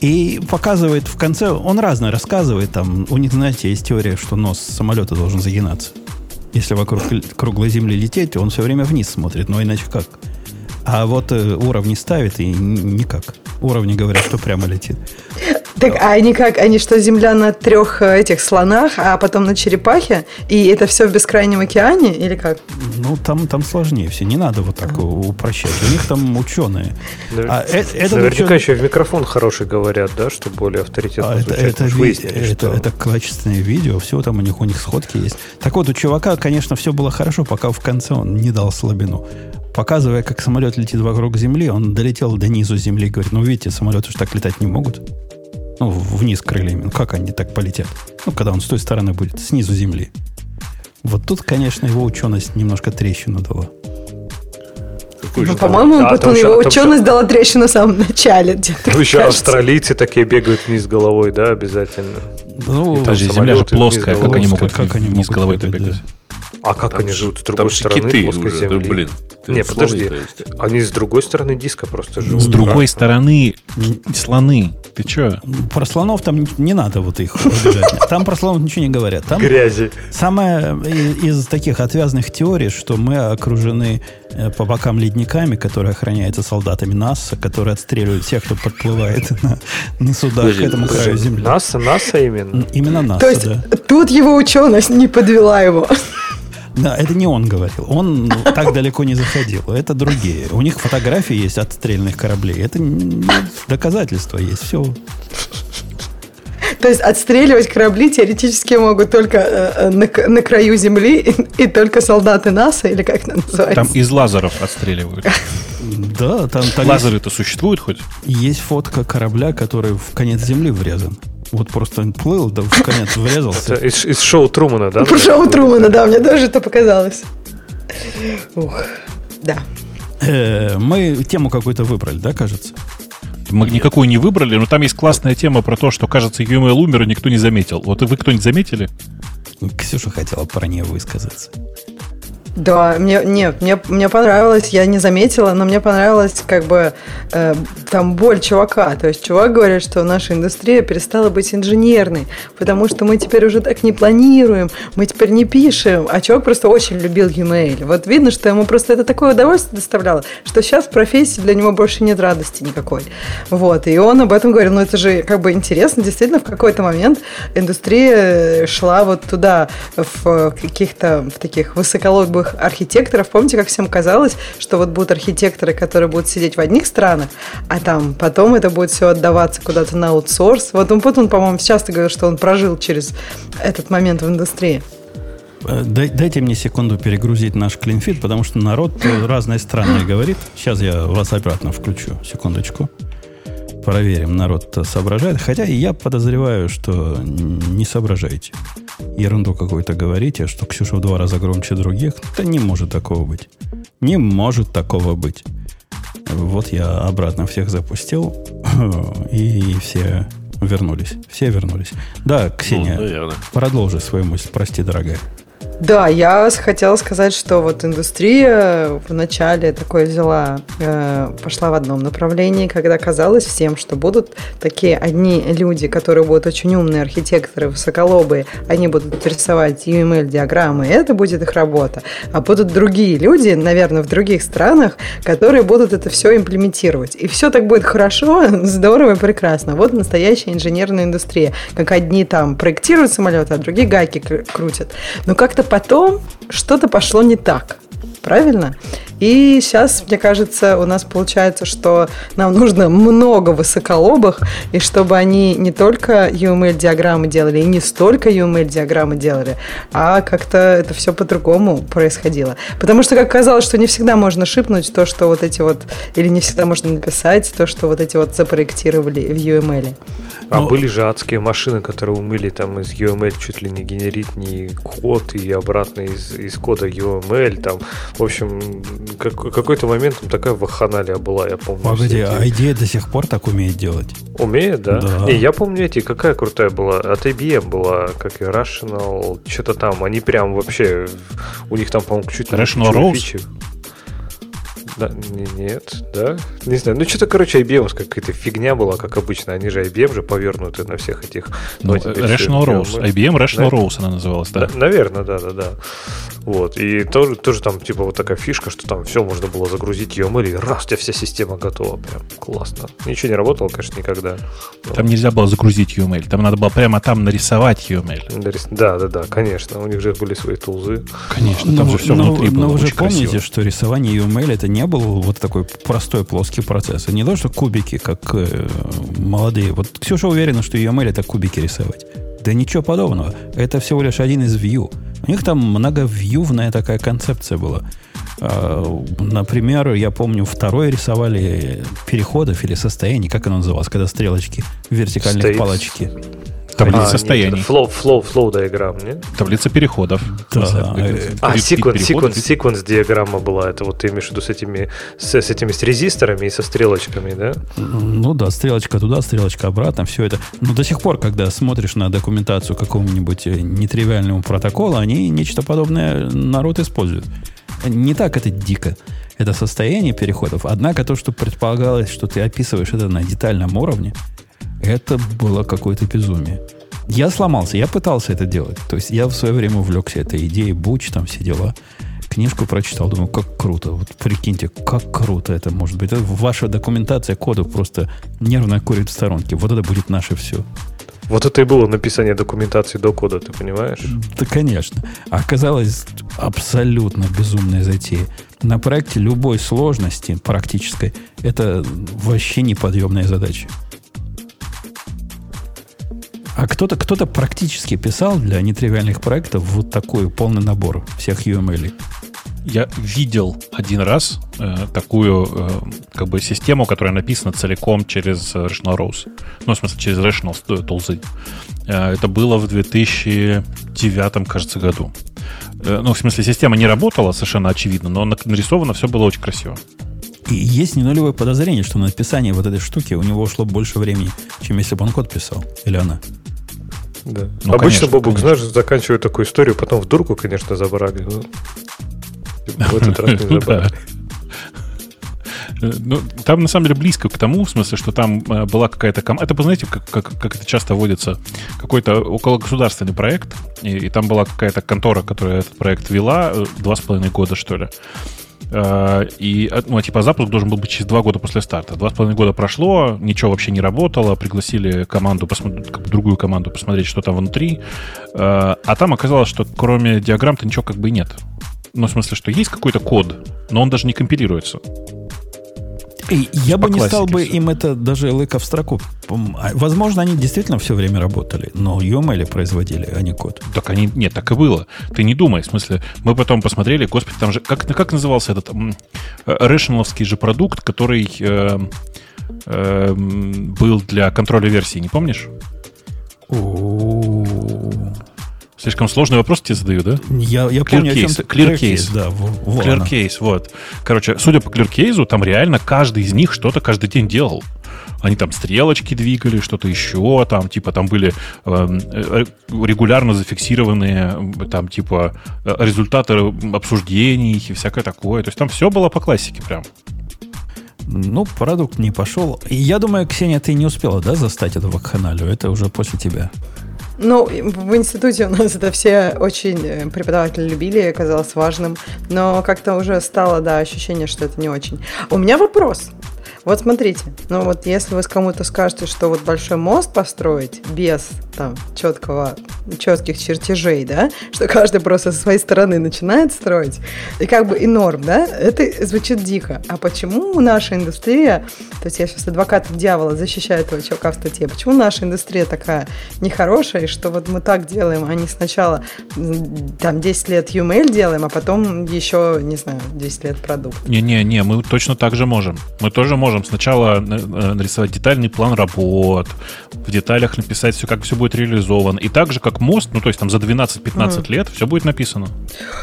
[0.01, 4.59] И показывает в конце, он разное рассказывает, там, у них, знаете, есть теория, что нос
[4.59, 5.91] самолета должен загинаться.
[6.51, 7.03] Если вокруг
[7.37, 10.05] круглой земли лететь, он все время вниз смотрит, но иначе как?
[10.85, 13.23] А вот э, уровни ставит и никак.
[13.61, 14.97] Уровни говорят, что прямо летит.
[15.79, 16.57] Так, а они как?
[16.57, 20.25] Они что, Земля на трех э, этих слонах, а потом на черепахе?
[20.49, 22.13] И это все в бескрайнем океане?
[22.15, 22.59] Или как?
[22.97, 24.25] Ну, там, там сложнее все.
[24.25, 25.71] Не надо вот так упрощать.
[25.87, 26.95] У них там ученые.
[27.35, 28.55] А, э, это, Наверняка ученый...
[28.59, 32.73] еще в микрофон хороший говорят, да, что более авторитетно а это, это, выяснили, это, что...
[32.73, 35.37] это качественное видео, все там у них, у них сходки есть.
[35.59, 39.27] Так вот, у чувака, конечно, все было хорошо, пока в конце он не дал слабину
[39.73, 43.71] показывая, как самолет летит вокруг Земли, он долетел до низу Земли и говорит, ну, видите,
[43.71, 45.01] самолеты же так летать не могут.
[45.79, 46.83] Ну, вниз крыльями.
[46.83, 47.87] Ну, как они так полетят?
[48.25, 50.11] Ну, когда он с той стороны будет, снизу Земли.
[51.03, 53.67] Вот тут, конечно, его ученость немножко трещину дала.
[55.35, 57.05] ну, по-моему, а, потом его еще, ученость еще...
[57.05, 58.53] дала трещину в самом начале.
[58.85, 59.41] Ну, еще кажется.
[59.41, 62.19] австралийцы такие бегают вниз головой, да, обязательно.
[62.67, 65.95] Ну, Подожди, земля же плоская, как они могут как они вниз головой бегать?
[66.63, 68.79] А как там они живут с другой стороны киты плоской уже, земли?
[68.79, 69.09] Да, блин.
[69.47, 70.09] Не, подожди.
[70.57, 72.41] Они с другой стороны диска просто живут.
[72.41, 73.55] С другой стороны
[74.15, 74.73] слоны.
[74.95, 75.41] Ты что?
[75.73, 77.99] Про слонов там не надо вот их убежать.
[78.09, 79.25] Там про слонов ничего не говорят.
[79.25, 79.91] Там Грязи.
[80.11, 86.43] Самое из, из таких отвязных теорий, что мы окружены э, по бокам ледниками, которые охраняются
[86.43, 89.59] солдатами НАСА, которые отстреливают всех, кто подплывает на,
[89.99, 91.43] на судах Подожди, к этому краю земли.
[91.43, 92.65] НАСА, НАСА именно?
[92.71, 93.77] Именно НАСА, То есть да.
[93.87, 95.87] тут его ученость не подвела его.
[96.75, 97.85] Да, это не он говорил.
[97.87, 99.61] Он так далеко не заходил.
[99.67, 100.47] Это другие.
[100.51, 102.61] У них фотографии есть от стрельных кораблей.
[102.61, 102.79] Это
[103.67, 104.63] доказательства есть.
[104.63, 104.83] Все.
[106.79, 112.01] То есть отстреливать корабли теоретически могут только э, на, на краю земли и, и только
[112.01, 113.75] солдаты НАСА, или как это называется?
[113.75, 115.25] Там из лазеров отстреливают.
[116.19, 116.63] Да, там...
[116.77, 117.99] Лазеры-то существуют хоть?
[118.25, 121.17] Есть фотка корабля, который в конец земли врезан.
[121.53, 123.75] Вот просто плыл, да в конец врезался.
[123.75, 125.05] из, из шоу Трумана, да?
[125.05, 127.21] Про шоу Трумана, да, мне тоже это показалось.
[128.55, 128.83] Ух,
[129.43, 129.59] да.
[130.21, 132.73] Э, мы тему какую-то выбрали, да, кажется?
[133.51, 137.03] Мы никакую не выбрали, но там есть классная тема про то, что, кажется, UML умер,
[137.03, 137.83] и никто не заметил.
[137.85, 138.89] Вот вы кто-нибудь заметили?
[139.77, 141.51] Ксюша хотела про нее высказаться.
[142.55, 146.93] Да, мне, нет, мне, мне понравилось, я не заметила, но мне понравилось как бы
[147.31, 147.55] э,
[147.89, 148.95] там боль чувака.
[148.95, 152.27] То есть чувак говорит, что наша индустрия перестала быть инженерной,
[152.59, 156.07] потому что мы теперь уже так не планируем, мы теперь не пишем.
[156.07, 157.85] А чувак просто очень любил e-mail.
[157.85, 161.71] Вот видно, что ему просто это такое удовольствие доставляло, что сейчас в профессии для него
[161.71, 163.01] больше нет радости никакой.
[163.49, 166.83] Вот, и он об этом говорил, ну это же как бы интересно, действительно, в какой-то
[166.83, 167.17] момент
[167.55, 173.29] индустрия шла вот туда, в каких-то в таких высоколобых новых архитекторов.
[173.29, 177.29] Помните, как всем казалось, что вот будут архитекторы, которые будут сидеть в одних странах,
[177.69, 180.71] а там потом это будет все отдаваться куда-то на аутсорс.
[180.73, 183.13] Вот он, вот он по-моему, часто говорил, что он прожил через
[183.63, 184.81] этот момент в индустрии.
[185.65, 188.91] Э, дайте мне секунду перегрузить наш клинфит, потому что народ
[189.25, 190.37] разные страны говорит.
[190.55, 192.11] Сейчас я вас обратно включу.
[192.23, 192.89] Секундочку.
[193.85, 195.41] Проверим, народ соображает.
[195.41, 198.53] Хотя я подозреваю, что не соображаете.
[199.17, 202.13] Ерунду какую-то говорите, что Ксюша в два раза громче других.
[202.37, 203.49] Да не может такого быть.
[204.01, 205.43] Не может такого быть.
[206.29, 208.35] Вот я обратно всех запустил,
[209.31, 210.27] и все
[210.61, 211.13] вернулись.
[211.29, 211.91] Все вернулись.
[212.25, 214.49] Да, Ксения, ну, продолжи свою мысль.
[214.51, 215.19] Прости, дорогая.
[215.79, 222.67] Да, я хотела сказать, что вот индустрия вначале такое взяла, э, пошла в одном направлении,
[222.67, 228.87] когда казалось всем, что будут такие одни люди, которые будут очень умные архитекторы, высоколобые, они
[228.87, 232.03] будут рисовать UML-диаграммы, это будет их работа.
[232.31, 237.15] А будут другие люди, наверное, в других странах, которые будут это все имплементировать.
[237.15, 239.75] И все так будет хорошо, здорово и прекрасно.
[239.75, 241.51] Вот настоящая инженерная индустрия.
[241.75, 244.91] Как одни там проектируют самолеты, а другие гайки крутят.
[245.25, 247.79] Но как-то потом что-то пошло не так.
[248.23, 248.73] Правильно?
[249.19, 254.41] И сейчас, мне кажется, у нас получается, что нам нужно много высоколобых,
[254.71, 259.57] и чтобы они не только UML-диаграммы делали, и не столько UML-диаграммы делали,
[259.91, 262.55] а как-то это все по-другому происходило.
[262.79, 265.83] Потому что, как казалось, что не всегда можно шипнуть то, что вот эти вот,
[266.15, 269.95] или не всегда можно написать то, что вот эти вот запроектировали в UML.
[270.49, 270.67] А Но...
[270.67, 275.33] были же адские машины, которые умыли там из UML чуть ли не генерить не код
[275.33, 277.61] и обратно из, из кода UML.
[277.61, 277.79] Там,
[278.17, 278.83] в общем,
[279.17, 281.83] как, какой-то момент там такая вахханалия была, я помню.
[281.83, 284.13] Погоди, а идея до сих пор так умеет делать?
[284.37, 284.99] Умеет, да?
[285.01, 285.25] да.
[285.25, 286.99] Не, я помню эти, какая крутая была.
[286.99, 290.03] От IBM была, как и Rational, что-то там.
[290.03, 291.07] Они прям вообще,
[291.69, 293.13] у них там, по-моему, чуть ли Rational Rose?
[293.13, 293.39] Фичи.
[294.97, 295.09] Да,
[295.57, 296.37] нет, да?
[296.65, 296.97] Не знаю.
[296.97, 299.53] Ну, что-то, короче, IBM какая-то фигня была, как обычно.
[299.53, 301.47] Они же IBM же повернуты на всех этих...
[301.81, 303.01] Ну, Rational Rose.
[303.01, 303.77] IBM Rational да?
[303.77, 304.67] Rose она называлась, да?
[304.67, 304.77] да?
[304.77, 305.71] Наверное, да, да, да.
[306.41, 306.77] Вот.
[306.77, 310.49] И тоже, тоже там, типа, вот такая фишка, что там все можно было загрузить UML,
[310.49, 311.97] и раз, у тебя вся система готова.
[311.97, 312.87] Прям классно.
[313.05, 314.37] Ничего не работало, конечно, никогда.
[314.85, 314.93] Но...
[314.93, 316.29] Там нельзя было загрузить UML.
[316.29, 318.67] Там надо было прямо там нарисовать UML.
[318.71, 319.79] Да, да, да, конечно.
[319.79, 321.05] У них же были свои тулзы.
[321.29, 323.41] Конечно, там но, же все но, внутри но было Но вы же помните, красиво.
[323.41, 327.07] что рисование UML это не был вот такой простой плоский процесс.
[327.09, 328.67] И не то, что кубики, как э,
[329.17, 329.71] молодые.
[329.73, 332.05] Вот Ксюша уверена, что UML это кубики рисовать.
[332.43, 333.33] Да ничего подобного.
[333.55, 334.93] Это всего лишь один из view.
[335.25, 337.83] У них там многовьювная такая концепция была.
[338.41, 338.83] А,
[339.19, 345.57] например, я помню, второе рисовали переходов или состояний, как оно называлось, когда стрелочки, вертикальные States.
[345.57, 346.11] палочки.
[346.77, 347.57] Таблица а, состояний.
[347.57, 349.23] Нет, flow, flow, flow диаграмм, нет?
[349.37, 350.21] Таблица переходов.
[350.53, 350.95] Да.
[351.41, 353.69] А, секвенс, секвенс, секвенс диаграмма была.
[353.69, 356.61] Это вот ты имеешь в виду с этими, с, с этими с резисторами и со
[356.61, 357.53] стрелочками, да?
[357.77, 360.37] Ну да, стрелочка туда, стрелочка обратно, все это.
[360.61, 366.29] Но до сих пор, когда смотришь на документацию какого-нибудь э, нетривиального протокола, они нечто подобное
[366.29, 367.25] народ используют.
[367.85, 368.95] Не так это дико.
[369.37, 370.65] Это состояние переходов.
[370.65, 374.13] Однако то, что предполагалось, что ты описываешь это на детальном уровне,
[374.83, 376.61] это было какое-то безумие.
[377.07, 378.77] Я сломался, я пытался это делать.
[378.89, 381.73] То есть я в свое время увлекся этой идеей, буч, там все дела.
[382.29, 383.91] Книжку прочитал, думаю, как круто.
[383.91, 386.11] Вот прикиньте, как круто это может быть.
[386.11, 389.55] Это ваша документация кода просто нервно курит в сторонке.
[389.55, 390.63] Вот это будет наше все.
[391.25, 393.99] Вот это и было написание документации до кода, ты понимаешь?
[394.37, 395.03] Да, конечно.
[395.29, 396.05] А оказалось
[396.37, 398.25] абсолютно безумная затея.
[398.61, 401.85] На проекте любой сложности практической это
[402.23, 403.67] вообще неподъемная задача.
[406.55, 411.93] А кто-то кто практически писал для нетривиальных проектов вот такой полный набор всех UML.
[412.65, 415.69] Я видел один раз э, такую э,
[416.13, 419.29] как бы систему, которая написана целиком через Rational Rose.
[419.65, 421.21] Ну, в смысле, через Rational Tools.
[421.87, 425.11] Э, это было в 2009, кажется, году.
[425.83, 429.77] Э, ну, в смысле, система не работала совершенно очевидно, но нарисовано все было очень красиво.
[430.49, 433.99] И есть не нулевое подозрение, что на написание вот этой штуки у него ушло больше
[433.99, 434.29] времени,
[434.61, 435.63] чем если бы он код писал.
[435.85, 436.19] Или она.
[437.25, 437.47] Да.
[437.63, 438.55] Ну, Обычно, конечно, Бобук, конечно.
[438.55, 441.23] знаешь, заканчивает такую историю, потом в дурку, конечно, забрали.
[441.23, 441.43] Но...
[442.87, 443.91] В этот раз не забрали.
[445.81, 448.87] Э, ну, там на самом деле близко к тому, в смысле, что там э, была
[448.87, 449.53] какая-то команда.
[449.53, 451.39] Это, знаете, как, как, как это часто водится,
[451.79, 456.65] какой-то около государственный проект, и, и там была какая-то контора, которая этот проект вела э,
[456.79, 457.89] два с половиной года, что ли.
[458.73, 461.95] И, ну, типа, запуск должен был быть через два года после старта.
[461.95, 467.05] Два с половиной года прошло, ничего вообще не работало, пригласили команду, посмотреть, другую команду посмотреть,
[467.05, 467.79] что там внутри.
[468.33, 471.29] А там оказалось, что кроме диаграмм-то ничего как бы и нет.
[471.93, 474.79] Ну, в смысле, что есть какой-то код, но он даже не компилируется.
[476.29, 479.01] И я бы не стал бы им это даже LK в строку.
[479.29, 483.61] А, возможно, они действительно все время работали, но UML производили, а не код.
[483.73, 484.87] Так они, нет, так и было.
[485.15, 488.69] Ты не думай, в смысле, мы потом посмотрели, господи, там же, как, как назывался этот
[489.45, 491.79] Rationalовский же продукт, который э,
[492.65, 495.47] э, был для контроля версии, не помнишь?
[498.83, 500.19] Слишком сложный вопрос тебе задаю, да?
[500.29, 502.13] Я, я clear помню, case, о Clear, case.
[502.13, 503.71] Да, вот clear case, вот.
[504.03, 507.63] Короче, судя по clear case, там реально каждый из них что-то каждый день делал.
[508.21, 511.33] Они там стрелочки двигали, что-то еще, там, типа, там были
[511.63, 515.33] эм, э, регулярно зафиксированные, там, типа,
[515.63, 516.33] э, результаты
[516.73, 518.43] обсуждений и всякое такое.
[518.43, 519.83] То есть там все было по классике прям.
[521.07, 522.59] Ну, продукт не пошел.
[522.69, 525.47] Я думаю, Ксения, ты не успела, да, застать эту вакханалию?
[525.47, 526.51] Это уже после тебя.
[527.17, 531.95] Ну, в институте у нас это все очень э, преподаватели любили, казалось важным,
[532.29, 535.03] но как-то уже стало, да, ощущение, что это не очень.
[535.29, 536.09] У меня вопрос.
[536.65, 541.29] Вот смотрите, ну вот если вы с кому-то скажете, что вот большой мост построить без
[541.57, 542.55] там четкого,
[542.97, 546.99] четких чертежей, да, что каждый просто со своей стороны начинает строить,
[547.39, 549.81] и как бы и норм, да, это звучит дико.
[549.89, 551.65] А почему наша индустрия,
[552.01, 556.07] то есть я сейчас адвокат дьявола защищаю этого чувака в статье, почему наша индустрия такая
[556.39, 559.03] нехорошая, что вот мы так делаем, а не сначала
[559.99, 564.07] там 10 лет UML делаем, а потом еще, не знаю, 10 лет продукт.
[564.07, 565.77] Не-не-не, мы точно так же можем.
[565.99, 569.47] Мы тоже можем можем сначала э, нарисовать детальный план работ,
[569.91, 572.19] в деталях написать все, как все будет реализовано.
[572.19, 574.51] И так же, как мост, ну, то есть там за 12-15 mm.
[574.51, 575.47] лет все будет написано.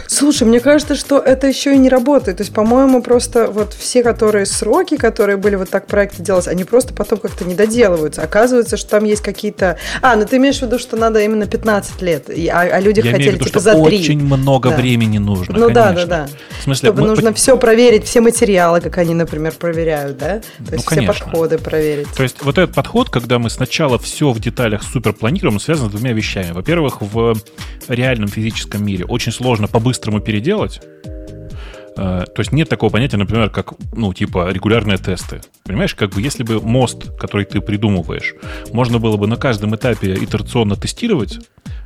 [0.07, 2.39] Слушай, мне кажется, что это еще и не работает.
[2.39, 6.65] То есть, по-моему, просто вот все, которые сроки, которые были вот так проекты делать, они
[6.65, 8.23] просто потом как-то не доделываются.
[8.23, 9.77] Оказывается, что там есть какие-то...
[10.03, 13.13] А, ну ты имеешь в виду, что надо именно 15 лет, а, а люди Я
[13.13, 13.81] хотели виду, типа за 3.
[13.81, 14.77] очень много да.
[14.77, 15.75] времени нужно, Ну конечно.
[15.75, 16.29] да, да, да.
[16.59, 17.09] В смысле, Чтобы мы...
[17.09, 20.40] нужно все проверить, все материалы, как они, например, проверяют, да?
[20.41, 21.13] То ну, есть конечно.
[21.13, 22.09] все подходы проверить.
[22.13, 25.93] То есть вот этот подход, когда мы сначала все в деталях супер планируем, связан с
[25.93, 26.53] двумя вещами.
[26.53, 27.35] Во-первых, в
[27.89, 30.81] реальном физическом мире очень сложно по-быстрому переделать.
[31.97, 35.41] Э, то есть нет такого понятия, например, как, ну, типа, регулярные тесты.
[35.65, 38.35] Понимаешь, как бы если бы мост, который ты придумываешь,
[38.73, 41.39] можно было бы на каждом этапе итерационно тестировать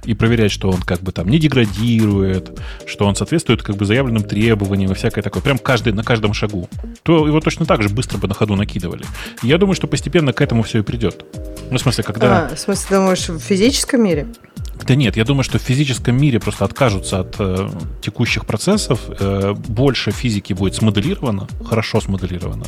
[0.05, 4.23] и проверять, что он как бы там не деградирует, что он соответствует как бы заявленным
[4.23, 6.69] требованиям и всякое такое, прям каждый, на каждом шагу,
[7.03, 9.05] то его точно так же быстро бы на ходу накидывали.
[9.43, 11.25] Я думаю, что постепенно к этому все и придет.
[11.71, 12.49] Ну, в смысле, когда...
[12.51, 14.27] А, в смысле, думаешь, в физическом мире?
[14.83, 17.69] Да нет, я думаю, что в физическом мире просто откажутся от э,
[18.03, 22.65] текущих процессов, э, больше физики будет смоделировано, хорошо смоделировано,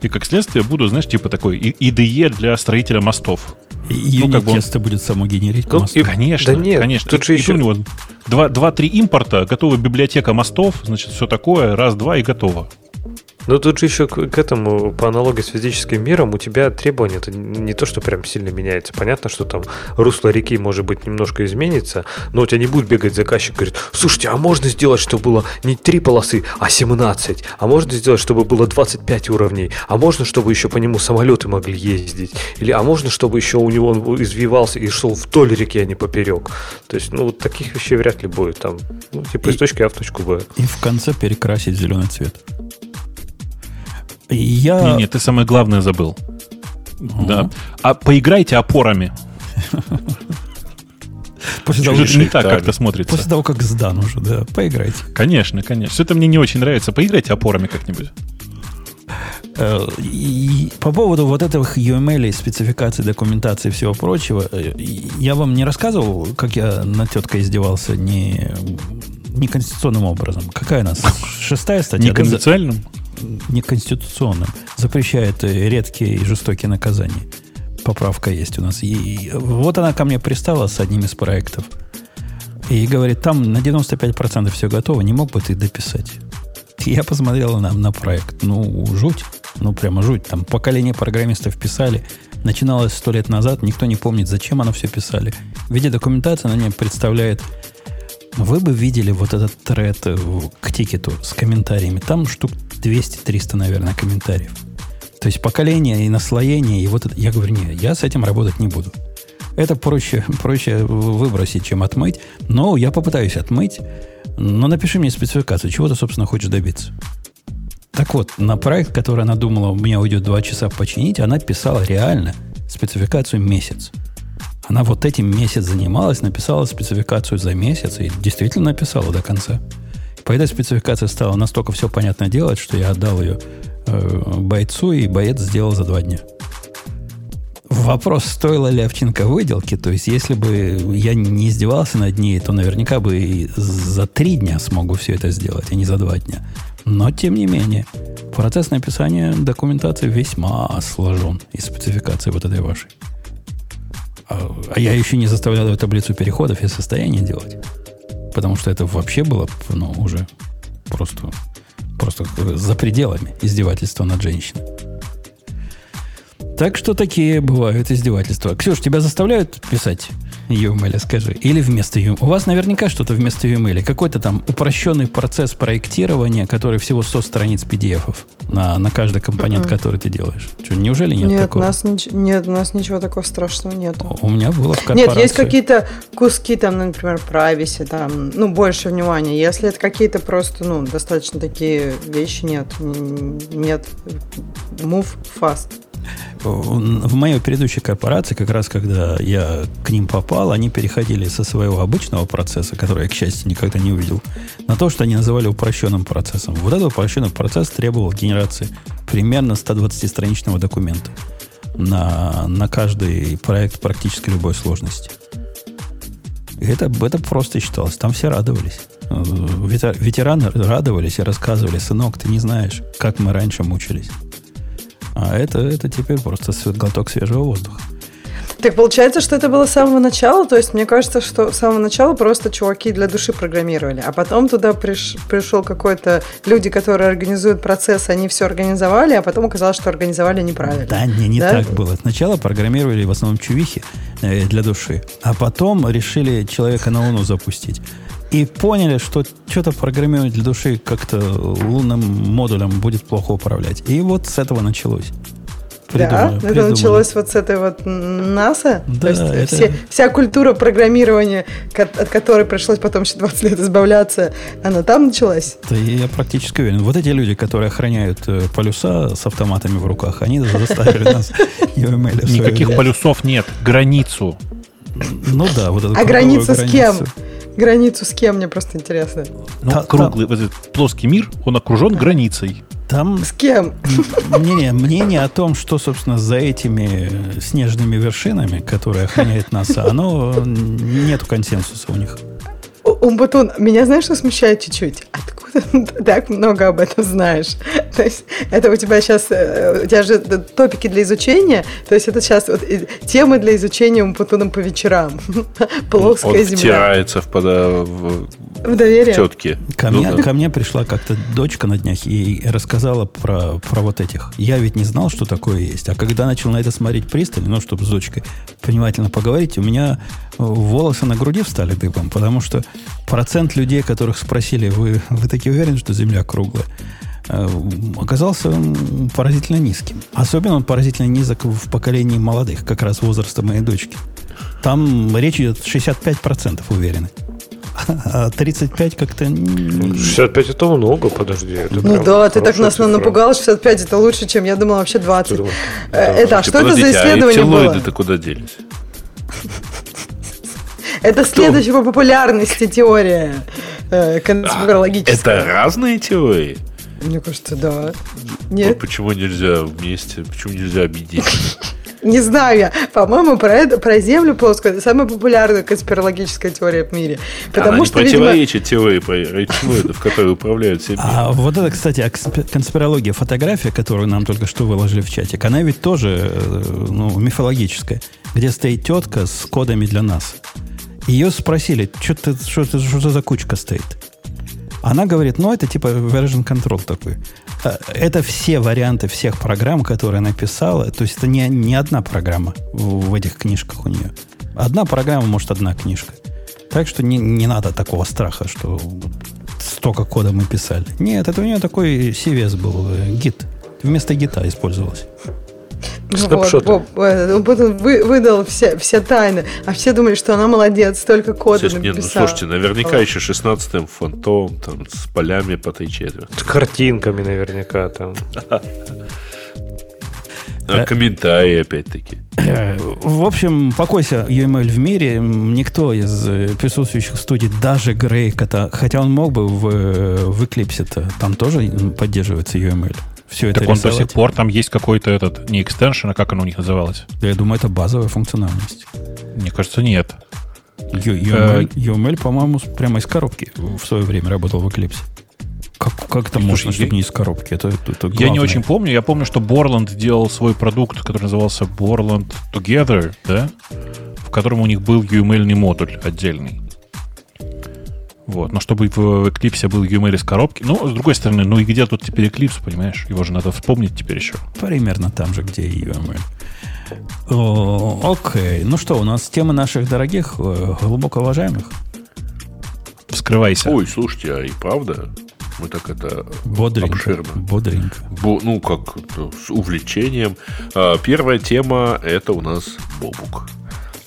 [0.00, 3.56] и как следствие буду, знаешь, типа такой IDE для строителя мостов.
[3.90, 4.82] И ну, как бы он...
[4.82, 7.10] будет само генерить ну, и, Конечно, да нет, конечно.
[7.10, 7.52] Тут же еще...
[7.52, 7.76] у него
[8.28, 12.68] 2-3 импорта, готова библиотека мостов, значит, все такое, раз-два и готово.
[13.46, 17.30] Но тут же еще к, этому, по аналогии с физическим миром, у тебя требования это
[17.30, 18.92] не то, что прям сильно меняется.
[18.92, 19.62] Понятно, что там
[19.96, 23.74] русло реки, может быть, немножко изменится, но у тебя не будет бегать заказчик и говорит,
[23.92, 27.44] слушайте, а можно сделать, чтобы было не 3 полосы, а 17?
[27.58, 29.70] А можно сделать, чтобы было 25 уровней?
[29.88, 32.32] А можно, чтобы еще по нему самолеты могли ездить?
[32.58, 35.94] Или а можно, чтобы еще у него он извивался и шел вдоль реки, а не
[35.94, 36.50] поперек?
[36.86, 38.58] То есть, ну, вот таких вещей вряд ли будет.
[38.58, 38.78] Там,
[39.12, 40.40] ну, типа из точки А в точку Б.
[40.56, 42.36] И в конце перекрасить зеленый цвет.
[44.28, 44.80] Я...
[44.80, 46.16] Не, не, ты самое главное забыл.
[47.00, 47.26] Угу.
[47.26, 47.50] Да.
[47.82, 49.12] А поиграйте опорами.
[51.64, 53.10] После того, не так как-то смотрится.
[53.10, 55.04] После того, как сдан уже, да, поиграйте.
[55.14, 55.92] Конечно, конечно.
[55.92, 56.92] Все это мне не очень нравится.
[56.92, 58.10] Поиграйте опорами как-нибудь.
[59.56, 64.72] Э, и по поводу вот этих UML, спецификаций, документации и всего прочего, э,
[65.18, 68.52] я вам не рассказывал, как я на теткой издевался не
[69.34, 70.44] неконституционным образом.
[70.52, 71.02] Какая у нас?
[71.40, 72.10] Шестая статья?
[72.10, 72.84] Неконституционным?
[73.48, 74.48] Неконституционным.
[74.76, 77.22] Запрещает редкие и жестокие наказания.
[77.84, 78.82] Поправка есть у нас.
[78.82, 81.64] И вот она ко мне пристала с одним из проектов.
[82.70, 86.12] И говорит, там на 95% все готово, не мог бы ты дописать?
[86.86, 88.42] Я посмотрел на, на проект.
[88.42, 89.24] Ну, жуть.
[89.60, 90.24] Ну, прямо жуть.
[90.24, 92.04] Там поколение программистов писали.
[92.44, 93.62] Начиналось сто лет назад.
[93.62, 95.32] Никто не помнит, зачем оно все писали.
[95.68, 97.42] В виде документации она мне представляет...
[98.36, 99.98] Вы бы видели вот этот тред
[100.60, 102.00] к тикету с комментариями.
[102.00, 104.52] Там штук 200-300, наверное, комментариев.
[105.20, 106.82] То есть поколение и наслоение.
[106.82, 107.14] И вот это...
[107.16, 108.92] Я говорю, нет, я с этим работать не буду.
[109.56, 112.20] Это проще, проще выбросить, чем отмыть.
[112.48, 113.80] Но я попытаюсь отмыть.
[114.38, 116.92] Но напиши мне спецификацию, чего ты, собственно, хочешь добиться.
[117.92, 121.84] Так вот, на проект, который она думала, у меня уйдет два часа починить, она писала
[121.84, 122.34] реально
[122.68, 123.92] спецификацию месяц.
[124.68, 129.60] Она вот этим месяц занималась, написала спецификацию за месяц и действительно написала до конца.
[130.24, 133.38] По этой спецификации стало настолько все понятно делать, что я отдал ее
[133.86, 136.20] э, бойцу, и боец сделал за два дня.
[137.68, 142.52] Вопрос, стоила ли овчинка выделки, то есть если бы я не издевался над ней, то
[142.52, 146.46] наверняка бы и за три дня смогу все это сделать, а не за два дня.
[146.84, 147.86] Но, тем не менее,
[148.36, 152.90] процесс написания документации весьма сложен из спецификации вот этой вашей.
[154.74, 157.56] А, я еще не заставлял ее таблицу переходов и состояние делать.
[158.34, 160.26] Потому что это вообще было ну, уже
[160.86, 161.30] просто,
[161.98, 162.24] просто
[162.56, 164.62] за пределами издевательства над женщиной.
[166.58, 168.54] Так что такие бывают издевательства.
[168.54, 170.08] Ксюш, тебя заставляют писать
[170.56, 171.32] UML, скажи?
[171.32, 172.18] Или вместо UML?
[172.20, 173.82] У вас наверняка что-то вместо UML.
[173.82, 178.16] Какой-то там упрощенный процесс проектирования, который всего 100 страниц PDF
[178.48, 179.68] на, на каждый компонент, mm-hmm.
[179.68, 180.48] который ты делаешь.
[180.62, 181.62] Что, неужели нет, нет такого?
[181.62, 183.96] Нас нич- нет, у нас ничего такого страшного нет.
[184.20, 185.06] У меня было в корпорации.
[185.06, 189.38] Нет, есть какие-то куски, там, например, privacy, там, ну, больше внимания.
[189.38, 192.66] Если это какие-то просто, ну, достаточно такие вещи, нет.
[192.80, 193.86] Нет.
[194.78, 195.06] Move
[195.40, 195.68] fast.
[196.42, 201.80] В моей предыдущей корпорации, как раз когда я к ним попал, они переходили со своего
[201.80, 204.20] обычного процесса, который я, к счастью, никогда не увидел,
[204.66, 206.54] на то, что они называли упрощенным процессом.
[206.54, 208.68] Вот этот упрощенный процесс требовал генерации
[209.10, 211.10] примерно 120-страничного документа
[211.76, 215.10] на, на каждый проект практически любой сложности.
[216.60, 217.96] И это, это просто считалось.
[217.96, 218.80] Там все радовались.
[219.10, 224.10] Ветераны радовались и рассказывали, сынок, ты не знаешь, как мы раньше мучились.
[225.14, 227.80] А это, это теперь просто глоток свежего воздуха.
[228.62, 230.46] Так получается, что это было с самого начала?
[230.46, 234.48] То есть мне кажется, что с самого начала просто чуваки для души программировали, а потом
[234.48, 239.90] туда приш, пришел какой-то люди, которые организуют процесс, они все организовали, а потом оказалось, что
[239.90, 240.86] организовали неправильно.
[240.86, 241.50] Да, не, не да?
[241.50, 241.96] так было.
[241.96, 243.82] Сначала программировали в основном чувихи
[244.22, 247.82] э, для души, а потом решили человека на Луну запустить
[248.32, 253.84] и поняли, что что-то программировать для души как-то лунным модулем будет плохо управлять.
[253.88, 255.12] И вот с этого началось.
[255.88, 258.82] Придумали, да, это началось вот с этой вот НАСА.
[258.86, 259.54] Да, То есть это...
[259.54, 261.44] все, вся культура программирования,
[261.76, 264.32] от которой пришлось потом еще 20 лет избавляться,
[264.64, 265.58] она там началась.
[265.68, 266.78] Да я практически уверен.
[266.78, 271.30] Вот эти люди, которые охраняют э, полюса с автоматами в руках, они заставили нас
[271.76, 274.38] Никаких полюсов нет, границу.
[275.26, 276.96] Ну да, вот эту А граница с кем?
[276.96, 277.12] Границу
[277.56, 279.24] с кем, мне просто интересно.
[279.62, 280.36] Ну, Та, круглый, там...
[280.36, 282.64] этот плоский мир, он окружен границей.
[282.88, 283.24] Там...
[283.24, 283.74] С кем?
[284.28, 291.26] Мнение, мнение о том, что, собственно, за этими снежными вершинами, которые охраняет НАСА, оно нету
[291.26, 292.18] консенсуса у них.
[292.84, 295.04] Умбутун, меня знаешь, что смущает чуть-чуть?
[295.12, 297.56] Откуда ты так много об этом знаешь?
[297.96, 302.08] То есть это у тебя сейчас, э, у тебя же топики для изучения, то есть
[302.08, 302.62] это сейчас вот
[303.06, 305.20] темы для изучения Умбутуном по вечерам.
[305.90, 306.56] Плоская Он земля.
[306.56, 307.68] втирается в, пода...
[307.68, 308.28] в...
[308.64, 309.14] в доверие.
[309.14, 309.58] Тетки.
[309.76, 310.22] Ко, ну, мне, да.
[310.22, 314.32] ко мне пришла как-то дочка на днях и рассказала про, про вот этих.
[314.38, 315.88] Я ведь не знал, что такое есть.
[315.88, 318.22] А когда начал на это смотреть пристально, ну, чтобы с дочкой
[318.62, 320.00] внимательно поговорить, у меня
[320.38, 322.64] волосы на груди встали дыбом, потому что
[323.06, 326.64] процент людей, которых спросили, вы, вы таки уверены, что Земля круглая,
[327.28, 327.48] э,
[328.00, 328.52] оказался
[329.14, 330.00] поразительно низким.
[330.14, 333.96] Особенно он поразительно низок в поколении молодых, как раз возраста моей дочки.
[334.62, 337.10] Там речь идет 65% уверены.
[338.04, 339.24] А 35 как-то...
[339.24, 341.54] 65 это много, подожди.
[341.54, 342.86] Это ну да, ты так нас цифра.
[342.86, 345.36] напугал, 65 это лучше, чем я думала вообще 20.
[345.36, 345.54] Думаешь,
[345.90, 347.80] э, это, а что это за исследование а было?
[347.80, 348.56] ты куда делись?
[351.02, 353.34] Это следующая по популярности теория
[353.90, 355.40] э, конспирологическая.
[355.40, 356.58] Это разные теории?
[357.02, 357.92] Мне кажется, да.
[358.50, 358.78] Нет?
[358.78, 361.58] Почему нельзя вместе, почему нельзя объединить?
[362.02, 362.72] Не знаю я.
[362.92, 367.20] По-моему, про это, про Землю плоскую, это самая популярная конспирологическая теория в мире.
[367.52, 368.82] Потому Она что, не противоречит видимо...
[368.82, 372.10] теории про рейчмоидов, которые управляют всем А вот это, кстати,
[372.52, 378.00] конспирология, фотография, которую нам только что выложили в чатик, она ведь тоже э, ну, мифологическая,
[378.34, 380.34] где стоит тетка с кодами для нас.
[381.06, 383.98] Ее спросили, что, что, ты, что за кучка стоит?
[384.82, 387.16] Она говорит, ну, это типа version control такой.
[387.64, 390.90] Э, это все варианты всех программ, которые она писала.
[390.90, 394.12] То есть это не, не одна программа в, этих книжках у нее.
[394.54, 396.12] Одна программа, может, одна книжка.
[396.70, 398.80] Так что не, не надо такого страха, что
[399.60, 400.86] столько кода мы писали.
[400.98, 403.46] Нет, это у нее такой CVS был, э, гид.
[403.82, 405.06] Вместо гита использовалось.
[406.12, 407.42] Вот, Боб, э, он
[407.76, 411.94] вы, выдал все, все тайны, а все думали, что она молодец, столько кода Слушай, написала.
[411.94, 416.32] Нет, ну, слушайте, наверняка еще 16-м фантом, там, с полями по три четверти.
[416.38, 418.14] С картинками наверняка там.
[420.68, 422.18] А комментарии, опять-таки.
[422.36, 425.18] Э, в общем, покойся UML в мире.
[425.18, 431.34] Никто из э, присутствующих студий, даже Грейк, хотя он мог бы в, в Eclipse, там
[431.34, 431.68] тоже
[431.98, 432.96] поддерживается UML
[433.32, 436.32] все это Так он до сих пор там есть какой-то этот, не экстеншн, а как
[436.32, 437.06] оно у них называлось?
[437.20, 438.86] Да я думаю, это базовая функциональность.
[439.36, 440.14] Мне кажется, нет.
[440.78, 444.98] UML, UML по-моему, прямо из коробки в свое время работал в Eclipse.
[445.78, 446.94] Как, как это можно, чтобы я...
[446.94, 447.54] не из коробки?
[447.54, 448.92] Это, это, это я не очень помню.
[448.92, 453.50] Я помню, что Borland делал свой продукт, который назывался Borland Together, да?
[454.18, 456.61] В котором у них был UML модуль отдельный.
[458.32, 458.50] Вот.
[458.50, 460.62] Но чтобы в Eclipse был UML из коробки.
[460.64, 463.06] Ну, с другой стороны, ну и где тут теперь Eclipse, понимаешь?
[463.08, 464.34] Его же надо вспомнить теперь еще.
[464.58, 466.18] Примерно там же, где и UML.
[467.30, 468.64] О, окей.
[468.64, 471.64] Ну что, у нас темы наших дорогих, э, глубоко уважаемых.
[473.08, 473.68] Вскрывайся.
[473.68, 475.10] Ой, слушайте, а и правда?
[475.58, 477.28] Мы так это бодренько, обширно.
[477.34, 477.96] Бодренько.
[478.22, 478.96] Бо, ну, как
[479.46, 480.36] с увлечением.
[480.74, 483.48] А, первая тема это у нас Бобук.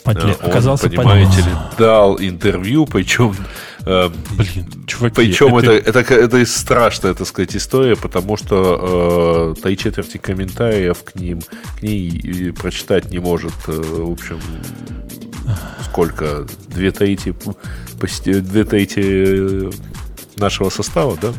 [0.04, 0.36] Подле...
[0.42, 3.36] Он, Оказался понимаете ли, дал интервью, причем
[3.75, 5.16] Э, Блин, чуваки.
[5.16, 11.04] Причем это, это, это, это страшная, так сказать, история, потому что э, три четверти комментариев
[11.04, 11.42] к ним,
[11.78, 14.40] к ней прочитать не может, э, в общем,
[15.86, 16.48] сколько?
[16.70, 17.36] Две трети,
[18.00, 19.70] почти две трети
[20.40, 21.34] нашего состава, да?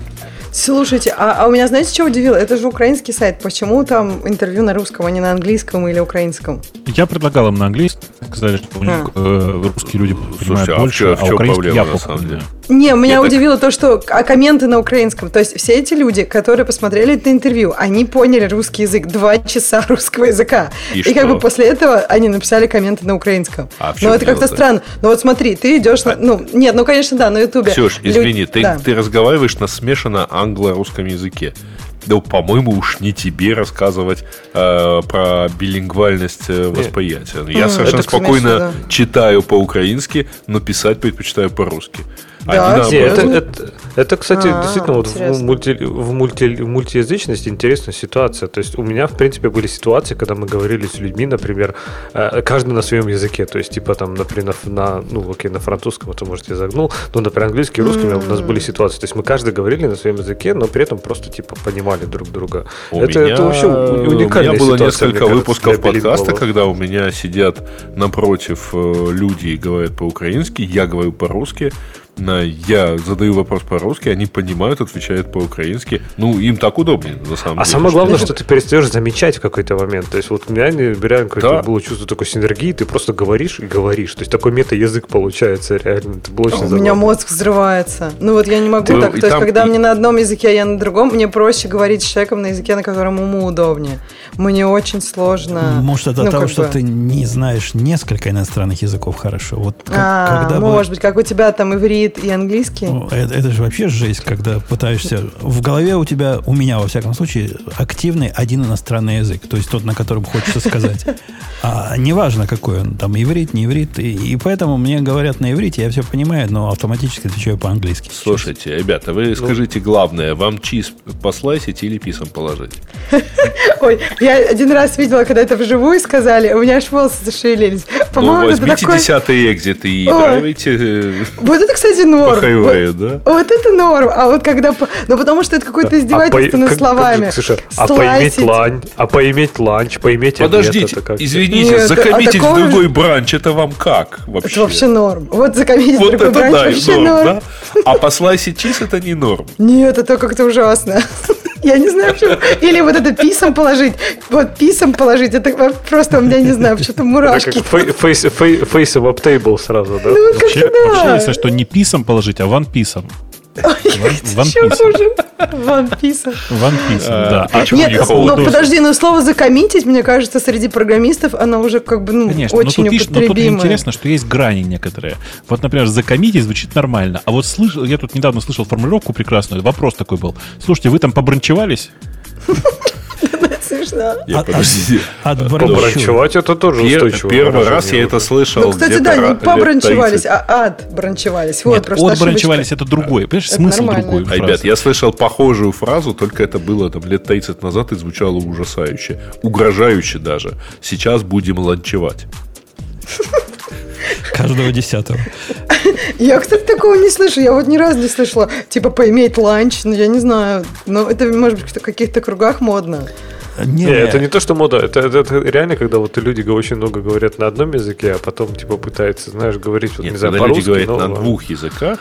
[0.56, 2.34] Слушайте, а, а у меня, знаете, что удивило?
[2.34, 3.40] Это же украинский сайт.
[3.40, 6.62] Почему там интервью на русском, а не на английском или украинском?
[6.86, 8.04] Я предлагал им на английском.
[8.26, 9.10] Сказали, что у них а.
[9.14, 12.42] э, русские люди понимают Слушай, больше, а, в, а украинский я на самом деле?
[12.68, 13.60] Не, меня Нет, удивило так...
[13.62, 15.30] то, что а комменты на украинском.
[15.30, 19.06] То есть все эти люди, которые посмотрели это интервью, они поняли русский язык.
[19.06, 20.70] Два часа русского языка.
[20.94, 23.68] И, и как бы после этого они написали комменты на украинском.
[23.78, 24.82] А Но это как-то странно.
[25.02, 26.10] Но вот смотри, ты идешь а...
[26.10, 26.16] на...
[26.16, 27.72] Ну, нет, ну, конечно, да, на ютубе.
[27.72, 28.52] Ксюш, извини, Люд...
[28.52, 28.78] ты, да.
[28.78, 31.54] ты разговариваешь на смешанно англо-русском языке.
[32.06, 34.24] Да, по-моему, уж не тебе рассказывать
[34.54, 37.44] э, про билингвальность э, восприятия.
[37.48, 38.72] Я mm, совершенно спокойно смешно, да.
[38.88, 41.98] читаю по-украински, но писать предпочитаю по-русски.
[42.46, 47.94] Да, это, это, это, кстати, а, действительно вот в, мульти, в, мульти, в мультиязычности интересная
[47.94, 48.48] ситуация.
[48.48, 51.74] То есть у меня, в принципе, были ситуации, когда мы говорили с людьми, например,
[52.14, 53.46] э, каждый на своем языке.
[53.46, 57.20] То есть, типа там, например, на, ну, окей, на французском это, может, я загнул, но,
[57.20, 58.26] например, английский и русский mm-hmm.
[58.26, 59.00] у нас были ситуации.
[59.00, 62.30] То есть мы каждый говорили на своем языке, но при этом просто, типа, понимали друг
[62.30, 62.66] друга.
[62.92, 66.74] У это, меня, это вообще уникальная У меня было ситуация, несколько выпусков подкаста, когда у
[66.74, 67.66] меня сидят
[67.96, 71.72] напротив э, люди и говорят по-украински, я говорю по-русски,
[72.18, 76.02] я задаю вопрос по-русски, они понимают, отвечают по-украински.
[76.16, 77.62] Ну, им так удобнее, на самом а деле.
[77.62, 80.08] А самое главное, что ты перестаешь замечать в какой-то момент.
[80.08, 81.62] То есть, вот у меня реально да.
[81.62, 84.14] было чувство такой синергии, ты просто говоришь и говоришь.
[84.14, 86.16] То есть, такой мета-язык получается реально.
[86.16, 88.12] Это было очень У меня мозг взрывается.
[88.18, 89.10] Ну, вот я не могу ты, так.
[89.20, 89.68] То есть, когда и...
[89.68, 92.76] мне на одном языке, а я на другом, мне проще говорить с человеком на языке,
[92.76, 93.98] на котором ему удобнее.
[94.36, 95.80] Мне очень сложно.
[95.82, 96.68] Может, это ну, того, что бы...
[96.68, 99.56] ты не знаешь несколько иностранных языков хорошо.
[99.56, 100.94] Вот как, а, когда может бы...
[100.94, 102.86] быть, как у тебя там иврит говорит и английский.
[102.86, 105.24] Ну, это, это же вообще жесть, когда пытаешься...
[105.40, 109.70] В голове у тебя, у меня, во всяком случае, активный один иностранный язык, то есть
[109.70, 111.06] тот, на котором хочется сказать.
[111.62, 113.98] А неважно, какой он, там, иврит, не иврит.
[113.98, 118.10] И, и поэтому мне говорят на иврите, я все понимаю, но автоматически отвечаю по-английски.
[118.12, 119.34] Слушайте, ребята, вы ну.
[119.34, 120.92] скажите главное, вам чиз
[121.22, 122.74] по slice ить или piece ом положить?
[123.80, 127.86] Ой, я один раз видела, когда это вживую сказали, у меня аж волосы зашевелились.
[128.12, 128.98] По-моему, ну, возьмите такой...
[128.98, 130.76] десятый exit и играйте.
[130.78, 132.40] Э, вот это, кстати, норм.
[132.40, 133.20] По вот, да?
[133.24, 134.10] Вот это норм.
[134.12, 134.74] А вот когда...
[135.08, 137.30] Ну, потому что это какое-то издевательство а над словами.
[137.30, 142.88] Слушай, а поиметь ланч, а поиметь ланч, поиметь Подождите, извините, Нет, закоммитить а в другой
[142.88, 144.52] branch, это вам как вообще?
[144.52, 145.28] Это вообще норм.
[145.30, 147.24] Вот закоммитить вот в другой бранч да, вообще норм.
[147.24, 147.42] норм.
[147.74, 147.80] Да?
[147.84, 149.46] А послайсить чиз это не норм.
[149.58, 151.02] Нет, это как-то ужасно.
[151.62, 152.36] Я не знаю, почему.
[152.60, 153.94] Или вот это писом положить.
[154.30, 155.34] Вот писом положить.
[155.34, 157.62] Это просто у меня, не знаю, что-то мурашки.
[157.62, 160.10] Фейсом ап тейбл сразу, да?
[160.10, 162.66] Ну, вообще, вообще, если что, не писом положить, а ван
[163.56, 165.16] писом.
[165.52, 166.32] Ван Писом.
[166.50, 167.48] Ван Писом, да.
[167.52, 172.12] А Нет, но подожди, но слово закоммитить, мне кажется, среди программистов оно уже как бы
[172.12, 173.50] ну, Конечно, очень но тут, употребимое.
[173.50, 175.16] Но тут интересно, что есть грани некоторые.
[175.48, 179.94] Вот, например, закоммитить звучит нормально, а вот слышал, я тут недавно слышал формулировку прекрасную, вопрос
[179.94, 180.34] такой был.
[180.64, 181.90] Слушайте, вы там побранчевались?
[183.76, 184.14] смешно.
[184.26, 185.00] Я, от, подожди.
[185.22, 187.30] От, Бранчевать это тоже устойчиво.
[187.30, 188.62] Первый раз я это слышал.
[188.62, 191.64] Ну, кстати, да, не побранчевались, а отбранчевались.
[191.64, 193.26] Вот, Нет, отбранчевались это другое.
[193.26, 194.26] Понимаешь, смысл другой.
[194.30, 198.36] А, ребят, я слышал похожую фразу, только это было там лет 30 назад и звучало
[198.36, 199.20] ужасающе.
[199.42, 200.54] Угрожающе даже.
[200.80, 202.26] Сейчас будем ланчевать.
[204.32, 205.18] Каждого десятого.
[206.18, 207.40] Я, кстати, такого не слышу.
[207.40, 208.50] Я вот ни разу не слышала.
[208.68, 209.84] Типа поиметь ланч.
[209.84, 210.64] Ну, я не знаю.
[210.86, 213.08] Но это, может быть, в каких-то кругах модно.
[213.64, 216.76] Не, не, это не то, что мода, это, это, это реально, когда вот люди очень
[216.76, 220.34] много говорят на одном языке, а потом типа пытаются, знаешь, говорить, вот, Нет, не знаю,
[220.34, 221.08] когда люди говорят но...
[221.08, 222.00] на двух языках,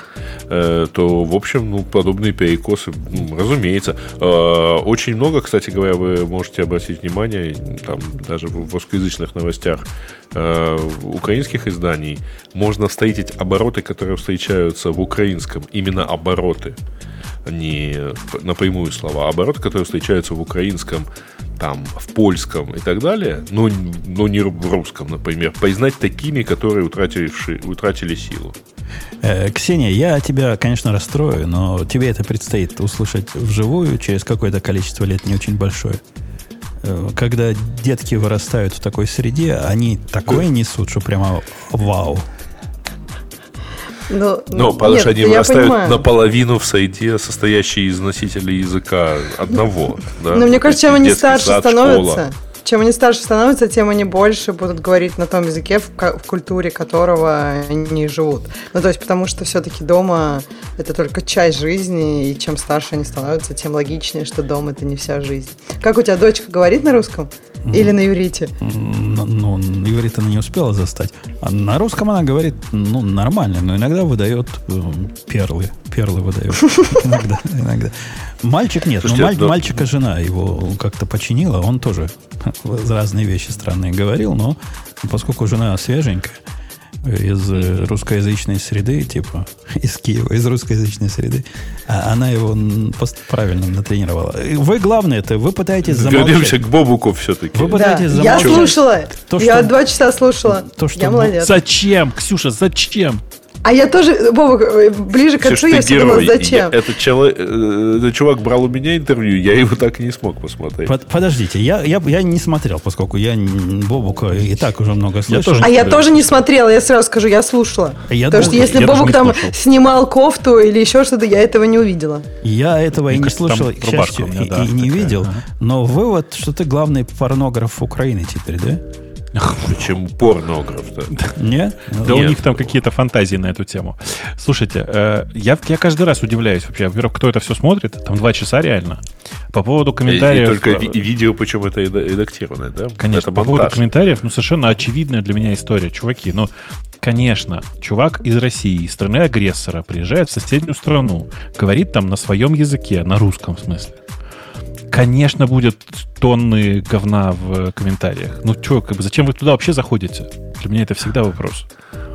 [0.49, 3.95] э, то, в общем, ну, подобные перекосы, ну, разумеется.
[4.19, 7.55] Э, очень много, кстати говоря, вы можете обратить внимание,
[7.85, 9.79] там, даже в русскоязычных новостях
[10.33, 12.19] э, украинских изданий,
[12.53, 16.75] можно встретить обороты, которые встречаются в украинском, именно обороты
[17.49, 21.05] не напрямую слова, а обороты, которые встречаются в украинском,
[21.59, 23.69] там, в польском и так далее, но,
[24.05, 27.31] но не в русском, например, признать такими, которые утратили,
[27.65, 28.53] утратили силу.
[29.21, 35.05] Э, Ксения, я тебя, конечно, расстрою, но тебе это предстоит услышать вживую через какое-то количество
[35.05, 35.95] лет не очень большое.
[36.83, 37.53] Э, когда
[37.83, 41.41] детки вырастают в такой среде, они такое несут, что прямо
[41.71, 42.19] вау.
[44.09, 45.89] Ну, ну потому что они вырастают понимаю.
[45.89, 49.97] наполовину в сайте, состоящей из носителей языка одного.
[50.23, 50.35] Да?
[50.35, 52.33] Но мне кажется, чем они старше сад, становятся, школа.
[52.63, 56.71] чем они старше становятся, тем они больше будут говорить на том языке, в, в культуре
[56.71, 58.43] которого они живут.
[58.73, 60.41] Ну, то есть, потому что все-таки дома
[60.77, 64.95] это только часть жизни, и чем старше они становятся, тем логичнее, что дом это не
[64.95, 65.49] вся жизнь.
[65.81, 67.29] Как у тебя дочка говорит на русском?
[67.73, 68.49] Или на иврите?
[68.59, 71.11] Ну, на она не успела застать.
[71.41, 74.81] А на русском она говорит, ну, нормально, но иногда выдает э,
[75.27, 75.69] перлы.
[75.93, 76.53] Перлы выдает.
[77.03, 77.91] Иногда, иногда.
[78.43, 82.09] Мальчик нет, но маль, мальчика жена его как-то починила, он тоже
[82.89, 84.57] разные вещи странные говорил, но
[85.09, 86.33] поскольку жена свеженькая,
[87.05, 89.45] из э, русскоязычной среды, типа
[89.75, 91.45] из Киева, из русскоязычной среды,
[91.87, 92.57] а она его
[93.29, 94.35] правильно натренировала.
[94.55, 96.27] Вы, главное, это вы пытаетесь замолчать.
[96.27, 97.57] Вернемся к Бобуку все-таки.
[97.57, 98.43] Вы пытаетесь да, замолчать.
[98.43, 99.01] Я слушала.
[99.29, 99.45] То, что...
[99.45, 100.63] Я два часа слушала.
[100.75, 100.99] То, что...
[100.99, 101.47] Я молодец.
[101.47, 103.21] Зачем, Ксюша, зачем?
[103.65, 104.61] А я тоже, Бобок,
[105.07, 106.69] ближе к отцу я все думала, зачем?
[106.71, 110.11] Я, этот, человек, э, этот чувак брал у меня интервью, я его так и не
[110.11, 110.87] смог посмотреть.
[110.87, 115.55] Под, подождите, я, я, я не смотрел, поскольку я Бобука и так уже много слышал.
[115.55, 117.95] Я а я тоже не смотрела, я сразу скажу, я слушала.
[118.11, 119.53] Я Потому думал, что если Бобук там слушал.
[119.53, 122.21] снимал кофту или еще что-то, я этого не увидела.
[122.43, 125.21] Я этого Мне и не слушал, к счастью, и, да, и не видел.
[125.23, 125.43] Ага.
[125.59, 128.79] Но вывод, что ты главный порнограф Украины теперь, да?
[129.67, 131.03] Причем порнограф-то.
[131.37, 131.77] Нет?
[132.07, 133.97] Да у них там какие-то фантазии на эту тему.
[134.37, 136.87] Слушайте, э, я, каждый раз удивляюсь вообще.
[136.87, 138.03] Во-первых, кто это все смотрит?
[138.05, 139.01] Там два часа реально.
[139.51, 140.49] По поводу комментариев...
[140.49, 142.87] И, только видео, почему это редактированное, да?
[142.95, 145.91] Конечно, по поводу комментариев, ну, совершенно очевидная для меня история.
[145.91, 146.49] Чуваки, ну,
[146.99, 152.53] конечно, чувак из России, из страны агрессора, приезжает в соседнюю страну, говорит там на своем
[152.53, 153.95] языке, на русском смысле
[154.95, 155.77] конечно, будет
[156.19, 158.39] тонны говна в комментариях.
[158.43, 160.29] Ну, что, как бы, зачем вы туда вообще заходите?
[160.61, 161.65] Для меня это всегда вопрос.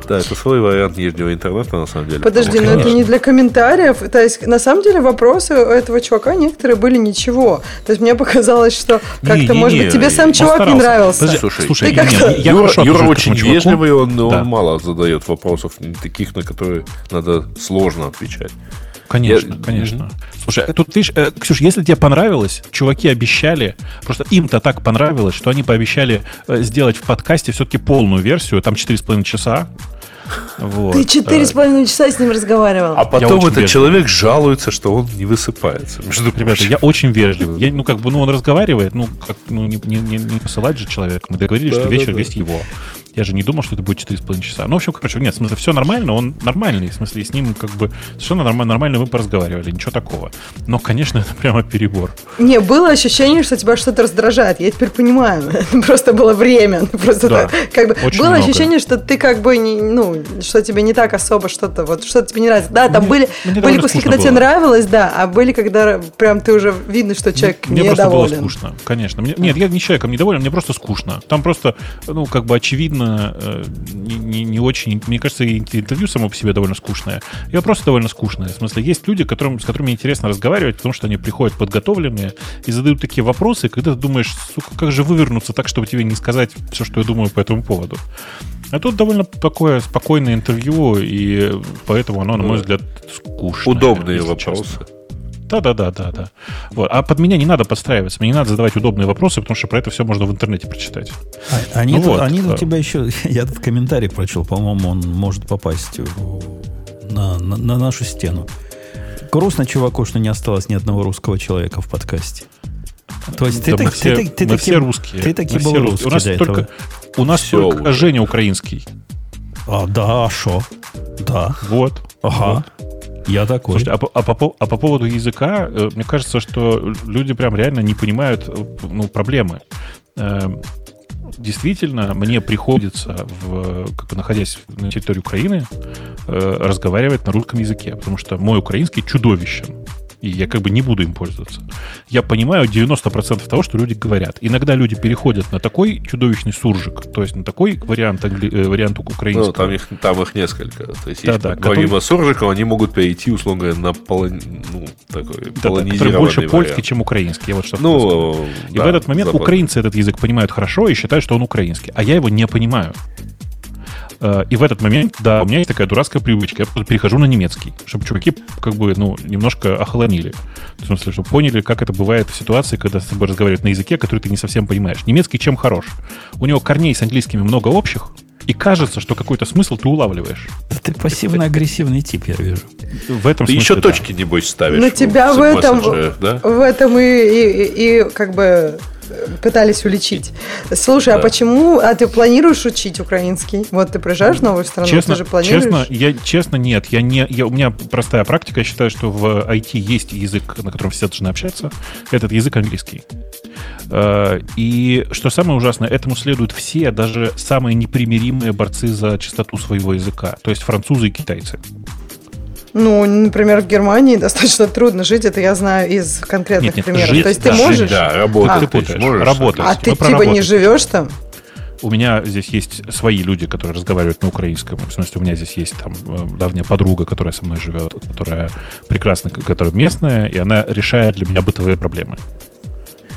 [0.07, 2.21] Да, это свой вариант нижнего интернета, на самом деле.
[2.21, 3.97] Подожди, но это не для комментариев.
[4.11, 7.61] То есть, на самом деле, вопросы у этого чувака некоторые были ничего.
[7.85, 11.19] То есть, мне показалось, что как-то, может быть, тебе сам чувак не нравился.
[11.19, 14.23] Подожди, слушай, слушай я, я, я Юра, Юра очень вежливый, он, да.
[14.23, 18.51] он мало задает вопросов, таких, на которые надо сложно отвечать.
[19.11, 19.63] Конечно, я...
[19.63, 20.09] конечно.
[20.41, 23.75] Слушай, тут, видишь, э, Ксюш, если тебе понравилось, чуваки обещали,
[24.05, 28.75] просто им-то так понравилось, что они пообещали э, сделать в подкасте все-таки полную версию, там
[28.75, 29.67] 4,5 часа.
[30.59, 30.93] Вот.
[30.93, 32.93] Ты четыре с половиной часа с ним разговаривал.
[32.95, 33.67] А потом этот вежливый.
[33.67, 36.01] человек жалуется, что он не высыпается.
[36.03, 37.59] Между Ребята, я очень вежливый.
[37.59, 40.87] Я, ну, как бы, ну, он разговаривает, ну, как, ну, не, не, не посылать же
[40.87, 41.25] человека.
[41.27, 42.61] Мы договорились, да, что вечер да, весь его.
[43.15, 44.67] Я же не думал, что это будет 4,5 часа.
[44.67, 47.53] Ну, в общем, короче, нет, в смысле, все нормально, он нормальный, в смысле, с ним
[47.53, 50.31] как бы совершенно нормально, нормально мы поразговаривали, ничего такого.
[50.67, 52.11] Но, конечно, это прямо перебор.
[52.39, 55.51] Не, было ощущение, что тебя что-то раздражает, я теперь понимаю.
[55.85, 56.85] Просто было время.
[57.03, 58.43] Просто да, так, как бы было много.
[58.43, 62.27] ощущение, что ты как бы, не, ну, что тебе не так особо что-то, вот, что-то
[62.27, 62.71] тебе не нравится.
[62.71, 64.23] Да, там мне, были, мне были куски, когда было.
[64.23, 67.97] тебе нравилось, да, а были, когда прям ты уже видно, что человек мне, недоволен.
[67.97, 69.21] Мне просто было скучно, конечно.
[69.21, 71.21] Мне, нет, я не человеком недоволен, мне просто скучно.
[71.27, 71.75] Там просто,
[72.07, 73.63] ну, как бы очевидно, э,
[73.93, 75.01] не, не, не очень...
[75.07, 77.21] Мне кажется, интервью само по себе довольно скучное.
[77.51, 78.49] Я просто довольно скучное.
[78.49, 82.33] В смысле, есть люди, которым, с которыми интересно разговаривать, потому что они приходят подготовленные
[82.65, 86.15] и задают такие вопросы, когда ты думаешь, сука, как же вывернуться так, чтобы тебе не
[86.15, 87.97] сказать все, что я думаю по этому поводу.
[88.71, 91.51] А тут довольно такое спокойное интервью, и
[91.85, 92.81] поэтому оно, на мой взгляд,
[93.13, 93.75] скучное.
[93.75, 94.63] Удобные вопросы.
[94.63, 95.00] Честно.
[95.51, 96.31] Да, да, да, да, да.
[96.71, 96.89] Вот.
[96.89, 99.79] А под меня не надо подстраиваться, мне не надо задавать удобные вопросы, потому что про
[99.79, 101.11] это все можно в интернете прочитать.
[101.51, 102.21] А, они ну, тут, вот.
[102.21, 105.99] они у тебя еще, я этот комментарий прочел, по-моему, он может попасть
[107.09, 108.47] на, на, на нашу стену.
[109.29, 112.45] Грустно чуваку, что не осталось ни одного русского человека в подкасте.
[113.37, 115.21] То есть да ты, мы, все, ты, ты, мы таки, все русские.
[115.21, 116.07] Ты таки был русский.
[116.07, 116.67] У нас только,
[117.17, 117.93] у нас все только уже.
[117.93, 118.85] Женя украинский.
[119.67, 120.61] А, да, а что?
[121.19, 121.55] Да.
[121.69, 122.01] Вот.
[122.23, 122.63] Ага.
[122.79, 122.80] Вот.
[123.31, 123.79] Я такой.
[123.79, 127.79] Слушайте, а, а, по, а по поводу языка, э, мне кажется, что люди прям реально
[127.79, 129.61] не понимают э, ну, проблемы.
[130.17, 130.49] Э,
[131.37, 135.65] действительно, мне приходится, в, как бы находясь на территории Украины,
[136.27, 139.85] разговаривать на русском языке, потому что мой украинский чудовищен
[140.21, 141.61] и я как бы не буду им пользоваться.
[142.07, 144.37] Я понимаю 90% того, что люди говорят.
[144.39, 148.49] Иногда люди переходят на такой чудовищный суржик, то есть на такой вариант, англи...
[148.51, 149.47] Э, вариант украинского.
[149.47, 150.85] Ну, там их, там их несколько.
[150.85, 152.01] То есть, да, да, помимо который...
[152.01, 154.39] суржика, они могут перейти, условно говоря, на полон...
[154.71, 156.51] ну, такой да, да, который больше вариант.
[156.51, 157.45] польский, чем украинский.
[157.47, 159.43] Я вот что ну, И да, в этот момент забавно.
[159.43, 161.91] украинцы этот язык понимают хорошо и считают, что он украинский.
[161.95, 162.93] А я его не понимаю.
[164.21, 166.65] Э, и в этот момент, да, у меня есть такая дурацкая привычка.
[166.75, 170.33] Я перехожу на немецкий, чтобы чуваки как бы, ну, немножко охолонили.
[170.77, 173.97] В смысле, чтобы поняли, как это бывает в ситуации, когда с тобой разговаривают на языке,
[173.97, 175.05] который ты не совсем понимаешь.
[175.07, 175.85] Немецкий чем хорош?
[176.39, 178.11] У него корней с английскими много общих,
[178.47, 180.47] и кажется, что какой-то смысл ты улавливаешь.
[180.81, 182.63] Ты пассивно-агрессивный тип, я вижу.
[183.07, 183.81] В этом ты смысле, еще да.
[183.81, 184.81] точки, небось, ставишь.
[184.81, 185.81] На тебя в этом,
[186.19, 186.39] да?
[186.43, 188.79] в этом и, и, и как бы
[189.41, 190.31] пытались уличить.
[190.73, 191.19] Слушай, а да.
[191.19, 191.79] а почему?
[191.79, 193.65] А ты планируешь учить украинский?
[193.71, 195.63] Вот ты приезжаешь в новую страну, честно, ты же планируешь?
[195.63, 196.87] Честно, я, честно нет.
[196.89, 198.59] Я не, я, у меня простая практика.
[198.61, 201.71] Я считаю, что в IT есть язык, на котором все должны общаться.
[202.11, 203.03] Этот язык английский.
[203.89, 209.93] Э, и что самое ужасное, этому следуют все, даже самые непримиримые борцы за чистоту своего
[209.93, 210.37] языка.
[210.41, 211.59] То есть французы и китайцы.
[212.73, 217.09] Ну, например, в Германии достаточно трудно жить, это я знаю из конкретных нет, нет, примеров.
[217.09, 217.77] Жить, То есть да, ты можешь...
[217.77, 219.25] Жить, да, работать, а, ты путаешь, можешь.
[219.25, 219.65] Работать.
[219.65, 221.09] А ты типа не живешь там?
[221.81, 224.77] У меня здесь есть свои люди, которые разговаривают на украинском.
[224.77, 228.51] В смысле, у меня здесь есть там э, давняя подруга, которая со мной живет, которая
[228.87, 232.17] прекрасная, которая местная, и она решает для меня бытовые проблемы.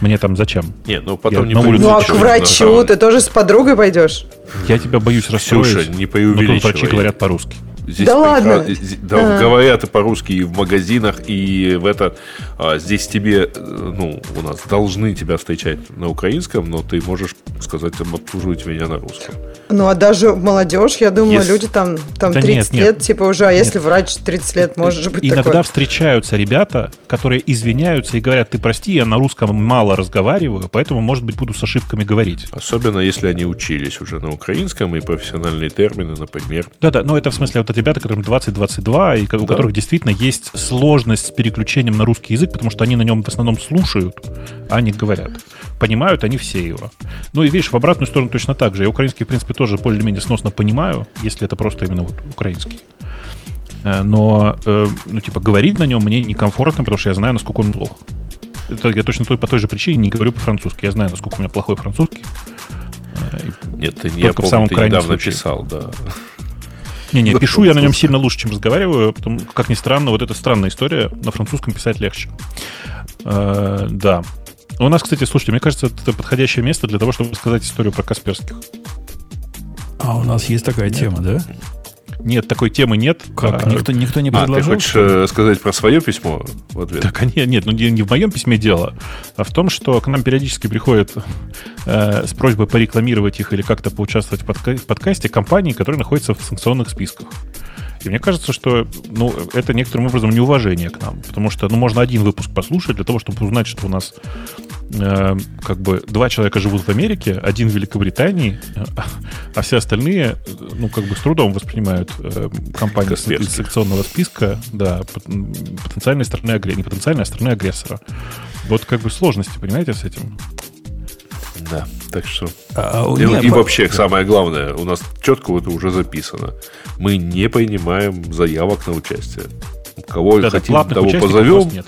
[0.01, 0.73] Мне там зачем?
[0.87, 1.79] Нет, ну потом я не на.
[1.79, 4.27] Ну а к врачу ты тоже с подругой пойдешь?
[4.67, 5.67] Я тебя боюсь расстроить.
[5.67, 6.61] Слушай, не преувеличивай.
[6.63, 7.57] Но врачи говорят по-русски.
[7.87, 8.67] Здесь да ладно?
[9.03, 9.41] Да, а.
[9.41, 12.17] говорят и по-русски, и в магазинах, и в это.
[12.59, 17.35] А, здесь тебе, э, ну, у нас должны тебя встречать на украинском, но ты можешь
[17.61, 19.35] сказать, обслуживать меня на русском.
[19.75, 21.49] Ну, а даже молодежь, я думаю, yes.
[21.49, 22.99] люди там, там да 30 нет, лет, нет.
[23.03, 23.65] типа уже, а нет.
[23.65, 25.63] если врач 30 лет, может быть Иногда такое.
[25.65, 31.25] встречаются ребята, которые извиняются и говорят, ты прости, я на русском мало разговариваю, поэтому, может
[31.25, 32.47] быть, буду с ошибками говорить.
[32.53, 36.67] Особенно, если они учились уже на украинском, и профессиональные термины, например.
[36.81, 39.47] Да-да, но это в смысле вот ребята, которым 20-22, и у да.
[39.47, 43.29] которых действительно есть сложность с переключением на русский язык, потому что они на нем в
[43.29, 44.15] основном слушают,
[44.71, 45.33] а не говорят.
[45.81, 46.93] Понимают они все его.
[47.33, 48.85] Ну и видишь, в обратную сторону точно так же.
[48.85, 52.81] Я украинский, в принципе, тоже более-менее сносно понимаю, если это просто именно вот украинский.
[53.85, 57.61] Э, но, э, ну, типа, говорить на нем мне некомфортно, потому что я знаю, насколько
[57.61, 57.99] он плох.
[58.69, 60.87] Это я точно по той же причине не говорю по-французски.
[60.87, 62.25] Я знаю, насколько у меня плохой французский.
[63.33, 63.39] Э,
[63.77, 65.33] Нет, ты, я помню, в самом ты недавно случае.
[65.33, 65.91] писал, да.
[67.13, 70.35] Не-не, пишу я на нем сильно лучше, чем разговариваю, потому, как ни странно, вот это
[70.35, 72.29] странная история, на французском писать легче.
[73.25, 74.23] Э, да.
[74.81, 78.03] У нас, кстати, слушайте, мне кажется, это подходящее место для того, чтобы сказать историю про
[78.03, 78.57] Касперских.
[80.01, 80.99] А у нас есть такая Нет.
[80.99, 81.41] тема, да?
[82.21, 83.23] Нет, такой темы нет.
[83.37, 83.67] Как?
[83.67, 84.55] А, никто, никто не предложил?
[84.55, 85.25] А, ты хочешь что?
[85.25, 87.03] Э, сказать про свое письмо в ответ?
[87.03, 88.95] Так, нет, нет, ну не в моем письме дело,
[89.37, 91.13] а в том, что к нам периодически приходят
[91.87, 96.35] э, с просьбой порекламировать их или как-то поучаствовать в, подка- в подкасте компании, которые находятся
[96.35, 97.29] в санкционных списках.
[98.05, 101.21] И мне кажется, что ну, это некоторым образом неуважение к нам.
[101.23, 104.15] Потому что ну, можно один выпуск послушать для того, чтобы узнать, что у нас
[104.93, 108.59] э, как бы два человека живут в Америке, один в Великобритании,
[109.55, 110.37] а все остальные
[110.75, 112.49] ну, как бы с трудом воспринимают э,
[112.79, 115.03] компанию секционного списка, да,
[115.85, 118.01] потенциальной стороны агрессора, не потенциальной, а стороны агрессора.
[118.69, 120.39] Вот как бы сложности, понимаете, с этим?
[121.71, 122.47] Да, так что...
[122.75, 123.95] А, а и, нет, и вообще, да.
[123.95, 126.55] самое главное, у нас четко это уже записано.
[126.99, 129.47] Мы не принимаем заявок на участие.
[130.09, 131.69] Кого да, хотим, того позовем.
[131.69, 131.87] Нет.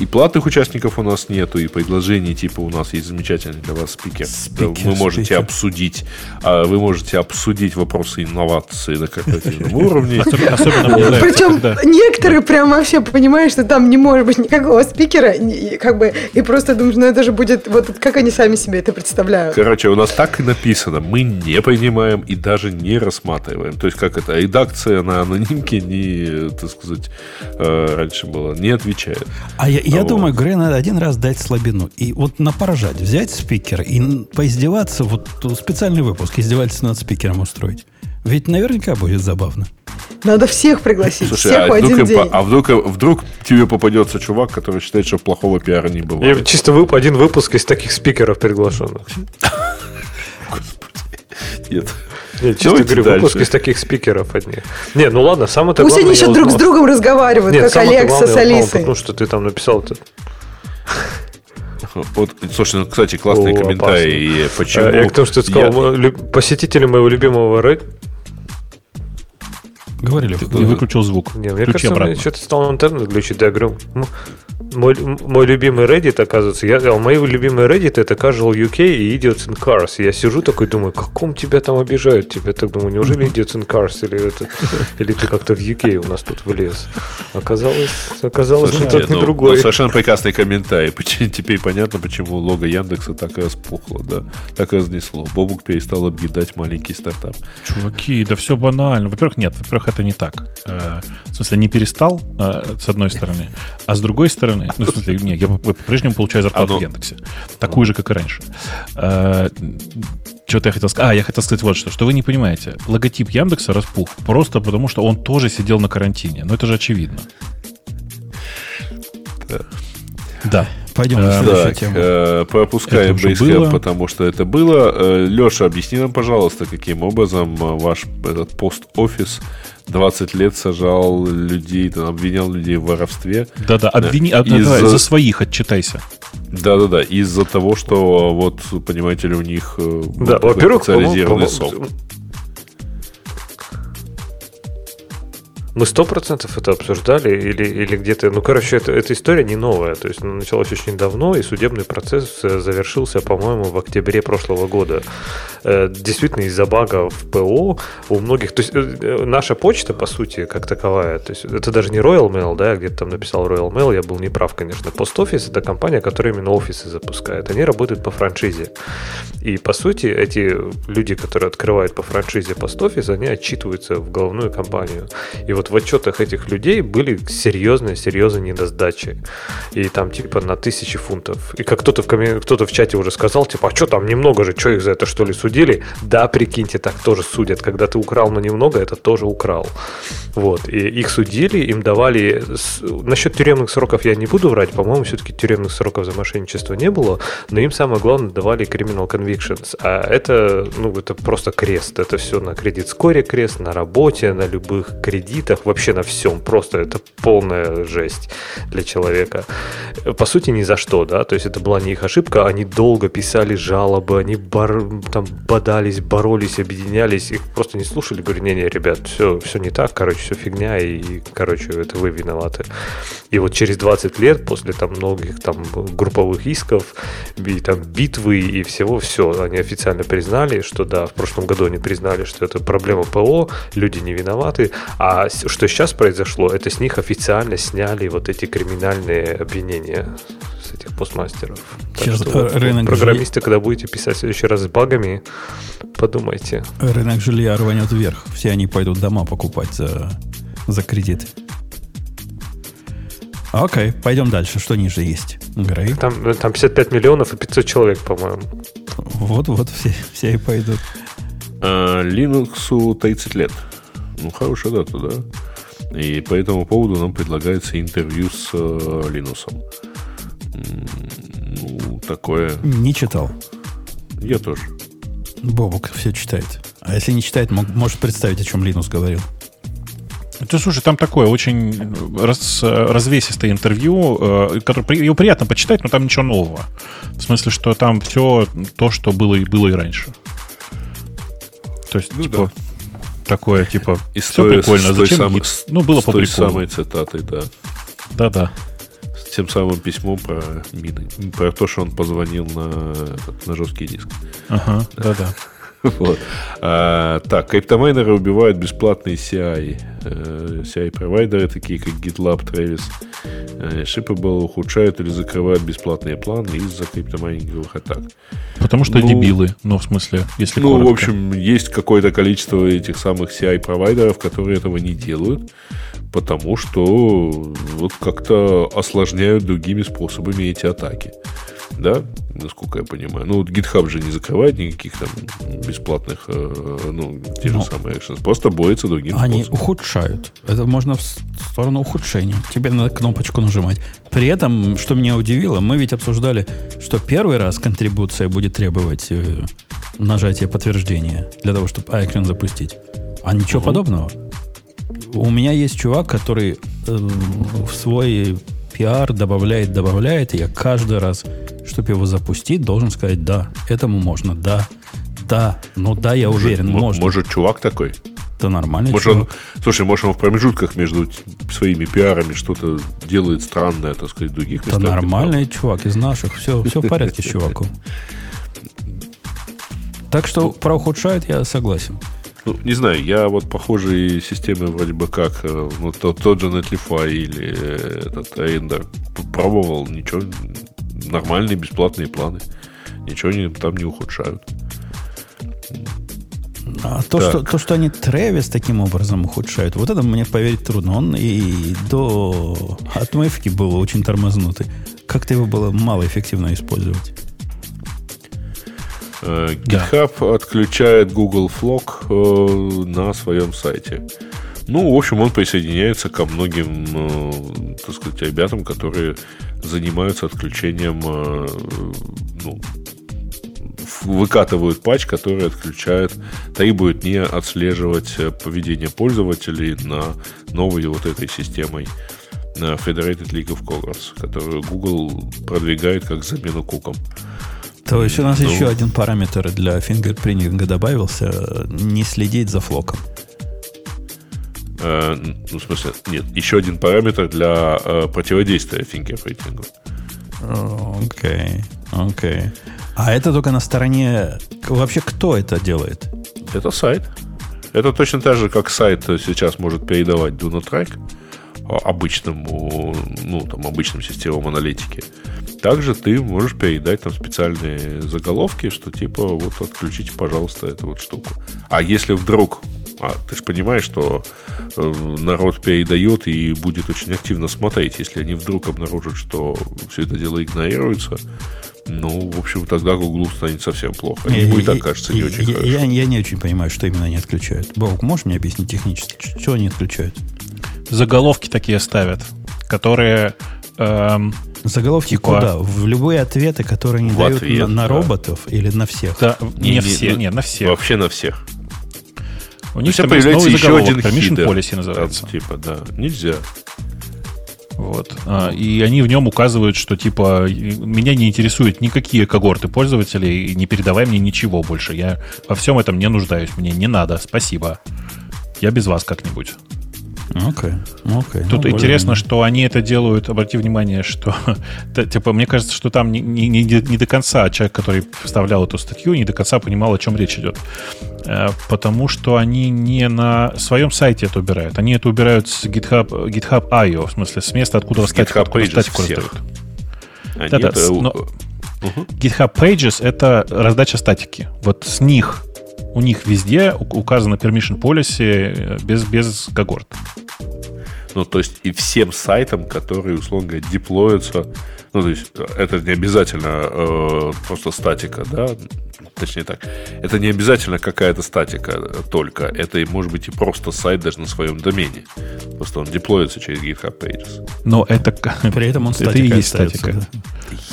[0.00, 3.92] И платных участников у нас нету, и предложений типа у нас есть замечательный для вас
[3.92, 4.26] спикер.
[4.26, 5.40] спикер вы можете спикер.
[5.40, 6.04] обсудить,
[6.42, 10.22] а, вы можете обсудить вопросы инновации на корпоративном уровне.
[10.24, 15.34] Причем некоторые прям вообще понимают, что там не может быть никакого спикера,
[15.78, 18.94] как бы, и просто думаешь, ну это же будет, вот как они сами себе это
[18.94, 19.54] представляют.
[19.54, 23.74] Короче, у нас так и написано, мы не принимаем и даже не рассматриваем.
[23.74, 27.10] То есть, как это, редакция на анонимке не, так сказать,
[27.58, 29.26] э, раньше было, не отвечает.
[29.58, 30.08] А я, я вот.
[30.08, 31.90] думаю, Грей надо один раз дать слабину.
[31.96, 37.86] И вот на поражать, взять спикера и поиздеваться, вот специальный выпуск, издевательство над спикером устроить.
[38.24, 39.66] Ведь наверняка будет забавно.
[40.24, 42.28] Надо всех пригласить, Слушай, всех а в один вдруг, день.
[42.30, 46.38] А вдруг, вдруг тебе попадется чувак, который считает, что плохого пиара не бывает?
[46.38, 49.06] Я чисто вып, один выпуск из таких спикеров приглашенных.
[51.70, 51.88] Нет.
[52.42, 53.20] Нет, чисто Давайте говорю, дальше.
[53.20, 54.62] выпуск из таких спикеров одних.
[54.94, 58.36] Не, ну ладно, самое-то Пусть они еще друг с другом разговаривают, Нет, как Алекса с
[58.36, 58.80] Алисой.
[58.80, 59.94] Потому что ты там написал-то.
[62.14, 64.48] Вот, слушай, ну, кстати, классный О, комментарий.
[64.56, 64.86] Почему?
[64.90, 66.12] Я к тому, что ты сказал, я...
[66.12, 67.60] посетители моего любимого
[70.00, 71.34] Говорили, ты выключил звук.
[71.34, 72.14] Не, мне Ключи кажется, обратно.
[72.16, 73.40] что-то стал интернет глючить.
[73.40, 73.76] Я говорю,
[74.74, 79.48] мой, мой любимый Reddit, оказывается, я, а мои любимые Reddit это Casual UK и Idiots
[79.48, 80.02] in Cars.
[80.02, 82.28] Я сижу такой, думаю, каком тебя там обижают?
[82.28, 84.48] Тебя так думаю, неужели Idiots in Cars или, это,
[84.98, 86.88] или ты как-то в UK у нас тут влез?
[87.34, 87.90] Оказалось,
[88.22, 89.56] оказалось, Слушайте, что тот не ну, другой.
[89.56, 90.92] Ну, совершенно прекрасный комментарий.
[91.30, 94.24] Теперь понятно, почему лого Яндекса так и распухло, да,
[94.56, 95.26] так и разнесло.
[95.34, 97.36] Бобук перестал объедать маленький стартап.
[97.66, 99.08] Чуваки, да все банально.
[99.08, 100.34] Во-первых, нет, во-первых, это не так.
[100.66, 103.50] Э, в смысле, не перестал, э, с одной стороны,
[103.86, 107.16] а с другой стороны, ну, в смысле, нет, я по-прежнему получаю зарплату в Яндексе.
[107.58, 108.42] Такую же, как и раньше.
[108.96, 109.48] Э,
[110.46, 111.10] что-то я хотел сказать.
[111.10, 111.90] А, я хотел сказать вот что.
[111.90, 112.76] Что вы не понимаете.
[112.86, 116.44] Логотип Яндекса распух просто потому, что он тоже сидел на карантине.
[116.44, 117.20] Но это же очевидно.
[120.44, 120.66] Да.
[120.94, 121.94] Пойдем на следующую так, тему.
[121.96, 125.24] Э, пропускаем Basecamp, потому что это было.
[125.26, 129.40] Леша, объясни нам, пожалуйста, каким образом ваш этот пост-офис
[129.90, 133.48] 20 лет сажал людей, там, обвинял людей в воровстве.
[133.66, 134.64] Да-да, обвини, а, из...
[134.64, 136.00] давай, за своих отчитайся.
[136.48, 141.90] Да-да-да, из-за того, что, вот, понимаете ли, у них э, да, во-первых, специализированный софт.
[145.80, 148.30] Мы сто процентов это обсуждали или, или где-то...
[148.30, 149.94] Ну, короче, это, эта история не новая.
[149.94, 154.66] То есть, она началась очень давно, и судебный процесс э, завершился, по-моему, в октябре прошлого
[154.66, 155.02] года.
[155.64, 157.78] Э, действительно, из-за бага в ПО
[158.10, 158.52] у многих...
[158.52, 162.28] То есть, э, наша почта, по сути, как таковая, то есть, это даже не Royal
[162.28, 164.90] Mail, да, я где-то там написал Royal Mail, я был неправ, конечно.
[164.90, 167.50] Office— это компания, которая именно офисы запускает.
[167.50, 168.70] Они работают по франшизе.
[169.40, 170.54] И, по сути, эти
[170.90, 175.08] люди, которые открывают по франшизе Office, они отчитываются в головную компанию.
[175.48, 179.22] И вот в отчетах этих людей были серьезные, серьезные недосдачи.
[179.72, 181.54] И там типа на тысячи фунтов.
[181.54, 182.40] И как кто-то в, коммен...
[182.40, 185.06] кто-то в чате уже сказал, типа, а что там немного же, что их за это
[185.06, 185.82] что ли судили?
[186.02, 187.62] Да, прикиньте, так тоже судят.
[187.62, 189.66] Когда ты украл, но немного, это тоже украл.
[190.34, 190.68] Вот.
[190.68, 192.42] И их судили, им давали...
[192.82, 197.18] Насчет тюремных сроков я не буду врать, по-моему, все-таки тюремных сроков за мошенничество не было,
[197.50, 199.76] но им самое главное давали criminal convictions.
[199.80, 201.98] А это, ну, это просто крест.
[201.98, 206.40] Это все на кредит-скоре крест, на работе, на любых кредитах деньгах, вообще на всем.
[206.40, 208.30] Просто это полная жесть
[208.70, 209.44] для человека.
[210.16, 213.08] По сути, ни за что, да, то есть это была не их ошибка, они долго
[213.08, 214.82] писали жалобы, они бар,
[215.12, 219.92] там бодались, боролись, объединялись, их просто не слушали, говорю, не-не, ребят, все, все не так,
[219.94, 222.64] короче, все фигня, и, короче, это вы виноваты.
[223.30, 226.94] И вот через 20 лет, после там многих там групповых исков,
[227.36, 231.78] и там битвы и всего, все, они официально признали, что да, в прошлом году они
[231.78, 236.98] признали, что это проблема ПО, люди не виноваты, а что сейчас произошло, это с них
[236.98, 240.16] официально сняли вот эти криминальные обвинения
[240.62, 241.58] с этих постмастеров.
[241.96, 243.44] Сейчас что, рынок программисты, жилья...
[243.44, 245.22] когда будете писать в следующий раз с багами,
[245.96, 246.64] подумайте.
[246.80, 248.24] Рынок жилья рванет вверх.
[248.34, 250.10] Все они пойдут дома покупать за,
[250.66, 251.26] за кредит.
[253.52, 254.60] Окей, пойдем дальше.
[254.60, 255.38] Что ниже есть?
[255.56, 255.94] Грей.
[255.94, 258.42] Там, там 55 миллионов и 500 человек, по-моему.
[258.96, 260.78] Вот-вот, все, все и пойдут.
[261.60, 263.52] А, Linux 30 лет.
[264.22, 265.98] Ну, хорошая дата, да?
[265.98, 269.62] И по этому поводу нам предлагается интервью с э, Линусом.
[270.54, 272.56] Ну, такое...
[272.62, 273.30] Не читал.
[274.20, 274.62] Я тоже.
[275.42, 276.60] Бобок все читает.
[276.80, 279.20] А если не читает, может представить, о чем Линус говорил.
[280.48, 286.04] Ты слушай, там такое очень раз, развесистое интервью, э, которое его приятно почитать, но там
[286.04, 286.66] ничего нового.
[287.12, 290.10] В смысле, что там все то, что было и было и раньше.
[291.90, 292.69] То есть, ну, типа, да.
[293.30, 294.92] Такое, типа, и все той, прикольно.
[294.92, 295.18] Зачем?
[295.18, 297.42] Самой, ну, было с по той самой цитатой, да.
[298.10, 298.52] Да-да.
[299.16, 300.42] С тем самым письмом про
[300.72, 301.08] мины.
[301.36, 302.94] Про то, что он позвонил на,
[303.46, 304.08] на жесткий диск.
[304.48, 305.34] Ага, да-да.
[305.98, 306.18] Вот.
[306.60, 309.80] А, так, криптомайнеры убивают бесплатные CI.
[310.04, 312.82] Э, CI-провайдеры, такие как GitLab, Travis.
[313.24, 317.98] Э, Shippable ухудшают или закрывают бесплатные планы из-за криптомайнинговых атак.
[318.58, 320.88] Потому что ну, дебилы, ну, в смысле, если Ну, коротко.
[320.88, 325.50] в общем, есть какое-то количество этих самых CI-провайдеров, которые этого не делают,
[326.12, 331.12] потому что вот как-то осложняют другими способами эти атаки
[331.78, 332.02] да,
[332.34, 333.26] насколько я понимаю.
[333.26, 335.08] Ну, вот GitHub же не закрывает никаких там
[335.66, 339.60] бесплатных, э, ну, те же Но ну, самые actions, просто борется другим Они способом.
[339.60, 340.32] ухудшают.
[340.46, 342.36] Это можно в сторону ухудшения.
[342.52, 343.80] Тебе надо кнопочку нажимать.
[344.10, 346.46] При этом, что меня удивило, мы ведь обсуждали,
[346.80, 349.44] что первый раз контрибуция будет требовать э,
[349.98, 352.76] нажатия подтверждения для того, чтобы iCloud запустить.
[353.22, 353.66] А ничего угу.
[353.66, 354.10] подобного.
[355.14, 358.38] У меня есть чувак, который э, в свой
[358.80, 361.24] PR добавляет, добавляет, и я каждый раз
[361.70, 364.68] чтобы его запустить, должен сказать, да, этому можно, да,
[365.28, 367.00] да, ну да, я может, уверен, можно.
[367.00, 367.92] Может, чувак такой?
[368.40, 369.28] Да нормальный может, чувак.
[369.28, 371.08] Он, слушай, может, он в промежутках между
[371.50, 374.82] своими пиарами что-то делает странное, так сказать, других местах.
[374.82, 377.68] Да нормальный чувак из наших, все, все в порядке с чуваком.
[380.10, 381.96] Так что про ухудшают я согласен.
[382.46, 386.48] Ну, не знаю, я вот похожие системы вроде бы как э, ну, тот, тот же
[386.48, 388.86] Netlify или э, этот Ender
[389.32, 390.22] пробовал, ничего
[391.10, 392.40] нормальные бесплатные планы.
[393.06, 394.42] Ничего не, там не ухудшают.
[396.82, 400.96] А то что, то, что они Тревис таким образом ухудшают, вот это мне поверить трудно.
[400.96, 404.66] Он и до отмывки был очень тормознутый.
[405.06, 407.14] Как-то его было малоэффективно использовать.
[409.22, 410.34] Э, GitHub да.
[410.34, 414.06] отключает Google Flock э, на своем сайте.
[414.66, 419.16] Ну, в общем, он присоединяется ко многим, э, так сказать, ребятам, которые
[419.62, 421.00] занимаются отключением,
[422.44, 422.60] ну,
[424.04, 426.12] выкатывают патч, который отключает,
[426.56, 430.14] требует не отслеживать поведение пользователей на
[430.54, 431.86] новой вот этой системой
[432.54, 436.94] Federated League of Colors, которую Google продвигает как замену кукам.
[437.86, 442.98] То есть у нас ну, еще один параметр для фингерпринтинга добавился, не следить за флоком.
[444.80, 445.16] Э,
[445.50, 449.64] ну, в смысле, нет, еще один параметр для э, противодействия фингерпринтингу.
[450.42, 452.30] Окей, okay, окей.
[452.30, 452.52] Okay.
[452.96, 454.38] А это только на стороне...
[454.68, 456.08] Вообще, кто это делает?
[456.54, 457.02] Это сайт.
[457.72, 460.98] Это точно так же, как сайт сейчас может передавать do not track
[461.78, 465.02] обычному, ну, там, обычным системам аналитики.
[465.62, 471.30] Также ты можешь передать там специальные заголовки, что типа вот отключите, пожалуйста, эту вот штуку.
[471.68, 472.62] А если вдруг
[473.02, 474.22] а ты же понимаешь, что
[474.76, 477.98] э, народ передает и будет очень активно смотреть.
[477.98, 479.56] Если они вдруг обнаружат, что
[479.90, 481.16] все это дело игнорируется,
[481.86, 484.28] ну, в общем, тогда Google станет совсем плохо.
[484.28, 485.66] Ему и так кажется не очень я, хорошо.
[485.66, 487.72] Я, я не очень понимаю, что именно они отключают.
[487.76, 490.14] Бог, можешь мне объяснить технически, что они отключают?
[490.90, 492.20] Заголовки такие ставят,
[492.68, 493.34] которые...
[493.78, 494.34] Эм,
[494.64, 495.56] Заголовки типа, куда?
[495.56, 497.88] В любые ответы, которые не дают ответ, на, на да.
[497.88, 499.16] роботов или на всех?
[499.20, 500.68] Да, не, не все, не, на всех.
[500.68, 501.46] Вообще на всех.
[502.74, 504.48] У них там появляется еще один Permission хидер.
[504.48, 505.22] Policy называется.
[505.22, 506.34] Там, типа, да, нельзя.
[507.76, 508.14] Вот.
[508.26, 513.64] А, и они в нем указывают, что типа меня не интересуют никакие когорты пользователей, не
[513.64, 514.94] передавай мне ничего больше.
[514.94, 515.18] Я
[515.48, 516.50] во всем этом не нуждаюсь.
[516.58, 517.16] Мне не надо.
[517.16, 517.80] Спасибо.
[518.60, 519.54] Я без вас как-нибудь.
[520.34, 521.48] Окей, okay, okay.
[521.48, 522.24] Тут ну, интересно, более...
[522.24, 524.34] что они это делают, обрати внимание, что,
[525.10, 529.14] типа, мне кажется, что там не, не, не до конца человек, который вставлял эту статью,
[529.14, 530.56] не до конца понимал, о чем речь идет.
[531.26, 534.78] Э, потому что они не на своем сайте это убирают.
[534.78, 539.02] Они это убирают с GitHub, GitHub IO, в смысле, с места, откуда статику, откуда статику
[539.02, 539.32] раздают.
[541.02, 542.06] Но угу.
[542.10, 544.48] GitHub Pages— это раздача статики.
[544.62, 545.44] Вот с них
[545.92, 549.88] у них везде указано permission policy э, без, без когорт.
[551.14, 554.46] Ну, то есть и всем сайтам, которые, условно говоря, деплоятся,
[554.92, 558.48] ну, то есть это не обязательно э, просто статика, да,
[559.20, 559.60] точнее так,
[560.02, 561.72] это не обязательно какая-то статика
[562.10, 565.04] только, это может быть и просто сайт даже на своем домене.
[565.56, 567.48] Просто он деплоится через GitHub Pages.
[567.64, 568.12] Но это...
[568.54, 569.18] При этом он статика.
[569.18, 569.92] Это и есть статика.
[569.92, 570.20] Да.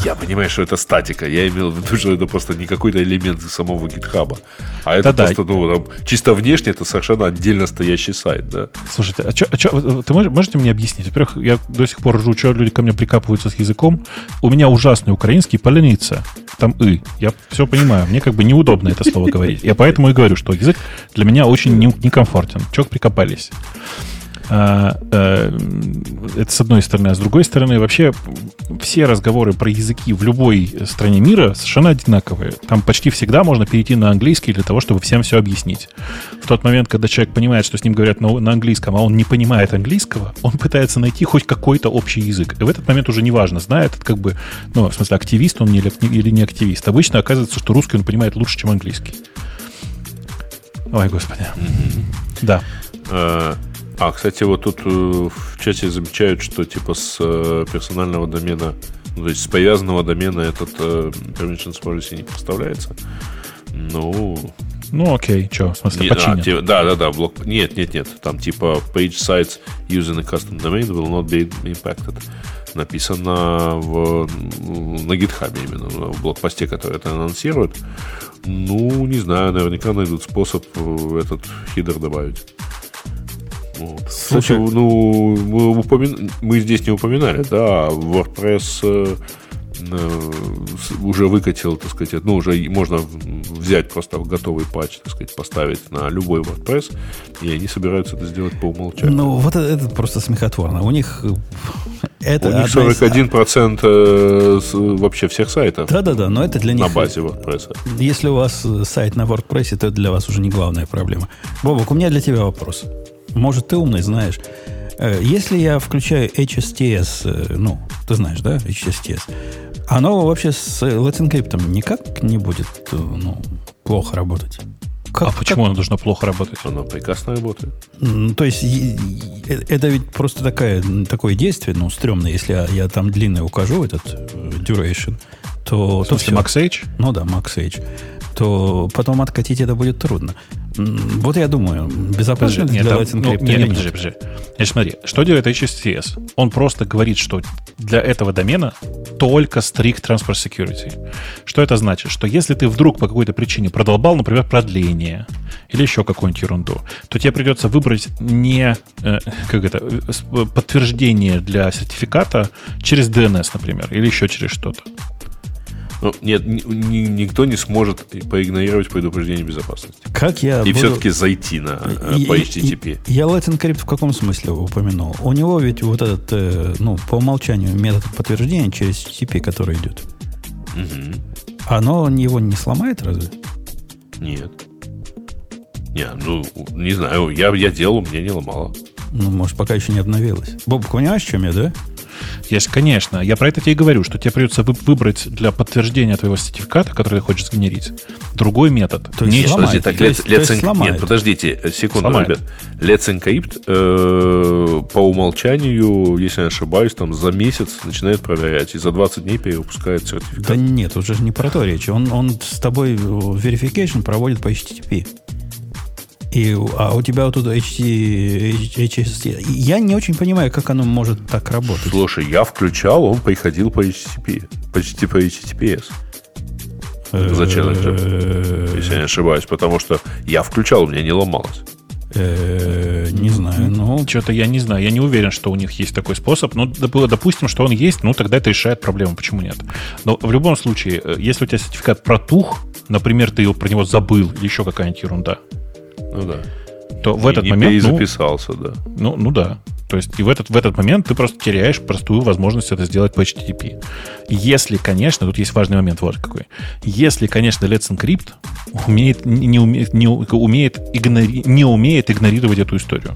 [0.04, 1.28] Я понимаю, что это статика.
[1.28, 4.38] Я имел в виду, что это просто не какой-то элемент самого GitHub.
[4.84, 5.54] А это да, просто, да.
[5.54, 8.70] ну, там, чисто внешне это совершенно отдельно стоящий сайт, да.
[8.92, 11.08] Слушайте, а чё, а чё, ты можете мне объяснить?
[11.08, 14.06] Во-первых, я до сих пор ржу, что люди ко мне прикапываются с языком.
[14.42, 16.24] У меня ужасный украинский поляница.
[16.58, 17.02] Там «и».
[17.20, 18.08] Я все понимаю.
[18.08, 19.64] Мне как бы неудобно это слово говорить.
[19.64, 20.78] Я поэтому и говорю, что язык
[21.14, 22.62] для меня очень некомфортен.
[22.72, 23.52] Чего прикопались?
[24.50, 25.58] А, а,
[26.38, 27.10] это с одной стороны.
[27.10, 28.12] А с другой стороны, вообще
[28.80, 32.54] все разговоры про языки в любой стране мира совершенно одинаковые.
[32.68, 35.90] Там почти всегда можно перейти на английский для того, чтобы всем все объяснить.
[36.42, 39.18] В тот момент, когда человек понимает, что с ним говорят на, на английском, а он
[39.18, 42.56] не понимает английского, он пытается найти хоть какой-то общий язык.
[42.60, 44.36] И в этот момент уже неважно, знает, как бы,
[44.74, 46.88] ну, в смысле, активист он или, или не активист.
[46.88, 49.14] Обычно оказывается, что русский он понимает лучше, чем английский.
[50.92, 51.46] Ой, господи.
[51.56, 52.62] Mm-hmm.
[53.12, 53.58] Да.
[54.00, 58.76] А, кстати, вот тут э, в чате замечают, что типа с э, персонального домена,
[59.16, 62.96] ну, то есть с привязанного домена этот э, permissions policy не поставляется.
[63.74, 64.38] Ну,
[64.92, 66.40] ну окей, что, в смысле, не, починят?
[66.40, 67.44] А, типа, да, да, да, блок...
[67.46, 69.60] Нет, нет, нет, там типа page sites
[69.90, 72.16] using a custom domain will not be impacted.
[72.76, 77.76] Написано в, на GitHub именно, в блокпосте, который это анонсирует.
[78.46, 81.42] Ну, не знаю, наверняка найдут способ этот
[81.74, 82.46] хидер добавить.
[83.80, 84.02] Вот.
[84.10, 86.08] Слушай, Кстати, ну, мы, упомя...
[86.42, 89.16] мы здесь не упоминали, да, WordPress э,
[89.92, 90.32] э,
[91.04, 93.00] уже выкатил, так сказать, ну, уже можно
[93.50, 96.96] взять просто готовый патч, так сказать, поставить на любой WordPress,
[97.42, 99.16] и они собираются это сделать по умолчанию.
[99.16, 100.82] Ну, вот это, это просто смехотворно.
[100.82, 101.24] У них
[102.20, 105.00] это У них 41% из...
[105.00, 105.90] вообще всех сайтов.
[105.90, 106.86] Да-да-да, но это для них...
[106.88, 107.76] На базе WordPress.
[108.00, 111.30] Если у вас сайт на WordPress, то это для вас уже не главная проблема.
[111.64, 112.86] Бобок, у меня для тебя вопрос.
[113.38, 114.40] Может, ты умный, знаешь.
[115.00, 119.22] Э, если я включаю HSTS, э, ну, ты знаешь, да, HSTS,
[119.88, 123.42] оно вообще с Let's Encrypt никак не будет э, ну,
[123.84, 124.60] плохо работать.
[125.14, 125.66] Как, а почему как?
[125.68, 126.60] оно должно плохо работать?
[126.64, 127.74] Оно прекрасно работает.
[128.36, 128.64] То есть
[129.70, 134.04] это ведь просто такое, такое действие, ну, стрёмное, если я, я там длинный укажу этот
[134.36, 135.16] duration,
[135.64, 136.02] то...
[136.02, 136.60] В смысле, то все.
[136.60, 136.86] MaxH?
[136.98, 137.84] Ну да, MaxH.
[138.38, 140.36] То потом откатить это будет трудно.
[140.76, 144.14] Вот я думаю, безопасно для там, Lightning ну, нет, нет, подожди, подожди.
[144.58, 146.32] Значит, смотри, что делает HSTS?
[146.36, 147.42] Он просто говорит, что
[147.80, 148.74] для этого домена
[149.18, 151.12] только strict transport security.
[151.46, 152.12] Что это значит?
[152.12, 155.26] Что если ты вдруг по какой-то причине продолбал, например, продление
[155.70, 159.20] или еще какую-нибудь ерунду, то тебе придется выбрать не э,
[159.50, 159.80] как это,
[160.54, 162.52] подтверждение для сертификата
[162.84, 164.84] через DNS, например, или еще через что-то.
[166.02, 170.00] Ну, нет, ни, никто не сможет поигнорировать предупреждение безопасности.
[170.14, 170.78] Как я И буду...
[170.78, 171.82] все-таки зайти на
[172.16, 173.00] и, по HTTP.
[173.08, 175.16] И, я Latin Crypt в каком смысле упомянул?
[175.22, 180.04] У него ведь вот этот, э, ну, по умолчанию метод подтверждения через HTTP, который идет.
[180.76, 181.56] Угу.
[181.70, 183.30] Оно его не сломает разве?
[184.20, 184.52] Нет.
[185.90, 188.72] Не, ну, не знаю, я, я делал, мне не ломало.
[189.12, 190.58] Ну, может, пока еще не обновилось.
[190.68, 191.74] Боб, понимаешь, в чем я, да?
[192.50, 193.20] Есть, конечно.
[193.20, 197.20] Я про это тебе и говорю, что тебе придется выбрать для подтверждения твоего сертификата, который
[197.20, 197.92] ты хочешь сгенерить,
[198.34, 199.10] другой метод.
[199.18, 199.84] То есть не сломает.
[199.84, 200.82] так, let's, let's en...
[200.82, 202.30] Нет, подождите, э, секунду, сломает.
[202.30, 202.40] ребят.
[202.80, 208.78] Let's Encrypt э, по умолчанию, если я не ошибаюсь, там за месяц начинает проверять и
[208.78, 210.48] за 20 дней перевыпускает сертификат.
[210.48, 211.90] Да нет, уже не про то речь.
[211.90, 215.08] Он, он с тобой verification проводит по HTTP.
[216.32, 221.26] И, а у тебя вот тут HT, HT, Я не очень понимаю, как оно может
[221.28, 221.90] так работать.
[221.90, 224.44] Слушай, я включал, он приходил по HTTP.
[224.74, 225.86] Почти по HTTPS.
[227.12, 227.96] За челленджем.
[228.76, 229.46] Если я не ошибаюсь.
[229.46, 231.64] Потому что я включал, у меня не ломалось.
[232.14, 234.06] Не знаю, ну...
[234.08, 234.84] Что-то я не знаю.
[234.84, 236.56] Я не уверен, что у них есть такой способ.
[236.56, 239.16] Ну, допустим, что он есть, ну, тогда это решает проблему.
[239.16, 239.58] Почему нет?
[240.04, 243.86] Но в любом случае, э, если у тебя сертификат протух, например, ты его про него
[243.86, 245.40] забыл, или еще какая-нибудь ерунда,
[246.18, 246.38] ну да.
[247.04, 247.74] То в этот и момент...
[247.74, 248.74] И записался, ну, да.
[248.98, 249.60] Ну, ну да.
[249.88, 253.14] То есть и в этот, в этот момент ты просто теряешь простую возможность это сделать
[253.14, 253.82] по HTTP.
[254.28, 256.48] Если, конечно, тут есть важный момент вот какой.
[256.84, 258.34] Если, конечно, Let's Encrypt
[258.86, 263.16] умеет, не, умеет, не, умеет игнори, не умеет игнорировать эту историю.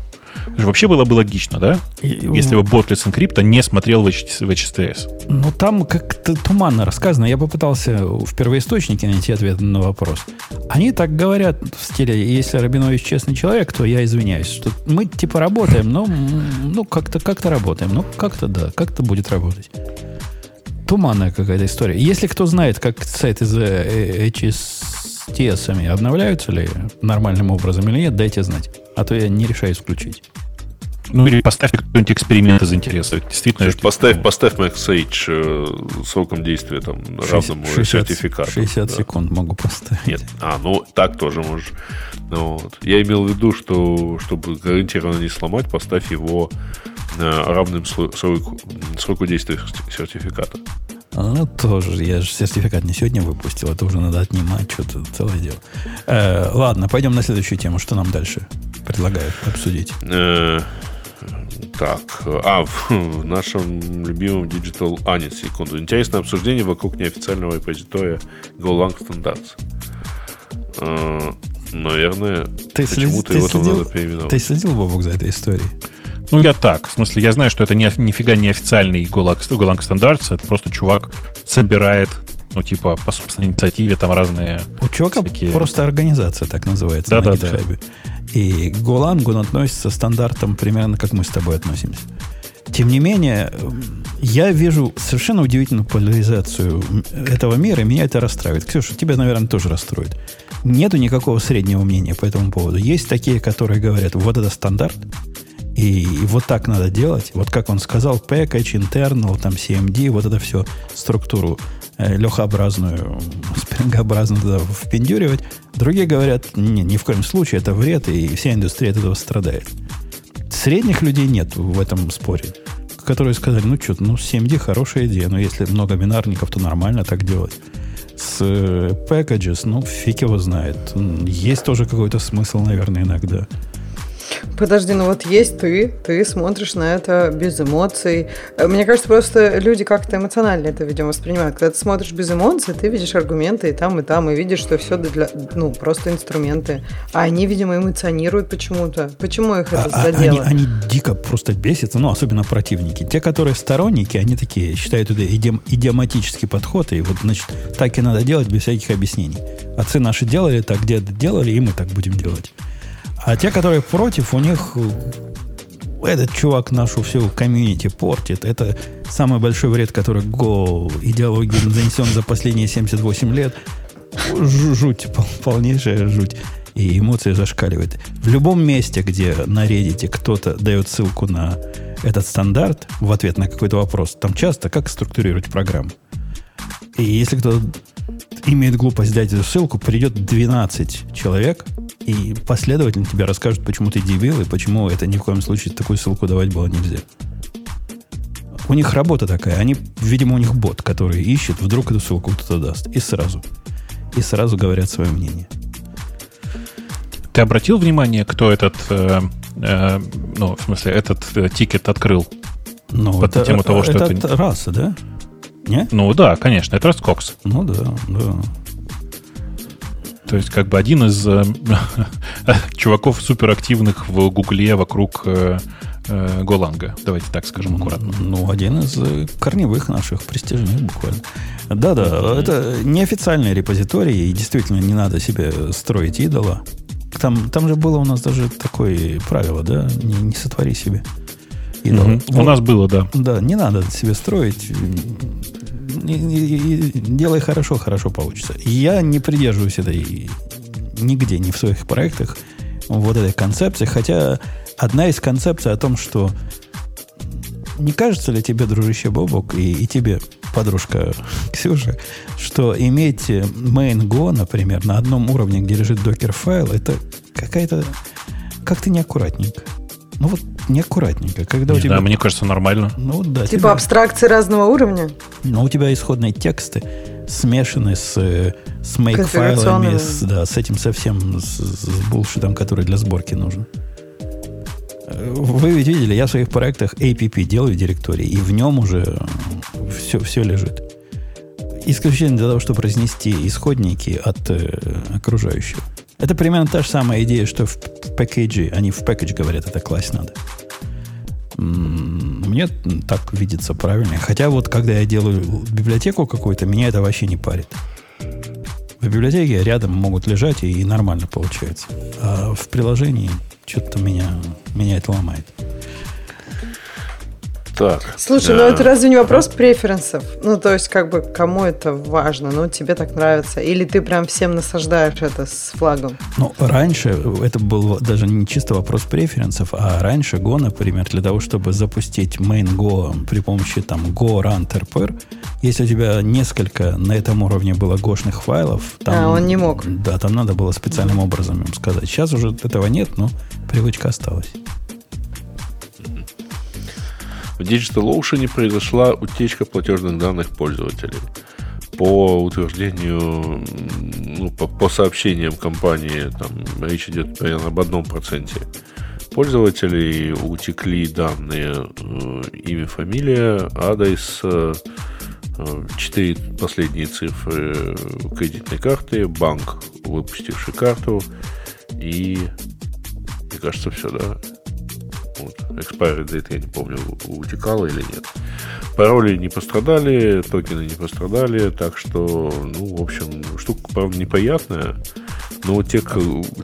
[0.66, 1.80] Вообще было бы логично, да?
[2.02, 5.26] Если бы Let's Encrypt не смотрел в HTTPS.
[5.30, 7.26] Ну, там как-то туманно рассказано.
[7.26, 10.26] Я попытался в первоисточнике найти ответ на вопрос.
[10.70, 15.40] Они так говорят в стиле, если Рабинович честный человек, то я извиняюсь, что мы типа
[15.40, 16.06] работаем, но
[16.64, 17.94] ну, как-то как работаем.
[17.94, 19.70] Ну, как-то да, как-то будет работать.
[20.88, 21.98] Туманная какая-то история.
[21.98, 24.92] Если кто знает, как сайт из HS
[25.28, 26.68] TS обновляются ли
[27.02, 28.70] нормальным образом или нет, дайте знать.
[28.96, 30.24] А то я не решаюсь включить.
[31.10, 33.20] Ну или поставь какой-нибудь эксперимент из интереса.
[33.20, 33.72] Действительно.
[33.72, 38.52] Слушай, поставь, ну, поставь MaxH э, сроком действия там 60, равному 60, сертификату.
[38.52, 38.96] 60 да.
[38.96, 40.08] секунд могу поставить.
[40.08, 41.74] Нет, а, ну так тоже можешь.
[42.32, 42.78] Ну, вот.
[42.82, 46.50] Я имел в виду, что чтобы гарантированно не сломать, поставь его
[47.20, 48.58] э, равным сроку,
[48.98, 49.60] сроку действия
[49.90, 50.58] сертификата.
[51.14, 52.02] Ну, тоже.
[52.04, 53.70] Я же сертификат не сегодня выпустил.
[53.70, 54.72] Это уже надо отнимать.
[54.72, 55.58] Что-то целое дело.
[56.08, 57.80] Э, ладно, пойдем на следующую тему.
[57.80, 58.48] Что нам дальше
[58.88, 59.92] предлагают обсудить?
[60.04, 60.62] Э,
[61.78, 65.02] так, а, в нашем любимом Digital...
[65.06, 65.78] А, нет, секунду.
[65.78, 68.22] Интересное обсуждение вокруг неофициального репозитория
[68.58, 69.58] GoLang Standards.
[71.72, 74.30] Наверное, ты почему-то его там надо переименовать.
[74.30, 75.68] Ты следил, Бобок, за этой историей?
[76.32, 76.88] Ну, я так.
[76.88, 80.34] В смысле, я знаю, что это не, нифига не официальный GoLang, GoLang Standards.
[80.34, 81.12] Это просто чувак
[81.46, 82.10] собирает
[82.54, 84.62] ну, типа, по собственной инициативе там разные...
[84.82, 85.52] У чувака всякие...
[85.52, 87.80] просто организация так называется да, на да, GitHub.
[87.80, 88.40] Да.
[88.40, 92.02] И Golang, он относится к стандартам примерно как мы с тобой относимся.
[92.72, 93.52] Тем не менее,
[94.22, 96.82] я вижу совершенно удивительную поляризацию
[97.28, 98.66] этого мира, и меня это расстраивает.
[98.66, 100.18] Ксюша, тебя, наверное, тоже расстроит.
[100.64, 102.78] Нету никакого среднего мнения по этому поводу.
[102.78, 104.98] Есть такие, которые говорят, вот это стандарт,
[105.76, 107.32] и, вот так надо делать.
[107.34, 111.58] Вот как он сказал, package, internal, там CMD, вот это все структуру
[112.02, 113.22] Э, лехообразную,
[113.56, 115.42] спрингообразную туда впендюривать.
[115.76, 119.70] Другие говорят, не, ни в коем случае, это вред, и вся индустрия от этого страдает.
[120.50, 122.46] Средних людей нет в этом споре,
[123.06, 127.24] которые сказали, ну что, ну 7D хорошая идея, но если много бинарников, то нормально так
[127.24, 127.54] делать.
[128.22, 130.78] С э, packages, ну фиг его знает.
[131.26, 133.48] Есть тоже какой-то смысл, наверное, иногда.
[134.58, 138.28] Подожди, ну вот есть ты, ты смотришь на это без эмоций.
[138.58, 141.56] Э, мне кажется, просто люди как-то эмоционально это, видимо, воспринимают.
[141.56, 144.78] Когда ты смотришь без эмоций, ты видишь аргументы и там, и там, и видишь, что
[144.78, 146.84] все для, ну, просто инструменты.
[147.14, 149.12] А они, видимо, эмоционируют почему-то.
[149.20, 150.44] Почему их это а, задело?
[150.44, 153.04] Они, они дико просто бесятся, ну, особенно противники.
[153.04, 157.46] Те, которые сторонники, они такие считают это идиом, идиоматический подход, и вот, значит,
[157.78, 159.38] так и надо делать без всяких объяснений.
[159.78, 162.54] Отцы наши делали так, где делали, и мы так будем делать.
[163.26, 164.78] А те, которые против, у них
[166.04, 168.44] этот чувак нашу всю комьюнити портит.
[168.44, 168.76] Это
[169.10, 173.56] самый большой вред, который Go идеологии занесен за последние 78 лет.
[174.40, 175.08] Жуть,
[175.44, 176.36] полнейшая жуть.
[176.74, 178.00] И эмоции зашкаливают.
[178.24, 181.58] В любом месте, где на Reddit кто-то дает ссылку на
[182.02, 185.92] этот стандарт в ответ на какой-то вопрос, там часто как структурировать программу.
[186.98, 187.60] И если кто
[188.46, 191.66] имеет глупость дать эту ссылку, придет 12 человек,
[192.06, 195.98] и последовательно тебе расскажут, почему ты дебил, и почему это ни в коем случае такую
[195.98, 197.00] ссылку давать было нельзя.
[198.68, 199.58] У них работа такая.
[199.58, 202.88] Они, видимо, у них бот, который ищет, вдруг эту ссылку кто-то даст.
[202.88, 203.44] И сразу.
[204.16, 205.48] И сразу говорят свое мнение.
[207.34, 209.22] Ты обратил внимание, кто этот, э,
[209.62, 210.00] э,
[210.38, 212.28] ну, в смысле, этот э, тикет открыл?
[212.92, 214.96] Ну, Под это, тему того, что это, это раса, да?
[215.72, 215.88] Не?
[215.92, 217.36] Ну да, конечно, это Росткокс.
[217.44, 218.34] Ну да, да.
[220.32, 221.44] То есть, как бы один из э,
[222.76, 225.60] чуваков суперактивных в Гугле вокруг э,
[226.08, 226.96] э, Голанга.
[227.06, 228.14] Давайте так скажем аккуратно.
[228.18, 231.20] Ну, один из э, корневых наших, престижных буквально.
[231.68, 232.40] Да-да, mm-hmm.
[232.40, 236.62] это неофициальный репозиторий, и действительно не надо себе строить идола.
[237.20, 239.90] Там, там же было у нас даже такое правило, да?
[240.02, 241.04] Не, не сотвори себе
[241.84, 242.08] идола.
[242.08, 242.24] Mm-hmm.
[242.30, 243.10] Вот, у нас было, да.
[243.14, 244.72] Да, не надо себе строить
[245.92, 248.54] и, и, и делай хорошо, хорошо получится.
[248.64, 250.30] Я не придерживаюсь этой
[250.98, 252.38] нигде, не в своих проектах,
[252.88, 253.86] вот этой концепции.
[253.86, 254.40] Хотя
[254.78, 256.32] одна из концепций о том, что
[257.80, 260.20] не кажется ли тебе, дружище Бобок, и, и тебе,
[260.54, 261.14] подружка
[261.54, 261.98] Ксюша,
[262.38, 266.94] что иметь main Go, например, на одном уровне, где лежит докер-файл, это
[267.34, 267.84] какая-то
[268.64, 269.64] как-то неаккуратненько.
[270.22, 270.40] Ну вот
[270.70, 271.46] неаккуратненько.
[271.46, 271.96] Когда не у тебя...
[271.96, 272.92] Да, мне кажется, нормально.
[272.96, 273.48] Ну да.
[273.48, 273.72] Типа тебя...
[273.72, 275.10] абстракции разного уровня?
[275.44, 276.84] Но у тебя исходные тексты
[277.28, 283.34] смешаны с, с make-файлами, с, да, с этим совсем, с, с булшитом, который для сборки
[283.34, 283.66] нужен.
[285.10, 289.26] Вы ведь видели, я в своих проектах APP делаю директории, и в нем уже
[289.90, 290.84] все, все лежит.
[291.88, 294.78] Исключение для того, чтобы разнести исходники от э,
[295.16, 295.82] окружающего.
[296.22, 297.78] Это примерно та же самая идея, что в
[298.16, 300.34] пакетже, они в пакетж говорят, это класть надо.
[301.58, 302.68] Мне
[303.08, 304.18] так видится правильно.
[304.18, 305.42] Хотя вот когда я делаю
[305.72, 307.68] библиотеку какую-то, меня это вообще не парит.
[308.20, 311.88] В библиотеке рядом могут лежать и, и нормально получается.
[312.22, 313.32] А в приложении
[313.66, 314.30] что-то меня,
[314.76, 315.46] меня это ломает.
[317.82, 318.14] Так.
[318.16, 320.24] Слушай, ну это разве не вопрос преференсов?
[320.44, 322.52] Ну, то есть, как бы, кому это важно?
[322.52, 323.60] Ну, тебе так нравится?
[323.60, 326.16] Или ты прям всем насаждаешь это с флагом?
[326.38, 327.10] Ну, раньше
[327.44, 332.38] это был даже не чисто вопрос преференсов, а раньше Go, например, для того, чтобы запустить
[332.38, 335.20] main Go при помощи там Go Run TRPR,
[335.64, 339.16] если у тебя несколько на этом уровне было гошных файлов, там...
[339.16, 339.86] А, он не мог.
[339.88, 342.06] Да, там надо было специальным образом им сказать.
[342.06, 343.32] Сейчас уже этого нет, но
[343.68, 344.52] привычка осталась.
[347.62, 351.20] В DigitalOcean произошла утечка платежных данных пользователей.
[351.96, 353.64] По утверждению,
[354.16, 358.56] ну, по, по сообщениям компании, там речь идет примерно об одном проценте
[359.30, 364.74] пользователей утекли данные э, имя, фамилия, адрес, э,
[365.98, 367.96] четыре последние цифры
[368.36, 371.22] кредитной карты, банк, выпустивший карту
[371.94, 372.40] и,
[373.52, 374.61] мне кажется, все, да?
[375.40, 375.58] Вот.
[375.72, 378.26] Expiry date, я не помню, утекало или нет.
[378.96, 384.98] Пароли не пострадали, токены не пострадали, так что, ну, в общем, штука, правда, неприятная,
[385.64, 386.02] но те,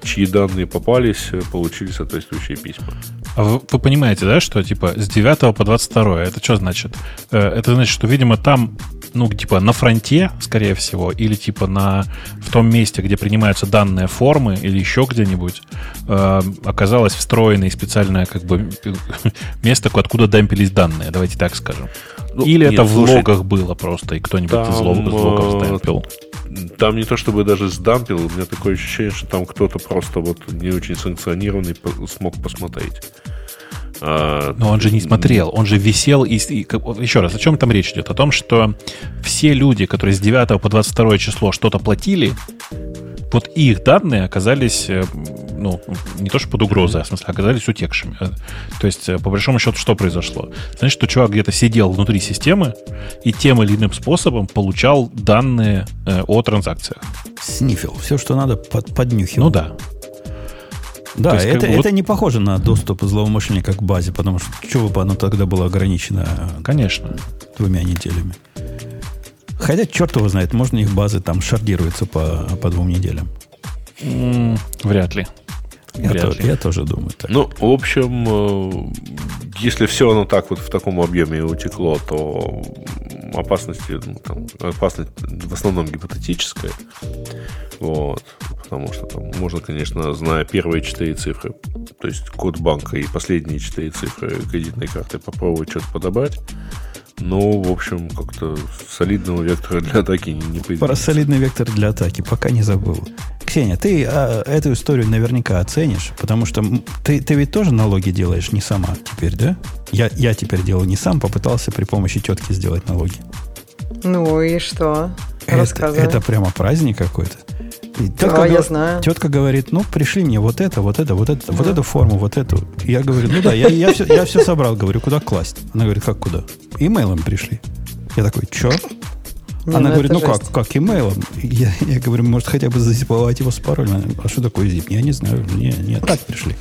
[0.03, 2.93] чьи данные попались, получили соответствующие письма.
[3.37, 6.95] А вы, вы понимаете, да, что, типа, с 9 по 22, это что значит?
[7.29, 8.75] Э, это значит, что, видимо, там
[9.13, 12.05] ну, типа на фронте, скорее всего, или типа на,
[12.41, 15.61] в том месте, где принимаются данные формы, или еще где-нибудь,
[16.07, 18.69] э, оказалось встроенное специальное как бы
[19.63, 21.89] место, откуда дампились данные, давайте так скажем.
[22.33, 25.45] Ну, или нет, это в слушай, логах было просто, и кто-нибудь из логов, из логов
[25.45, 26.03] э, сдампил.
[26.77, 30.39] Там не то чтобы даже сдампил, у меня такое ощущение, что там кто-то просто вот
[30.51, 31.75] не очень санкционированный
[32.07, 33.01] смог посмотреть.
[34.01, 36.67] А, Но он же не смотрел, он же висел и, и...
[37.01, 38.09] Еще раз, о чем там речь идет?
[38.09, 38.75] О том, что
[39.23, 42.33] все люди, которые с 9 по 22 число что-то платили,
[43.31, 45.03] вот их данные оказались, э,
[45.57, 45.81] ну,
[46.19, 48.15] не то что под угрозой, а в смысле оказались утекшими.
[48.19, 48.27] Э,
[48.79, 50.49] то есть, э, по большому счету, что произошло?
[50.79, 52.73] Значит, что чувак где-то сидел внутри системы
[53.23, 55.85] и тем или иным способом получал данные
[56.27, 57.01] о транзакциях.
[57.41, 57.95] Снифил.
[58.01, 59.47] Все, что надо, под, поднюхивал.
[59.47, 59.75] Ну да.
[61.15, 61.91] Да, есть, это, это вот...
[61.91, 66.27] не похоже на доступ злоумышленника к базе, потому что чего бы оно тогда было ограничено
[66.63, 67.17] Конечно.
[67.57, 68.35] двумя неделями.
[69.59, 73.29] Хотя, черт его знает, можно их базы там шардируются по, по двум неделям.
[74.01, 75.27] Mm, вряд ли.
[75.95, 77.29] Я, то, я тоже думаю так.
[77.29, 78.93] Ну, в общем, э,
[79.59, 82.61] если все оно так вот в таком объеме утекло, то
[83.33, 86.71] опасности, ну, там, опасность в основном гипотетическая.
[87.79, 88.23] Вот.
[88.63, 91.53] Потому что там можно, конечно, зная первые четыре цифры,
[91.99, 96.39] то есть код банка и последние четыре цифры кредитной карты, попробовать что-то подобрать.
[97.19, 98.57] Ну, в общем, как-то
[98.89, 100.79] солидного вектора для атаки не появилось.
[100.79, 103.07] Про солидный вектор для атаки пока не забыл.
[103.43, 106.63] Ксения, ты а, эту историю наверняка оценишь, потому что
[107.03, 109.57] ты, ты ведь тоже налоги делаешь не сама теперь, да?
[109.91, 113.15] Я, я теперь делаю не сам, попытался при помощи тетки сделать налоги.
[114.03, 115.11] Ну и что?
[115.47, 117.37] Это, это прямо праздник какой-то.
[117.97, 119.01] Тетка, да, я знаю.
[119.01, 121.53] Тетка говорит, ну, пришли мне вот это, вот это, вот это, да.
[121.53, 122.59] вот эту форму, вот эту.
[122.83, 124.75] Я говорю, ну да, я, я, все, я все собрал.
[124.75, 125.57] Говорю, куда класть?
[125.73, 126.43] Она говорит, как куда?
[126.79, 127.59] Имейлом пришли.
[128.15, 128.71] Я такой, что?
[129.65, 130.31] Она ну, говорит, ну жесть.
[130.31, 131.21] как, как имейлом?
[131.41, 134.15] Я, я говорю, может, хотя бы зазиповать его с паролем.
[134.23, 134.85] А что такое zip?
[134.89, 135.45] Я не знаю.
[135.55, 136.55] Не, не так пришли.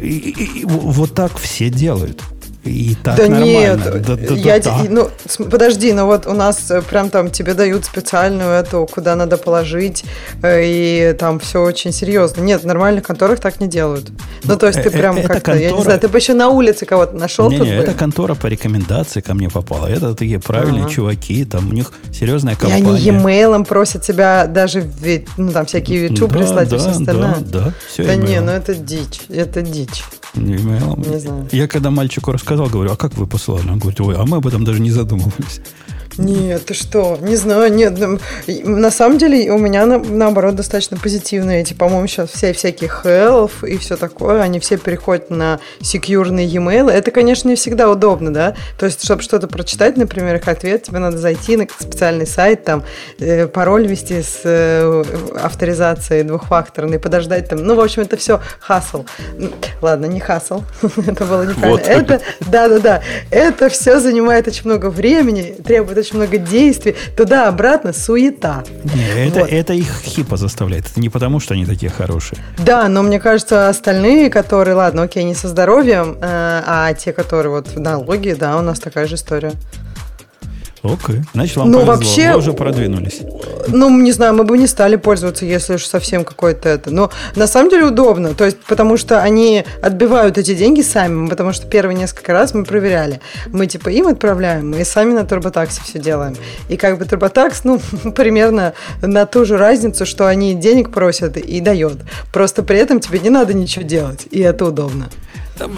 [0.00, 2.22] И, и, и вот так все делают.
[2.70, 3.46] И так да нормально.
[3.46, 5.10] Нет, да, да, я, да, ну,
[5.50, 10.04] подожди, ну вот у нас э, прям там тебе дают специальную эту, куда надо положить,
[10.42, 12.42] э, и там все очень серьезно.
[12.42, 14.10] Нет, в нормальных конторах так не делают.
[14.10, 15.58] Ну, ну то есть ты э, прям как-то, контора...
[15.58, 17.50] я не знаю, ты бы еще на улице кого-то нашел.
[17.50, 19.86] Не, не, это контора по рекомендации ко мне попала.
[19.86, 20.92] Это такие правильные ага.
[20.92, 22.82] чуваки, там у них серьезная компания.
[22.82, 24.90] И они e-mail просят тебя даже,
[25.36, 27.36] ну там всякие YouTube да, прислать да, и все остальное.
[27.40, 30.04] Да, да, все да не, ну это дичь, это дичь.
[30.36, 31.10] E-mail.
[31.10, 31.48] Не знаю.
[31.52, 33.68] Я когда мальчику рассказал, сказал, говорю, а как вы послали?
[33.68, 35.60] Он говорит, ой, а мы об этом даже не задумывались.
[36.18, 37.18] Нет, ты что?
[37.20, 37.94] Не знаю, нет.
[38.64, 43.66] На самом деле у меня на, наоборот достаточно позитивные эти, по-моему, сейчас все всякие health
[43.66, 46.90] и все такое, они все переходят на секьюрные e-mail.
[46.90, 48.56] Это, конечно, не всегда удобно, да?
[48.78, 52.82] То есть, чтобы что-то прочитать, например, их ответ, тебе надо зайти на специальный сайт, там,
[53.18, 55.04] э, пароль ввести с э,
[55.42, 57.58] авторизацией двухфакторной, подождать там.
[57.58, 59.04] Ну, в общем, это все хасл.
[59.82, 60.62] Ладно, не хасл.
[61.06, 61.80] это было неправильно.
[61.80, 68.64] Это, да-да-да, это все занимает очень много времени, требует очень много действий, туда-обратно суета.
[68.94, 69.52] Не, это, вот.
[69.52, 70.86] это их хипа заставляет.
[70.86, 72.38] Это не потому, что они такие хорошие.
[72.58, 77.50] Да, но мне кажется, остальные, которые, ладно, окей, не со здоровьем, э, а те, которые
[77.50, 79.52] вот в налоги, да, у нас такая же история.
[80.92, 81.22] Окей.
[81.34, 81.94] Значит, вам ну, повезло.
[81.94, 83.20] Вообще, Вы уже продвинулись.
[83.68, 86.90] Ну, не знаю, мы бы не стали пользоваться, если уж совсем какой-то это.
[86.90, 88.34] Но на самом деле удобно.
[88.34, 91.28] То есть, потому что они отбивают эти деньги сами.
[91.28, 93.20] Потому что первые несколько раз мы проверяли.
[93.46, 96.36] Мы типа им отправляем, мы сами на турботаксе все делаем.
[96.68, 97.80] И как бы турботакс, ну,
[98.16, 101.98] примерно на ту же разницу, что они денег просят и дает.
[102.32, 104.26] Просто при этом тебе не надо ничего делать.
[104.30, 105.08] И это удобно.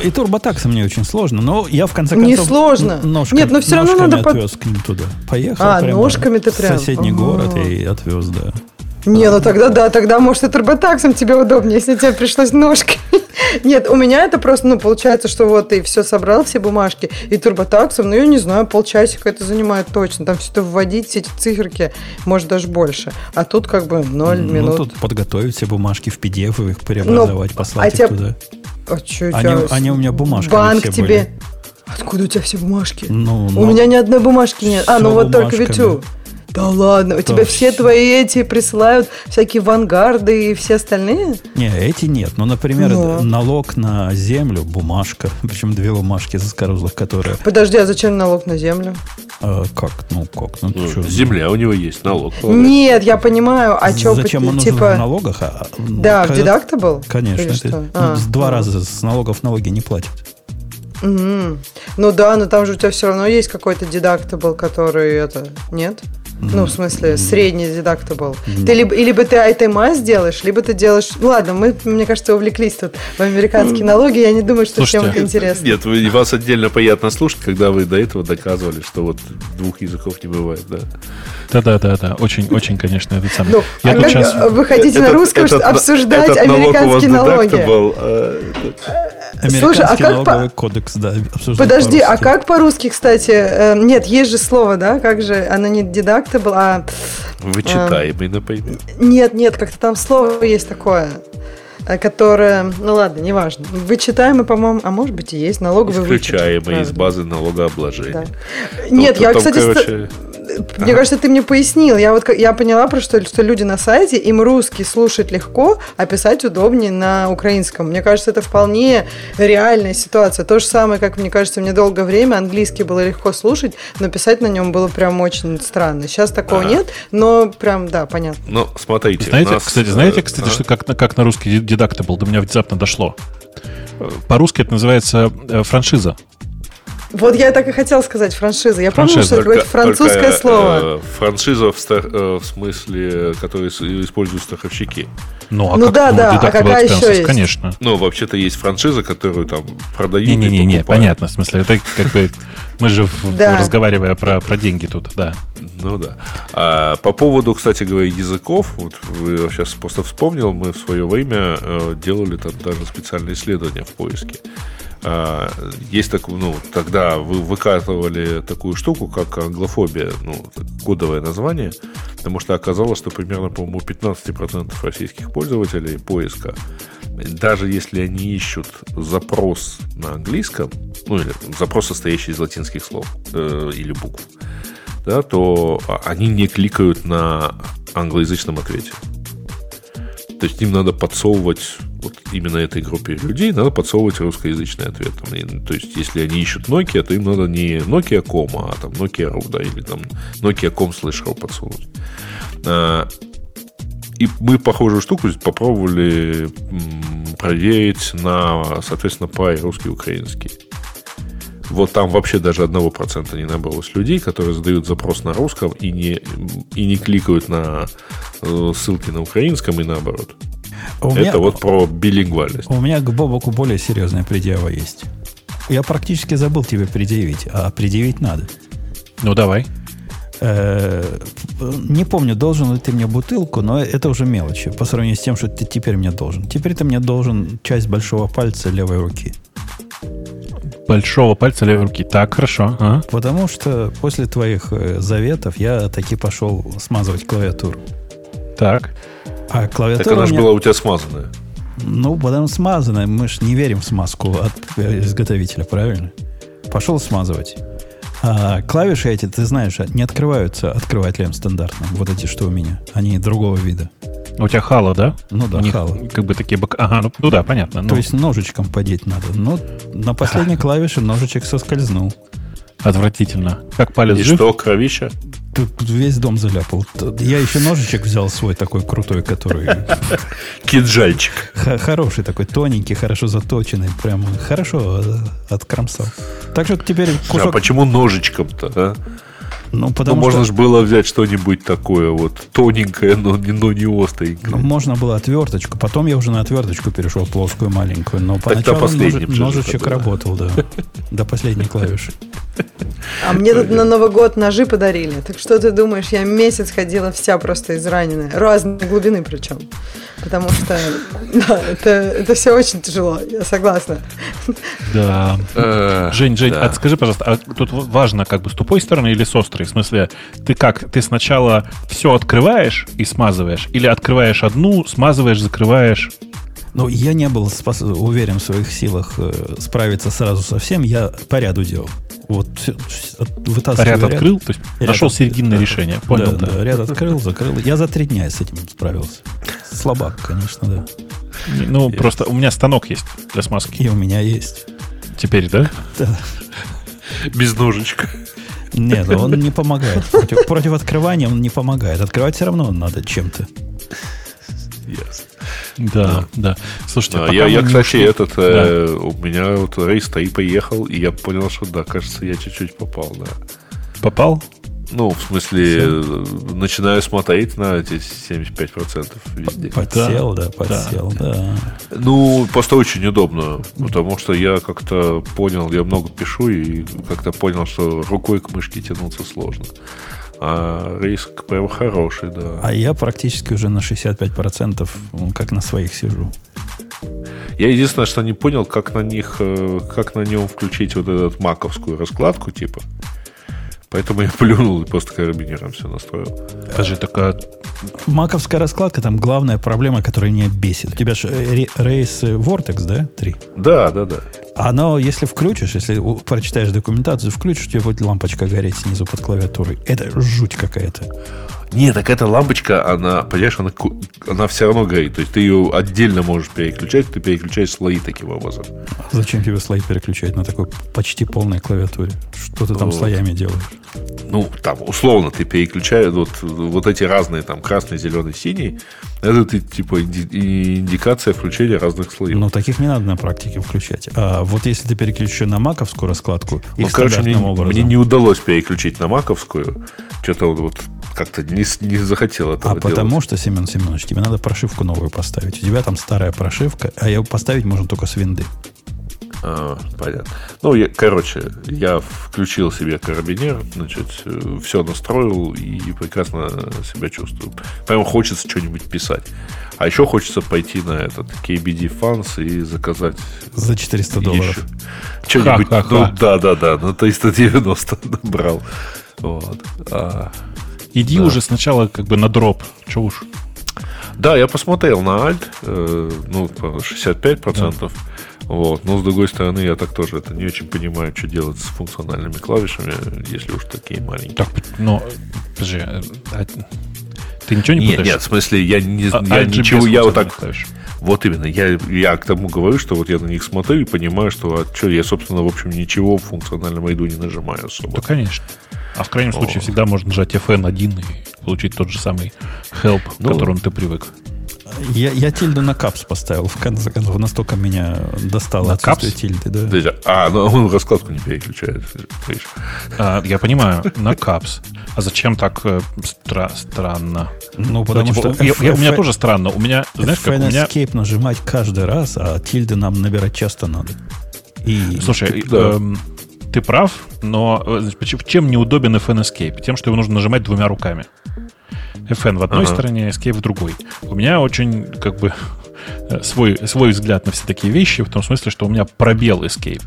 [0.03, 2.29] И турботаксы мне очень сложно, но я в конце концов...
[2.29, 3.01] Не сложно.
[3.03, 4.19] Ножками, Нет, но все равно надо...
[4.19, 5.05] отвез к ним туда.
[5.29, 6.77] Поехал А, ножками ты прям...
[6.77, 7.19] В соседний ага.
[7.19, 8.53] город и отвез, да.
[9.07, 12.99] Не, ну тогда да, тогда может и турботаксом тебе удобнее, если тебе пришлось ножками.
[13.65, 17.37] Нет, у меня это просто, ну, получается, что вот ты все собрал, все бумажки, и
[17.37, 20.27] турботаксом, ну, я не знаю, полчасика это занимает точно.
[20.27, 21.93] Там все это вводить, все эти циферки,
[22.27, 23.13] может, даже больше.
[23.35, 24.71] А тут как бы 0 ну, минут.
[24.71, 28.09] Ну, тут подготовить все бумажки в PDF, их преобразовать, ну, послать а их тебя...
[28.09, 28.37] туда.
[28.91, 29.59] А что они, тебя...
[29.71, 31.03] они у меня бумажки Банк тебе...
[31.03, 31.29] Были.
[31.87, 33.07] Откуда у тебя все бумажки?
[33.09, 34.85] Ну, у ну, меня ни одной бумажки нет.
[34.87, 36.03] А, ну вот только Витю.
[36.59, 41.37] Да ладно, у тебя все твои эти присылают всякие вангарды и все остальные?
[41.55, 42.33] Не, эти нет.
[42.37, 43.23] Ну, например, Но.
[43.23, 47.37] налог на землю, бумажка, причем две бумажки заскорузлых, которые...
[47.45, 48.97] Подожди, а зачем налог на землю?
[49.41, 49.93] А, как?
[50.11, 50.61] Ну, как?
[50.63, 52.35] Ну, ну, земля у него есть, налог.
[52.43, 54.17] Нет, я понимаю, а что...
[54.17, 54.81] Зачем он типа...
[54.81, 55.37] нужен в налогах?
[55.43, 57.05] А, да, в Deductible?
[57.07, 57.55] Конечно.
[57.55, 58.51] Ты, ну, а, два а.
[58.51, 60.11] раза с налогов налоги не платят.
[61.03, 61.59] Угу.
[61.99, 65.47] Ну да, но там же у тебя все равно есть какой-то дедактабл, который это...
[65.71, 66.03] Нет?
[66.41, 68.37] Ну, в смысле, средний deductible.
[68.65, 71.11] Ты либо, либо ты ITMA сделаешь, либо ты делаешь...
[71.21, 74.19] Ну, ладно, мы, мне кажется, увлеклись тут в американские налоги.
[74.19, 75.65] Я не думаю, что Слушайте, всем это интересно.
[75.65, 79.19] Нет, вы, вас отдельно приятно слушать, когда вы до этого доказывали, что вот
[79.57, 80.79] двух языков не бывает, да.
[81.51, 83.57] Да-да-да, очень, очень, конечно, это самое.
[83.57, 84.51] Ну, Я а сейчас...
[84.51, 87.67] вы хотите этот, на русском этот, обсуждать этот американские налоги?
[87.67, 88.43] Был, э,
[89.59, 90.49] Слушай, а как по...
[90.55, 91.15] кодекс, да,
[91.57, 93.31] Подожди, а как по-русски, кстати?
[93.31, 94.99] Э, нет, есть же слово, да?
[95.01, 95.47] Как же?
[95.51, 95.83] Оно не
[96.33, 96.85] deductible, а...
[97.41, 98.79] Вычитаемый, э, например.
[98.99, 101.09] Нет, нет, как-то там слово есть такое
[101.87, 103.65] э, которое, ну ладно, неважно.
[103.71, 108.13] Вычитаемый, по-моему, а может быть и есть налоговый Исключаемый из базы налогообложения.
[108.13, 108.89] Да.
[108.91, 110.09] Нет, вот я, кстати, короче
[110.79, 111.97] мне кажется, ты мне пояснил.
[111.97, 116.45] Я вот я поняла просто, что люди на сайте, им русский слушать легко, а писать
[116.45, 117.89] удобнее на украинском.
[117.89, 120.45] Мне кажется, это вполне реальная ситуация.
[120.45, 124.41] То же самое, как, мне кажется, мне долгое время английский было легко слушать, но писать
[124.41, 126.09] на нем было прям очень странно.
[126.09, 126.71] Сейчас такого ага.
[126.71, 128.43] нет, но прям, да, понятно.
[128.47, 129.29] Ну, смотрите.
[129.29, 129.65] Знаете, нас...
[129.65, 130.51] кстати, знаете, кстати, а?
[130.51, 133.17] что как, как на русский дедактабл до меня внезапно дошло.
[134.29, 136.17] По-русски это называется э, франшиза.
[137.11, 138.83] Вот я так и хотел сказать франшиза.
[138.83, 140.81] Я помню, что это французское только, слово.
[140.83, 145.09] Э, франшиза в, стар, э, в смысле, который используют страховщики.
[145.51, 146.31] Ну, а ну как, да, ну, да.
[146.33, 147.23] А какая еще есть?
[147.25, 147.73] Конечно.
[147.81, 149.65] Ну, вообще-то есть франшиза, которую там
[149.97, 150.29] продают.
[150.29, 151.29] Не-не-не, не, понятно.
[151.29, 152.31] В смысле, это как бы
[152.81, 155.33] мы же разговаривая про, про деньги тут, да.
[155.81, 156.17] Ну да.
[156.53, 161.59] А, по поводу, кстати говоря, языков, вот вы сейчас просто вспомнил, мы в свое время
[161.61, 164.41] э, делали там даже специальные исследования в поиске.
[165.03, 165.51] А,
[165.91, 170.45] есть так, ну, тогда вы выкатывали такую штуку, как англофобия, ну,
[170.85, 171.73] кодовое название,
[172.17, 176.55] потому что оказалось, что примерно, по-моему, 15% российских пользователей поиска,
[177.07, 180.71] даже если они ищут запрос на английском,
[181.07, 184.23] ну, или запрос, состоящий из латинских слов э, или букв,
[185.05, 187.55] да, то они не кликают на
[187.95, 188.93] англоязычном ответе.
[190.39, 195.13] То есть им надо подсовывать вот именно этой группе людей, надо подсовывать русскоязычный ответ.
[195.67, 199.61] То есть, если они ищут Nokia, то им надо не Nokia.com, а там Nokia.ru, да,
[199.61, 200.01] или там
[200.41, 201.89] Nokia.com slash подсовывать.
[202.65, 203.09] А,
[204.19, 206.49] и мы похожую штуку попробовали
[207.39, 210.51] проверить на, соответственно, пай русский украинский.
[211.71, 215.93] Вот там вообще даже одного процента не набралось людей, которые задают запрос на русском и
[215.93, 216.21] не,
[216.75, 217.87] и не кликают на
[218.43, 220.35] э, ссылки на украинском и наоборот.
[221.03, 222.71] У Это меня, вот про билингвальность.
[222.71, 225.05] У меня к Бобоку более серьезная предъява есть.
[225.69, 228.47] Я практически забыл тебе предъявить, а предъявить надо.
[229.23, 229.67] Ну, давай.
[230.41, 231.19] Э,
[231.61, 235.37] не помню, должен ли ты мне бутылку, но это уже мелочи по сравнению с тем,
[235.37, 236.45] что ты теперь мне должен.
[236.45, 239.35] Теперь ты мне должен часть большого пальца левой руки
[240.89, 242.03] большого пальца левой руки.
[242.03, 242.77] Так, хорошо.
[242.81, 243.01] А?
[243.11, 247.79] Потому что после твоих э, заветов я таки пошел смазывать клавиатуру.
[248.57, 248.91] Так.
[249.51, 250.43] А клавиатура Так она же меня...
[250.43, 251.27] была у тебя смазанная.
[251.85, 253.07] Ну, потому смазанная.
[253.07, 256.11] Мы же не верим в смазку от изготовителя, правильно?
[256.73, 257.57] Пошел смазывать.
[258.23, 261.89] А клавиши эти, ты знаешь, не открываются открывателем стандартным.
[261.93, 262.81] Вот эти, что у меня.
[262.95, 263.91] Они другого вида.
[264.39, 265.17] У тебя хало, да?
[265.31, 265.97] Ну да, хало.
[266.09, 266.77] Как бы такие бок...
[266.79, 267.83] Ага, ну, ну да, понятно.
[267.83, 267.89] Ну.
[267.89, 269.27] То есть ножичком подеть надо.
[269.35, 269.59] Но
[269.93, 272.13] на последней клавише ножичек соскользнул.
[272.83, 273.65] Отвратительно.
[273.77, 274.37] Как палец И жив?
[274.37, 275.11] что, кровища?
[275.53, 276.87] Тут весь дом заляпал.
[277.19, 279.69] Я еще ножичек взял свой такой крутой, который...
[280.65, 281.33] Кинжальчик.
[281.81, 283.89] Хороший такой, тоненький, хорошо заточенный.
[284.01, 285.03] Прям хорошо
[285.49, 286.07] откромсал.
[286.55, 287.49] Так что теперь кусок...
[287.49, 288.95] А почему ножичком-то, а?
[289.73, 293.87] Ну, потому ну, можно же было взять что-нибудь такое вот тоненькое, но не, но не
[293.87, 294.57] остренькое.
[294.57, 295.79] Ну, можно было отверточку.
[295.79, 298.23] Потом я уже на отверточку перешел, плоскую, маленькую.
[298.23, 300.51] Но поначалу нож, ножичек работал, да.
[301.11, 302.13] До последней клавиши.
[303.27, 305.21] А мне тут на Новый год ножи подарили.
[305.27, 308.31] Так что ты думаешь, я месяц ходила вся просто израненная.
[308.33, 309.59] Разной глубины причем.
[310.23, 310.79] Потому что
[311.33, 313.99] да, это, это все очень тяжело, я согласна.
[314.93, 315.39] Да.
[315.55, 316.65] Э, Жень, Жень, да.
[316.65, 319.58] а скажи, пожалуйста, а тут важно как бы с тупой стороны или с острой?
[319.65, 320.11] В смысле,
[320.47, 323.69] ты как, ты сначала все открываешь и смазываешь?
[323.73, 326.11] Или открываешь одну, смазываешь, закрываешь?
[326.75, 331.09] Ну, я не был спас- уверен в своих силах э, справиться сразу со всем, я
[331.29, 331.89] по ряду делал.
[332.29, 332.47] Вот
[333.19, 335.99] вытаскиваю ряд, ряд открыл, то есть ряд нашел серединное да, решение.
[336.07, 336.53] Понял, да, да.
[336.53, 336.65] да.
[336.65, 337.59] Ряд открыл, закрыл.
[337.59, 339.21] Я за три дня с этим справился.
[339.73, 340.87] Слабак, конечно, да.
[341.67, 341.99] Ну, есть.
[341.99, 343.83] просто у меня станок есть для смазки.
[343.83, 344.67] И у меня есть.
[345.17, 345.71] Теперь, да?
[345.99, 346.19] Да.
[347.35, 348.09] Без ножичка.
[348.75, 350.05] Нет, он не помогает.
[350.07, 352.01] Против, против открывания он не помогает.
[352.01, 353.47] Открывать все равно надо чем-то.
[354.87, 355.25] Ясно.
[355.77, 356.57] Да, да.
[356.89, 358.03] Слушайте, да, я, я кстати, ушли...
[358.03, 358.43] этот, да.
[358.43, 362.77] э, у меня вот рейс и поехал, и я понял, что да, кажется, я чуть-чуть
[362.77, 363.27] попал, да.
[364.01, 364.43] Попал?
[364.91, 366.25] Ну, в смысле, Все.
[366.55, 369.69] начинаю смотреть на эти 75% везде.
[369.71, 371.35] Подсел, да, да подсел, да.
[371.35, 371.57] да.
[371.91, 377.67] Ну, просто очень удобно, потому что я как-то понял, я много пишу и как-то понял,
[377.67, 379.65] что рукой к мышке тянуться сложно.
[380.41, 382.61] А риск прям хороший, да.
[382.63, 384.89] А я практически уже на 65%
[385.35, 386.31] как на своих сижу.
[387.59, 391.43] Я единственное, что не понял, как на них, э, как на нем включить вот эту
[391.43, 392.81] маковскую раскладку, типа.
[393.91, 396.39] Поэтому я плюнул и просто карабинером все настроил.
[396.73, 397.35] Скажи, такая...
[398.07, 400.93] Маковская раскладка, там главная проблема, которая меня бесит.
[400.93, 401.29] У тебя же
[401.77, 403.07] рейс Vortex, да?
[403.17, 403.37] Три.
[403.57, 404.17] Да, да, да.
[404.57, 409.79] Оно, если включишь, если прочитаешь документацию, включишь, у тебя будет лампочка гореть снизу под клавиатурой.
[409.87, 411.05] Это жуть какая-то.
[411.73, 413.71] Не, так эта лампочка, она, понимаешь, она,
[414.27, 415.15] она все равно горит.
[415.15, 418.65] То есть ты ее отдельно можешь переключать, ты переключаешь слои таким образом.
[418.99, 422.13] А зачем тебе слои переключать на такой почти полной клавиатуре?
[422.35, 422.99] Что ты там вот.
[422.99, 423.63] слоями делаешь?
[424.31, 428.79] Ну, там, условно, ты переключаешь вот, вот эти разные, там, красный, зеленый, синий.
[429.23, 432.37] Это ты, типа, индикация включения разных слоев.
[432.37, 434.09] Но таких не надо на практике включать.
[434.15, 437.73] А вот если ты переключишь на маковскую раскладку, ну, короче, мне, образом...
[437.73, 439.87] мне не удалось переключить на маковскую.
[440.23, 440.79] Что-то вот
[441.19, 442.83] как-то не, не захотел этого А делать.
[442.83, 445.61] потому что, Семен Семенович, тебе надо прошивку новую поставить.
[445.61, 448.45] У тебя там старая прошивка, а ее поставить можно только с винды.
[449.43, 450.33] А, понятно.
[450.63, 454.07] Ну, я, короче, я включил себе карабинер, значит,
[454.65, 456.51] все настроил и прекрасно
[456.85, 457.53] себя чувствую.
[457.87, 459.27] Прямо хочется что-нибудь писать.
[459.77, 463.17] А еще хочется пойти на этот KBD Fans и заказать...
[463.55, 464.65] За 400 долларов.
[465.27, 468.63] Что-нибудь, ну, да, да, да, на 390 набрал.
[469.19, 469.59] Вот.
[469.91, 470.33] А,
[471.01, 471.25] Иди да.
[471.25, 472.63] уже сначала как бы на дроп.
[472.87, 473.23] Че уж.
[474.17, 477.75] Да, я посмотрел на Alt, э, ну, 65%.
[477.81, 477.89] Да.
[478.45, 478.85] Вот.
[478.85, 482.33] Но, с другой стороны, я так тоже это не очень понимаю, что делать с функциональными
[482.33, 482.95] клавишами,
[483.31, 484.35] если уж такие маленькие.
[484.35, 485.03] Так, но,
[485.55, 486.01] подожди, а,
[486.33, 486.45] а
[487.47, 490.35] ты ничего не нет, Нет, в смысле, я, не, а, я ничего, я вот так...
[490.35, 490.67] Клавиш.
[491.01, 494.33] Вот именно, я, я к тому говорю, что вот я на них смотрю и понимаю,
[494.33, 498.01] что а что, я, собственно, в общем, ничего в функциональном ряду не нажимаю особо.
[498.01, 498.45] Да, конечно.
[498.99, 502.33] А в крайнем случае всегда можно нажать FN1 и получить тот же самый
[502.83, 504.09] help, ну, к которому ты привык.
[504.91, 507.19] Я, я тильду на капс поставил, в конце концов.
[507.19, 509.13] Настолько меня достало на капс?
[509.13, 509.95] тильды, да.
[510.05, 511.83] А, ну он раскладку не переключает.
[512.99, 514.61] А, я понимаю, на капс.
[514.97, 517.31] А зачем так э, стра- странно?
[517.57, 518.45] Ну, потому ну, типа, что...
[518.45, 519.51] Я, я, у меня тоже странно.
[519.51, 520.65] У меня, знаешь, как у меня...
[520.65, 523.93] Escape нажимать каждый раз, а тильды нам набирать часто надо.
[524.65, 524.99] И...
[525.01, 525.75] Слушай, да.
[525.75, 525.99] эм,
[526.53, 529.61] ты прав, но э, значит, чем неудобен FN Escape?
[529.61, 531.05] Тем, что его нужно нажимать двумя руками.
[532.09, 532.73] FN в одной ага.
[532.73, 533.75] стороне, Escape в другой.
[534.03, 535.33] У меня очень, как бы,
[536.11, 539.45] э, свой, свой взгляд на все такие вещи, в том смысле, что у меня пробел
[539.45, 539.83] Escape.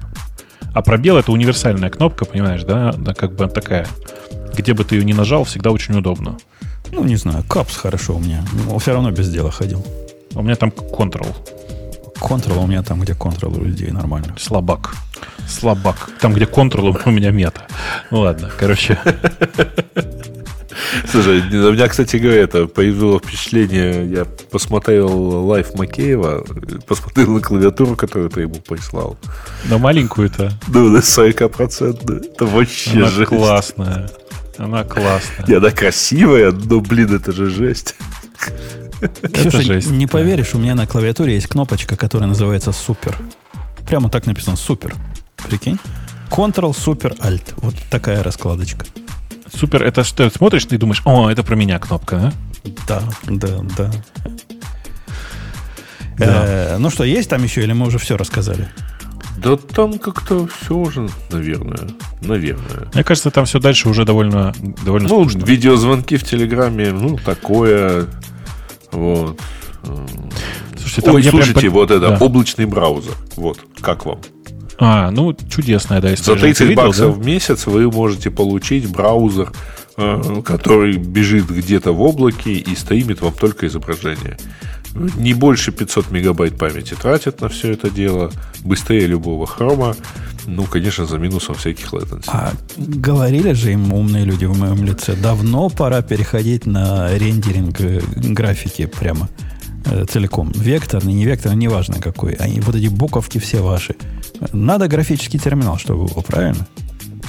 [0.74, 2.92] А пробел это универсальная кнопка, понимаешь, да?
[2.92, 3.88] Она как бы такая.
[4.56, 6.38] Где бы ты ее ни нажал, всегда очень удобно.
[6.92, 8.44] Ну, не знаю, капс хорошо у меня.
[8.68, 9.86] Но все равно без дела ходил.
[10.34, 11.28] У меня там Ctrl.
[12.20, 14.36] Ctrl у меня там, где Ctrl у людей нормально.
[14.38, 14.96] Слабак.
[15.48, 16.10] Слабак.
[16.20, 17.68] Там, где Ctrl, у меня мета.
[18.10, 19.00] Ну ладно, короче.
[21.10, 26.46] Слушай, у меня, кстати говоря, это появилось впечатление, я посмотрел лайф Макеева,
[26.88, 29.18] посмотрел на клавиатуру, которую ты ему прислал.
[29.66, 30.52] На маленькую-то?
[30.68, 32.34] Ну, на 40%.
[32.34, 33.30] Это вообще Она жесть.
[33.30, 34.10] классная.
[34.58, 35.46] Она классная.
[35.48, 37.96] И она красивая, но, блин, это же жесть.
[39.34, 40.12] Ксюша, жесть, не да.
[40.12, 43.18] поверишь, у меня на клавиатуре есть кнопочка, которая называется «Супер».
[43.88, 44.96] Прямо так написано «Супер».
[45.48, 45.78] Прикинь?
[46.30, 47.54] Ctrl, Super, Alt.
[47.58, 48.86] Вот такая раскладочка.
[49.54, 52.72] Супер, это что, смотришь, ты думаешь, о, это про меня кнопка, да?
[52.88, 53.92] Да, да, да.
[56.18, 56.46] да.
[56.48, 58.70] Э, ну что, есть там еще, или мы уже все рассказали?
[59.38, 61.90] Да там как-то все уже, наверное.
[62.22, 62.88] Наверное.
[62.94, 64.54] Мне кажется, там все дальше уже довольно,
[64.86, 65.46] довольно Ну, скучно.
[65.46, 68.08] видеозвонки в Телеграме, ну, такое.
[68.92, 69.40] Вот.
[70.78, 71.74] Слушайте, там Ой, слушайте, прям...
[71.74, 72.18] вот это, да.
[72.20, 73.16] облачный браузер.
[73.36, 74.20] Вот, как вам?
[74.84, 76.40] А, ну, чудесная, да, история.
[76.40, 77.22] За 30 видел, баксов да?
[77.22, 79.52] в месяц вы можете получить браузер,
[79.96, 84.40] э, который бежит где-то в облаке и стримит вам только изображение.
[84.96, 88.32] Не больше 500 мегабайт памяти тратят на все это дело.
[88.62, 89.96] Быстрее любого хрома.
[90.48, 92.26] Ну, конечно, за минусом всяких latency.
[92.30, 98.02] А говорили же им умные люди в моем лице, давно пора переходить на рендеринг э,
[98.16, 99.30] графики прямо
[99.86, 100.52] э, целиком.
[100.56, 102.34] Векторный, не векторный, неважно какой.
[102.34, 103.96] Они, вот эти буковки все ваши.
[104.52, 106.68] Надо графический терминал, чтобы было, правильно?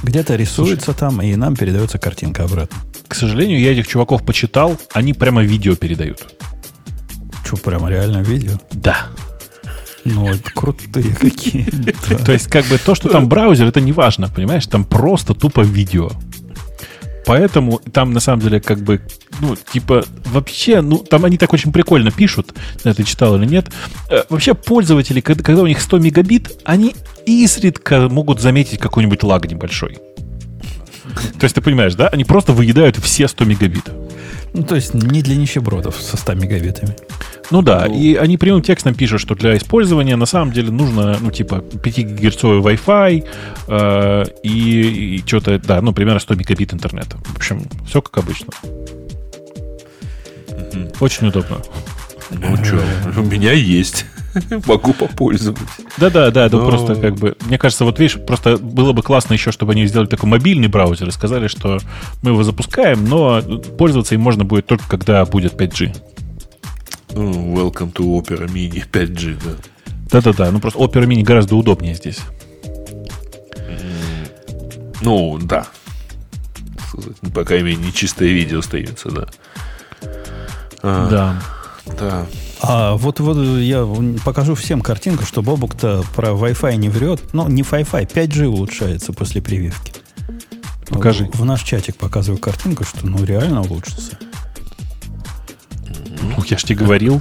[0.03, 2.77] Где-то рисуется Слушай, там, и нам передается картинка обратно.
[3.07, 6.27] К сожалению, я этих чуваков почитал, они прямо видео передают.
[7.45, 8.59] Что, прямо реально видео?
[8.73, 9.07] Да.
[10.05, 11.65] Ну, это крутые какие.
[12.25, 14.67] То есть, как бы то, что там браузер, это не важно, понимаешь?
[14.67, 16.11] Там просто тупо видео.
[17.25, 19.01] Поэтому там на самом деле как бы,
[19.41, 23.67] ну, типа, вообще, ну, там они так очень прикольно пишут, ты читал или нет.
[24.11, 26.95] Э, вообще пользователи, когда, когда у них 100 мегабит, они
[27.27, 29.99] изредка могут заметить какой-нибудь лаг небольшой.
[31.39, 32.09] То есть ты понимаешь, да?
[32.09, 33.85] Они просто выедают все 100 мегабит.
[34.55, 36.95] Ну, то есть не для нищебродов со 100 мегабитами.
[37.51, 41.17] Ну да, ну, и они прямым текстом пишут, что для использования на самом деле нужно,
[41.21, 43.27] ну, типа, 5 гигагерцовый Wi-Fi
[43.69, 47.17] э, и, и что-то, да, ну, примерно 100 мегабит интернета.
[47.25, 48.53] В общем, все как обычно.
[51.01, 51.63] Очень удобно.
[52.31, 52.83] Ну что,
[53.17, 54.07] у меня есть.
[54.67, 55.83] Могу попользоваться.
[55.99, 56.67] Да-да, да, это Но...
[56.67, 57.37] просто как бы...
[57.47, 61.09] Мне кажется, вот видишь, просто было бы классно еще, чтобы они сделали такой мобильный браузер
[61.09, 61.79] и сказали, что
[62.23, 65.97] мы его запускаем, но пользоваться им можно будет только когда будет 5G.
[67.15, 69.51] Ну, welcome to Opera Mini 5G, да.
[70.11, 72.21] Да-да-да, ну просто Opera Mini гораздо удобнее здесь.
[75.03, 75.67] Ну, да.
[77.35, 79.27] По крайней мере, не чистое видео остается, да.
[80.83, 81.43] А, да.
[81.99, 82.27] Да.
[82.63, 83.87] А вот, вот я
[84.25, 87.21] покажу всем картинку, что Бобук-то про Wi-Fi не врет.
[87.33, 89.93] Ну, не Wi-Fi, 5G улучшается после прививки.
[90.89, 91.29] Покажи.
[91.33, 94.17] В, в наш чатик показываю картинку, что ну реально улучшится.
[96.23, 97.21] Ну, я ж тебе говорил.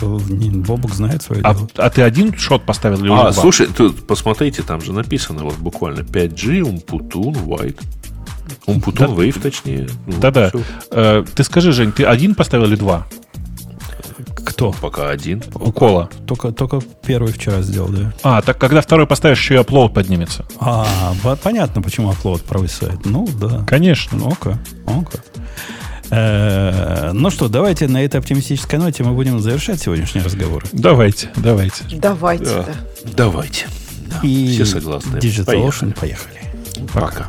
[0.00, 1.68] Бобук знает свое а, дело.
[1.76, 6.00] А ты один шот поставил или А, слушай, тут посмотрите, там же написано вот буквально
[6.00, 7.80] 5G, Умпутун, White.
[8.66, 9.88] Умпутун, да, Wave, точнее.
[10.06, 10.50] Ну, Да-да.
[10.90, 13.06] Э, ты скажи, Жень, ты один поставил или два?
[14.46, 14.70] Кто?
[14.70, 15.42] Пока один.
[15.54, 16.08] Укола.
[16.24, 18.12] Только, только первый вчера сделал, да.
[18.22, 20.46] А, так когда второй поставишь, еще и upload поднимется.
[20.60, 20.86] А,
[21.42, 23.04] понятно, почему upload провисает.
[23.04, 23.64] Ну, да.
[23.66, 24.16] Конечно.
[24.16, 25.18] Ну-ка, ну-ка.
[26.10, 30.64] Э, ну что, давайте на этой оптимистической ноте мы будем завершать сегодняшний разговор.
[30.72, 31.82] Давайте, давайте.
[31.90, 32.62] Давайте, да.
[32.62, 33.12] да.
[33.16, 33.66] Давайте.
[34.06, 35.16] Да, И все согласны.
[35.16, 36.40] Digital Ocean, поехали.
[36.94, 37.06] Пока.
[37.06, 37.28] Пока.